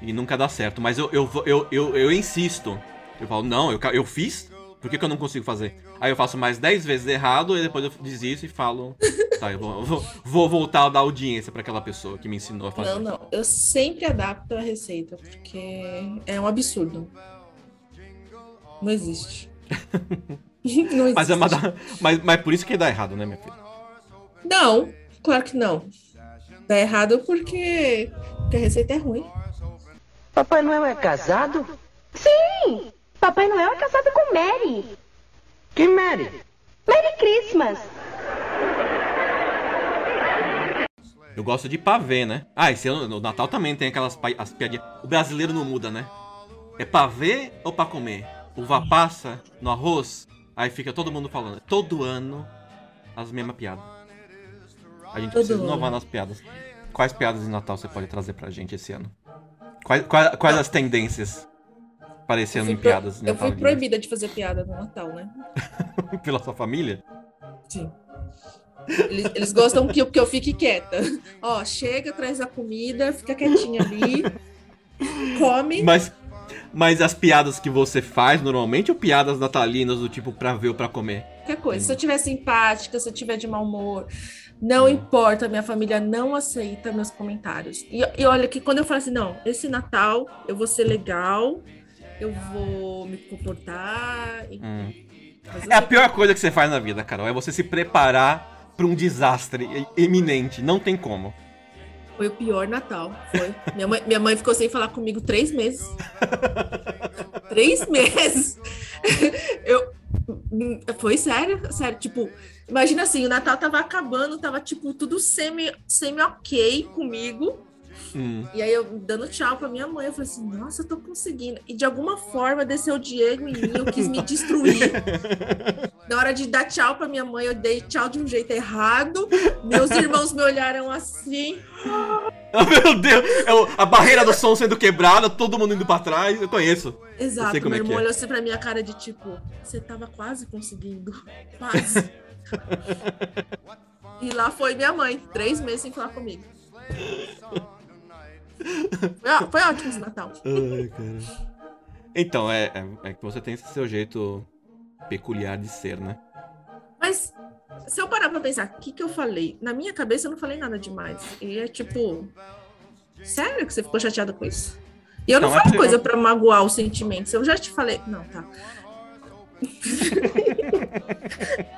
E 0.03 0.12
nunca 0.12 0.37
dá 0.37 0.49
certo. 0.49 0.81
Mas 0.81 0.99
eu, 0.99 1.09
eu, 1.12 1.31
eu, 1.47 1.67
eu, 1.71 1.97
eu 1.97 2.12
insisto. 2.12 2.79
Eu 3.21 3.27
falo, 3.27 3.43
não, 3.45 3.71
eu, 3.73 3.79
eu 3.93 4.05
fiz, 4.05 4.51
por 4.85 4.91
que, 4.91 4.99
que 4.99 5.05
eu 5.07 5.09
não 5.09 5.16
consigo 5.16 5.43
fazer? 5.47 5.74
Aí 5.99 6.12
eu 6.12 6.16
faço 6.16 6.37
mais 6.37 6.59
10 6.59 6.85
vezes 6.85 7.07
errado, 7.07 7.57
e 7.57 7.62
depois 7.62 7.82
eu 7.87 7.91
desisto 8.03 8.45
e 8.45 8.51
falo. 8.51 8.95
Tá, 9.41 9.51
eu 9.51 9.59
vou, 9.59 9.82
vou, 9.82 10.05
vou 10.22 10.47
voltar 10.47 10.85
a 10.85 10.89
dar 10.91 10.99
audiência 10.99 11.51
pra 11.51 11.62
aquela 11.62 11.80
pessoa 11.80 12.18
que 12.18 12.28
me 12.28 12.37
ensinou 12.37 12.68
a 12.68 12.70
fazer. 12.70 12.91
Não, 12.91 12.99
não. 13.01 13.20
Eu 13.32 13.43
sempre 13.45 14.05
adapto 14.05 14.55
a 14.55 14.61
receita, 14.61 15.16
porque 15.16 16.20
é 16.26 16.39
um 16.39 16.47
absurdo. 16.47 17.11
Não 18.82 18.93
existe. 18.93 19.49
Não 20.62 21.07
existe. 21.09 21.14
Mas, 21.14 21.30
é 21.30 21.35
uma 21.35 21.49
da- 21.49 21.74
mas, 21.99 22.22
mas 22.22 22.41
por 22.43 22.53
isso 22.53 22.66
que 22.66 22.76
dá 22.76 22.87
errado, 22.91 23.16
né, 23.16 23.24
minha 23.24 23.39
filha? 23.39 23.57
Não, 24.45 24.93
claro 25.22 25.45
que 25.45 25.57
não. 25.57 25.89
Dá 26.68 26.78
errado 26.78 27.20
porque, 27.20 28.11
porque 28.37 28.57
a 28.57 28.61
receita 28.61 28.93
é 28.93 28.97
ruim. 28.99 29.24
Papai 30.35 30.61
Noel 30.61 30.85
é 30.85 30.95
casado? 30.95 31.66
Sim! 32.12 32.93
Papai 33.25 33.49
Noel 33.49 33.72
é 33.72 33.77
casado 33.77 34.12
com 34.12 34.35
Mary. 34.35 34.85
Que 35.75 35.89
Mary? 35.89 36.31
Merry 36.87 37.16
Christmas! 37.16 37.79
Eu 41.35 41.43
gosto 41.43 41.66
de 41.66 41.79
pavê, 41.79 42.27
né? 42.27 42.45
Ah, 42.55 42.70
esse 42.70 42.87
ano, 42.87 43.09
no 43.09 43.20
Natal 43.20 43.49
também 43.49 43.75
tem 43.75 43.89
aquelas 43.89 44.18
as 44.37 44.53
piadinhas. 44.53 44.85
O 45.03 45.07
brasileiro 45.07 45.55
não 45.55 45.64
muda, 45.64 45.91
né? 45.91 46.07
É 46.79 46.85
pavê 46.85 47.51
ou 47.64 47.72
pra 47.72 47.87
comer? 47.87 48.27
Uva 48.55 48.87
passa 48.87 49.43
no 49.59 49.70
arroz? 49.70 50.29
Aí 50.55 50.68
fica 50.68 50.93
todo 50.93 51.11
mundo 51.11 51.31
falando. 51.31 51.61
Todo 51.61 52.05
ano, 52.05 52.47
as 53.16 53.33
mesmas 53.33 53.57
piadas. 53.57 53.83
A 55.14 55.18
gente 55.18 55.33
Todo 55.33 55.47
precisa 55.47 55.55
ano. 55.55 55.64
inovar 55.64 55.91
nas 55.91 56.05
piadas. 56.05 56.43
Quais 56.93 57.14
piadas 57.14 57.41
de 57.41 57.49
Natal 57.49 57.79
você 57.79 57.89
pode 57.89 58.07
trazer 58.07 58.35
pra 58.35 58.51
gente 58.51 58.75
esse 58.75 58.93
ano? 58.93 59.11
Quais, 59.83 60.07
quais, 60.07 60.37
quais 60.37 60.59
as 60.59 60.68
tendências 60.68 61.49
ano 62.29 62.70
em 62.70 62.75
fui 62.75 62.75
pro- 62.77 62.83
piadas 62.83 63.22
eu 63.22 63.35
fui 63.37 63.53
proibida 63.53 63.99
de 63.99 64.09
fazer 64.09 64.29
piada 64.29 64.64
no 64.64 64.72
Natal, 64.75 65.12
né? 65.14 65.29
Pela 66.22 66.43
sua 66.43 66.55
família? 66.55 67.03
Sim. 67.68 67.91
Eles, 68.89 69.31
eles 69.35 69.53
gostam 69.53 69.87
que, 69.87 70.01
eu- 70.01 70.07
que 70.07 70.18
eu 70.20 70.27
fique 70.27 70.53
quieta. 70.53 71.01
Ó, 71.41 71.64
chega, 71.64 72.12
traz 72.12 72.41
a 72.41 72.47
comida, 72.47 73.12
fica 73.12 73.35
quietinha 73.35 73.81
ali, 73.83 74.22
come. 75.39 75.83
Mas, 75.83 76.12
mas 76.72 77.01
as 77.01 77.14
piadas 77.14 77.59
que 77.59 77.70
você 77.70 78.03
faz 78.03 78.43
normalmente 78.43 78.91
ou 78.91 78.97
piadas 78.97 79.39
natalinas 79.39 79.99
do 79.99 80.09
tipo 80.09 80.33
pra 80.33 80.55
ver 80.55 80.68
ou 80.68 80.75
pra 80.75 80.89
comer? 80.89 81.22
Qualquer 81.39 81.57
coisa. 81.57 81.85
Se 81.87 81.93
eu 81.93 81.97
tiver 81.97 82.18
simpática, 82.18 82.99
se 83.01 83.09
eu 83.09 83.12
tiver 83.12 83.37
de 83.37 83.47
mau 83.47 83.64
humor, 83.64 84.07
não 84.61 84.89
importa, 84.89 85.49
minha 85.49 85.62
família 85.62 85.99
não 86.01 86.35
aceita 86.35 86.93
meus 86.93 87.11
comentários. 87.11 87.83
E, 87.91 88.01
e 88.18 88.25
olha 88.27 88.47
que 88.49 88.61
quando 88.61 88.79
eu 88.79 88.85
falo 88.85 88.99
assim, 88.99 89.11
não, 89.11 89.37
esse 89.47 89.68
Natal 89.68 90.27
eu 90.47 90.55
vou 90.57 90.66
ser 90.66 90.85
legal, 90.85 91.62
eu 92.21 92.33
vou 92.53 93.07
me 93.07 93.17
comportar. 93.17 94.47
Hum. 94.51 94.93
É 95.69 95.75
a 95.75 95.83
pior 95.83 96.09
coisa 96.11 96.33
que 96.33 96.41
você 96.41 96.51
faz 96.51 96.71
na 96.71 96.79
vida, 96.79 97.05
Carol. 97.05 97.29
É 97.29 97.33
você 97.33 97.53
se 97.53 97.62
preparar 97.62 98.73
pra 98.77 98.87
um 98.87 98.95
desastre 98.95 99.69
iminente. 99.97 100.62
Não 100.62 100.79
tem 100.79 100.97
como. 100.97 101.35
Foi 102.17 102.29
o 102.29 102.31
pior 102.31 102.67
Natal. 102.69 103.15
Foi. 103.31 103.55
Minha 103.75 103.89
mãe, 103.89 104.03
minha 104.07 104.21
mãe 104.21 104.37
ficou 104.37 104.55
sem 104.55 104.69
falar 104.69 104.89
comigo 104.89 105.21
três 105.21 105.51
meses. 105.53 105.89
três 107.49 107.87
meses. 107.89 108.59
Eu. 109.65 109.93
Foi 110.99 111.17
sério, 111.17 111.61
sério. 111.73 111.99
Tipo, 111.99 112.31
imagina 112.69 113.03
assim, 113.03 113.27
o 113.27 113.29
Natal 113.29 113.57
tava 113.57 113.81
acabando, 113.81 114.39
tava 114.39 114.61
tipo 114.61 114.95
tudo 114.95 115.19
semi, 115.19 115.73
semi 115.87 116.23
ok 116.23 116.85
comigo. 116.95 117.67
Hum. 118.14 118.47
E 118.55 118.62
aí 118.62 118.72
eu 118.72 118.84
dando 118.84 119.28
tchau 119.28 119.57
pra 119.57 119.68
minha 119.68 119.86
mãe, 119.86 120.07
eu 120.07 120.12
falei 120.12 120.30
assim, 120.30 120.47
nossa, 120.49 120.82
eu 120.82 120.88
tô 120.88 120.97
conseguindo. 120.97 121.61
E 121.66 121.74
de 121.74 121.84
alguma 121.84 122.16
forma 122.16 122.64
desceu 122.64 122.95
o 122.95 122.99
Diego 122.99 123.49
em 123.49 123.53
mim, 123.53 123.72
eu 123.74 123.84
quis 123.86 124.09
me 124.09 124.22
destruir. 124.22 124.92
Na 126.09 126.18
hora 126.18 126.32
de 126.32 126.47
dar 126.47 126.64
tchau 126.64 126.97
pra 126.97 127.09
minha 127.09 127.24
mãe, 127.24 127.47
eu 127.47 127.55
dei 127.55 127.80
tchau 127.80 128.09
de 128.09 128.20
um 128.20 128.26
jeito 128.26 128.51
errado. 128.53 129.28
Meus 129.64 129.90
irmãos 129.90 130.32
me 130.32 130.42
olharam 130.42 130.90
assim. 130.90 131.59
Ah, 131.86 132.64
Meu 132.64 133.01
Deus! 133.01 133.24
É 133.24 133.82
a 133.82 133.86
barreira 133.86 134.24
do 134.24 134.32
som 134.32 134.55
sendo 134.55 134.76
quebrada, 134.76 135.28
todo 135.30 135.59
mundo 135.59 135.74
indo 135.74 135.86
pra 135.86 135.99
trás. 135.99 136.40
Eu 136.40 136.49
conheço. 136.49 136.95
Exato, 137.18 137.53
sei 137.53 137.61
como 137.61 137.70
meu 137.70 137.78
é 137.78 137.82
irmão 137.82 137.99
é. 137.99 138.01
olhou 138.01 138.11
assim 138.11 138.26
pra 138.26 138.40
minha 138.40 138.59
cara 138.59 138.82
de 138.82 138.92
tipo, 138.95 139.40
você 139.62 139.80
tava 139.80 140.07
quase 140.07 140.47
conseguindo. 140.47 141.12
Quase. 141.59 142.11
e 144.20 144.30
lá 144.30 144.51
foi 144.51 144.74
minha 144.74 144.92
mãe, 144.92 145.18
três 145.32 145.61
meses 145.61 145.80
sem 145.80 145.92
falar 145.92 146.09
comigo. 146.09 146.45
Foi, 149.21 149.31
ó- 149.43 149.51
foi 149.51 149.61
ótimo 149.62 149.91
esse 149.91 149.99
Natal. 149.99 150.33
Ai, 150.45 150.89
cara. 150.89 151.55
Então, 152.15 152.51
é, 152.51 152.65
é, 152.75 153.11
é 153.11 153.12
que 153.12 153.23
você 153.23 153.41
tem 153.41 153.55
esse 153.55 153.67
seu 153.73 153.87
jeito 153.87 154.45
peculiar 155.09 155.59
de 155.59 155.69
ser, 155.69 156.01
né? 156.01 156.17
Mas 157.01 157.33
se 157.87 158.01
eu 158.01 158.09
parar 158.09 158.31
pra 158.31 158.41
pensar, 158.41 158.75
o 158.77 158.81
que, 158.81 158.93
que 158.93 159.03
eu 159.03 159.09
falei? 159.09 159.59
Na 159.61 159.75
minha 159.75 159.93
cabeça 159.93 160.27
eu 160.27 160.31
não 160.31 160.39
falei 160.39 160.57
nada 160.57 160.79
demais. 160.79 161.23
E 161.41 161.59
é 161.59 161.69
tipo. 161.69 162.27
Sério 163.23 163.67
que 163.67 163.73
você 163.75 163.83
ficou 163.83 164.01
chateada 164.01 164.33
com 164.33 164.45
isso? 164.45 164.79
E 165.27 165.33
eu 165.33 165.41
não 165.41 165.51
Não, 165.51 165.59
falo 165.59 165.77
coisa 165.77 165.99
pra 165.99 166.17
magoar 166.17 166.62
os 166.65 166.75
sentimentos. 166.75 167.33
Eu 167.33 167.45
já 167.45 167.57
te 167.57 167.71
falei. 167.71 168.01
Não, 168.07 168.25
tá. 168.25 168.45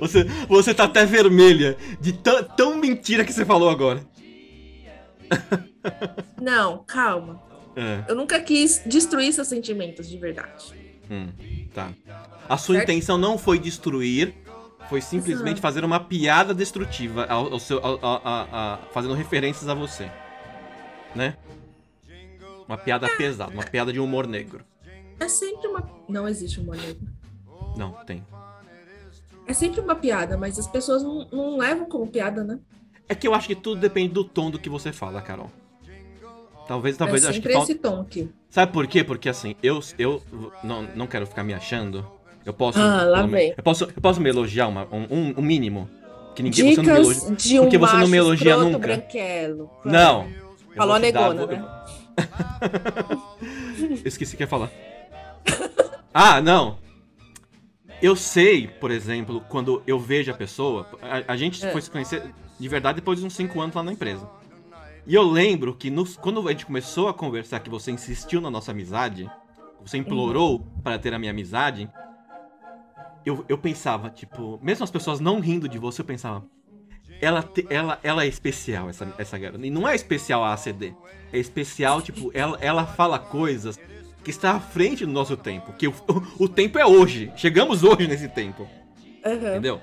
Você, 0.00 0.24
você 0.48 0.74
tá 0.74 0.84
até 0.84 1.04
vermelha 1.06 1.76
de 2.00 2.12
tão 2.56 2.76
mentira 2.76 3.24
que 3.24 3.32
você 3.32 3.44
falou 3.44 3.70
agora. 3.70 4.00
Não, 6.40 6.84
calma. 6.84 7.40
É, 7.76 8.04
Eu 8.10 8.16
nunca 8.16 8.40
quis 8.40 8.82
destruir 8.86 9.32
seus 9.32 9.48
sentimentos 9.48 10.08
de 10.08 10.16
verdade. 10.18 10.74
hum, 11.10 11.28
tá. 11.74 11.90
A 12.48 12.56
sua 12.56 12.76
Certo? 12.76 12.90
intenção 12.90 13.16
não 13.18 13.36
foi 13.38 13.58
destruir, 13.58 14.34
foi 14.88 15.00
simplesmente 15.00 15.46
Exato. 15.58 15.60
fazer 15.60 15.84
uma 15.84 16.00
piada 16.00 16.54
destrutiva, 16.54 17.24
ao, 17.26 17.52
ao 17.52 17.58
seu, 17.60 17.78
ao- 17.84 17.98
a- 18.02 18.20
a- 18.24 18.78
fazendo 18.92 19.14
referências 19.14 19.68
a 19.68 19.74
você. 19.74 20.10
Né? 21.14 21.36
Uma 22.66 22.76
piada 22.78 23.08
pesada, 23.16 23.52
uma 23.52 23.64
piada 23.64 23.92
de 23.92 24.00
humor 24.00 24.26
negro. 24.26 24.64
É 25.20 25.28
sempre 25.28 25.66
uma. 25.68 25.88
Não 26.08 26.28
existe 26.28 26.60
humor 26.60 26.76
negro. 26.76 27.06
Não, 27.76 27.92
tem. 28.04 28.24
É 29.46 29.52
sempre 29.54 29.80
uma 29.80 29.94
piada, 29.94 30.36
mas 30.36 30.58
as 30.58 30.66
pessoas 30.66 31.02
não, 31.02 31.26
não 31.32 31.56
levam 31.58 31.86
como 31.86 32.06
piada, 32.06 32.44
né? 32.44 32.58
É 33.08 33.14
que 33.14 33.26
eu 33.26 33.34
acho 33.34 33.46
que 33.48 33.54
tudo 33.54 33.80
depende 33.80 34.12
do 34.12 34.22
tom 34.24 34.50
do 34.50 34.58
que 34.58 34.68
você 34.68 34.92
fala, 34.92 35.20
Carol. 35.22 35.50
Talvez, 36.66 36.96
talvez, 36.98 37.24
é 37.24 37.28
acho 37.30 37.40
que 37.40 37.48
falta... 37.50 37.72
esse 37.72 37.80
tom 37.80 38.00
aqui. 38.02 38.28
Sabe 38.50 38.72
por 38.72 38.86
quê? 38.86 39.02
Porque 39.02 39.28
assim, 39.28 39.54
eu, 39.62 39.82
eu 39.98 40.22
não, 40.62 40.82
não 40.94 41.06
quero 41.06 41.26
ficar 41.26 41.42
me 41.42 41.54
achando. 41.54 42.06
Eu 42.44 42.52
posso. 42.52 42.78
Ah, 42.78 43.04
lá 43.04 43.22
me- 43.26 43.32
vem. 43.32 43.54
Eu 43.56 43.62
posso, 43.62 43.84
eu 43.84 44.02
posso 44.02 44.20
me 44.20 44.28
elogiar 44.28 44.68
uma, 44.68 44.86
um, 44.92 45.34
um- 45.38 45.42
mínimo. 45.42 45.88
Porque 46.26 46.42
ninguém 46.42 46.74
você 46.74 46.82
não 46.82 46.84
me 46.84 46.90
elogia. 47.00 47.20
Dicas 47.22 47.42
de 47.42 47.58
um 47.58 47.62
porque 47.62 47.78
você 47.78 47.96
não 47.96 48.08
me 48.08 48.16
elogia 48.18 48.56
nunca. 48.58 48.78
branquelo. 48.78 49.70
Não. 49.84 50.28
Eu 50.70 50.76
Falou 50.76 50.94
a 50.94 50.98
dar- 50.98 51.00
negona, 51.00 51.46
vou- 51.46 51.56
né? 51.56 51.64
Esqueci 54.04 54.34
o 54.34 54.36
que 54.36 54.42
ia 54.42 54.48
falar. 54.48 54.70
Ah, 56.20 56.40
não. 56.40 56.78
Eu 58.02 58.16
sei, 58.16 58.66
por 58.66 58.90
exemplo, 58.90 59.40
quando 59.48 59.82
eu 59.86 60.00
vejo 60.00 60.30
a 60.32 60.34
pessoa. 60.34 60.86
A, 61.00 61.32
a 61.32 61.36
gente 61.36 61.64
É. 61.64 61.70
foi 61.70 61.80
se 61.80 61.88
conhecer 61.90 62.22
de 62.58 62.68
verdade 62.68 62.96
depois 62.96 63.18
de 63.20 63.26
uns 63.26 63.34
5 63.34 63.60
anos 63.60 63.74
lá 63.74 63.82
na 63.82 63.92
empresa. 63.92 64.28
E 65.06 65.14
eu 65.14 65.22
lembro 65.22 65.74
que 65.74 65.90
nos- 65.90 66.16
quando 66.16 66.46
a 66.46 66.50
gente 66.52 66.66
começou 66.66 67.08
a 67.08 67.14
conversar, 67.14 67.60
que 67.60 67.70
você 67.70 67.90
insistiu 67.90 68.40
na 68.40 68.50
nossa 68.50 68.72
amizade, 68.72 69.30
você 69.80 69.96
implorou 69.96 70.66
para 70.82 70.98
ter 70.98 71.14
a 71.14 71.18
minha 71.18 71.30
amizade, 71.30 71.88
eu, 73.24 73.44
eu 73.48 73.58
pensava, 73.58 74.10
tipo, 74.10 74.58
mesmo 74.62 74.84
as 74.84 74.90
pessoas 74.90 75.20
não 75.20 75.40
rindo 75.40 75.68
de 75.68 75.78
você, 75.78 76.00
eu 76.00 76.04
pensava. 76.04 76.44
Ela, 77.20 77.42
te- 77.42 77.66
ela, 77.68 77.98
ela 78.02 78.24
é 78.24 78.26
especial, 78.28 78.88
essa, 78.88 79.12
essa 79.18 79.36
garota. 79.38 79.66
E 79.66 79.70
não 79.70 79.88
é 79.88 79.94
especial 79.94 80.44
a 80.44 80.52
ACD. 80.52 80.94
É 81.32 81.38
especial, 81.38 82.00
tipo, 82.00 82.30
ela, 82.32 82.56
ela 82.60 82.86
fala 82.86 83.18
coisas 83.18 83.78
que 84.22 84.30
está 84.30 84.52
à 84.52 84.60
frente 84.60 85.04
do 85.04 85.12
nosso 85.12 85.36
tempo. 85.36 85.72
Que 85.72 85.88
o, 85.88 85.94
o 86.38 86.48
tempo 86.48 86.78
é 86.78 86.86
hoje. 86.86 87.32
Chegamos 87.36 87.82
hoje 87.82 88.06
nesse 88.06 88.28
tempo. 88.28 88.68
Aham. 89.24 89.48
Entendeu? 89.50 89.80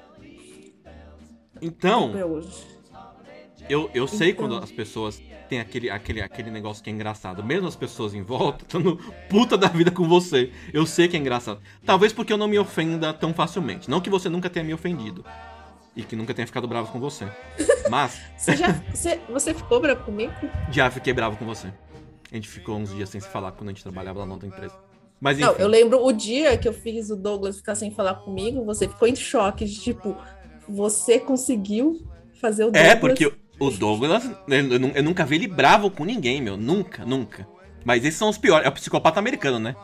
Então, 1.61 2.11
eu, 3.69 3.89
eu 3.93 4.07
sei 4.07 4.31
Então. 4.31 4.47
quando 4.47 4.63
as 4.63 4.71
pessoas 4.71 5.21
têm 5.49 5.59
aquele, 5.59 5.89
aquele, 5.89 6.21
aquele 6.21 6.51
negócio 6.51 6.83
que 6.83 6.89
é 6.89 6.93
engraçado. 6.93 7.43
Mesmo 7.43 7.67
as 7.67 7.75
pessoas 7.75 8.13
em 8.13 8.21
volta 8.21 8.63
estando 8.65 8.97
puta 9.29 9.57
da 9.57 9.67
vida 9.67 9.91
com 9.91 10.07
você. 10.07 10.51
Eu 10.73 10.85
sei 10.85 11.07
que 11.07 11.15
é 11.15 11.19
engraçado. 11.19 11.59
Talvez 11.85 12.11
porque 12.13 12.31
eu 12.33 12.37
não 12.37 12.47
me 12.47 12.57
ofenda 12.59 13.13
tão 13.13 13.33
facilmente. 13.33 13.89
Não 13.89 14.01
que 14.01 14.09
você 14.09 14.29
nunca 14.29 14.49
tenha 14.49 14.65
me 14.65 14.73
ofendido. 14.73 15.23
E 15.95 16.03
que 16.03 16.15
nunca 16.15 16.33
tenha 16.33 16.45
ficado 16.45 16.67
bravo 16.67 16.91
com 16.91 16.99
você. 16.99 17.25
Mas 17.89 18.19
Você 18.37 18.55
já. 18.57 18.73
Você, 18.93 19.19
você 19.29 19.53
ficou 19.53 19.79
bravo 19.79 20.03
comigo? 20.03 20.33
já 20.69 20.91
fiquei 20.91 21.13
bravo 21.13 21.37
com 21.37 21.45
você. 21.45 21.67
A 22.31 22.35
gente 22.35 22.49
ficou 22.49 22.75
uns 22.77 22.93
dias 22.93 23.07
sem 23.09 23.21
se 23.21 23.29
falar 23.29 23.53
quando 23.53 23.69
a 23.69 23.71
gente 23.71 23.83
trabalhava 23.83 24.19
lá 24.19 24.25
na 24.25 24.33
outra 24.33 24.47
empresa. 24.47 24.75
Mas 25.21 25.39
enfim. 25.39 25.47
Não, 25.47 25.55
eu 25.55 25.67
lembro 25.69 26.03
o 26.05 26.11
dia 26.11 26.57
que 26.57 26.67
eu 26.67 26.73
fiz 26.73 27.09
o 27.09 27.15
Douglas 27.15 27.55
ficar 27.57 27.75
sem 27.75 27.89
falar 27.91 28.15
comigo, 28.15 28.65
você 28.65 28.89
ficou 28.89 29.07
em 29.07 29.15
choque 29.15 29.63
de 29.63 29.79
tipo, 29.79 30.17
você 30.67 31.19
conseguiu 31.19 32.01
fazer 32.41 32.63
o 32.63 32.71
Douglas. 32.71 32.91
É, 32.91 32.95
porque 32.95 33.31
o 33.59 33.69
Douglas, 33.71 34.23
eu, 34.47 34.71
eu 34.71 34.79
nu- 34.79 34.91
eu 34.95 35.03
nunca 35.03 35.25
vi 35.25 35.35
ele 35.35 35.47
bravo 35.47 35.89
com 35.89 36.03
ninguém, 36.05 36.41
meu. 36.41 36.57
Nunca, 36.57 37.05
nunca. 37.05 37.47
Mas 37.83 38.03
esses 38.03 38.17
são 38.17 38.29
os 38.29 38.37
piores. 38.37 38.65
É 38.65 38.69
o 38.69 38.73
psicopata 38.73 39.19
americano, 39.19 39.59
né? 39.59 39.75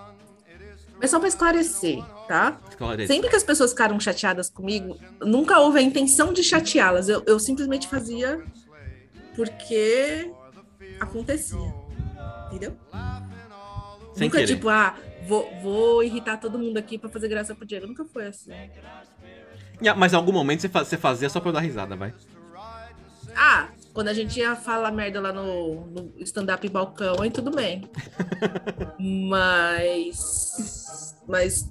Mas 0.99 1.09
só 1.09 1.17
pra 1.19 1.27
esclarecer, 1.27 2.03
tá? 2.27 2.59
Esclarece. 2.69 3.11
Sempre 3.11 3.29
que 3.29 3.35
as 3.35 3.43
pessoas 3.43 3.71
ficaram 3.71 3.99
chateadas 3.99 4.49
comigo, 4.51 4.97
nunca 5.19 5.59
houve 5.59 5.79
a 5.79 5.81
intenção 5.81 6.31
de 6.31 6.43
chateá-las. 6.43 7.09
Eu, 7.09 7.23
eu 7.25 7.39
simplesmente 7.39 7.87
fazia 7.87 8.43
porque 9.35 10.31
acontecia. 10.99 11.73
Entendeu? 12.47 12.75
Sem 14.13 14.27
nunca, 14.27 14.39
querer. 14.39 14.53
tipo, 14.55 14.67
ah, 14.69 14.95
vou, 15.27 15.49
vou 15.61 16.03
irritar 16.03 16.37
todo 16.37 16.59
mundo 16.59 16.77
aqui 16.77 16.97
pra 16.97 17.09
fazer 17.09 17.27
graça 17.29 17.55
pro 17.55 17.65
Diego. 17.65 17.87
Nunca 17.87 18.03
foi 18.05 18.27
assim. 18.27 18.51
Ya, 19.81 19.95
Mas 19.95 20.13
em 20.13 20.15
algum 20.15 20.31
momento 20.31 20.61
você, 20.61 20.69
fa- 20.69 20.83
você 20.85 20.97
fazia 20.97 21.29
só 21.29 21.39
pra 21.39 21.49
eu 21.49 21.53
dar 21.53 21.59
risada, 21.61 21.95
vai. 21.95 22.13
Ah, 23.35 23.67
quando 23.93 24.09
a 24.09 24.13
gente 24.13 24.39
ia 24.39 24.55
falar 24.55 24.91
merda 24.91 25.19
lá 25.21 25.31
no, 25.33 25.85
no 25.87 26.13
stand-up 26.19 26.67
balcão, 26.69 27.21
aí 27.21 27.29
tudo 27.31 27.51
bem. 27.51 27.89
mas. 29.41 31.15
Mas 31.27 31.69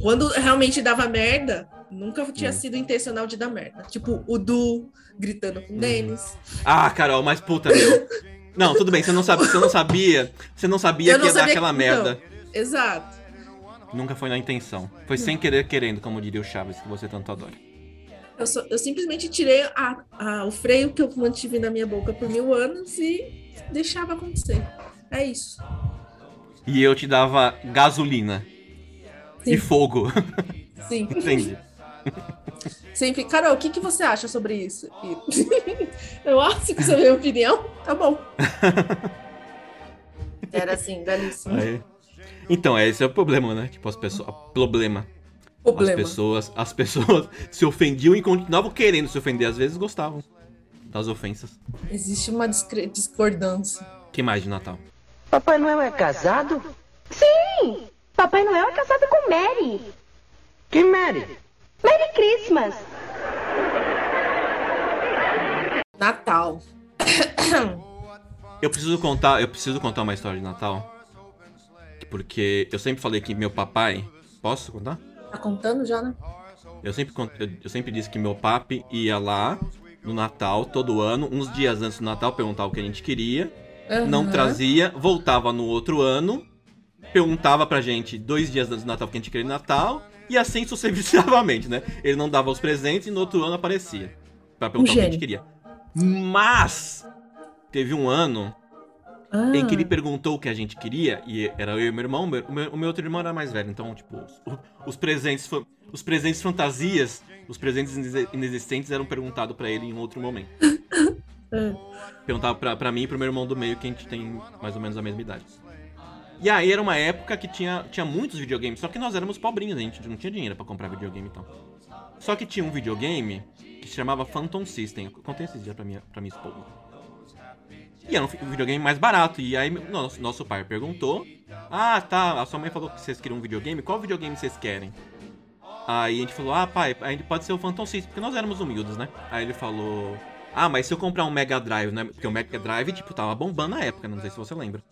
quando 0.00 0.28
realmente 0.28 0.80
dava 0.82 1.06
merda, 1.08 1.68
nunca 1.90 2.24
tinha 2.32 2.50
Hum. 2.50 2.54
sido 2.54 2.76
intencional 2.76 3.26
de 3.26 3.36
dar 3.36 3.48
merda. 3.48 3.82
Tipo, 3.84 4.24
o 4.26 4.38
Du 4.38 4.90
gritando 5.18 5.60
com 5.62 5.76
o 5.76 5.78
Denis. 5.80 6.36
Ah, 6.64 6.88
Carol, 6.90 7.22
mas 7.22 7.40
puta, 7.40 7.68
meu. 7.70 8.08
Não, 8.56 8.74
tudo 8.74 8.90
bem, 8.90 9.02
você 9.02 9.12
não 9.12 9.22
sabia, 9.22 9.46
você 9.46 9.58
não 9.58 9.68
sabia, 9.70 10.32
você 10.54 10.68
não 10.68 10.78
sabia 10.78 11.12
Eu 11.12 11.18
que 11.18 11.20
não 11.20 11.26
ia 11.28 11.32
dar 11.34 11.44
aquela 11.44 11.70
que- 11.70 11.78
merda. 11.78 12.18
Exato. 12.52 13.21
Nunca 13.92 14.14
foi 14.14 14.28
na 14.28 14.38
intenção. 14.38 14.90
Foi 15.06 15.18
sem 15.18 15.36
querer 15.36 15.66
querendo, 15.68 16.00
como 16.00 16.20
diria 16.20 16.40
o 16.40 16.44
Chaves, 16.44 16.80
que 16.80 16.88
você 16.88 17.06
tanto 17.08 17.30
adora. 17.30 17.52
Eu, 18.38 18.46
só- 18.46 18.62
eu 18.70 18.78
simplesmente 18.78 19.28
tirei 19.28 19.62
a- 19.62 20.02
a- 20.18 20.44
o 20.46 20.50
freio 20.50 20.92
que 20.92 21.02
eu 21.02 21.10
mantive 21.16 21.58
na 21.58 21.70
minha 21.70 21.86
boca 21.86 22.12
por 22.12 22.28
mil 22.28 22.52
anos 22.54 22.98
e 22.98 23.52
deixava 23.70 24.14
acontecer. 24.14 24.62
É 25.10 25.24
isso. 25.24 25.62
E 26.66 26.82
eu 26.82 26.94
te 26.94 27.06
dava 27.06 27.54
gasolina 27.64 28.44
Sim. 29.44 29.52
e 29.52 29.58
fogo. 29.58 30.10
Sim. 30.88 31.02
Entendi. 31.12 31.58
Sempre. 32.94 33.24
Carol, 33.24 33.54
o 33.54 33.56
que, 33.58 33.70
que 33.70 33.80
você 33.80 34.02
acha 34.02 34.26
sobre 34.28 34.54
isso? 34.54 34.88
Eu 36.24 36.40
acho 36.40 36.74
que 36.74 36.82
você 36.82 36.92
é 36.94 36.96
minha 36.96 37.14
opinião. 37.14 37.64
Tá 37.84 37.94
bom. 37.94 38.18
Era 40.52 40.74
assim, 40.74 41.02
belíssimo. 41.04 41.54
Aí- 41.56 41.80
Então, 42.48 42.78
esse 42.78 43.02
é 43.02 43.06
o 43.06 43.10
problema, 43.10 43.54
né? 43.54 43.68
Tipo, 43.68 43.88
as 43.88 43.96
pessoas. 43.96 44.34
Problema. 44.52 45.06
Problema. 45.62 45.90
As 45.92 45.96
pessoas, 45.96 46.52
as 46.56 46.72
pessoas 46.72 47.28
se 47.50 47.64
ofendiam 47.64 48.14
e 48.16 48.22
continuavam 48.22 48.70
querendo 48.70 49.08
se 49.08 49.16
ofender. 49.16 49.48
Às 49.48 49.56
vezes 49.56 49.76
gostavam 49.76 50.22
das 50.86 51.08
ofensas. 51.08 51.58
Existe 51.90 52.30
uma 52.30 52.46
discordância. 52.48 53.86
que 54.12 54.22
mais 54.22 54.42
de 54.42 54.48
Natal? 54.48 54.78
Papai 55.30 55.56
Noel 55.56 55.80
é 55.80 55.90
casado? 55.90 56.62
Sim! 57.10 57.84
Papai 58.14 58.44
Noel 58.44 58.68
é 58.68 58.72
casado 58.72 59.06
com 59.08 59.30
Mary. 59.30 59.80
Que 60.70 60.84
Mary? 60.84 61.26
Merry 61.82 62.12
Christmas! 62.14 62.74
Natal. 65.98 66.60
Eu 68.60 68.70
preciso 68.70 68.96
contar, 68.98 69.40
eu 69.40 69.48
preciso 69.48 69.80
contar 69.80 70.02
uma 70.02 70.14
história 70.14 70.38
de 70.38 70.44
Natal. 70.44 70.91
Porque 72.12 72.68
eu 72.70 72.78
sempre 72.78 73.00
falei 73.00 73.22
que 73.22 73.34
meu 73.34 73.50
papai. 73.50 74.04
Posso 74.42 74.70
contar? 74.70 74.98
Tá 75.30 75.38
contando 75.38 75.86
já, 75.86 76.02
né? 76.02 76.14
Eu 76.82 76.92
sempre, 76.92 77.14
eu, 77.64 77.70
sempre 77.70 77.90
disse 77.90 78.10
que 78.10 78.18
meu 78.18 78.34
papi 78.34 78.84
ia 78.90 79.16
lá 79.18 79.58
no 80.04 80.12
Natal, 80.12 80.66
todo 80.66 81.00
ano, 81.00 81.26
uns 81.32 81.50
dias 81.54 81.80
antes 81.80 82.00
do 82.00 82.04
Natal, 82.04 82.34
perguntar 82.34 82.66
o 82.66 82.70
que 82.70 82.80
a 82.80 82.82
gente 82.82 83.02
queria. 83.02 83.50
Não 84.06 84.24
Aham. 84.24 84.30
trazia, 84.30 84.92
voltava 84.94 85.54
no 85.54 85.64
outro 85.64 86.02
ano, 86.02 86.44
perguntava 87.14 87.66
pra 87.66 87.80
gente 87.80 88.18
dois 88.18 88.52
dias 88.52 88.70
antes 88.70 88.84
do 88.84 88.88
Natal 88.88 89.08
o 89.08 89.10
que 89.10 89.16
a 89.16 89.20
gente 89.20 89.30
queria 89.30 89.44
no 89.44 89.50
Natal, 89.50 90.02
e 90.28 90.36
assim 90.36 90.66
sucessivamente, 90.66 91.66
né? 91.66 91.82
Ele 92.04 92.16
não 92.16 92.28
dava 92.28 92.50
os 92.50 92.60
presentes 92.60 93.06
e 93.06 93.10
no 93.10 93.20
outro 93.20 93.42
ano 93.42 93.54
aparecia. 93.54 94.14
Pra 94.58 94.68
perguntar 94.68 94.92
o 94.92 94.94
que 94.94 95.00
a 95.00 95.04
gente 95.04 95.18
queria. 95.18 95.42
Mas 95.94 97.06
teve 97.70 97.94
um 97.94 98.06
ano 98.06 98.54
Ah, 99.32 99.56
em 99.56 99.66
que 99.66 99.74
ele 99.74 99.84
perguntou 99.84 100.34
o 100.34 100.38
que 100.38 100.48
a 100.48 100.54
gente 100.54 100.76
queria, 100.76 101.22
e 101.26 101.50
era 101.56 101.72
eu 101.72 101.86
e 101.86 101.90
meu 101.92 102.02
irmão, 102.04 102.26
meu- 102.26 102.44
o 102.46 102.52
meu, 102.52 102.70
o 102.72 102.76
meu 102.76 102.88
outro 102.88 103.04
irmão 103.04 103.20
era 103.20 103.32
mais 103.32 103.50
velho, 103.52 103.70
então, 103.70 103.94
tipo, 103.94 104.16
os, 104.18 104.42
os 104.86 104.96
presentes 104.96 105.48
os 105.92 106.02
presentes 106.02 106.40
fantasias, 106.42 107.22
os 107.48 107.56
presentes 107.58 107.96
inexi- 107.96 108.28
inexistentes 108.32 108.90
eram 108.90 109.04
perguntados 109.06 109.56
pra 109.56 109.70
ele 109.70 109.86
em 109.86 109.92
um 109.92 109.98
outro 109.98 110.20
momento. 110.20 110.48
ah, 111.52 111.74
Perguntava 112.26 112.54
pra, 112.54 112.76
pra 112.76 112.92
mim 112.92 113.02
e 113.02 113.06
pro 113.06 113.18
meu 113.18 113.26
irmão 113.26 113.46
do 113.46 113.56
meio, 113.56 113.76
que 113.76 113.86
a 113.86 113.90
gente 113.90 114.06
tem 114.06 114.40
mais 114.60 114.74
ou 114.74 114.80
menos 114.80 114.96
a 114.96 115.02
mesma 115.02 115.20
idade. 115.20 115.44
E 116.40 116.50
aí 116.50 116.72
era 116.72 116.80
uma 116.82 116.96
época 116.96 117.36
que 117.36 117.46
tinha, 117.46 117.84
tinha 117.90 118.04
muitos 118.04 118.38
videogames, 118.38 118.80
só 118.80 118.88
que 118.88 118.98
nós 118.98 119.14
éramos 119.14 119.38
pobrinhos, 119.38 119.76
a 119.78 119.80
gente 119.80 120.06
não 120.08 120.16
tinha 120.16 120.30
dinheiro 120.30 120.56
pra 120.56 120.64
comprar 120.64 120.88
videogame 120.88 121.28
e 121.28 121.30
tal. 121.30 121.46
Só 122.18 122.34
que 122.36 122.44
tinha 122.46 122.64
um 122.64 122.70
videogame 122.70 123.42
que 123.80 123.88
se 123.88 123.94
chamava 123.94 124.24
Phantom 124.24 124.64
System. 124.64 125.06
Eu 125.06 125.22
contei 125.22 125.44
esses 125.46 125.62
dias 125.62 125.74
pra 125.76 125.84
minha, 125.84 126.02
pra 126.12 126.20
minha 126.20 126.34
esposa. 126.34 126.56
E 128.08 128.16
era 128.16 128.24
um 128.24 128.28
videogame 128.28 128.82
mais 128.82 128.98
barato. 128.98 129.40
E 129.40 129.56
aí 129.56 129.70
nosso, 129.70 130.20
nosso 130.20 130.44
pai 130.44 130.64
perguntou: 130.64 131.26
Ah, 131.70 132.00
tá, 132.00 132.40
a 132.40 132.46
sua 132.46 132.58
mãe 132.58 132.70
falou 132.70 132.90
que 132.90 133.00
vocês 133.00 133.20
queriam 133.20 133.38
um 133.38 133.40
videogame, 133.40 133.82
qual 133.82 134.00
videogame 134.00 134.36
vocês 134.36 134.56
querem? 134.56 134.92
Aí 135.86 136.18
a 136.18 136.20
gente 136.20 136.32
falou: 136.32 136.54
Ah, 136.54 136.66
pai, 136.66 136.96
a 137.00 137.10
gente 137.10 137.22
pode 137.24 137.44
ser 137.44 137.52
o 137.52 137.58
Phantom 137.58 137.86
System, 137.86 138.08
porque 138.08 138.20
nós 138.20 138.34
éramos 138.34 138.60
humildes, 138.60 138.96
né? 138.96 139.08
Aí 139.30 139.44
ele 139.44 139.54
falou: 139.54 140.16
Ah, 140.54 140.68
mas 140.68 140.86
se 140.86 140.94
eu 140.94 140.98
comprar 140.98 141.24
um 141.24 141.30
Mega 141.30 141.58
Drive, 141.60 141.92
né? 141.92 142.04
Porque 142.04 142.26
o 142.26 142.30
Mega 142.30 142.58
Drive, 142.58 142.92
tipo, 142.92 143.14
tava 143.14 143.34
bombando 143.34 143.76
na 143.76 143.84
época, 143.84 144.08
não 144.08 144.20
sei 144.20 144.30
se 144.30 144.36
você 144.36 144.54
lembra. 144.54 144.82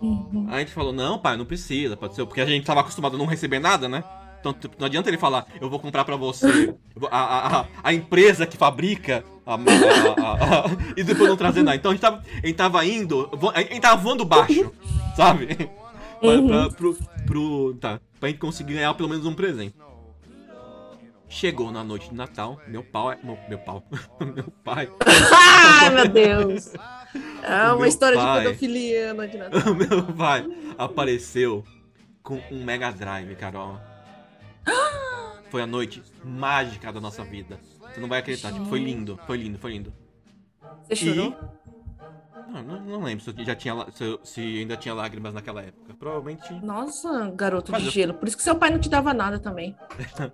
uhum. 0.00 0.46
Aí 0.48 0.56
a 0.56 0.58
gente 0.60 0.72
falou, 0.72 0.92
não, 0.92 1.18
pai, 1.18 1.36
não 1.36 1.44
precisa, 1.44 1.96
pode 1.96 2.14
ser. 2.14 2.24
Porque 2.24 2.40
a 2.40 2.46
gente 2.46 2.64
tava 2.64 2.80
acostumado 2.80 3.16
a 3.16 3.18
não 3.18 3.26
receber 3.26 3.58
nada, 3.58 3.88
né? 3.88 4.04
Então 4.40 4.52
tipo, 4.52 4.76
não 4.78 4.86
adianta 4.86 5.08
ele 5.10 5.18
falar, 5.18 5.46
eu 5.60 5.68
vou 5.68 5.78
comprar 5.80 6.04
pra 6.04 6.16
você. 6.16 6.74
A, 7.10 7.60
a, 7.60 7.66
a, 7.82 7.92
empresa 7.92 8.46
que 8.46 8.56
fabrica. 8.56 9.24
a- 9.46 9.54
a- 9.54 10.64
e 10.96 11.02
depois 11.02 11.28
não 11.28 11.36
trazer 11.36 11.62
nada. 11.62 11.76
Então 11.76 11.90
a 11.90 11.94
gente 11.94 12.00
tava, 12.02 12.22
a 12.42 12.46
gente 12.46 12.56
tava 12.56 12.84
indo. 12.86 13.28
A 13.54 13.60
gente 13.60 13.80
tava 13.80 14.00
voando 14.00 14.24
baixo, 14.24 14.72
sabe? 15.16 15.46
Pra, 16.20 16.28
Uhum. 16.30 16.48
pra, 16.48 16.70
pro, 16.70 16.98
pro, 17.26 17.74
tá, 17.80 18.00
pra 18.18 18.28
gente 18.28 18.38
conseguir 18.40 18.74
ganhar 18.74 18.92
pelo 18.94 19.08
menos 19.08 19.24
um 19.24 19.34
presente. 19.34 19.74
Chegou 21.28 21.70
na 21.70 21.84
noite 21.84 22.08
de 22.08 22.14
Natal, 22.14 22.58
meu 22.66 22.82
pau 22.82 23.12
é. 23.12 23.18
Meu, 23.22 23.38
meu 23.48 23.58
pau. 23.58 23.84
meu 24.34 24.50
pai. 24.64 24.88
Ai, 25.80 25.90
meu 25.90 26.08
Deus. 26.08 26.72
É 27.42 27.70
uma 27.72 27.86
história 27.86 28.16
pai. 28.18 28.38
de 28.40 28.46
pedofilia, 28.46 29.08
é 29.10 29.26
de 29.26 29.36
nada. 29.36 29.70
O 29.70 29.74
meu 29.74 30.02
pai 30.04 30.46
apareceu 30.78 31.62
com 32.22 32.40
um 32.50 32.64
Mega 32.64 32.90
Drive, 32.90 33.34
Carol. 33.36 33.78
Foi 35.50 35.62
a 35.62 35.66
noite 35.66 36.02
mágica 36.22 36.92
da 36.92 37.00
nossa 37.00 37.24
vida. 37.24 37.58
Você 37.92 38.00
não 38.00 38.08
vai 38.08 38.18
acreditar. 38.20 38.52
Tipo, 38.52 38.66
foi 38.66 38.78
lindo, 38.80 39.18
foi 39.26 39.38
lindo, 39.38 39.58
foi 39.58 39.72
lindo. 39.72 39.92
Você 40.86 40.96
chorou? 40.96 41.34
Não, 42.52 42.62
não, 42.62 42.80
não 42.80 43.02
lembro 43.02 43.24
se, 43.24 43.30
eu 43.38 43.44
já 43.44 43.54
tinha, 43.54 43.74
se, 43.92 44.04
eu- 44.04 44.20
se 44.24 44.40
ainda 44.40 44.76
tinha 44.76 44.94
lágrimas 44.94 45.32
naquela 45.34 45.62
época. 45.62 45.94
Provavelmente. 45.98 46.52
Nossa, 46.62 47.30
garoto 47.30 47.72
Mas 47.72 47.82
de 47.82 47.88
eu- 47.88 47.92
gelo. 47.92 48.14
Por 48.14 48.28
isso 48.28 48.36
que 48.36 48.42
seu 48.42 48.56
pai 48.56 48.70
não 48.70 48.78
te 48.78 48.88
dava 48.88 49.12
nada 49.14 49.38
também. 49.38 49.74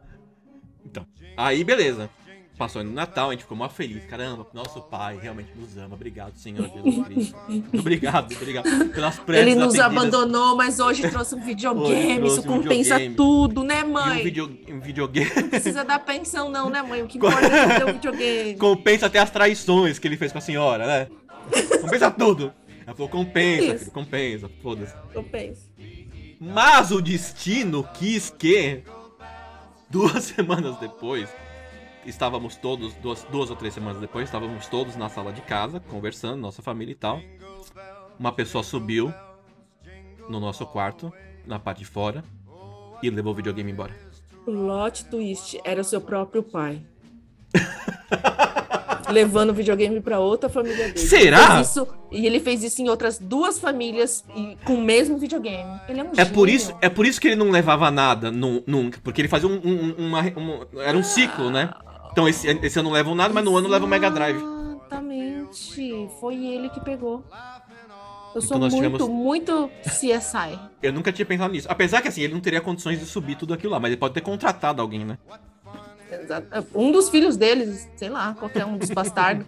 Então. 0.86 1.06
Aí, 1.36 1.64
beleza. 1.64 2.10
Passou 2.56 2.84
no 2.84 2.92
Natal, 2.92 3.30
a 3.30 3.32
gente 3.32 3.42
ficou 3.42 3.56
mó 3.56 3.68
feliz. 3.68 4.04
Caramba, 4.04 4.46
nosso 4.54 4.80
pai 4.82 5.18
realmente 5.20 5.48
nos 5.56 5.76
ama. 5.76 5.94
Obrigado, 5.94 6.36
Senhor 6.36 6.68
Jesus 6.68 7.06
Cristo. 7.06 7.36
obrigado, 7.76 8.32
obrigado 8.36 8.88
pelas 8.90 9.18
preces 9.18 9.42
Ele 9.46 9.56
nos 9.56 9.74
atendidas. 9.78 10.14
abandonou, 10.14 10.56
mas 10.56 10.78
hoje 10.78 11.10
trouxe 11.10 11.34
um 11.34 11.40
videogame. 11.44 12.18
trouxe 12.18 12.38
Isso 12.38 12.48
um 12.48 12.52
compensa 12.62 12.94
videogame. 12.98 13.16
tudo, 13.16 13.64
né, 13.64 13.80
E 13.80 13.84
mãe? 13.84 14.20
um, 14.20 14.22
video, 14.22 14.58
um 14.68 14.80
videogame. 14.80 15.30
Não 15.34 15.48
precisa 15.48 15.84
dar 15.84 15.98
pensão, 15.98 16.48
não, 16.48 16.70
né, 16.70 16.80
mãe? 16.80 17.02
O 17.02 17.08
que 17.08 17.16
importa 17.18 17.44
é 17.44 17.78
ter 17.80 17.84
um 17.86 17.92
videogame. 17.94 18.54
compensa 18.56 19.06
até 19.06 19.18
as 19.18 19.30
traições 19.30 19.98
que 19.98 20.06
ele 20.06 20.16
fez 20.16 20.30
com 20.30 20.38
a 20.38 20.40
senhora, 20.40 20.86
né? 20.86 21.08
Compensa 21.80 22.08
tudo. 22.10 22.52
Ela 22.86 22.94
falou, 22.94 23.08
compensa, 23.08 23.78
filho, 23.78 23.90
compensa, 23.90 24.50
foda-se. 24.62 24.94
Compensa. 25.12 25.62
Mas 26.38 26.90
o 26.92 27.00
destino 27.02 27.82
quis 27.94 28.30
que, 28.30 28.82
duas 29.90 30.22
semanas 30.24 30.76
depois, 30.78 31.28
estávamos 32.06 32.56
todos, 32.56 32.92
duas, 32.94 33.24
duas 33.24 33.50
ou 33.50 33.56
três 33.56 33.74
semanas 33.74 34.00
depois, 34.00 34.24
estávamos 34.26 34.66
todos 34.66 34.96
na 34.96 35.08
sala 35.08 35.32
de 35.32 35.40
casa, 35.42 35.80
conversando, 35.80 36.40
nossa 36.40 36.62
família 36.62 36.92
e 36.92 36.96
tal. 36.96 37.20
Uma 38.18 38.32
pessoa 38.32 38.62
subiu 38.64 39.12
no 40.28 40.38
nosso 40.40 40.64
quarto, 40.66 41.12
na 41.46 41.58
parte 41.58 41.78
de 41.80 41.84
fora, 41.84 42.22
e 43.02 43.10
levou 43.10 43.32
o 43.32 43.36
videogame 43.36 43.70
embora. 43.70 43.94
Plot 44.44 45.06
twist. 45.06 45.60
Era 45.64 45.80
o 45.80 45.84
seu 45.84 46.00
próprio 46.00 46.42
pai. 46.42 46.80
Levando 49.10 49.50
o 49.50 49.54
videogame 49.54 50.00
pra 50.00 50.18
outra 50.18 50.48
família 50.48 50.76
dele. 50.86 50.98
Será? 50.98 51.60
Isso- 51.60 51.86
e 52.10 52.26
ele 52.26 52.40
fez 52.40 52.62
isso 52.62 52.80
em 52.80 52.88
outras 52.88 53.18
duas 53.18 53.58
famílias 53.58 54.24
e 54.34 54.56
com 54.64 54.74
o 54.76 54.80
mesmo 54.82 55.18
videogame. 55.18 55.78
Ele 55.88 56.00
é 56.00 56.04
um 56.04 56.10
É 56.16 56.24
por, 56.24 56.46
gênio. 56.48 56.56
isso, 56.62 56.74
é 56.80 56.88
por 56.88 57.04
isso 57.06 57.20
que 57.20 57.28
ele 57.28 57.36
não 57.36 57.50
levava 57.50 57.90
nada 57.90 58.30
nu- 58.30 58.62
nunca, 58.66 58.98
porque 59.04 59.20
ele 59.20 59.28
fazia 59.28 59.48
um, 59.48 59.60
um- 59.62 59.94
uma, 60.08 60.20
um- 60.22 60.80
Era 60.80 60.96
um 60.96 61.02
ciclo, 61.02 61.50
né? 61.50 61.70
Então 62.14 62.28
esse, 62.28 62.46
esse 62.46 62.78
ano 62.78 62.90
levam 62.90 63.12
nada, 63.12 63.34
mas 63.34 63.44
no 63.44 63.56
ano 63.56 63.68
leva 63.68 63.84
o 63.84 63.88
Mega 63.88 64.08
Drive. 64.08 64.36
Exatamente. 64.40 66.08
Foi 66.20 66.36
ele 66.46 66.68
que 66.70 66.80
pegou. 66.80 67.24
Eu 68.34 68.40
sou 68.40 68.56
Então 68.56 68.58
nós 68.60 68.72
muito, 68.72 68.96
tivemos- 68.98 69.08
muito 69.08 69.68
CSI. 69.82 70.58
Eu 70.80 70.92
nunca 70.92 71.12
tinha 71.12 71.26
pensado 71.26 71.52
nisso. 71.52 71.66
Apesar 71.68 72.00
que 72.02 72.06
assim, 72.08 72.20
ele 72.22 72.32
não 72.34 72.40
teria 72.40 72.60
condições 72.60 73.00
de 73.00 73.04
subir 73.04 73.36
tudo 73.36 73.52
aquilo 73.52 73.72
lá, 73.72 73.80
mas 73.80 73.90
ele 73.90 73.96
pode 73.98 74.14
ter 74.14 74.20
contratado 74.20 74.80
alguém, 74.80 75.04
né? 75.04 75.18
Um 76.72 76.92
dos 76.92 77.08
filhos 77.08 77.36
deles, 77.36 77.88
sei 77.96 78.08
lá, 78.08 78.34
qualquer 78.34 78.64
um 78.64 78.78
dos 78.78 78.90
bastardos. 78.90 79.46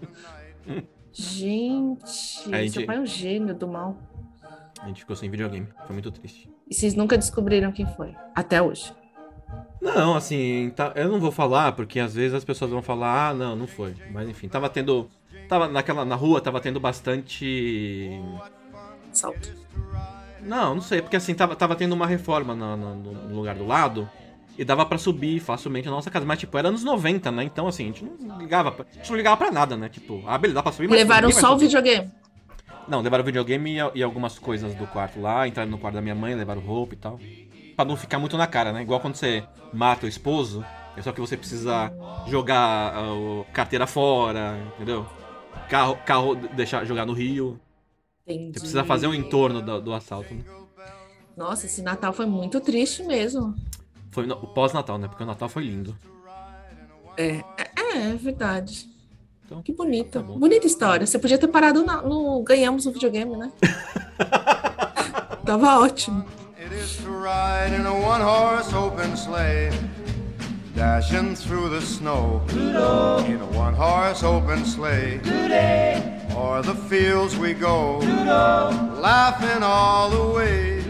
Gente, 1.12 2.02
A 2.52 2.58
gente- 2.62 2.72
seu 2.72 2.86
pai 2.86 2.96
é 2.96 3.00
um 3.00 3.06
gênio 3.06 3.54
do 3.54 3.68
mal. 3.68 3.96
A 4.82 4.88
gente 4.88 5.00
ficou 5.00 5.14
sem 5.14 5.30
videogame. 5.30 5.68
Foi 5.86 5.92
muito 5.94 6.10
triste. 6.10 6.50
E 6.68 6.74
vocês 6.74 6.94
nunca 6.94 7.16
descobriram 7.16 7.70
quem 7.70 7.86
foi. 7.94 8.14
Até 8.34 8.60
hoje. 8.60 8.92
Não, 9.80 10.16
assim, 10.16 10.72
tá- 10.74 10.92
eu 10.96 11.08
não 11.08 11.20
vou 11.20 11.30
falar, 11.30 11.72
porque 11.72 12.00
às 12.00 12.14
vezes 12.14 12.34
as 12.34 12.44
pessoas 12.44 12.70
vão 12.70 12.82
falar, 12.82 13.28
ah, 13.30 13.34
não, 13.34 13.54
não 13.54 13.66
foi. 13.66 13.94
Mas 14.10 14.28
enfim, 14.28 14.48
tava 14.48 14.68
tendo. 14.68 15.08
Tava 15.48 15.68
naquela. 15.68 16.04
Na 16.04 16.14
rua 16.16 16.40
tava 16.40 16.60
tendo 16.60 16.80
bastante. 16.80 18.10
Salto. 19.12 19.52
Não, 20.42 20.74
não 20.76 20.82
sei, 20.82 21.00
porque 21.02 21.16
assim, 21.16 21.34
tava, 21.34 21.56
tava 21.56 21.74
tendo 21.74 21.92
uma 21.92 22.06
reforma 22.06 22.54
na- 22.54 22.76
na- 22.76 22.94
no 22.94 23.34
lugar 23.34 23.54
do 23.54 23.66
lado. 23.66 24.08
E 24.58 24.64
dava 24.64 24.86
pra 24.86 24.96
subir 24.96 25.38
facilmente 25.40 25.84
na 25.86 25.92
nossa 25.92 26.10
casa. 26.10 26.24
Mas, 26.24 26.38
tipo, 26.38 26.56
era 26.56 26.68
anos 26.68 26.82
90, 26.82 27.30
né? 27.30 27.44
Então, 27.44 27.66
assim, 27.68 27.84
a 27.84 27.86
gente 27.88 28.04
não 28.04 28.38
ligava 28.38 28.72
pra, 28.72 28.86
a 28.90 28.94
gente 28.96 29.10
não 29.10 29.16
ligava 29.16 29.36
pra 29.36 29.50
nada, 29.50 29.76
né? 29.76 29.88
Tipo, 29.88 30.22
ah, 30.26 30.38
beleza, 30.38 30.54
dá 30.54 30.62
pra 30.62 30.72
subir, 30.72 30.88
mas 30.88 30.98
Levaram 30.98 31.28
só 31.40 31.54
o 31.54 31.58
videogame. 31.58 32.10
Não, 32.88 33.00
levaram 33.02 33.22
o 33.22 33.26
videogame 33.26 33.76
e, 33.78 33.98
e 33.98 34.02
algumas 34.02 34.38
coisas 34.38 34.74
do 34.74 34.86
quarto 34.86 35.20
lá, 35.20 35.46
entraram 35.46 35.70
no 35.70 35.76
quarto 35.78 35.96
da 35.96 36.00
minha 36.00 36.14
mãe, 36.14 36.34
levaram 36.34 36.60
roupa 36.62 36.94
e 36.94 36.96
tal. 36.96 37.20
Pra 37.76 37.84
não 37.84 37.96
ficar 37.96 38.18
muito 38.18 38.36
na 38.38 38.46
cara, 38.46 38.72
né? 38.72 38.80
Igual 38.82 39.00
quando 39.00 39.16
você 39.16 39.44
mata 39.72 40.06
o 40.06 40.08
esposo, 40.08 40.64
é 40.96 41.02
só 41.02 41.12
que 41.12 41.20
você 41.20 41.36
precisa 41.36 41.92
jogar 42.26 42.94
ah, 42.94 43.12
o 43.12 43.44
carteira 43.52 43.86
fora, 43.86 44.58
entendeu? 44.74 45.06
Carro, 45.68 45.96
carro 46.06 46.34
deixar 46.34 46.84
jogar 46.86 47.04
no 47.04 47.12
rio. 47.12 47.60
Entendi. 48.26 48.52
Você 48.54 48.60
precisa 48.60 48.84
fazer 48.84 49.06
um 49.06 49.14
entorno 49.14 49.60
do, 49.60 49.80
do 49.80 49.92
assalto, 49.94 50.32
né? 50.34 50.42
Nossa, 51.36 51.66
esse 51.66 51.82
Natal 51.82 52.14
foi 52.14 52.24
muito 52.24 52.60
triste 52.60 53.02
mesmo. 53.02 53.54
Foi 54.10 54.24
no- 54.26 54.36
o 54.36 54.46
pós-Natal, 54.46 54.96
né? 54.96 55.06
Porque 55.06 55.22
o 55.22 55.26
Natal 55.26 55.48
foi 55.48 55.64
lindo. 55.64 55.94
É, 57.18 57.44
é, 57.58 57.98
é 58.10 58.14
verdade. 58.14 58.88
Então, 59.44 59.62
que 59.62 59.72
bonita. 59.72 60.20
tá 60.20 60.26
bonita 60.26 60.66
história. 60.66 61.06
Você 61.06 61.18
podia 61.18 61.36
ter 61.38 61.48
parado 61.48 61.84
na- 61.84 62.00
no. 62.00 62.42
Ganhamos 62.42 62.86
um 62.86 62.90
videogame, 62.92 63.36
né? 63.36 63.52
Tava 65.44 65.78
ótimo. 65.80 66.24
It 67.26 67.30
is 67.30 67.34
to 67.34 67.38
ride 67.38 67.72
in 67.72 67.86
a 67.86 68.00
one 68.00 68.20
horse 68.20 68.72
open 68.72 69.16
sleigh, 69.16 69.72
dashing 70.76 71.34
through 71.34 71.70
the 71.70 71.80
snow. 71.80 72.40
In 72.50 73.40
a 73.40 73.46
one 73.46 73.74
horse 73.74 74.22
open 74.22 74.64
sleigh, 74.64 75.18
Today. 75.24 76.22
o'er 76.30 76.62
the 76.62 76.74
fields 76.88 77.36
we 77.36 77.52
go, 77.52 77.98
laughing 77.98 79.64
all 79.64 80.10
the 80.10 80.34
way. 80.36 80.84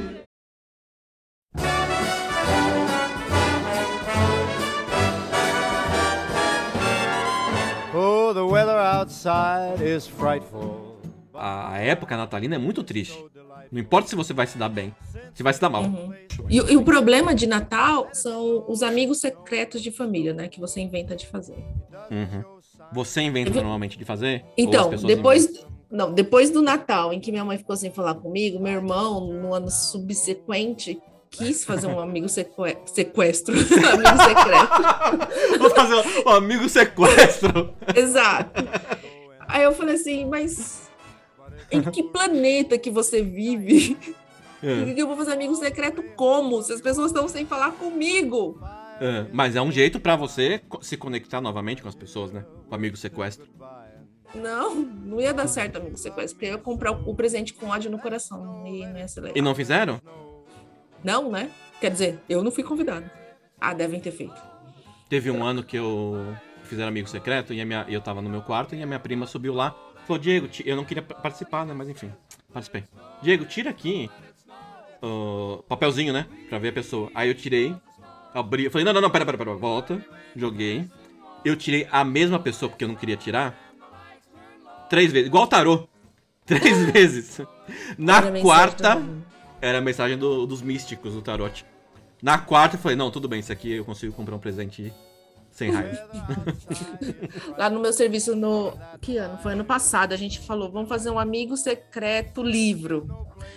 Oh, 7.94 8.34
the 8.34 8.44
weather 8.44 8.76
outside 8.76 9.80
is 9.80 10.06
frightful. 10.06 10.98
A 11.34 11.78
época 11.78 12.14
natalina 12.14 12.56
é 12.56 12.58
muito 12.58 12.82
triste. 12.82 13.24
Não 13.70 13.80
importa 13.80 14.08
se 14.08 14.16
você 14.16 14.32
vai 14.32 14.46
se 14.46 14.56
dar 14.58 14.68
bem, 14.68 14.94
se 15.34 15.42
vai 15.42 15.52
se 15.52 15.60
dar 15.60 15.68
mal. 15.68 15.84
E, 16.48 16.56
e 16.56 16.76
o 16.76 16.82
problema 16.82 17.34
de 17.34 17.46
Natal 17.46 18.08
são 18.12 18.64
os 18.68 18.82
amigos 18.82 19.18
secretos 19.20 19.82
de 19.82 19.90
família, 19.90 20.32
né? 20.32 20.48
Que 20.48 20.60
você 20.60 20.80
inventa 20.80 21.16
de 21.16 21.26
fazer. 21.26 21.56
Uhum. 22.10 22.44
Você 22.92 23.20
inventa 23.20 23.50
normalmente 23.50 23.98
de 23.98 24.04
fazer? 24.04 24.44
Então, 24.56 24.90
depois. 24.90 25.66
Não, 25.90 26.12
depois 26.12 26.50
do 26.50 26.62
Natal, 26.62 27.12
em 27.12 27.20
que 27.20 27.30
minha 27.30 27.44
mãe 27.44 27.56
ficou 27.56 27.76
sem 27.76 27.92
falar 27.92 28.14
comigo, 28.16 28.58
meu 28.58 28.72
irmão, 28.72 29.20
no 29.20 29.54
ano 29.54 29.70
subsequente, 29.70 30.98
quis 31.30 31.64
fazer 31.64 31.86
um 31.86 32.00
amigo 32.00 32.28
seque- 32.28 32.76
sequestro. 32.86 33.54
amigo 33.54 34.22
secreto. 34.22 35.58
Vou 35.60 35.70
fazer 35.70 36.24
um 36.26 36.30
amigo 36.30 36.68
sequestro. 36.68 37.72
Exato. 37.94 38.50
Aí 39.46 39.62
eu 39.62 39.72
falei 39.72 39.94
assim, 39.94 40.24
mas 40.26 40.85
em 41.70 41.82
que 41.82 42.02
planeta 42.02 42.78
que 42.78 42.90
você 42.90 43.22
vive? 43.22 43.96
É, 44.62 44.94
eu 44.96 45.06
vou 45.06 45.16
fazer 45.16 45.32
amigo 45.32 45.54
secreto 45.54 46.02
como? 46.14 46.62
Se 46.62 46.72
as 46.72 46.80
pessoas 46.80 47.08
estão 47.10 47.28
sem 47.28 47.44
falar 47.44 47.72
comigo. 47.72 48.58
é. 49.00 49.26
Mas 49.32 49.54
é 49.54 49.60
um 49.60 49.70
jeito 49.70 50.00
pra 50.00 50.16
você 50.16 50.62
se 50.80 50.96
conectar 50.96 51.40
novamente 51.40 51.82
com 51.82 51.88
as 51.88 51.94
pessoas, 51.94 52.32
né? 52.32 52.44
Com 52.68 52.74
amigo 52.74 52.96
sequestro. 52.96 53.46
Não, 54.34 54.74
não 54.74 55.20
ia 55.20 55.32
dar 55.32 55.46
certo, 55.46 55.76
amigo 55.76 55.96
sequestro, 55.96 56.36
porque 56.36 56.46
eu 56.46 56.52
ia 56.52 56.58
comprar 56.58 56.90
o, 56.90 57.14
presente 57.14 57.54
com 57.54 57.68
ódio 57.68 57.90
no 57.90 57.98
coração 57.98 58.66
e 58.66 58.84
não 58.86 58.98
ia 58.98 59.08
ser 59.08 59.20
legal. 59.20 59.36
E 59.36 59.42
não 59.42 59.54
fizeram? 59.54 60.00
Não, 61.02 61.30
né? 61.30 61.50
Quer 61.80 61.90
dizer, 61.90 62.18
eu 62.28 62.42
não 62.42 62.50
fui 62.50 62.64
convidado. 62.64 63.08
Ah, 63.60 63.72
devem 63.72 64.00
ter 64.00 64.10
feito. 64.10 64.40
Teve 65.08 65.30
um 65.30 65.44
ano 65.44 65.62
que 65.62 65.76
eu 65.76 66.34
fizeram 66.64 66.88
amigo 66.88 67.08
secreto 67.08 67.54
e 67.54 67.64
minha, 67.64 67.86
eu 67.88 68.00
tava 68.00 68.20
no 68.20 68.28
meu 68.28 68.42
quarto 68.42 68.74
e 68.74 68.82
a 68.82 68.86
minha 68.86 68.98
prima 68.98 69.26
subiu 69.26 69.54
lá. 69.54 69.74
Falou, 70.06 70.18
Diego, 70.22 70.48
eu 70.64 70.76
não 70.76 70.84
queria 70.84 71.02
pa- 71.02 71.14
participar, 71.14 71.66
né? 71.66 71.74
Mas 71.74 71.88
enfim, 71.88 72.12
participei. 72.52 72.84
Diego, 73.22 73.44
tira 73.44 73.70
aqui 73.70 74.08
o 75.02 75.62
papelzinho, 75.68 76.12
né? 76.12 76.26
Pra 76.48 76.58
ver 76.58 76.68
a 76.68 76.72
pessoa. 76.72 77.10
Aí 77.14 77.28
eu 77.28 77.34
tirei, 77.34 77.74
abri, 78.32 78.64
eu 78.64 78.70
falei, 78.70 78.84
não, 78.84 78.92
não, 78.92 79.00
não, 79.00 79.10
pera, 79.10 79.24
pera, 79.24 79.36
pera, 79.38 79.54
volta. 79.54 80.04
Joguei. 80.34 80.88
Eu 81.44 81.56
tirei 81.56 81.86
a 81.90 82.04
mesma 82.04 82.38
pessoa 82.38 82.68
porque 82.68 82.84
eu 82.84 82.88
não 82.88 82.94
queria 82.94 83.16
tirar. 83.16 83.54
Três 84.88 85.10
vezes, 85.12 85.26
igual 85.28 85.44
o 85.44 85.48
tarô. 85.48 85.88
Três 86.46 86.84
vezes. 86.92 87.40
Na 87.98 88.18
Era 88.18 88.40
quarta, 88.40 89.02
era 89.60 89.78
a 89.78 89.80
mensagem 89.80 90.16
do- 90.16 90.46
dos 90.46 90.62
místicos 90.62 91.14
do 91.14 91.22
tarot. 91.22 91.64
Na 92.22 92.38
quarta 92.38 92.76
eu 92.76 92.80
falei, 92.80 92.96
não, 92.96 93.10
tudo 93.10 93.28
bem, 93.28 93.40
isso 93.40 93.52
aqui 93.52 93.72
eu 93.72 93.84
consigo 93.84 94.12
comprar 94.12 94.36
um 94.36 94.38
presente 94.38 94.92
sem 95.56 95.70
raiva. 95.70 95.98
Lá 97.56 97.70
no 97.70 97.80
meu 97.80 97.92
serviço 97.92 98.36
no. 98.36 98.72
Que 99.00 99.16
ano? 99.16 99.38
Foi 99.38 99.54
ano 99.54 99.64
passado. 99.64 100.12
A 100.12 100.16
gente 100.16 100.38
falou, 100.40 100.70
vamos 100.70 100.88
fazer 100.88 101.08
um 101.08 101.18
amigo 101.18 101.56
secreto 101.56 102.42
livro. 102.42 103.06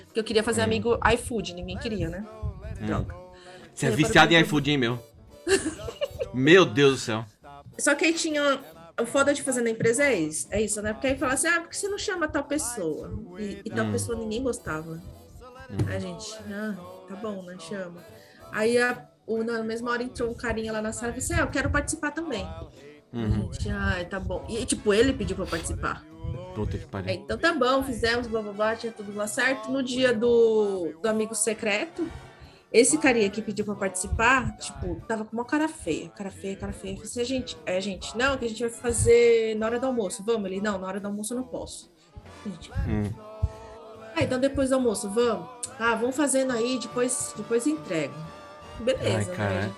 Porque 0.05 0.19
eu 0.19 0.23
queria 0.23 0.41
fazer 0.43 0.61
amigo 0.61 0.97
iFood, 1.13 1.53
ninguém 1.53 1.77
queria, 1.77 2.09
né? 2.09 2.25
Droga. 2.81 3.13
Você 3.73 3.87
é 3.87 3.91
viciado 3.91 4.33
em 4.33 4.39
iFood, 4.39 4.71
hein, 4.71 4.77
meu? 4.77 4.99
Meu 6.33 6.63
Deus 6.65 6.91
do 6.93 6.97
céu. 6.99 7.25
Só 7.77 7.93
que 7.95 8.05
aí 8.05 8.13
tinha. 8.13 8.59
O 9.01 9.05
foda 9.05 9.33
de 9.33 9.41
fazer 9.41 9.61
na 9.61 9.69
empresa 9.69 10.03
é 10.03 10.19
isso, 10.19 10.47
é 10.51 10.61
isso, 10.61 10.81
né? 10.81 10.91
Porque 10.93 11.07
aí 11.07 11.17
fala 11.17 11.33
assim, 11.33 11.47
ah, 11.47 11.61
por 11.61 11.69
que 11.69 11.77
você 11.77 11.87
não 11.87 11.97
chama 11.97 12.27
tal 12.27 12.43
pessoa? 12.43 13.17
E, 13.39 13.61
e 13.63 13.69
tal 13.69 13.85
Hum. 13.85 13.91
pessoa 13.93 14.17
ninguém 14.17 14.43
gostava. 14.43 15.01
Aí 15.87 15.95
a 15.95 15.99
gente, 15.99 16.35
ah, 16.51 16.75
tá 17.07 17.15
bom, 17.15 17.41
né? 17.43 17.55
Chama. 17.59 18.03
Aí 18.51 18.77
a, 18.77 19.07
na 19.37 19.61
mesma 19.63 19.91
hora 19.91 20.03
entrou 20.03 20.29
um 20.29 20.33
carinha 20.33 20.71
lá 20.73 20.81
na 20.81 20.91
sala 20.91 21.11
e 21.11 21.21
falou 21.21 21.23
assim: 21.23 21.33
ah, 21.33 21.45
eu 21.45 21.51
quero 21.51 21.69
participar 21.69 22.11
também. 22.11 22.45
Uhum. 23.13 23.51
Gente, 23.53 23.69
ai, 23.69 24.05
tá 24.05 24.19
bom. 24.19 24.45
E 24.49 24.65
tipo, 24.65 24.93
ele 24.93 25.13
pediu 25.13 25.35
pra 25.35 25.45
participar. 25.45 26.03
Puta 26.53 26.77
que 26.77 26.83
É, 26.83 26.87
pariu. 26.87 27.13
então 27.13 27.37
tá 27.37 27.53
bom, 27.53 27.83
fizemos, 27.83 28.27
blá 28.27 28.41
blá 28.41 28.51
blá, 28.53 28.75
tinha 28.75 28.91
tudo 28.91 29.15
lá 29.15 29.27
certo. 29.27 29.71
No 29.71 29.81
dia 29.81 30.13
do, 30.13 30.93
do 31.01 31.07
amigo 31.07 31.33
secreto, 31.33 32.07
esse 32.71 32.97
carinha 32.97 33.29
que 33.29 33.41
pediu 33.41 33.65
pra 33.65 33.75
participar, 33.75 34.55
tipo, 34.57 35.01
tava 35.07 35.25
com 35.25 35.33
uma 35.35 35.45
cara 35.45 35.67
feia, 35.67 36.09
cara 36.09 36.29
feia, 36.29 36.55
cara 36.55 36.73
feia. 36.73 36.93
Eu 36.93 36.97
falei 36.97 37.09
assim, 37.11 37.21
a 37.21 37.23
gente, 37.23 37.57
é, 37.65 37.77
a 37.77 37.79
gente, 37.79 38.15
não, 38.17 38.37
que 38.37 38.45
a 38.45 38.49
gente 38.49 38.61
vai 38.61 38.69
fazer 38.69 39.55
na 39.57 39.65
hora 39.65 39.79
do 39.79 39.87
almoço, 39.87 40.23
vamos? 40.23 40.45
Ele, 40.51 40.61
não, 40.61 40.77
na 40.77 40.85
hora 40.87 40.99
do 40.99 41.07
almoço 41.07 41.33
eu 41.33 41.37
não 41.37 41.43
posso. 41.45 41.91
Gente, 42.45 42.71
Hum. 42.87 43.09
ah, 44.15 44.21
então 44.23 44.39
depois 44.39 44.69
do 44.69 44.75
almoço, 44.75 45.09
vamos? 45.09 45.47
Ah, 45.79 45.95
vamos 45.95 46.15
fazendo 46.15 46.51
aí, 46.51 46.77
depois, 46.77 47.33
depois 47.35 47.65
entrego. 47.65 48.13
Beleza, 48.79 49.31
Ai, 49.31 49.35
cara. 49.37 49.61
né? 49.67 49.71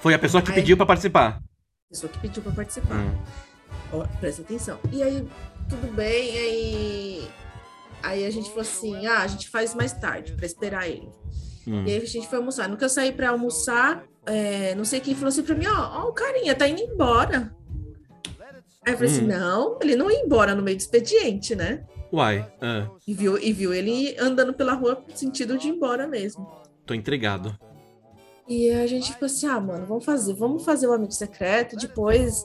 Foi 0.00 0.14
a 0.14 0.18
pessoa 0.18 0.42
que 0.42 0.50
Ai. 0.50 0.54
pediu 0.56 0.76
pra 0.76 0.86
participar. 0.86 1.40
Pessoa 1.88 2.10
que 2.12 2.18
pediu 2.18 2.42
pra 2.42 2.52
participar. 2.52 2.96
Hum. 2.96 3.16
Ó, 3.92 4.04
presta 4.20 4.42
atenção. 4.42 4.78
E 4.92 5.02
aí, 5.02 5.26
tudo 5.68 5.92
bem, 5.94 6.38
aí. 6.38 7.28
Aí 8.02 8.26
a 8.26 8.30
gente 8.30 8.48
falou 8.48 8.62
assim: 8.62 9.06
ah, 9.06 9.20
a 9.20 9.26
gente 9.26 9.48
faz 9.48 9.74
mais 9.74 9.92
tarde, 9.92 10.32
pra 10.32 10.46
esperar 10.46 10.88
ele. 10.88 11.08
Hum. 11.66 11.84
E 11.86 11.92
aí 11.92 12.02
a 12.02 12.06
gente 12.06 12.28
foi 12.28 12.38
almoçar. 12.38 12.68
No 12.68 12.76
que 12.76 12.84
eu 12.84 12.88
saí 12.88 13.12
pra 13.12 13.30
almoçar, 13.30 14.04
é, 14.26 14.74
não 14.74 14.84
sei 14.84 15.00
quem 15.00 15.14
falou 15.14 15.28
assim 15.28 15.42
pra 15.42 15.54
mim: 15.54 15.66
ó, 15.66 16.02
ó, 16.04 16.08
o 16.08 16.12
carinha 16.12 16.54
tá 16.54 16.68
indo 16.68 16.80
embora. 16.82 17.54
Aí 18.84 18.92
eu 18.92 18.98
falei 18.98 19.10
assim: 19.12 19.24
Hum. 19.24 19.28
não, 19.28 19.78
ele 19.80 19.96
não 19.96 20.10
ia 20.10 20.20
embora 20.20 20.54
no 20.54 20.62
meio 20.62 20.76
do 20.76 20.80
expediente, 20.80 21.54
né? 21.56 21.84
Uai, 22.12 22.46
ah, 22.60 22.88
E 23.06 23.12
viu, 23.14 23.36
e 23.36 23.52
viu 23.52 23.74
ele 23.74 24.16
andando 24.18 24.54
pela 24.54 24.74
rua 24.74 25.02
no 25.08 25.16
sentido 25.16 25.58
de 25.58 25.66
ir 25.68 25.72
embora 25.72 26.06
mesmo. 26.06 26.46
tô 26.86 26.94
intrigado. 26.94 27.58
E 28.48 28.70
a 28.70 28.86
gente 28.86 29.12
ficou 29.12 29.26
assim, 29.26 29.46
ah, 29.46 29.60
mano, 29.60 29.86
vamos 29.86 30.04
fazer, 30.04 30.34
vamos 30.34 30.64
fazer 30.64 30.86
o 30.86 30.92
amigo 30.92 31.12
secreto. 31.12 31.76
Depois, 31.76 32.44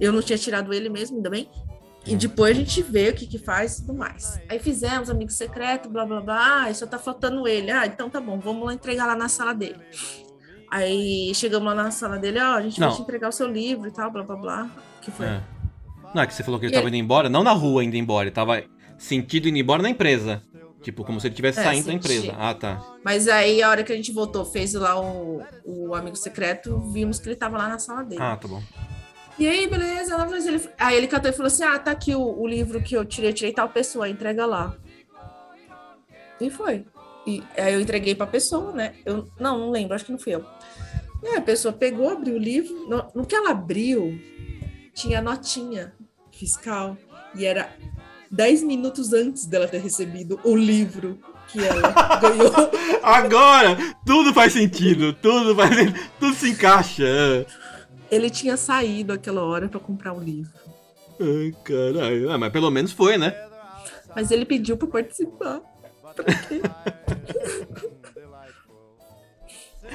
eu 0.00 0.12
não 0.12 0.22
tinha 0.22 0.38
tirado 0.38 0.72
ele 0.72 0.88
mesmo, 0.88 1.16
ainda 1.16 1.28
bem. 1.30 1.48
E 2.06 2.16
depois 2.16 2.56
a 2.56 2.60
gente 2.60 2.82
vê 2.82 3.10
o 3.10 3.14
que 3.14 3.26
que 3.26 3.36
faz 3.38 3.78
e 3.78 3.80
tudo 3.86 3.98
mais. 3.98 4.40
Aí 4.48 4.58
fizemos 4.58 5.10
amigo 5.10 5.30
secreto, 5.30 5.88
blá 5.88 6.06
blá 6.06 6.20
blá. 6.20 6.64
Ah, 6.66 6.74
só 6.74 6.86
tá 6.86 6.98
faltando 6.98 7.46
ele. 7.46 7.70
Ah, 7.70 7.84
então 7.86 8.08
tá 8.08 8.20
bom, 8.20 8.38
vamos 8.38 8.64
lá 8.64 8.72
entregar 8.72 9.06
lá 9.06 9.14
na 9.16 9.28
sala 9.28 9.52
dele. 9.52 9.76
Aí 10.70 11.32
chegamos 11.34 11.66
lá 11.66 11.74
na 11.74 11.90
sala 11.90 12.16
dele, 12.16 12.38
ó, 12.40 12.54
a 12.54 12.62
gente 12.62 12.80
Não. 12.80 12.88
vai 12.88 12.96
te 12.96 13.02
entregar 13.02 13.28
o 13.28 13.32
seu 13.32 13.48
livro 13.50 13.88
e 13.88 13.90
tal, 13.90 14.10
blá 14.10 14.22
blá 14.22 14.36
blá. 14.36 14.70
Que 15.02 15.10
foi? 15.10 15.26
É. 15.26 15.42
Não, 16.14 16.22
é 16.22 16.26
que 16.26 16.34
você 16.34 16.42
falou 16.44 16.58
que 16.60 16.66
ele 16.66 16.72
E 16.72 16.74
tava 16.76 16.88
ele- 16.88 16.96
indo 16.96 17.04
embora, 17.04 17.28
não 17.28 17.42
na 17.42 17.52
rua 17.52 17.82
indo 17.84 17.96
embora, 17.96 18.24
ele 18.28 18.34
tava 18.34 18.62
sentido 18.96 19.48
indo 19.48 19.58
embora 19.58 19.82
na 19.82 19.90
empresa. 19.90 20.42
Tipo, 20.82 21.04
como 21.04 21.20
se 21.20 21.26
ele 21.26 21.32
estivesse 21.34 21.60
É, 21.60 21.64
saindo 21.64 21.84
da 21.86 21.92
senti. 21.92 22.06
empresa. 22.12 22.36
Ah, 22.38 22.54
tá. 22.54 22.82
Mas 23.04 23.28
aí 23.28 23.62
a 23.62 23.68
hora 23.68 23.84
que 23.84 23.92
a 23.92 23.96
gente 23.96 24.12
voltou, 24.12 24.44
fez 24.44 24.72
lá 24.74 24.98
o, 25.00 25.42
o 25.64 25.94
amigo 25.94 26.16
secreto, 26.16 26.78
vimos 26.90 27.18
que 27.18 27.28
ele 27.28 27.36
tava 27.36 27.58
lá 27.58 27.68
na 27.68 27.78
sala 27.78 28.02
dele. 28.02 28.22
Ah, 28.22 28.36
tá 28.36 28.48
bom. 28.48 28.62
E 29.38 29.46
aí, 29.46 29.66
beleza, 29.68 30.14
ela 30.14 30.28
fez, 30.28 30.46
ele, 30.46 30.60
aí 30.78 30.96
ele 30.96 31.06
catou 31.06 31.30
e 31.30 31.32
falou 31.34 31.46
assim: 31.48 31.64
Ah, 31.64 31.78
tá 31.78 31.90
aqui 31.90 32.14
o, 32.14 32.20
o 32.40 32.46
livro 32.46 32.82
que 32.82 32.94
eu 32.96 33.04
tirei, 33.04 33.32
tirei 33.32 33.52
tal 33.52 33.68
pessoa, 33.68 34.08
entrega 34.08 34.44
lá. 34.46 34.74
E 36.40 36.50
foi. 36.50 36.84
E 37.26 37.42
aí 37.56 37.74
eu 37.74 37.80
entreguei 37.80 38.14
pra 38.14 38.26
pessoa, 38.26 38.72
né? 38.72 38.94
Eu, 39.04 39.28
não, 39.38 39.58
não 39.58 39.70
lembro, 39.70 39.94
acho 39.94 40.04
que 40.06 40.12
não 40.12 40.18
fui 40.18 40.34
eu. 40.34 40.44
E 41.22 41.28
aí 41.28 41.36
a 41.36 41.42
pessoa 41.42 41.72
pegou, 41.72 42.08
abriu 42.10 42.34
o 42.36 42.38
livro. 42.38 42.74
No, 42.88 43.06
no 43.14 43.26
que 43.26 43.34
ela 43.34 43.50
abriu, 43.50 44.18
tinha 44.94 45.20
notinha 45.20 45.92
fiscal. 46.32 46.96
E 47.34 47.44
era 47.44 47.70
10 48.30 48.62
minutos 48.62 49.12
antes 49.12 49.44
dela 49.46 49.66
ter 49.66 49.80
recebido 49.80 50.38
o 50.44 50.54
livro 50.56 51.18
que 51.48 51.58
ela 51.64 52.16
ganhou. 52.20 52.52
Agora, 53.02 53.76
tudo 54.06 54.32
faz 54.32 54.52
sentido, 54.52 55.12
tudo 55.12 55.54
faz 55.56 55.70
tudo 56.18 56.34
se 56.34 56.50
encaixa. 56.50 57.44
Ele 58.10 58.30
tinha 58.30 58.56
saído 58.56 59.12
aquela 59.12 59.42
hora 59.42 59.68
pra 59.68 59.80
comprar 59.80 60.12
o 60.12 60.20
livro. 60.22 60.52
Ai, 61.20 61.52
caralho. 61.64 62.30
Ah, 62.30 62.38
mas 62.38 62.52
pelo 62.52 62.70
menos 62.70 62.92
foi, 62.92 63.16
né? 63.18 63.34
Mas 64.14 64.30
ele 64.30 64.44
pediu 64.44 64.76
pra 64.76 64.86
participar. 64.88 65.60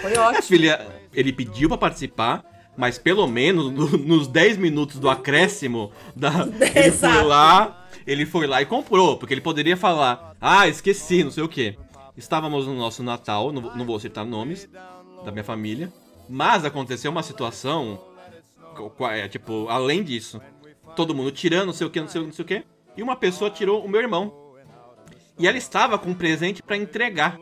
Foi 0.01 0.13
É, 0.13 0.19
ótimo. 0.19 0.43
filha, 0.43 0.85
ele 1.13 1.31
pediu 1.31 1.69
pra 1.69 1.77
participar, 1.77 2.43
mas 2.75 2.97
pelo 2.97 3.25
menos 3.27 3.71
no- 3.71 3.97
nos 3.97 4.27
10 4.27 4.57
minutos 4.57 4.99
do 4.99 5.09
acréscimo, 5.09 5.91
da, 6.15 6.31
ele 6.75 6.91
foi 6.91 7.23
lá, 7.23 7.84
ele 8.05 8.25
foi 8.25 8.47
lá 8.47 8.61
e 8.61 8.65
comprou, 8.65 9.17
porque 9.17 9.33
ele 9.33 9.41
poderia 9.41 9.75
falar, 9.75 10.35
ah, 10.39 10.67
esqueci, 10.67 11.23
não 11.23 11.31
sei 11.31 11.43
o 11.43 11.49
quê. 11.49 11.77
Estávamos 12.15 12.65
no 12.67 12.75
nosso 12.75 13.03
Natal, 13.03 13.51
não, 13.51 13.85
vou- 13.85 13.99
citar 13.99 14.25
nomes 14.25 14.69
da 15.23 15.31
minha 15.31 15.43
família, 15.43 15.91
mas 16.29 16.63
aconteceu 16.63 17.11
uma 17.11 17.23
situação, 17.23 17.99
é, 19.11 19.27
tipo, 19.27 19.67
além 19.67 20.03
disso, 20.03 20.41
todo 20.95 21.13
mundo 21.15 21.31
tirando, 21.31 21.67
não 21.67 21.73
sei 21.73 21.87
o 21.87 21.89
que, 21.89 21.99
não 21.99 22.07
sei, 22.07 22.21
não 22.21 22.31
sei 22.31 22.43
o 22.43 22.47
que, 22.47 22.63
e 22.95 23.03
uma 23.03 23.15
pessoa 23.15 23.49
tirou 23.49 23.83
o 23.83 23.89
meu 23.89 23.99
irmão. 23.99 24.33
E 25.37 25.47
ela 25.47 25.57
estava 25.57 25.97
com 25.97 26.11
um 26.11 26.13
presente 26.13 26.63
pra 26.63 26.77
entregar. 26.77 27.37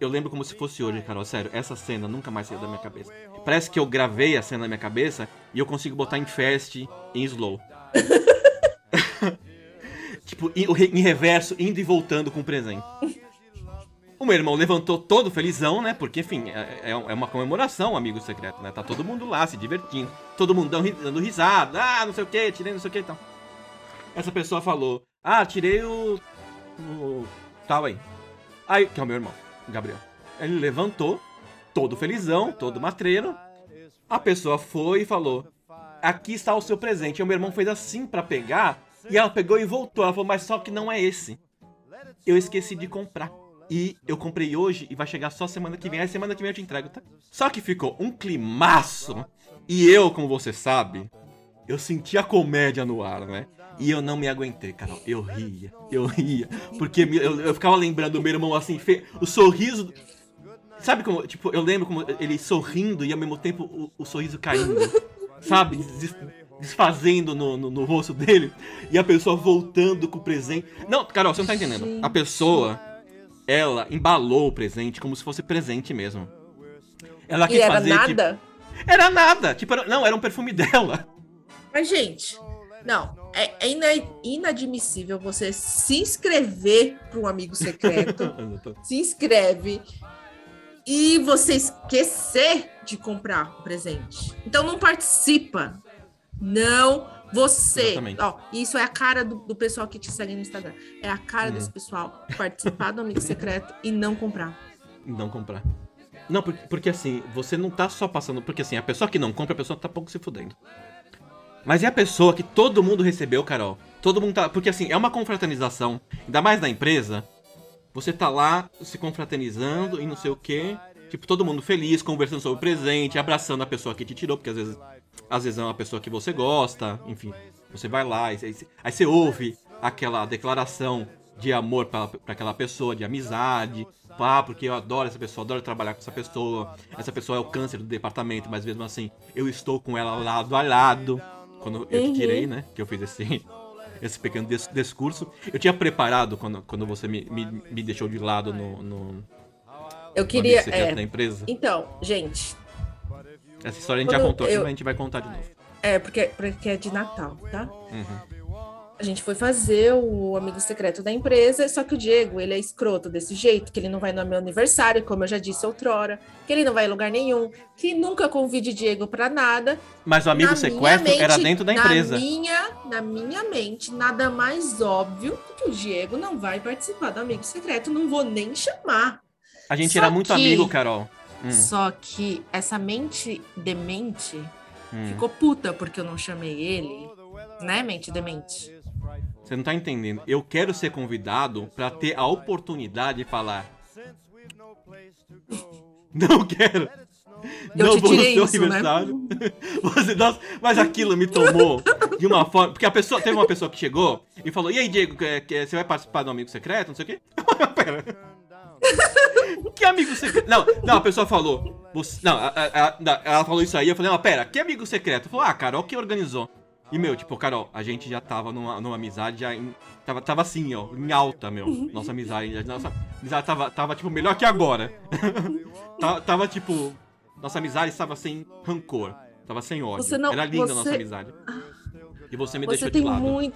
Eu 0.00 0.08
lembro 0.08 0.30
como 0.30 0.44
se 0.44 0.54
fosse 0.54 0.82
hoje, 0.82 1.02
Carol. 1.02 1.24
Sério, 1.24 1.50
essa 1.52 1.74
cena 1.74 2.06
nunca 2.06 2.30
mais 2.30 2.46
saiu 2.46 2.60
da 2.60 2.66
minha 2.68 2.78
cabeça. 2.78 3.12
Parece 3.44 3.68
que 3.70 3.78
eu 3.78 3.86
gravei 3.86 4.36
a 4.36 4.42
cena 4.42 4.62
na 4.62 4.68
minha 4.68 4.78
cabeça 4.78 5.28
e 5.52 5.58
eu 5.58 5.66
consigo 5.66 5.96
botar 5.96 6.18
em 6.18 6.24
fast, 6.24 6.88
em 7.14 7.24
slow. 7.24 7.60
tipo, 10.32 10.50
em, 10.56 11.00
reverso, 11.02 11.54
indo 11.58 11.78
e 11.78 11.82
voltando 11.82 12.30
com 12.30 12.40
o 12.40 12.44
presente. 12.44 12.82
O 14.18 14.24
meu 14.24 14.34
irmão 14.36 14.54
levantou 14.54 14.98
todo 14.98 15.30
felizão, 15.30 15.82
né? 15.82 15.92
Porque, 15.92 16.20
enfim, 16.20 16.48
é, 16.50 16.80
é 16.84 16.90
é 16.90 16.94
uma 17.14 17.26
comemoração, 17.26 17.96
amigo 17.96 18.20
secreto, 18.20 18.62
né? 18.62 18.70
Tá 18.70 18.82
todo 18.82 19.04
mundo 19.04 19.26
lá 19.26 19.46
se 19.46 19.56
divertindo. 19.56 20.10
Todo 20.36 20.54
mundo 20.54 20.70
dando, 20.70 20.84
ri- 20.84 20.92
dando 20.92 21.18
risada. 21.20 21.82
Ah, 21.82 22.06
não 22.06 22.14
sei 22.14 22.24
o 22.24 22.26
que, 22.26 22.52
tirei 22.52 22.72
não 22.72 22.80
sei 22.80 22.88
o 22.88 22.92
que 22.92 23.00
e 23.00 23.02
tal. 23.02 23.18
Essa 24.14 24.30
pessoa 24.30 24.60
falou: 24.62 25.02
Ah, 25.24 25.44
tirei 25.44 25.82
o. 25.82 26.20
o 26.78 27.26
tal 27.66 27.84
aí. 27.84 27.98
Aí, 28.68 28.86
que 28.86 29.00
é 29.00 29.02
o 29.02 29.06
meu 29.06 29.16
irmão, 29.16 29.32
Gabriel. 29.68 29.98
Ele 30.38 30.58
levantou, 30.58 31.20
todo 31.74 31.96
felizão, 31.96 32.52
todo 32.52 32.80
matreiro. 32.80 33.34
A 34.08 34.20
pessoa 34.20 34.56
foi 34.56 35.02
e 35.02 35.06
falou: 35.06 35.48
Aqui 36.00 36.32
está 36.34 36.54
o 36.54 36.62
seu 36.62 36.78
presente. 36.78 37.18
E 37.18 37.22
o 37.24 37.26
meu 37.26 37.34
irmão 37.34 37.50
fez 37.50 37.66
assim 37.66 38.06
pra 38.06 38.22
pegar. 38.22 38.80
E 39.10 39.16
ela 39.16 39.30
pegou 39.30 39.58
e 39.58 39.64
voltou. 39.64 40.04
Ela 40.04 40.12
falou: 40.12 40.26
Mas 40.26 40.42
só 40.42 40.58
que 40.58 40.70
não 40.70 40.90
é 40.90 41.00
esse. 41.00 41.38
Eu 42.26 42.36
esqueci 42.36 42.74
de 42.76 42.86
comprar. 42.86 43.30
E 43.70 43.96
eu 44.06 44.16
comprei 44.16 44.54
hoje 44.54 44.86
e 44.90 44.94
vai 44.94 45.06
chegar 45.06 45.30
só 45.30 45.46
semana 45.46 45.76
que 45.76 45.88
vem. 45.88 46.00
Aí 46.00 46.08
semana 46.08 46.34
que 46.34 46.42
vem 46.42 46.50
eu 46.50 46.54
te 46.54 46.60
entrego, 46.60 46.88
tá? 46.88 47.00
Só 47.30 47.48
que 47.48 47.60
ficou 47.60 47.96
um 47.98 48.10
climaço. 48.10 49.24
E 49.68 49.88
eu, 49.88 50.10
como 50.10 50.28
você 50.28 50.52
sabe, 50.52 51.10
eu 51.66 51.78
senti 51.78 52.18
a 52.18 52.22
comédia 52.22 52.84
no 52.84 53.02
ar, 53.02 53.26
né? 53.26 53.46
E 53.78 53.90
eu 53.90 54.02
não 54.02 54.16
me 54.16 54.28
aguentei, 54.28 54.72
Carol. 54.72 55.00
Eu 55.06 55.22
ria, 55.22 55.72
eu 55.90 56.04
ria. 56.06 56.48
Porque 56.78 57.02
eu, 57.02 57.40
eu 57.40 57.54
ficava 57.54 57.74
lembrando 57.76 58.12
do 58.14 58.22
meu 58.22 58.32
irmão 58.34 58.54
assim, 58.54 58.78
fe- 58.78 59.04
o 59.20 59.26
sorriso. 59.26 59.92
Sabe 60.78 61.02
como, 61.02 61.26
tipo, 61.26 61.54
eu 61.54 61.62
lembro 61.62 61.86
como 61.86 62.04
ele 62.20 62.38
sorrindo 62.38 63.04
e 63.04 63.12
ao 63.12 63.18
mesmo 63.18 63.38
tempo 63.38 63.64
o, 63.64 63.90
o 63.96 64.04
sorriso 64.04 64.38
caindo. 64.38 64.74
Sabe? 65.40 65.78
Desfazendo 66.62 67.34
no, 67.34 67.56
no, 67.56 67.70
no 67.70 67.84
rosto 67.84 68.14
dele. 68.14 68.52
E 68.90 68.96
a 68.96 69.02
pessoa 69.04 69.36
voltando 69.36 70.06
com 70.08 70.18
o 70.18 70.22
presente. 70.22 70.66
Não, 70.88 71.04
Carol, 71.04 71.34
você 71.34 71.42
não 71.42 71.46
tá 71.48 71.54
entendendo. 71.56 71.98
A 72.02 72.08
pessoa, 72.08 72.80
ela 73.46 73.86
embalou 73.90 74.48
o 74.48 74.52
presente 74.52 75.00
como 75.00 75.14
se 75.16 75.24
fosse 75.24 75.42
presente 75.42 75.92
mesmo. 75.92 76.28
Ela 77.28 77.46
E 77.46 77.48
quis 77.48 77.58
era 77.60 77.74
fazer. 77.74 77.90
tipo- 77.90 78.08
nada. 78.08 78.40
era 78.86 79.10
nada. 79.10 79.54
Tipo, 79.54 79.72
era- 79.74 79.86
não, 79.86 80.06
era 80.06 80.14
um 80.14 80.20
perfume 80.20 80.52
dela. 80.52 81.06
Mas, 81.74 81.88
gente, 81.88 82.38
não. 82.84 83.16
É, 83.34 83.66
é 83.66 83.70
ina- 83.70 84.06
inadmissível 84.22 85.18
você 85.18 85.52
se 85.52 86.00
inscrever 86.00 86.96
para 87.10 87.18
um 87.18 87.26
amigo 87.26 87.56
secreto. 87.56 88.34
se 88.84 88.96
inscreve 88.96 89.80
e 90.86 91.18
você 91.20 91.54
esquecer 91.54 92.70
de 92.84 92.96
comprar 92.96 93.56
o 93.58 93.62
presente. 93.62 94.32
Então 94.46 94.62
não 94.64 94.78
participa. 94.78 95.81
Não 96.42 97.06
você. 97.32 97.94
Ó, 98.18 98.36
isso 98.52 98.76
é 98.76 98.82
a 98.82 98.88
cara 98.88 99.24
do, 99.24 99.36
do 99.36 99.54
pessoal 99.54 99.86
que 99.86 99.98
te 99.98 100.10
segue 100.10 100.34
no 100.34 100.40
Instagram. 100.40 100.72
É 101.02 101.08
a 101.08 101.16
cara 101.16 101.50
Hum. 101.50 101.54
desse 101.54 101.70
pessoal 101.70 102.26
participar 102.36 102.90
do 102.90 103.00
amigo 103.00 103.20
secreto 103.20 103.72
e 103.82 103.90
não 103.90 104.14
comprar. 104.14 104.58
não 105.06 105.28
comprar. 105.28 105.62
Não, 106.28 106.42
porque, 106.42 106.66
porque 106.68 106.90
assim, 106.90 107.22
você 107.34 107.56
não 107.56 107.70
tá 107.70 107.88
só 107.88 108.06
passando. 108.06 108.42
Porque 108.42 108.62
assim, 108.62 108.76
a 108.76 108.82
pessoa 108.82 109.08
que 109.08 109.18
não 109.18 109.32
compra, 109.32 109.54
a 109.54 109.56
pessoa 109.56 109.78
tá 109.78 109.88
pouco 109.88 110.10
se 110.10 110.18
fudendo. 110.18 110.54
Mas 111.64 111.82
é 111.82 111.86
a 111.86 111.92
pessoa 111.92 112.34
que 112.34 112.42
todo 112.42 112.82
mundo 112.82 113.02
recebeu, 113.02 113.42
Carol. 113.44 113.78
Todo 114.00 114.20
mundo 114.20 114.34
tá. 114.34 114.48
Porque 114.48 114.68
assim, 114.68 114.90
é 114.90 114.96
uma 114.96 115.10
confraternização. 115.10 116.00
Ainda 116.26 116.42
mais 116.42 116.60
na 116.60 116.68
empresa. 116.68 117.24
Você 117.94 118.12
tá 118.12 118.28
lá 118.28 118.68
se 118.80 118.98
confraternizando 118.98 120.00
e 120.00 120.06
não 120.06 120.16
sei 120.16 120.30
o 120.30 120.36
quê. 120.36 120.76
Tipo, 121.10 121.26
todo 121.26 121.44
mundo 121.44 121.60
feliz, 121.60 122.02
conversando 122.02 122.40
sobre 122.40 122.56
o 122.56 122.60
presente, 122.60 123.18
abraçando 123.18 123.62
a 123.62 123.66
pessoa 123.66 123.94
que 123.94 124.04
te 124.04 124.14
tirou, 124.14 124.36
porque 124.36 124.48
às 124.50 124.56
vezes, 124.56 124.78
às 125.28 125.44
vezes 125.44 125.58
é 125.58 125.62
uma 125.62 125.74
pessoa 125.74 126.00
que 126.00 126.10
você 126.10 126.32
gosta, 126.32 127.00
enfim. 127.06 127.32
Você 127.70 127.88
vai 127.88 128.04
lá, 128.04 128.26
aí, 128.26 128.38
aí, 128.84 128.92
você 128.92 129.06
ouve 129.06 129.56
aquela 129.80 130.26
declaração 130.26 131.06
de 131.38 131.52
amor 131.52 131.86
pra 131.86 132.10
aquela 132.26 132.52
pessoa, 132.54 132.94
de 132.94 133.04
amizade. 133.04 133.86
Pá, 134.18 134.42
porque 134.42 134.66
eu 134.68 134.74
adoro 134.74 135.08
essa 135.08 135.18
pessoa, 135.18 135.42
adoro 135.44 135.62
trabalhar 135.62 135.94
com 135.94 136.00
essa 136.00 136.12
pessoa. 136.12 136.74
Essa 136.98 137.10
pessoa 137.10 137.38
é 137.38 137.40
o 137.40 137.44
câncer 137.44 137.78
do 137.78 137.84
departamento, 137.84 138.48
mas 138.50 138.64
mesmo 138.64 138.82
assim, 138.82 139.10
eu 139.34 139.48
estou 139.48 139.80
com 139.80 139.96
ela 139.96 140.14
lado 140.16 140.54
a 140.54 140.62
lado. 140.62 141.20
quando 141.60 141.86
eu 141.90 142.00
te 142.02 142.08
Uhum. 142.08 142.12
tirei, 142.12 142.46
né? 142.46 142.64
Que 142.74 142.82
eu 142.82 142.86
fiz 142.86 143.00
esse, 143.00 143.40
esse 144.02 144.18
pequeno 144.18 144.46
dis- 144.46 144.68
discurso. 144.72 145.30
Eu 145.50 145.58
tinha 145.58 145.72
preparado 145.72 146.36
quando, 146.36 146.60
quando 146.62 146.84
você 146.84 147.06
me, 147.08 147.24
me, 147.30 147.62
me 147.70 147.82
deixou 147.82 148.08
de 148.08 148.18
lado 148.18 148.52
no, 148.52 148.82
no, 148.82 149.24
Eu 150.14 150.26
queria. 150.26 150.60
É, 150.68 150.94
da 150.94 151.00
empresa. 151.00 151.44
então, 151.48 151.86
gente, 152.02 152.54
Essa 153.64 153.78
história 153.78 154.00
a 154.00 154.02
gente 154.04 154.12
já 154.12 154.18
quando 154.18 154.26
contou 154.30 154.46
aqui, 154.46 154.54
eu- 154.54 154.60
mas 154.60 154.66
a 154.66 154.70
gente 154.70 154.84
vai 154.84 154.94
contar 154.94 155.20
de 155.20 155.28
novo. 155.28 155.42
é 155.82 155.98
porque, 155.98 156.30
porque 156.36 156.68
é 156.70 156.76
de 156.76 156.92
Natal, 156.92 157.36
tá? 157.50 157.68
Uhum. 157.90 158.32
A 158.98 159.04
gente 159.04 159.20
foi 159.20 159.34
fazer 159.34 159.92
o 159.94 160.36
amigo 160.36 160.60
secreto 160.60 161.02
da 161.02 161.10
empresa, 161.10 161.66
só 161.68 161.82
que 161.82 161.92
o 161.94 161.98
Diego, 161.98 162.40
ele 162.40 162.54
é 162.54 162.58
escroto 162.58 163.08
desse 163.08 163.34
jeito, 163.34 163.72
que 163.72 163.80
ele 163.80 163.88
não 163.88 163.98
vai 163.98 164.12
no 164.12 164.24
meu 164.24 164.38
aniversário, 164.38 165.02
como 165.02 165.24
eu 165.24 165.28
já 165.28 165.38
disse 165.38 165.66
outrora, 165.66 166.20
que 166.46 166.52
ele 166.52 166.62
não 166.62 166.72
vai 166.72 166.84
em 166.84 166.88
lugar 166.88 167.10
nenhum, 167.10 167.50
que 167.76 167.94
nunca 167.94 168.28
convide 168.28 168.72
Diego 168.72 169.08
pra 169.08 169.28
nada. 169.28 169.76
Mas 170.04 170.24
o 170.26 170.30
amigo 170.30 170.50
Na 170.50 170.56
sequestro 170.56 171.02
minha 171.10 171.24
era 171.24 171.32
mente- 171.36 171.42
dentro 171.48 171.64
da 171.64 171.72
empresa. 171.74 172.14
Na 172.14 172.20
minha, 172.20 172.70
na 172.88 173.02
minha 173.02 173.42
mente, 173.44 173.92
nada 173.92 174.30
mais 174.30 174.80
óbvio 174.80 175.32
do 175.48 175.54
que 175.56 175.68
o 175.68 175.72
Diego 175.72 176.16
não 176.16 176.38
vai 176.38 176.60
participar 176.60 177.10
do 177.10 177.18
amigo 177.18 177.42
secreto, 177.42 177.90
não 177.90 178.08
vou 178.08 178.22
nem 178.22 178.54
chamar. 178.54 179.20
A 179.68 179.74
gente 179.74 179.94
Só 179.94 179.98
era 179.98 180.10
muito 180.10 180.28
que- 180.28 180.32
amigo, 180.34 180.68
Carol. 180.68 181.08
Hum, 181.44 181.50
Só 181.50 181.90
que 181.90 182.44
essa 182.52 182.78
mente 182.78 183.40
demente 183.56 184.36
hum. 184.92 185.08
ficou 185.08 185.28
puta 185.28 185.72
porque 185.72 186.00
eu 186.00 186.04
não 186.04 186.16
chamei 186.16 186.60
ele, 186.60 187.10
né, 187.60 187.82
mente 187.82 188.10
demente? 188.10 188.72
Você 189.42 189.56
não 189.56 189.64
tá 189.64 189.74
entendendo. 189.74 190.22
Eu 190.26 190.42
quero 190.42 190.72
ser 190.72 190.90
convidado 190.90 191.68
pra 191.74 191.90
ter 191.90 192.16
a 192.16 192.24
oportunidade 192.26 193.18
de 193.18 193.28
falar. 193.28 193.66
Não 196.14 196.44
quero. 196.44 196.88
Eu 197.76 197.86
não 197.86 197.94
te 197.96 198.00
vou 198.00 198.12
no 198.12 198.16
tirei 198.18 198.34
seu 198.34 198.44
isso, 198.44 198.60
né? 198.60 198.66
aniversário. 198.66 199.28
Você, 199.82 200.14
nossa, 200.14 200.38
mas 200.60 200.78
aquilo 200.78 201.16
me 201.16 201.26
tomou 201.26 201.82
de 202.16 202.24
uma 202.24 202.44
forma. 202.44 202.72
Porque 202.72 202.86
a 202.86 202.90
pessoa, 202.90 203.20
teve 203.20 203.36
uma 203.36 203.46
pessoa 203.46 203.68
que 203.68 203.76
chegou 203.76 204.24
e 204.44 204.52
falou: 204.52 204.70
E 204.70 204.78
aí, 204.78 204.88
Diego, 204.88 205.16
que, 205.16 205.40
que- 205.40 205.66
você 205.66 205.74
vai 205.74 205.84
participar 205.84 206.22
do 206.22 206.30
amigo 206.30 206.48
secreto? 206.48 206.88
Não 206.88 206.94
sei 206.94 207.04
o 207.04 207.06
quê. 207.06 207.20
Pera. 207.74 208.31
Que 209.74 209.84
amigo 209.84 210.14
secreto? 210.14 210.48
Não, 210.48 210.66
não, 210.84 210.96
a 210.96 211.00
pessoa 211.00 211.26
falou. 211.26 211.88
você- 211.94 212.20
não, 212.22 212.36
a- 212.36 212.48
a- 212.48 212.88
a- 212.88 213.20
ela 213.24 213.44
falou 213.44 213.62
isso 213.62 213.76
aí. 213.76 213.88
Eu 213.88 213.96
falei: 213.96 214.10
Não, 214.10 214.18
pera, 214.18 214.44
que 214.44 214.58
amigo 214.60 214.84
secreto? 214.86 215.28
Falou: 215.28 215.44
Ah, 215.46 215.54
Carol 215.54 215.82
que 215.84 215.96
organizou. 215.96 216.48
E, 216.90 216.98
meu, 216.98 217.16
tipo, 217.16 217.36
Carol, 217.38 217.70
a 217.72 217.82
gente 217.82 218.08
já 218.10 218.20
tava 218.20 218.52
numa, 218.52 218.78
numa 218.80 218.96
amizade 218.96 219.40
já 219.40 219.54
em, 219.54 219.74
tava, 220.04 220.20
tava 220.20 220.42
assim, 220.42 220.74
ó, 220.74 220.88
em 220.94 221.10
alta, 221.10 221.50
meu. 221.50 221.66
Nossa 221.66 222.10
amizade. 222.10 222.62
Nossa 222.64 222.92
amizade 223.20 223.46
tava, 223.46 223.70
tava 223.70 223.94
tipo, 223.94 224.10
melhor 224.10 224.34
que 224.36 224.44
agora. 224.44 224.92
tava, 225.98 226.20
tava, 226.20 226.48
tipo. 226.48 226.92
Nossa 227.40 227.58
amizade 227.58 227.90
estava 227.90 228.14
sem 228.14 228.46
rancor. 228.64 229.14
Tava 229.46 229.60
sem 229.62 229.82
ódio. 229.82 230.04
Você 230.04 230.16
não- 230.18 230.32
Era 230.32 230.44
linda 230.44 230.64
a 230.64 230.66
você- 230.68 230.74
nossa 230.74 230.94
amizade. 230.94 231.32
E 232.32 232.36
você 232.36 232.58
me 232.58 232.64
Você 232.64 232.70
deixou 232.70 232.90
tem 232.90 233.02
de 233.02 233.08
lado. 233.08 233.20
muito. 233.20 233.54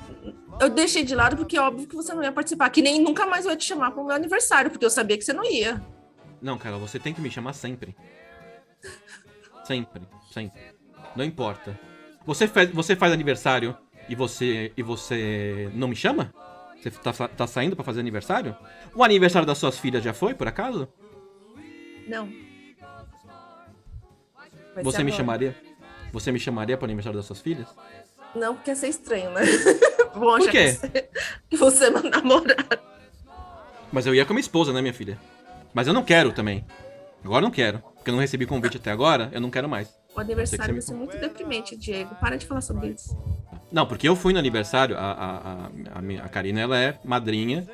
Eu 0.61 0.69
deixei 0.69 1.03
de 1.03 1.15
lado 1.15 1.35
porque 1.35 1.57
é 1.57 1.61
óbvio 1.63 1.89
que 1.89 1.97
você 1.97 2.15
não 2.15 2.23
ia 2.23 2.31
participar, 2.31 2.69
que 2.69 2.83
nem 2.83 3.01
nunca 3.01 3.25
mais 3.27 3.47
eu 3.47 3.51
ia 3.51 3.57
te 3.57 3.65
chamar 3.65 3.91
pro 3.91 4.05
meu 4.05 4.15
aniversário, 4.15 4.71
porque 4.71 4.85
eu 4.85 4.91
sabia 4.91 5.17
que 5.17 5.25
você 5.25 5.33
não 5.33 5.45
ia. 5.45 5.83
Não, 6.43 6.59
Carol, 6.59 6.79
você 6.79 6.99
tem 6.99 7.15
que 7.15 7.21
me 7.23 7.31
chamar 7.31 7.55
sempre. 7.55 7.97
Sempre, 9.65 10.03
sempre. 10.31 10.61
Não 11.17 11.25
importa. 11.25 11.79
Você 12.27 12.47
faz, 12.47 12.71
você 12.71 12.95
faz 12.95 13.13
aniversário 13.15 13.75
e 14.11 14.15
você 14.15 14.71
e 14.77 14.83
você 14.83 15.71
não 15.73 15.89
me 15.89 15.97
chama? 15.97 16.35
Você 16.79 16.91
tá, 16.91 17.13
tá 17.29 17.47
saindo 17.47 17.75
pra 17.75 17.85
fazer 17.85 18.01
aniversário? 18.01 18.55
O 18.95 19.03
aniversário 19.03 19.47
das 19.47 19.57
suas 19.57 19.79
filhas 19.79 20.05
já 20.05 20.13
foi, 20.13 20.35
por 20.35 20.47
acaso? 20.47 20.87
Não. 22.07 22.29
Vai 24.75 24.85
você 24.85 24.99
me 24.99 25.11
agora. 25.11 25.17
chamaria? 25.17 25.57
Você 26.13 26.31
me 26.31 26.39
chamaria 26.39 26.77
pro 26.77 26.85
aniversário 26.85 27.17
das 27.17 27.27
suas 27.27 27.41
filhas? 27.41 27.67
Não, 28.37 28.55
porque 28.55 28.71
ia 28.71 28.77
ser 28.77 28.89
estranho, 28.89 29.31
né? 29.31 29.43
Vão 30.15 30.35
achar 30.35 30.45
Por 30.45 30.51
quê? 30.53 30.65
Que, 30.73 30.77
você, 30.77 31.09
que 31.51 31.57
você 31.57 31.85
é 31.87 31.91
meu 31.91 32.03
namorado. 32.11 32.79
Mas 33.93 34.07
eu 34.07 34.15
ia 34.15 34.25
com 34.25 34.33
a 34.33 34.35
minha 34.35 34.41
esposa, 34.41 34.73
né, 34.73 34.81
minha 34.81 34.95
filha? 34.95 35.19
Mas 35.73 35.87
eu 35.87 35.95
não 35.95 36.03
quero 36.03 36.33
também. 36.33 36.65
Agora 37.25 37.43
eu 37.43 37.47
não 37.49 37.51
quero. 37.51 37.79
Porque 37.97 38.11
eu 38.11 38.15
não 38.15 38.21
recebi 38.21 38.47
convite 38.47 38.77
até 38.77 38.91
agora, 38.91 39.29
eu 39.33 39.41
não 39.41 39.51
quero 39.51 39.69
mais. 39.69 39.89
O 40.15 40.21
aniversário 40.21 40.73
vai 40.75 40.81
ser 40.83 40.93
me- 40.93 40.99
muito 40.99 41.17
deprimente, 41.19 41.77
Diego. 41.77 42.15
Para 42.17 42.37
de 42.37 42.47
falar 42.47 42.61
sobre 42.61 42.89
isso. 42.89 43.17
Não, 43.71 43.85
porque 43.87 44.09
eu 44.09 44.15
fui 44.17 44.33
no 44.33 44.39
aniversário, 44.39 44.97
a, 44.97 45.01
a, 45.01 45.37
a, 45.37 45.71
a, 45.99 46.03
minha- 46.03 46.23
a 46.23 46.29
Karina, 46.29 46.61
ela 46.61 46.79
é 46.79 46.99
madrinha 47.05 47.67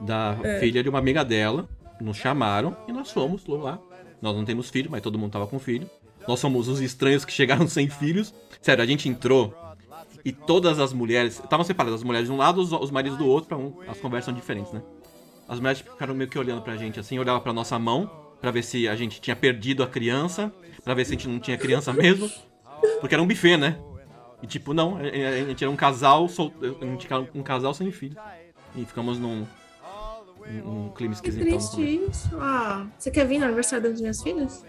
da 0.00 0.36
É. 0.42 0.58
filha 0.60 0.82
de 0.82 0.88
uma 0.88 0.98
amiga 0.98 1.24
dela. 1.24 1.68
Nos 2.00 2.16
chamaram 2.16 2.76
e 2.86 2.92
nós 2.92 3.10
fomos 3.10 3.44
lá. 3.46 3.78
Nós 4.22 4.34
não 4.36 4.44
temos 4.44 4.70
filho, 4.70 4.88
mas 4.90 5.02
todo 5.02 5.18
mundo 5.18 5.32
tava 5.32 5.46
com 5.46 5.58
filho. 5.58 5.88
Nós 6.26 6.38
somos 6.40 6.68
os 6.68 6.80
estranhos 6.80 7.24
que 7.24 7.32
chegaram 7.32 7.66
sem 7.68 7.88
filhos. 7.88 8.32
Sério, 8.62 8.82
a 8.82 8.86
gente 8.86 9.08
entrou 9.08 9.54
e 10.24 10.32
todas 10.32 10.78
as 10.78 10.92
mulheres. 10.92 11.38
Estavam 11.38 11.64
separadas, 11.64 12.00
as 12.00 12.04
mulheres 12.04 12.28
de 12.28 12.34
um 12.34 12.36
lado, 12.36 12.60
os, 12.60 12.72
os 12.72 12.90
maridos 12.90 13.18
do 13.18 13.26
outro, 13.26 13.48
pra 13.48 13.56
um, 13.56 13.74
as 13.88 13.98
conversas 13.98 14.26
são 14.26 14.34
diferentes, 14.34 14.72
né? 14.72 14.82
As 15.48 15.58
mulheres 15.58 15.80
ficaram 15.80 16.14
meio 16.14 16.28
que 16.28 16.38
olhando 16.38 16.62
pra 16.62 16.76
gente 16.76 17.00
assim, 17.00 17.18
olhava 17.18 17.40
pra 17.40 17.52
nossa 17.52 17.78
mão, 17.78 18.10
pra 18.40 18.50
ver 18.50 18.62
se 18.62 18.86
a 18.86 18.94
gente 18.94 19.20
tinha 19.20 19.34
perdido 19.34 19.82
a 19.82 19.86
criança, 19.86 20.52
pra 20.84 20.94
ver 20.94 21.04
se 21.04 21.12
a 21.12 21.16
gente 21.16 21.28
não 21.28 21.40
tinha 21.40 21.56
criança 21.56 21.92
mesmo. 21.92 22.30
Porque 23.00 23.14
era 23.14 23.22
um 23.22 23.26
buffet, 23.26 23.56
né? 23.56 23.78
E 24.42 24.46
tipo, 24.46 24.72
não, 24.72 24.98
a 24.98 25.46
gente 25.46 25.64
era 25.64 25.70
um 25.70 25.76
casal, 25.76 26.28
sol... 26.28 26.52
a 26.80 26.84
gente 26.84 27.06
era 27.12 27.26
um 27.34 27.42
casal 27.42 27.74
sem 27.74 27.90
filho. 27.90 28.16
E 28.76 28.84
ficamos 28.84 29.18
num, 29.18 29.46
num, 30.46 30.62
num 30.64 30.88
clima 30.90 31.14
Que 31.14 31.28
esquisitão 31.28 31.58
no 31.58 31.70
triste 31.70 32.06
isso. 32.10 32.38
Ah, 32.38 32.86
você 32.96 33.10
quer 33.10 33.26
vir 33.26 33.38
no 33.38 33.46
aniversário 33.46 33.90
das 33.90 34.00
minhas 34.00 34.22
filhas? 34.22 34.64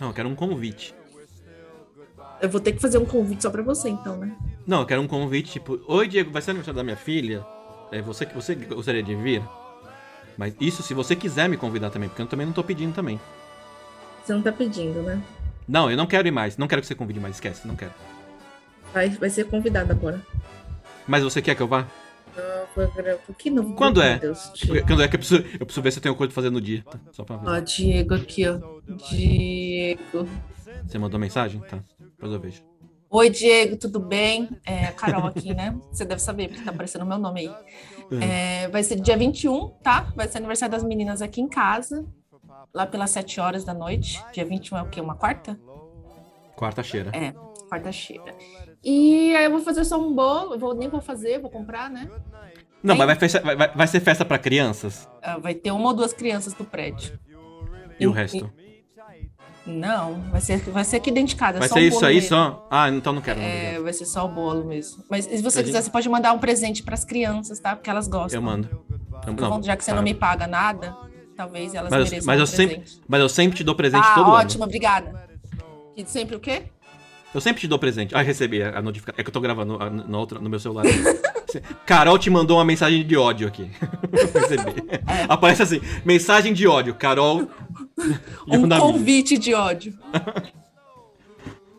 Não, 0.00 0.08
eu 0.08 0.14
quero 0.14 0.28
um 0.28 0.34
convite. 0.34 0.94
Eu 2.40 2.48
vou 2.48 2.60
ter 2.60 2.72
que 2.72 2.80
fazer 2.80 2.98
um 2.98 3.04
convite 3.04 3.42
só 3.42 3.50
pra 3.50 3.62
você, 3.62 3.88
então, 3.90 4.16
né? 4.16 4.34
Não, 4.66 4.80
eu 4.80 4.86
quero 4.86 5.00
um 5.02 5.06
convite, 5.06 5.52
tipo, 5.52 5.80
oi 5.86 6.08
Diego, 6.08 6.30
vai 6.30 6.40
ser 6.40 6.52
aniversário 6.52 6.76
da 6.76 6.84
minha 6.84 6.96
filha? 6.96 7.44
É 7.92 8.00
você 8.00 8.24
que 8.24 8.34
você 8.34 8.54
gostaria 8.54 9.02
de 9.02 9.14
vir? 9.14 9.42
Mas 10.38 10.54
isso 10.60 10.82
se 10.82 10.94
você 10.94 11.14
quiser 11.14 11.48
me 11.48 11.56
convidar 11.56 11.90
também, 11.90 12.08
porque 12.08 12.22
eu 12.22 12.26
também 12.26 12.46
não 12.46 12.52
tô 12.52 12.64
pedindo 12.64 12.94
também. 12.94 13.20
Você 14.24 14.32
não 14.32 14.42
tá 14.42 14.52
pedindo, 14.52 15.02
né? 15.02 15.22
Não, 15.68 15.90
eu 15.90 15.96
não 15.96 16.06
quero 16.06 16.26
ir 16.26 16.30
mais. 16.30 16.56
Não 16.56 16.66
quero 16.66 16.80
que 16.80 16.86
você 16.86 16.94
convide 16.94 17.20
mais, 17.20 17.36
esquece, 17.36 17.66
não 17.66 17.76
quero. 17.76 17.92
Vai, 18.94 19.08
vai 19.10 19.28
ser 19.28 19.44
convidado 19.44 19.92
agora. 19.92 20.20
Mas 21.06 21.22
você 21.22 21.42
quer 21.42 21.54
que 21.54 21.62
eu 21.62 21.68
vá? 21.68 21.86
Ah, 22.36 22.64
Por 23.26 23.34
que 23.36 23.50
não? 23.50 23.72
Quando 23.72 24.00
é? 24.00 24.18
Deus. 24.18 24.52
Quando 24.86 25.02
é 25.02 25.08
que 25.08 25.16
eu 25.16 25.18
preciso, 25.18 25.44
eu 25.58 25.66
preciso 25.66 25.82
ver 25.82 25.90
se 25.90 25.98
eu 25.98 26.02
tenho 26.02 26.14
coisa 26.14 26.32
pra 26.32 26.42
fazer 26.42 26.50
no 26.50 26.60
dia. 26.60 26.82
Tá? 26.90 26.98
Só 27.12 27.24
pra 27.24 27.36
ver. 27.36 27.48
Ó, 27.48 27.60
Diego 27.60 28.14
aqui, 28.14 28.46
ó. 28.48 28.58
Diego. 29.10 30.28
Você 30.86 30.98
mandou 30.98 31.20
mensagem? 31.20 31.60
Tá. 31.62 31.80
Depois 32.20 32.32
eu 32.34 32.38
vejo. 32.40 32.62
Oi, 33.08 33.30
Diego, 33.30 33.76
tudo 33.78 33.98
bem? 33.98 34.50
É 34.66 34.84
a 34.84 34.92
Carol 34.92 35.26
aqui, 35.26 35.54
né? 35.54 35.74
Você 35.90 36.04
deve 36.04 36.20
saber, 36.20 36.48
porque 36.48 36.62
tá 36.62 36.70
aparecendo 36.70 37.00
o 37.02 37.06
meu 37.06 37.16
nome 37.18 37.40
aí. 37.40 37.54
É, 38.22 38.68
vai 38.68 38.82
ser 38.82 39.00
dia 39.00 39.16
21, 39.16 39.68
tá? 39.82 40.12
Vai 40.14 40.28
ser 40.28 40.36
aniversário 40.36 40.70
das 40.70 40.84
meninas 40.84 41.22
aqui 41.22 41.40
em 41.40 41.48
casa, 41.48 42.06
lá 42.74 42.86
pelas 42.86 43.08
7 43.10 43.40
horas 43.40 43.64
da 43.64 43.72
noite. 43.72 44.22
Dia 44.34 44.44
21 44.44 44.76
é 44.78 44.82
o 44.82 44.88
quê? 44.90 45.00
Uma 45.00 45.14
quarta? 45.16 45.58
Quarta-feira. 46.56 47.10
É, 47.14 47.32
quarta-feira. 47.70 48.34
E 48.84 49.34
aí 49.34 49.44
eu 49.46 49.50
vou 49.50 49.60
fazer 49.60 49.84
só 49.86 49.98
um 49.98 50.14
bolo, 50.14 50.58
vou, 50.58 50.74
nem 50.74 50.88
vou 50.90 51.00
fazer, 51.00 51.40
vou 51.40 51.50
comprar, 51.50 51.88
né? 51.88 52.08
Não, 52.82 52.94
mas 52.94 53.06
vai, 53.06 53.16
festa- 53.16 53.40
vai- 53.40 53.56
vai- 53.56 53.86
ser 53.86 54.00
festa 54.00 54.24
pra 54.26 54.38
crianças? 54.38 55.08
Ah, 55.22 55.38
Vai 55.38 55.54
ter 55.54 55.70
uma 55.70 55.88
ou 55.88 55.94
duas 55.94 56.12
crianças 56.12 56.52
do 56.52 56.64
prédio. 56.64 57.18
E 57.98 58.06
o 58.06 58.10
resto? 58.12 58.50
Não, 59.70 60.20
vai 60.30 60.40
ser, 60.40 60.58
vai 60.70 60.84
ser 60.84 60.96
aqui 60.96 61.10
dentro 61.10 61.30
de 61.30 61.36
casa. 61.36 61.58
Vai 61.58 61.68
ser 61.68 61.80
isso 61.80 62.04
aí 62.04 62.16
mesmo. 62.16 62.28
só? 62.28 62.66
Ah, 62.70 62.88
então 62.88 63.12
não 63.12 63.22
quero. 63.22 63.38
não, 63.40 63.46
É, 63.46 63.58
obrigado. 63.60 63.82
vai 63.84 63.92
ser 63.92 64.06
só 64.06 64.24
o 64.24 64.28
bolo 64.28 64.64
mesmo. 64.64 65.04
Mas 65.08 65.24
se 65.24 65.40
você 65.42 65.62
quiser, 65.62 65.74
gente- 65.78 65.84
você 65.84 65.90
pode 65.90 66.08
mandar 66.08 66.32
um 66.32 66.38
presente 66.38 66.82
para 66.82 66.94
as 66.94 67.04
crianças, 67.04 67.58
tá? 67.60 67.76
Porque 67.76 67.88
elas 67.88 68.08
gostam. 68.08 68.38
Eu 68.38 68.42
mando. 68.42 68.68
Eu- 69.26 69.32
Então, 69.32 69.50
não, 69.50 69.62
já 69.62 69.76
que 69.76 69.84
você 69.84 69.90
tá. 69.90 69.96
não 69.96 70.02
me 70.02 70.14
paga 70.14 70.46
nada, 70.46 70.96
talvez 71.36 71.74
elas 71.74 71.90
Mas, 71.90 72.04
mereçam 72.10 72.26
mas 72.26 72.38
um 72.38 72.42
eu 72.42 72.46
sempre, 72.46 72.76
presente. 72.78 73.00
mas 73.08 73.20
eu 73.20 73.28
sempre 73.28 73.56
te 73.58 73.64
dou 73.64 73.74
presente 73.74 74.06
ah, 74.06 74.14
todo 74.14 74.30
ótimo, 74.30 74.62
ano. 74.64 74.70
obrigada. 74.70 75.28
E 75.96 76.04
sempre 76.06 76.36
o 76.36 76.40
quê? 76.40 76.62
Eu 77.34 77.40
sempre 77.40 77.60
te 77.60 77.68
dou 77.68 77.78
presente. 77.78 78.14
Ah, 78.14 78.22
recebi 78.22 78.62
a, 78.62 78.80
notificação. 78.82 79.20
É 79.20 79.22
que 79.22 79.28
eu 79.28 79.32
tô 79.32 79.40
gravando 79.40 79.76
a- 79.80 79.88
na 79.90 80.18
outra, 80.18 80.38
no 80.40 80.48
meu 80.50 80.58
celular. 80.58 80.84
Carol 81.86 82.18
te 82.18 82.30
mandou 82.30 82.58
uma 82.58 82.64
mensagem 82.64 83.06
de 83.06 83.16
ódio 83.16 83.48
aqui. 83.48 83.70
É. 85.06 85.26
Aparece 85.28 85.62
assim: 85.62 85.80
mensagem 86.04 86.52
de 86.52 86.66
ódio. 86.66 86.94
Carol. 86.94 87.48
Um 88.46 88.68
convite 88.68 89.38
de 89.38 89.54
ódio. 89.54 89.96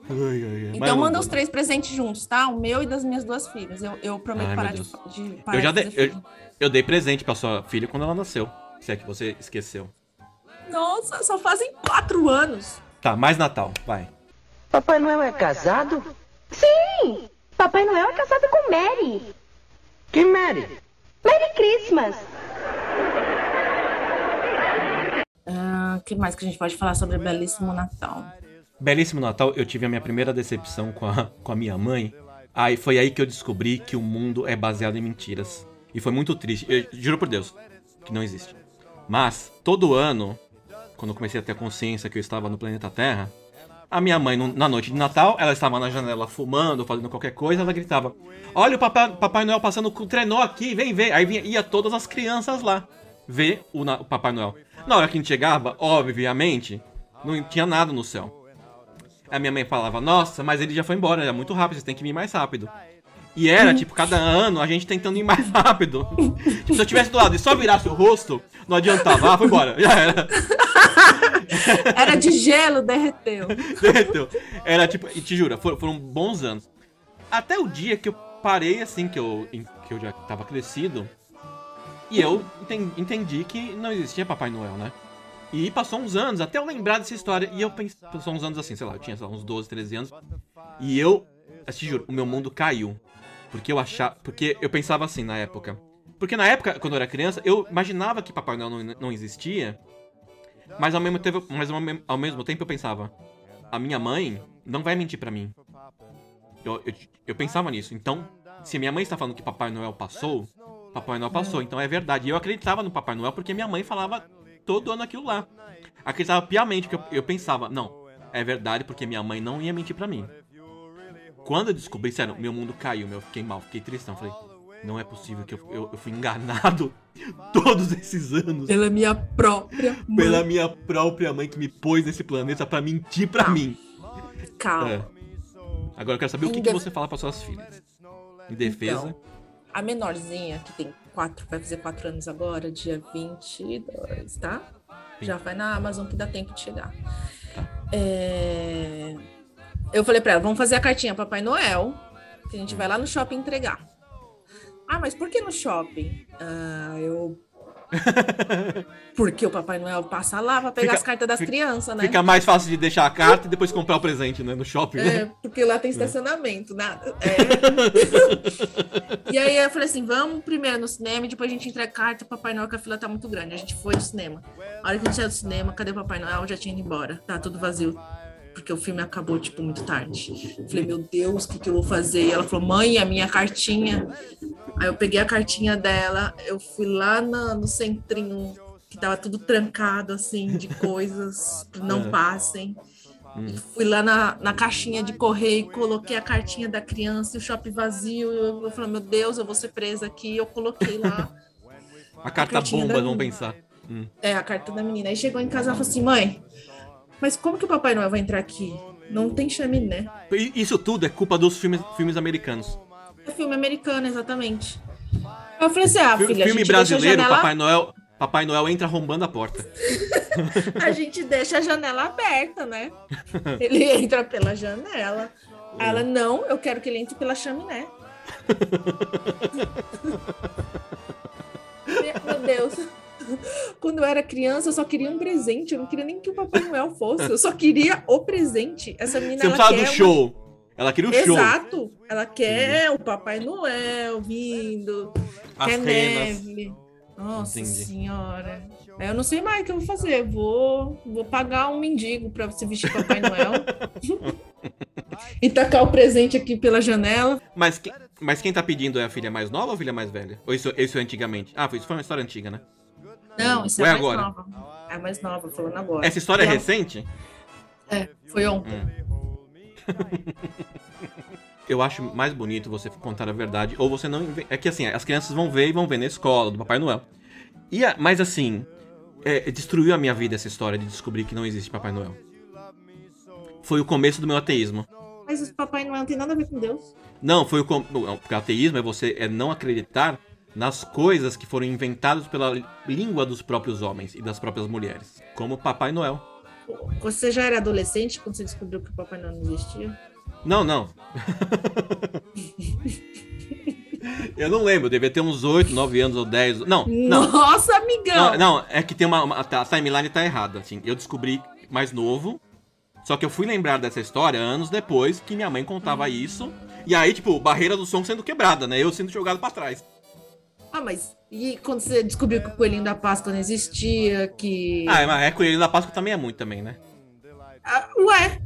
Ai, 0.09 0.43
ai, 0.43 0.67
ai. 0.67 0.71
Então 0.73 0.97
manda 0.97 1.19
os 1.19 1.27
três 1.27 1.49
presentes 1.49 1.91
juntos, 1.95 2.25
tá? 2.25 2.47
O 2.47 2.59
meu 2.59 2.83
e 2.83 2.85
das 2.85 3.03
minhas 3.03 3.23
duas 3.23 3.47
filhas. 3.47 3.81
Eu, 3.81 3.97
eu 4.03 4.19
prometo 4.19 4.49
Ai, 4.49 4.55
parar 4.55 4.73
de, 4.73 4.83
de 4.83 5.43
parar 5.43 5.57
Eu 5.57 5.61
já 5.61 5.71
de 5.71 5.83
dei, 5.83 5.93
eu, 5.95 6.21
eu 6.59 6.69
dei 6.69 6.83
presente 6.83 7.23
pra 7.23 7.35
sua 7.35 7.63
filha 7.63 7.87
quando 7.87 8.03
ela 8.03 8.15
nasceu. 8.15 8.49
Se 8.79 8.91
é 8.91 8.95
que 8.95 9.05
você 9.05 9.35
esqueceu. 9.39 9.89
Nossa, 10.69 11.23
só 11.23 11.37
fazem 11.37 11.71
quatro 11.85 12.29
anos. 12.29 12.81
Tá, 13.01 13.15
mais 13.15 13.37
Natal, 13.37 13.71
vai. 13.85 14.07
Papai 14.69 14.99
Noel 14.99 15.21
é 15.21 15.31
casado? 15.31 16.03
Sim! 16.49 17.29
Papai 17.57 17.85
Noel 17.85 18.09
é 18.09 18.13
casado 18.13 18.47
com 18.49 18.71
Mary. 18.71 19.21
Que 20.11 20.25
Mary? 20.25 20.67
Merry 21.23 21.53
Christmas! 21.55 22.15
Ah, 25.45 25.95
O 25.99 26.03
que 26.03 26.15
mais 26.15 26.35
que 26.35 26.45
a 26.45 26.47
gente 26.47 26.57
pode 26.57 26.75
falar 26.75 26.95
sobre 26.95 27.17
belíssimo 27.17 27.73
Natal? 27.73 28.25
belíssimo 28.79 29.21
Natal, 29.21 29.53
eu 29.55 29.63
tive 29.65 29.85
a 29.85 29.89
minha 29.89 30.01
primeira 30.01 30.33
decepção 30.33 30.91
com 30.91 31.05
a, 31.05 31.25
com 31.43 31.51
a 31.51 31.55
minha 31.55 31.77
mãe. 31.77 32.13
Aí 32.53 32.75
foi 32.75 32.97
aí 32.97 33.11
que 33.11 33.21
eu 33.21 33.25
descobri 33.25 33.77
que 33.79 33.95
o 33.95 34.01
mundo 34.01 34.47
é 34.47 34.55
baseado 34.55 34.97
em 34.97 35.01
mentiras. 35.01 35.67
E 35.93 35.99
foi 35.99 36.11
muito 36.11 36.35
triste. 36.35 36.65
Eu 36.67 36.85
juro 36.91 37.17
por 37.17 37.27
Deus 37.27 37.53
que 38.03 38.11
não 38.11 38.23
existe. 38.23 38.55
Mas, 39.07 39.51
todo 39.63 39.93
ano, 39.93 40.37
quando 40.97 41.09
eu 41.11 41.15
comecei 41.15 41.39
a 41.39 41.43
ter 41.43 41.53
consciência 41.55 42.09
que 42.09 42.17
eu 42.17 42.19
estava 42.21 42.49
no 42.49 42.57
planeta 42.57 42.89
Terra, 42.89 43.31
a 43.91 43.99
minha 43.99 44.17
mãe, 44.17 44.37
na 44.37 44.69
noite 44.69 44.89
de 44.89 44.97
Natal, 44.97 45.35
ela 45.37 45.51
estava 45.51 45.77
na 45.77 45.89
janela 45.89 46.25
fumando, 46.25 46.85
fazendo 46.85 47.09
qualquer 47.09 47.31
coisa, 47.31 47.61
ela 47.61 47.73
gritava: 47.73 48.15
Olha 48.55 48.77
o 48.77 48.79
Papai, 48.79 49.13
Papai 49.17 49.43
Noel 49.43 49.59
passando 49.59 49.91
com 49.91 50.03
o 50.03 50.07
trenó 50.07 50.41
aqui, 50.41 50.73
vem 50.73 50.93
ver. 50.93 51.11
Aí 51.11 51.25
vinha, 51.25 51.41
ia 51.41 51.61
todas 51.61 51.93
as 51.93 52.07
crianças 52.07 52.61
lá 52.61 52.87
ver 53.27 53.65
o, 53.73 53.81
o 53.81 54.05
Papai 54.05 54.31
Noel. 54.31 54.55
Na 54.87 54.95
hora 54.95 55.07
que 55.09 55.17
a 55.17 55.19
gente 55.19 55.27
chegava, 55.27 55.75
obviamente, 55.77 56.81
não 57.25 57.43
tinha 57.43 57.65
nada 57.65 57.91
no 57.91 58.03
céu. 58.03 58.47
A 59.29 59.37
minha 59.37 59.51
mãe 59.51 59.65
falava: 59.65 59.99
Nossa, 59.99 60.41
mas 60.41 60.61
ele 60.61 60.73
já 60.73 60.85
foi 60.85 60.95
embora, 60.95 61.25
é 61.25 61.31
muito 61.33 61.53
rápido, 61.53 61.79
você 61.79 61.85
tem 61.85 61.93
que 61.93 62.05
ir 62.05 62.13
mais 62.13 62.31
rápido. 62.31 62.69
E 63.35 63.49
era, 63.49 63.73
tipo, 63.73 63.93
cada 63.93 64.17
ano 64.17 64.59
a 64.59 64.67
gente 64.67 64.85
tentando 64.85 65.17
ir 65.17 65.23
mais 65.23 65.47
rápido. 65.51 66.07
tipo, 66.65 66.73
se 66.73 66.81
eu 66.81 66.85
tivesse 66.85 67.09
do 67.09 67.17
lado 67.17 67.35
e 67.35 67.39
só 67.39 67.55
virasse 67.55 67.87
o 67.87 67.93
rosto, 67.93 68.41
não 68.67 68.77
adiantava. 68.77 69.33
Ah, 69.33 69.37
foi 69.37 69.47
embora. 69.47 69.75
Já 69.79 69.91
era. 69.93 70.27
Era 71.95 72.15
de 72.15 72.31
gelo, 72.31 72.81
derreteu. 72.81 73.47
derreteu. 73.81 74.29
Era 74.63 74.87
tipo, 74.87 75.07
e 75.13 75.21
te 75.21 75.35
juro, 75.35 75.57
foram, 75.57 75.99
bons 75.99 76.43
anos. 76.43 76.69
Até 77.29 77.59
o 77.59 77.67
dia 77.67 77.97
que 77.97 78.09
eu 78.09 78.13
parei, 78.13 78.81
assim, 78.81 79.07
que 79.07 79.19
eu, 79.19 79.47
que 79.87 79.93
eu 79.93 79.99
já 79.99 80.11
tava 80.11 80.45
crescido. 80.45 81.07
E 82.09 82.19
eu 82.19 82.43
entendi 82.97 83.43
que 83.43 83.73
não 83.73 83.91
existia 83.91 84.25
Papai 84.25 84.49
Noel, 84.49 84.73
né? 84.73 84.91
E 85.53 85.69
passou 85.69 85.99
uns 85.99 86.15
anos, 86.15 86.39
até 86.39 86.57
eu 86.57 86.65
lembrar 86.65 86.97
dessa 86.97 87.13
história. 87.13 87.49
E 87.53 87.61
eu 87.61 87.69
pensei, 87.69 87.97
passou 88.09 88.33
uns 88.33 88.43
anos 88.43 88.57
assim, 88.57 88.75
sei 88.75 88.87
lá, 88.87 88.93
eu 88.93 88.99
tinha 88.99 89.17
lá, 89.19 89.27
uns 89.27 89.43
12, 89.43 89.67
13 89.67 89.95
anos. 89.97 90.11
E 90.79 90.97
eu, 90.99 91.25
te 91.69 91.85
juro, 91.85 92.05
o 92.07 92.11
meu 92.11 92.25
mundo 92.25 92.49
caiu. 92.49 92.97
Porque 93.51 93.71
eu 93.71 93.77
achava. 93.77 94.15
Porque 94.23 94.57
eu 94.61 94.69
pensava 94.69 95.05
assim 95.05 95.23
na 95.23 95.37
época. 95.37 95.77
Porque 96.17 96.37
na 96.37 96.47
época, 96.47 96.79
quando 96.79 96.93
eu 96.93 96.97
era 96.97 97.07
criança, 97.07 97.41
eu 97.43 97.67
imaginava 97.69 98.21
que 98.21 98.31
Papai 98.31 98.55
Noel 98.55 98.69
não, 98.69 98.95
não 98.99 99.11
existia. 99.11 99.79
Mas 100.79 100.95
ao 100.95 101.01
mesmo, 101.01 101.19
tempo, 101.19 101.43
mas 101.49 101.69
ao 102.07 102.17
mesmo 102.17 102.43
tempo 102.43 102.63
eu 102.63 102.67
pensava: 102.67 103.11
a 103.71 103.77
minha 103.77 103.99
mãe 103.99 104.41
não 104.65 104.83
vai 104.83 104.95
mentir 104.95 105.19
para 105.19 105.31
mim. 105.31 105.51
Eu, 106.63 106.81
eu, 106.85 106.93
eu, 107.27 107.35
pensava 107.35 107.69
nisso. 107.71 107.93
Então, 107.93 108.27
se 108.63 108.77
minha 108.77 108.91
mãe 108.91 109.03
está 109.03 109.17
falando 109.17 109.35
que 109.35 109.41
Papai 109.41 109.71
Noel 109.71 109.93
passou, 109.93 110.47
Papai 110.93 111.17
Noel 111.17 111.31
passou. 111.31 111.61
Então 111.61 111.79
é 111.79 111.87
verdade. 111.87 112.27
E 112.27 112.29
eu 112.29 112.35
acreditava 112.35 112.83
no 112.83 112.91
Papai 112.91 113.15
Noel 113.15 113.33
porque 113.33 113.53
minha 113.53 113.67
mãe 113.67 113.83
falava 113.83 114.23
todo 114.65 114.91
ano 114.91 115.03
aquilo 115.03 115.25
lá. 115.25 115.47
Acreditava 116.05 116.45
piamente, 116.45 116.87
que 116.87 116.95
eu, 116.95 117.03
eu 117.11 117.23
pensava: 117.23 117.67
não, 117.67 118.07
é 118.31 118.43
verdade 118.43 118.83
porque 118.83 119.05
minha 119.05 119.23
mãe 119.23 119.41
não 119.41 119.61
ia 119.61 119.73
mentir 119.73 119.95
para 119.95 120.07
mim. 120.07 120.27
Quando 121.45 121.69
eu 121.69 121.73
descobri, 121.73 122.11
sério, 122.11 122.35
meu 122.37 122.53
mundo 122.53 122.73
caiu, 122.73 123.07
meu, 123.07 123.17
eu 123.17 123.21
fiquei 123.21 123.43
mal, 123.43 123.61
fiquei 123.61 123.81
tristão. 123.81 124.15
Falei, 124.15 124.33
não 124.83 124.99
é 124.99 125.03
possível 125.03 125.45
que 125.45 125.53
eu, 125.53 125.59
eu, 125.71 125.89
eu, 125.91 125.97
fui 125.97 126.11
enganado 126.11 126.93
todos 127.53 127.91
esses 127.91 128.33
anos. 128.33 128.67
Pela 128.67 128.89
minha 128.89 129.13
própria 129.13 129.93
mãe. 130.07 130.17
Pela 130.17 130.43
minha 130.43 130.69
própria 130.69 131.33
mãe 131.33 131.47
que 131.47 131.57
me 131.57 131.67
pôs 131.67 132.05
nesse 132.05 132.23
planeta 132.23 132.65
para 132.65 132.81
mentir 132.81 133.27
para 133.27 133.49
mim. 133.49 133.77
Calma. 134.57 134.89
É. 134.89 135.05
Agora 135.95 136.15
eu 136.15 136.19
quero 136.19 136.31
saber 136.31 136.45
o 136.45 136.51
que, 136.51 136.61
que 136.61 136.71
você 136.71 136.89
fala 136.89 137.07
para 137.07 137.17
suas 137.17 137.43
filhas. 137.43 137.83
Em 138.49 138.55
defesa. 138.55 139.07
Então, 139.09 139.15
a 139.73 139.81
menorzinha, 139.81 140.59
que 140.59 140.73
tem 140.73 140.93
quatro, 141.13 141.45
vai 141.49 141.59
fazer 141.59 141.77
quatro 141.77 142.07
anos 142.09 142.27
agora, 142.27 142.71
dia 142.71 143.01
22, 143.13 144.35
tá? 144.37 144.61
Sim. 145.19 145.25
Já 145.25 145.37
vai 145.37 145.55
na 145.55 145.75
Amazon 145.75 146.07
que 146.07 146.15
dá 146.15 146.27
tempo 146.27 146.53
de 146.53 146.61
chegar. 146.61 146.93
Tá. 147.53 147.67
É 147.93 149.15
eu 149.93 150.03
falei 150.03 150.21
para 150.21 150.33
ela, 150.33 150.41
vamos 150.41 150.57
fazer 150.57 150.75
a 150.75 150.79
cartinha 150.79 151.15
Papai 151.15 151.41
Noel, 151.41 151.93
que 152.49 152.55
a 152.55 152.59
gente 152.59 152.75
vai 152.75 152.87
lá 152.87 152.97
no 152.97 153.07
shopping 153.07 153.35
entregar. 153.35 153.79
Ah, 154.87 154.99
mas 154.99 155.13
por 155.13 155.29
que 155.29 155.41
no 155.41 155.51
shopping? 155.51 156.25
Ah, 156.39 156.97
eu 156.99 157.39
Porque 159.15 159.45
o 159.45 159.49
Papai 159.49 159.77
Noel 159.77 160.03
passa 160.03 160.39
lá 160.39 160.61
pra 160.61 160.71
pegar 160.71 160.87
fica, 160.87 160.97
as 160.97 161.03
cartas 161.03 161.27
das 161.27 161.39
fica, 161.39 161.51
crianças, 161.51 161.95
né? 161.95 162.03
Fica 162.03 162.23
mais 162.23 162.45
fácil 162.45 162.69
de 162.69 162.77
deixar 162.77 163.05
a 163.05 163.09
carta 163.09 163.47
e 163.47 163.49
depois 163.49 163.71
comprar 163.71 163.97
o 163.97 163.99
presente, 163.99 164.43
né? 164.43 164.55
No 164.55 164.63
shopping. 164.63 164.99
É, 164.99 165.03
né? 165.03 165.31
porque 165.41 165.65
lá 165.65 165.77
tem 165.77 165.91
estacionamento. 165.91 166.73
Né? 166.73 166.99
É. 167.21 169.31
e 169.31 169.37
aí 169.37 169.57
eu 169.57 169.69
falei 169.69 169.87
assim: 169.87 170.05
vamos 170.05 170.43
primeiro 170.43 170.79
no 170.79 170.87
cinema 170.87 171.25
e 171.25 171.29
depois 171.29 171.49
a 171.49 171.53
gente 171.53 171.69
entrega 171.69 171.89
a 171.89 171.93
carta. 171.93 172.25
Papai 172.25 172.53
Noel, 172.53 172.67
que 172.67 172.75
a 172.75 172.79
fila 172.79 172.97
tá 172.97 173.07
muito 173.07 173.27
grande. 173.27 173.53
A 173.53 173.57
gente 173.57 173.75
foi 173.75 173.93
no 173.93 174.01
cinema. 174.01 174.41
A 174.83 174.87
hora 174.87 174.97
que 174.97 175.07
a 175.07 175.09
gente 175.09 175.15
saiu 175.15 175.27
do 175.27 175.33
cinema, 175.33 175.73
cadê 175.73 175.91
o 175.91 175.95
Papai 175.95 176.19
Noel? 176.19 176.47
Já 176.47 176.57
tinha 176.57 176.73
ido 176.73 176.81
embora. 176.81 177.21
Tá 177.27 177.37
tudo 177.37 177.59
vazio 177.59 177.99
porque 178.53 178.71
o 178.71 178.77
filme 178.77 179.01
acabou, 179.01 179.39
tipo, 179.39 179.61
muito 179.61 179.83
tarde. 179.83 180.55
Eu 180.57 180.67
falei, 180.67 180.85
meu 180.85 180.97
Deus, 180.97 181.45
o 181.45 181.49
que, 181.49 181.59
que 181.59 181.69
eu 181.69 181.73
vou 181.73 181.83
fazer? 181.83 182.27
E 182.27 182.31
ela 182.31 182.43
falou, 182.43 182.67
mãe, 182.67 182.97
a 182.97 183.05
minha 183.05 183.27
cartinha. 183.27 184.07
Aí 184.77 184.87
eu 184.87 184.95
peguei 184.95 185.19
a 185.19 185.25
cartinha 185.25 185.75
dela, 185.77 186.33
eu 186.45 186.59
fui 186.59 186.85
lá 186.85 187.21
na, 187.21 187.55
no 187.55 187.67
centrinho, 187.67 188.55
que 188.89 188.97
tava 188.97 189.15
tudo 189.15 189.39
trancado, 189.39 190.13
assim, 190.13 190.57
de 190.57 190.67
coisas 190.67 191.67
que 191.71 191.79
não 191.79 192.01
é. 192.01 192.09
passem. 192.09 192.75
Hum. 193.35 193.47
Fui 193.73 193.85
lá 193.85 194.03
na, 194.03 194.37
na 194.41 194.53
caixinha 194.53 195.01
de 195.01 195.13
correio, 195.13 195.71
coloquei 195.71 196.17
a 196.17 196.21
cartinha 196.21 196.67
da 196.67 196.81
criança, 196.81 197.37
o 197.37 197.41
shopping 197.41 197.71
vazio. 197.71 198.31
Eu, 198.31 198.63
eu 198.63 198.71
falei, 198.71 198.91
meu 198.91 198.99
Deus, 198.99 199.37
eu 199.37 199.45
vou 199.45 199.55
ser 199.55 199.69
presa 199.69 200.07
aqui. 200.07 200.35
Eu 200.35 200.45
coloquei 200.45 200.97
lá. 200.97 201.33
a 202.21 202.29
carta 202.29 202.57
a 202.57 202.61
bomba, 202.61 202.95
vamos 202.95 203.17
pensar. 203.17 203.55
Hum. 203.89 204.05
É, 204.21 204.33
a 204.33 204.43
carta 204.43 204.71
da 204.71 204.83
menina. 204.83 205.09
Aí 205.09 205.15
chegou 205.15 205.39
em 205.39 205.47
casa 205.47 205.71
e 205.71 205.73
falou 205.73 205.87
assim: 205.87 206.01
mãe, 206.01 206.43
mas 207.21 207.37
como 207.37 207.57
que 207.57 207.65
o 207.65 207.67
Papai 207.67 207.93
Noel 207.93 208.09
vai 208.09 208.19
entrar 208.19 208.39
aqui? 208.39 208.73
Não 209.09 209.29
tem 209.29 209.49
chaminé. 209.49 210.09
Isso 210.55 210.77
tudo 210.77 211.05
é 211.05 211.09
culpa 211.09 211.37
dos 211.37 211.57
filmes, 211.57 211.81
filmes 211.95 212.17
americanos. 212.17 212.79
É 213.27 213.31
filme 213.31 213.53
americano, 213.53 214.07
exatamente. 214.07 214.79
Eu 215.59 215.69
falei 215.69 215.85
assim, 215.85 215.99
ah, 215.99 216.17
filha, 216.17 216.45
Filme 216.45 216.65
brasileiro, 216.65 217.21
janela... 217.21 217.35
Papai 217.35 217.53
Noel, 217.53 217.93
Papai 218.17 218.45
Noel 218.45 218.69
entra 218.69 218.87
arrombando 218.87 219.25
a 219.25 219.27
porta. 219.27 219.63
a 220.81 220.91
gente 220.91 221.23
deixa 221.23 221.59
a 221.59 221.61
janela 221.61 222.05
aberta, 222.05 222.65
né? 222.65 222.91
Ele 223.59 223.83
entra 223.93 224.23
pela 224.23 224.55
janela. 224.55 225.29
Ela, 225.77 226.03
não, 226.03 226.45
eu 226.45 226.57
quero 226.57 226.81
que 226.81 226.89
ele 226.89 226.99
entre 226.99 227.15
pela 227.15 227.35
chaminé. 227.35 227.85
Meu 231.85 232.39
Deus. 232.45 232.73
Quando 233.79 233.99
eu 233.99 234.03
era 234.03 234.21
criança, 234.21 234.69
eu 234.69 234.73
só 234.73 234.83
queria 234.83 235.09
um 235.09 235.17
presente. 235.17 235.73
Eu 235.73 235.79
não 235.79 235.87
queria 235.87 236.05
nem 236.05 236.19
que 236.19 236.29
o 236.29 236.33
Papai 236.33 236.61
Noel 236.61 236.91
fosse. 236.91 237.29
Eu 237.29 237.37
só 237.37 237.51
queria 237.51 238.03
o 238.07 238.19
presente. 238.19 238.95
Essa 238.99 239.19
menina. 239.19 239.41
Você 239.41 239.47
não 239.47 239.55
precisava 239.55 239.81
do 239.81 239.87
show. 239.87 240.27
Uma... 240.27 240.41
Ela 240.77 240.93
queria 240.93 241.09
o 241.09 241.13
Exato. 241.13 241.27
show. 241.27 241.37
Exato. 241.37 241.93
Ela 242.09 242.25
quer 242.25 242.85
Entendi. 242.85 243.01
o 243.01 243.05
Papai 243.05 243.39
Noel 243.39 244.21
vindo. 244.21 245.13
As 245.57 245.67
quer 245.67 245.79
renas. 245.79 246.43
neve. 246.45 246.73
Nossa 247.17 247.59
Entendi. 247.59 247.85
senhora. 247.85 248.67
Eu 248.99 249.13
não 249.13 249.23
sei 249.23 249.41
mais 249.41 249.61
o 249.61 249.65
que 249.65 249.71
eu 249.71 249.77
vou 249.77 249.85
fazer. 249.85 250.23
Vou, 250.23 250.99
vou 251.05 251.23
pagar 251.23 251.69
um 251.69 251.79
mendigo 251.79 252.29
para 252.29 252.49
se 252.51 252.65
vestir 252.65 252.91
Papai 252.91 253.19
Noel. 253.19 253.53
e 255.41 255.49
tacar 255.49 255.83
o 255.83 255.91
presente 255.91 256.37
aqui 256.37 256.55
pela 256.55 256.81
janela. 256.81 257.41
Mas, 257.55 257.77
que, 257.77 257.91
mas 258.19 258.41
quem 258.41 258.51
tá 258.51 258.63
pedindo 258.63 258.99
é 258.99 259.05
a 259.05 259.09
filha 259.09 259.29
mais 259.29 259.49
nova 259.49 259.67
ou 259.67 259.73
a 259.73 259.77
filha 259.77 259.93
mais 259.93 260.09
velha? 260.09 260.39
Ou 260.45 260.53
isso, 260.53 260.73
isso 260.77 260.97
é 260.97 261.01
antigamente? 261.01 261.53
Ah, 261.55 261.69
isso 261.73 261.85
foi 261.85 261.95
uma 261.95 262.01
história 262.01 262.23
antiga, 262.23 262.49
né? 262.49 262.61
Não, 263.43 263.65
isso 263.65 263.81
é, 263.81 263.85
é 263.85 263.87
mais 263.87 263.99
agora? 263.99 264.21
nova. 264.21 264.45
É 264.89 264.97
mais 264.97 265.21
nova, 265.21 265.49
falando 265.49 265.77
agora. 265.77 266.05
Essa 266.05 266.17
história 266.17 266.43
é 266.43 266.45
recente? 266.45 267.07
É, 267.89 268.09
foi 268.27 268.45
ontem. 268.47 268.73
Hum. 268.73 269.11
Eu 271.69 271.81
acho 271.81 272.03
mais 272.03 272.33
bonito 272.33 272.69
você 272.69 272.89
contar 272.89 273.29
a 273.29 273.31
verdade, 273.31 273.75
ou 273.77 273.89
você 273.89 274.09
não. 274.09 274.27
É 274.49 274.57
que 274.57 274.67
assim, 274.67 274.87
as 274.87 275.05
crianças 275.05 275.33
vão 275.33 275.49
ver 275.49 275.69
e 275.69 275.71
vão 275.71 275.87
ver 275.87 275.97
na 275.97 276.05
escola 276.05 276.51
do 276.51 276.57
Papai 276.57 276.79
Noel. 276.79 277.01
E 277.71 277.85
a... 277.85 277.95
Mas 277.97 278.19
assim, 278.19 278.65
é, 279.23 279.49
destruiu 279.51 279.93
a 279.93 279.97
minha 279.97 280.13
vida 280.13 280.35
essa 280.35 280.47
história 280.47 280.77
de 280.77 280.85
descobrir 280.85 281.23
que 281.23 281.33
não 281.33 281.45
existe 281.45 281.69
Papai 281.69 281.91
Noel. 281.91 282.13
Foi 283.63 283.79
o 283.79 283.85
começo 283.85 284.19
do 284.19 284.27
meu 284.27 284.35
ateísmo. 284.35 284.85
Mas 285.25 285.49
o 285.49 285.53
Papai 285.53 285.85
Noel 285.85 285.99
não 285.99 286.05
tem 286.05 286.17
nada 286.17 286.33
a 286.33 286.35
ver 286.35 286.49
com 286.49 286.59
Deus. 286.59 286.95
Não, 287.21 287.45
foi 287.45 287.61
o. 287.61 287.65
Com... 287.65 287.83
Porque 287.83 288.35
ateísmo 288.35 288.77
é 288.77 288.81
você 288.81 289.15
é 289.17 289.29
não 289.29 289.51
acreditar 289.51 290.19
nas 290.55 290.83
coisas 290.83 291.37
que 291.37 291.45
foram 291.45 291.65
inventadas 291.65 292.27
pela 292.27 292.53
língua 292.87 293.25
dos 293.25 293.41
próprios 293.41 293.81
homens 293.81 294.15
e 294.15 294.21
das 294.21 294.39
próprias 294.39 294.67
mulheres, 294.67 295.21
como 295.35 295.57
Papai 295.57 295.91
Noel. 295.91 296.21
Você 297.01 297.31
já 297.31 297.43
era 297.43 297.57
adolescente 297.57 298.19
quando 298.19 298.35
você 298.35 298.43
descobriu 298.43 298.81
que 298.81 298.91
o 298.91 298.93
Papai 298.93 299.19
Noel 299.19 299.35
não 299.35 299.41
existia? 299.53 299.97
Não, 300.45 300.63
não. 300.63 300.89
eu 304.37 304.49
não 304.49 304.63
lembro, 304.63 304.87
eu 304.87 304.89
devia 304.89 305.09
ter 305.09 305.21
uns 305.21 305.43
8, 305.43 305.71
9 305.71 306.01
anos 306.01 306.17
ou 306.17 306.25
10. 306.25 306.61
Não, 306.61 306.85
não. 306.87 307.31
Nossa, 307.31 307.75
amigão! 307.75 308.31
Não, 308.31 308.37
não 308.37 308.65
é 308.69 308.81
que 308.81 308.95
tem 308.95 309.05
uma. 309.05 309.23
uma 309.23 309.39
a 309.39 309.65
timeline 309.65 310.09
tá 310.09 310.23
errada. 310.23 310.59
Assim, 310.59 310.81
eu 310.83 310.95
descobri 310.95 311.41
mais 311.69 311.91
novo. 311.91 312.39
Só 313.03 313.17
que 313.17 313.25
eu 313.25 313.29
fui 313.29 313.47
lembrar 313.47 313.77
dessa 313.77 313.99
história 313.99 314.39
anos 314.39 314.69
depois 314.69 315.19
que 315.19 315.35
minha 315.35 315.49
mãe 315.49 315.63
contava 315.63 316.07
isso. 316.07 316.51
E 316.85 316.93
aí, 316.95 317.13
tipo, 317.13 317.39
barreira 317.39 317.75
do 317.77 317.85
som 317.85 318.03
sendo 318.03 318.23
quebrada, 318.23 318.67
né? 318.67 318.79
Eu 318.79 318.91
sendo 318.91 319.11
jogado 319.11 319.39
para 319.39 319.51
trás. 319.51 319.83
Ah, 320.71 320.81
mas 320.81 321.15
e 321.29 321.57
quando 321.63 321.79
você 321.81 322.03
descobriu 322.03 322.41
que 322.41 322.47
o 322.47 322.55
coelhinho 322.55 322.83
da 322.83 322.95
Páscoa 322.95 323.31
não 323.31 323.39
existia, 323.39 324.27
que. 324.27 324.85
Ah, 324.87 325.05
mas 325.07 325.23
é 325.23 325.31
coelhinho 325.31 325.59
da 325.59 325.69
Páscoa 325.69 325.93
também 325.93 326.13
é 326.13 326.17
muito 326.17 326.35
também, 326.37 326.61
né? 326.61 326.77
Ah, 327.63 327.89
ué. 327.99 328.41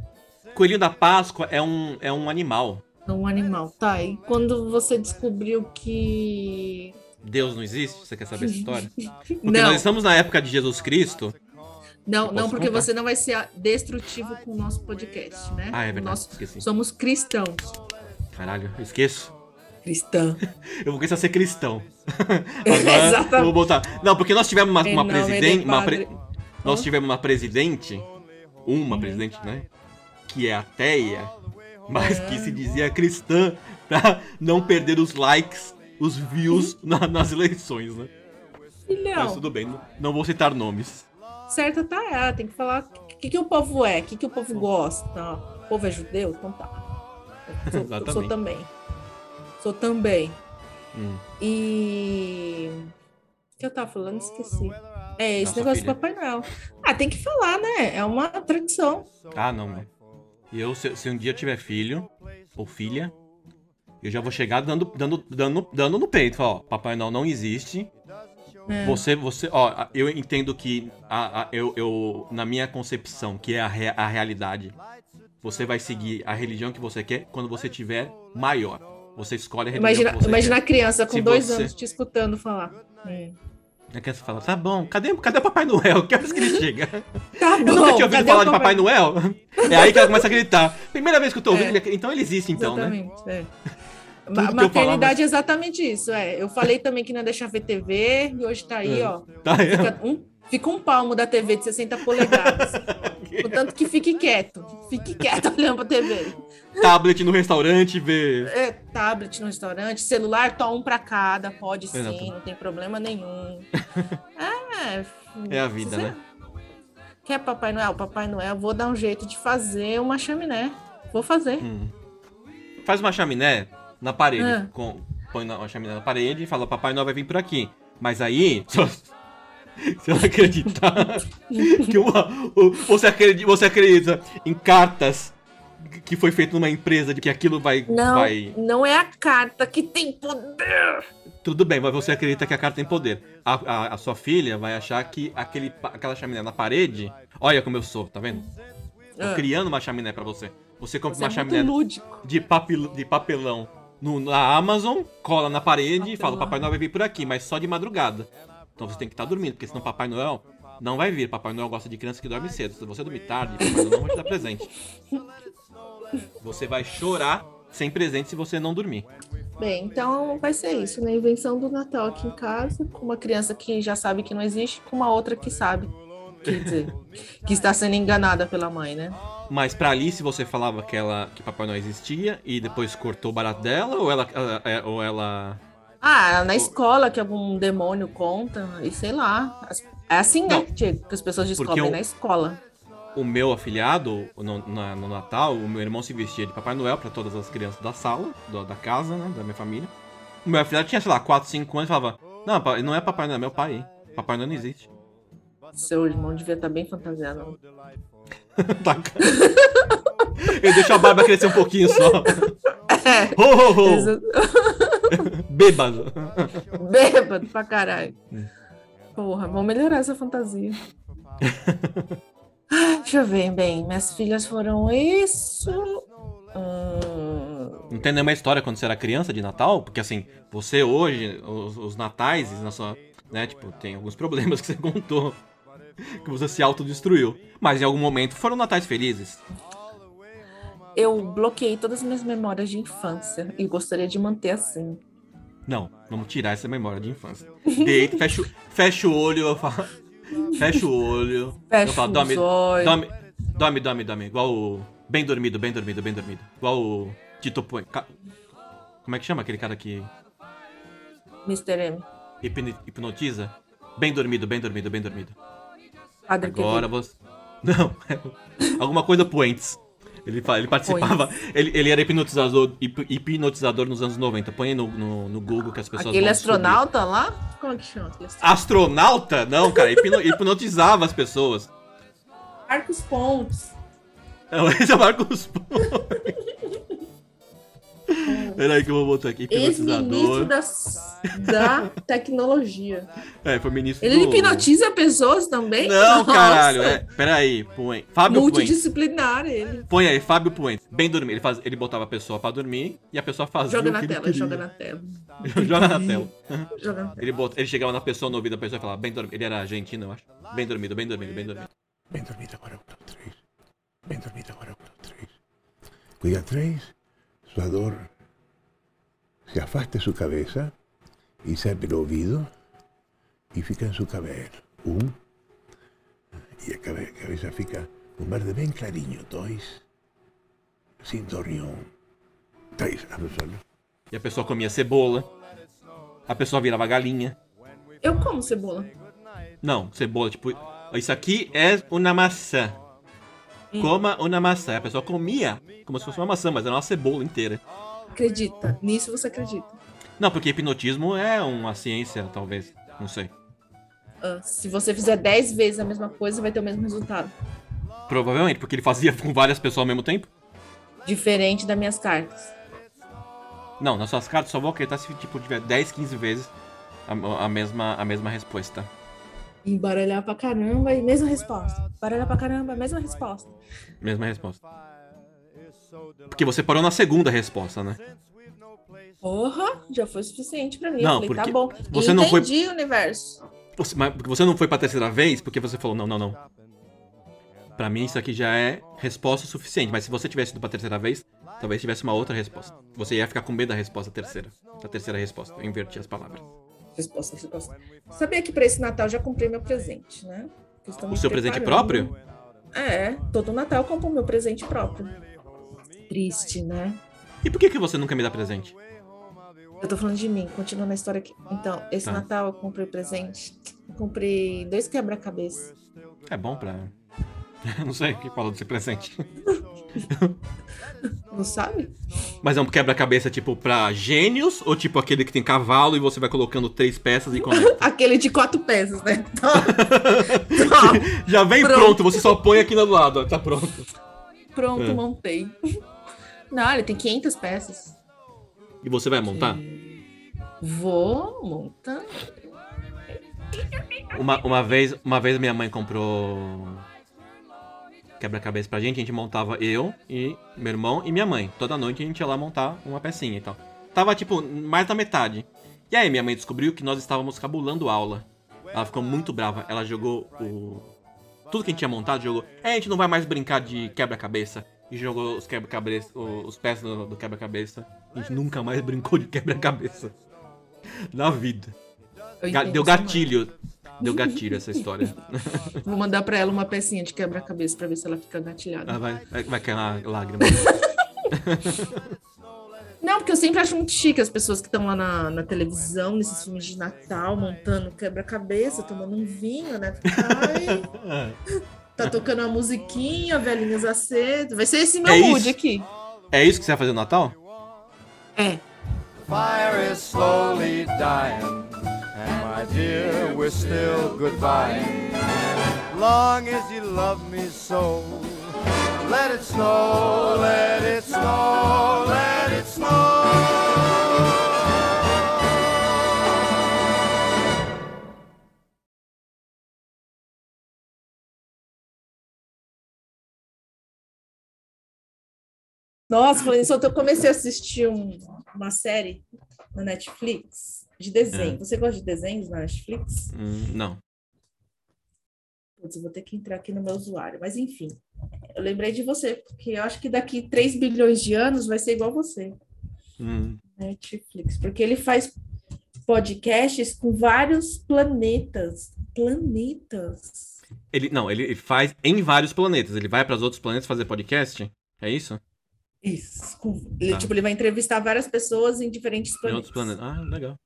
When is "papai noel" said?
56.00-56.42, 66.60-67.10, 85.40-86.04, 88.50-89.14, 117.40-117.92, 117.94-118.54, 126.68-127.04, 156.46-156.70, 159.80-160.42, 161.30-161.68, 163.56-163.90, 181.42-181.78, 196.52-196.96, 203.00-203.36, 204.14-204.46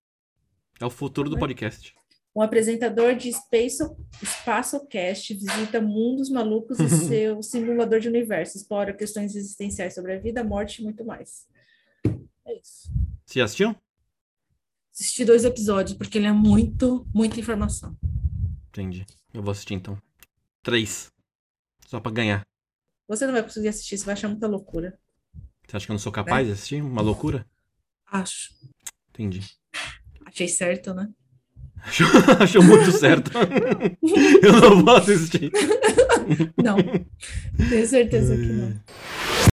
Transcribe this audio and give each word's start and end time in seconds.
É 0.78 0.84
o 0.84 0.90
futuro 0.90 1.28
do 1.30 1.38
podcast. 1.38 1.94
Um 2.34 2.42
apresentador 2.42 3.16
de 3.16 3.32
Space, 3.32 3.82
SpaçoCast 4.24 5.34
visita 5.34 5.80
mundos 5.80 6.30
malucos 6.30 6.78
e 6.78 6.88
seu 7.34 7.42
simulador 7.42 7.98
de 8.00 8.08
universo, 8.08 8.56
explora 8.56 8.94
questões 8.94 9.34
existenciais 9.34 9.94
sobre 9.94 10.14
a 10.14 10.18
vida, 10.18 10.40
a 10.40 10.44
morte 10.44 10.80
e 10.80 10.84
muito 10.84 11.04
mais. 11.04 11.46
É 12.46 12.58
isso. 12.58 12.88
Você 13.26 13.40
assistiu? 13.40 13.74
Assisti 14.94 15.24
dois 15.24 15.44
episódios, 15.44 15.96
porque 15.96 16.18
ele 16.18 16.26
é 16.26 16.32
muito, 16.32 17.06
muita 17.14 17.40
informação. 17.40 17.96
Entendi. 18.68 19.04
Eu 19.34 19.42
vou 19.42 19.50
assistir 19.52 19.74
então. 19.74 20.00
Três. 20.62 21.10
Só 21.86 21.98
pra 22.00 22.12
ganhar. 22.12 22.42
Você 23.08 23.26
não 23.26 23.32
vai 23.32 23.42
conseguir 23.42 23.68
assistir, 23.68 23.98
você 23.98 24.04
vai 24.04 24.12
achar 24.12 24.28
muita 24.28 24.46
loucura. 24.46 24.98
Você 25.70 25.76
acha 25.76 25.86
que 25.86 25.92
eu 25.92 25.94
não 25.94 26.00
sou 26.00 26.10
capaz 26.10 26.48
de 26.48 26.52
assistir? 26.52 26.82
Uma 26.82 27.00
loucura? 27.00 27.46
Acho. 28.10 28.50
Entendi. 29.10 29.40
Achei 30.26 30.48
certo, 30.48 30.92
né? 30.92 31.08
Achou, 31.84 32.08
achou 32.42 32.62
muito 32.64 32.90
certo. 32.90 33.30
Eu 34.42 34.52
não 34.60 34.84
vou 34.84 34.96
assistir. 34.96 35.52
Não. 36.60 36.76
Tenho 37.68 37.86
certeza 37.86 38.34
que 38.36 38.46
não. 38.46 38.80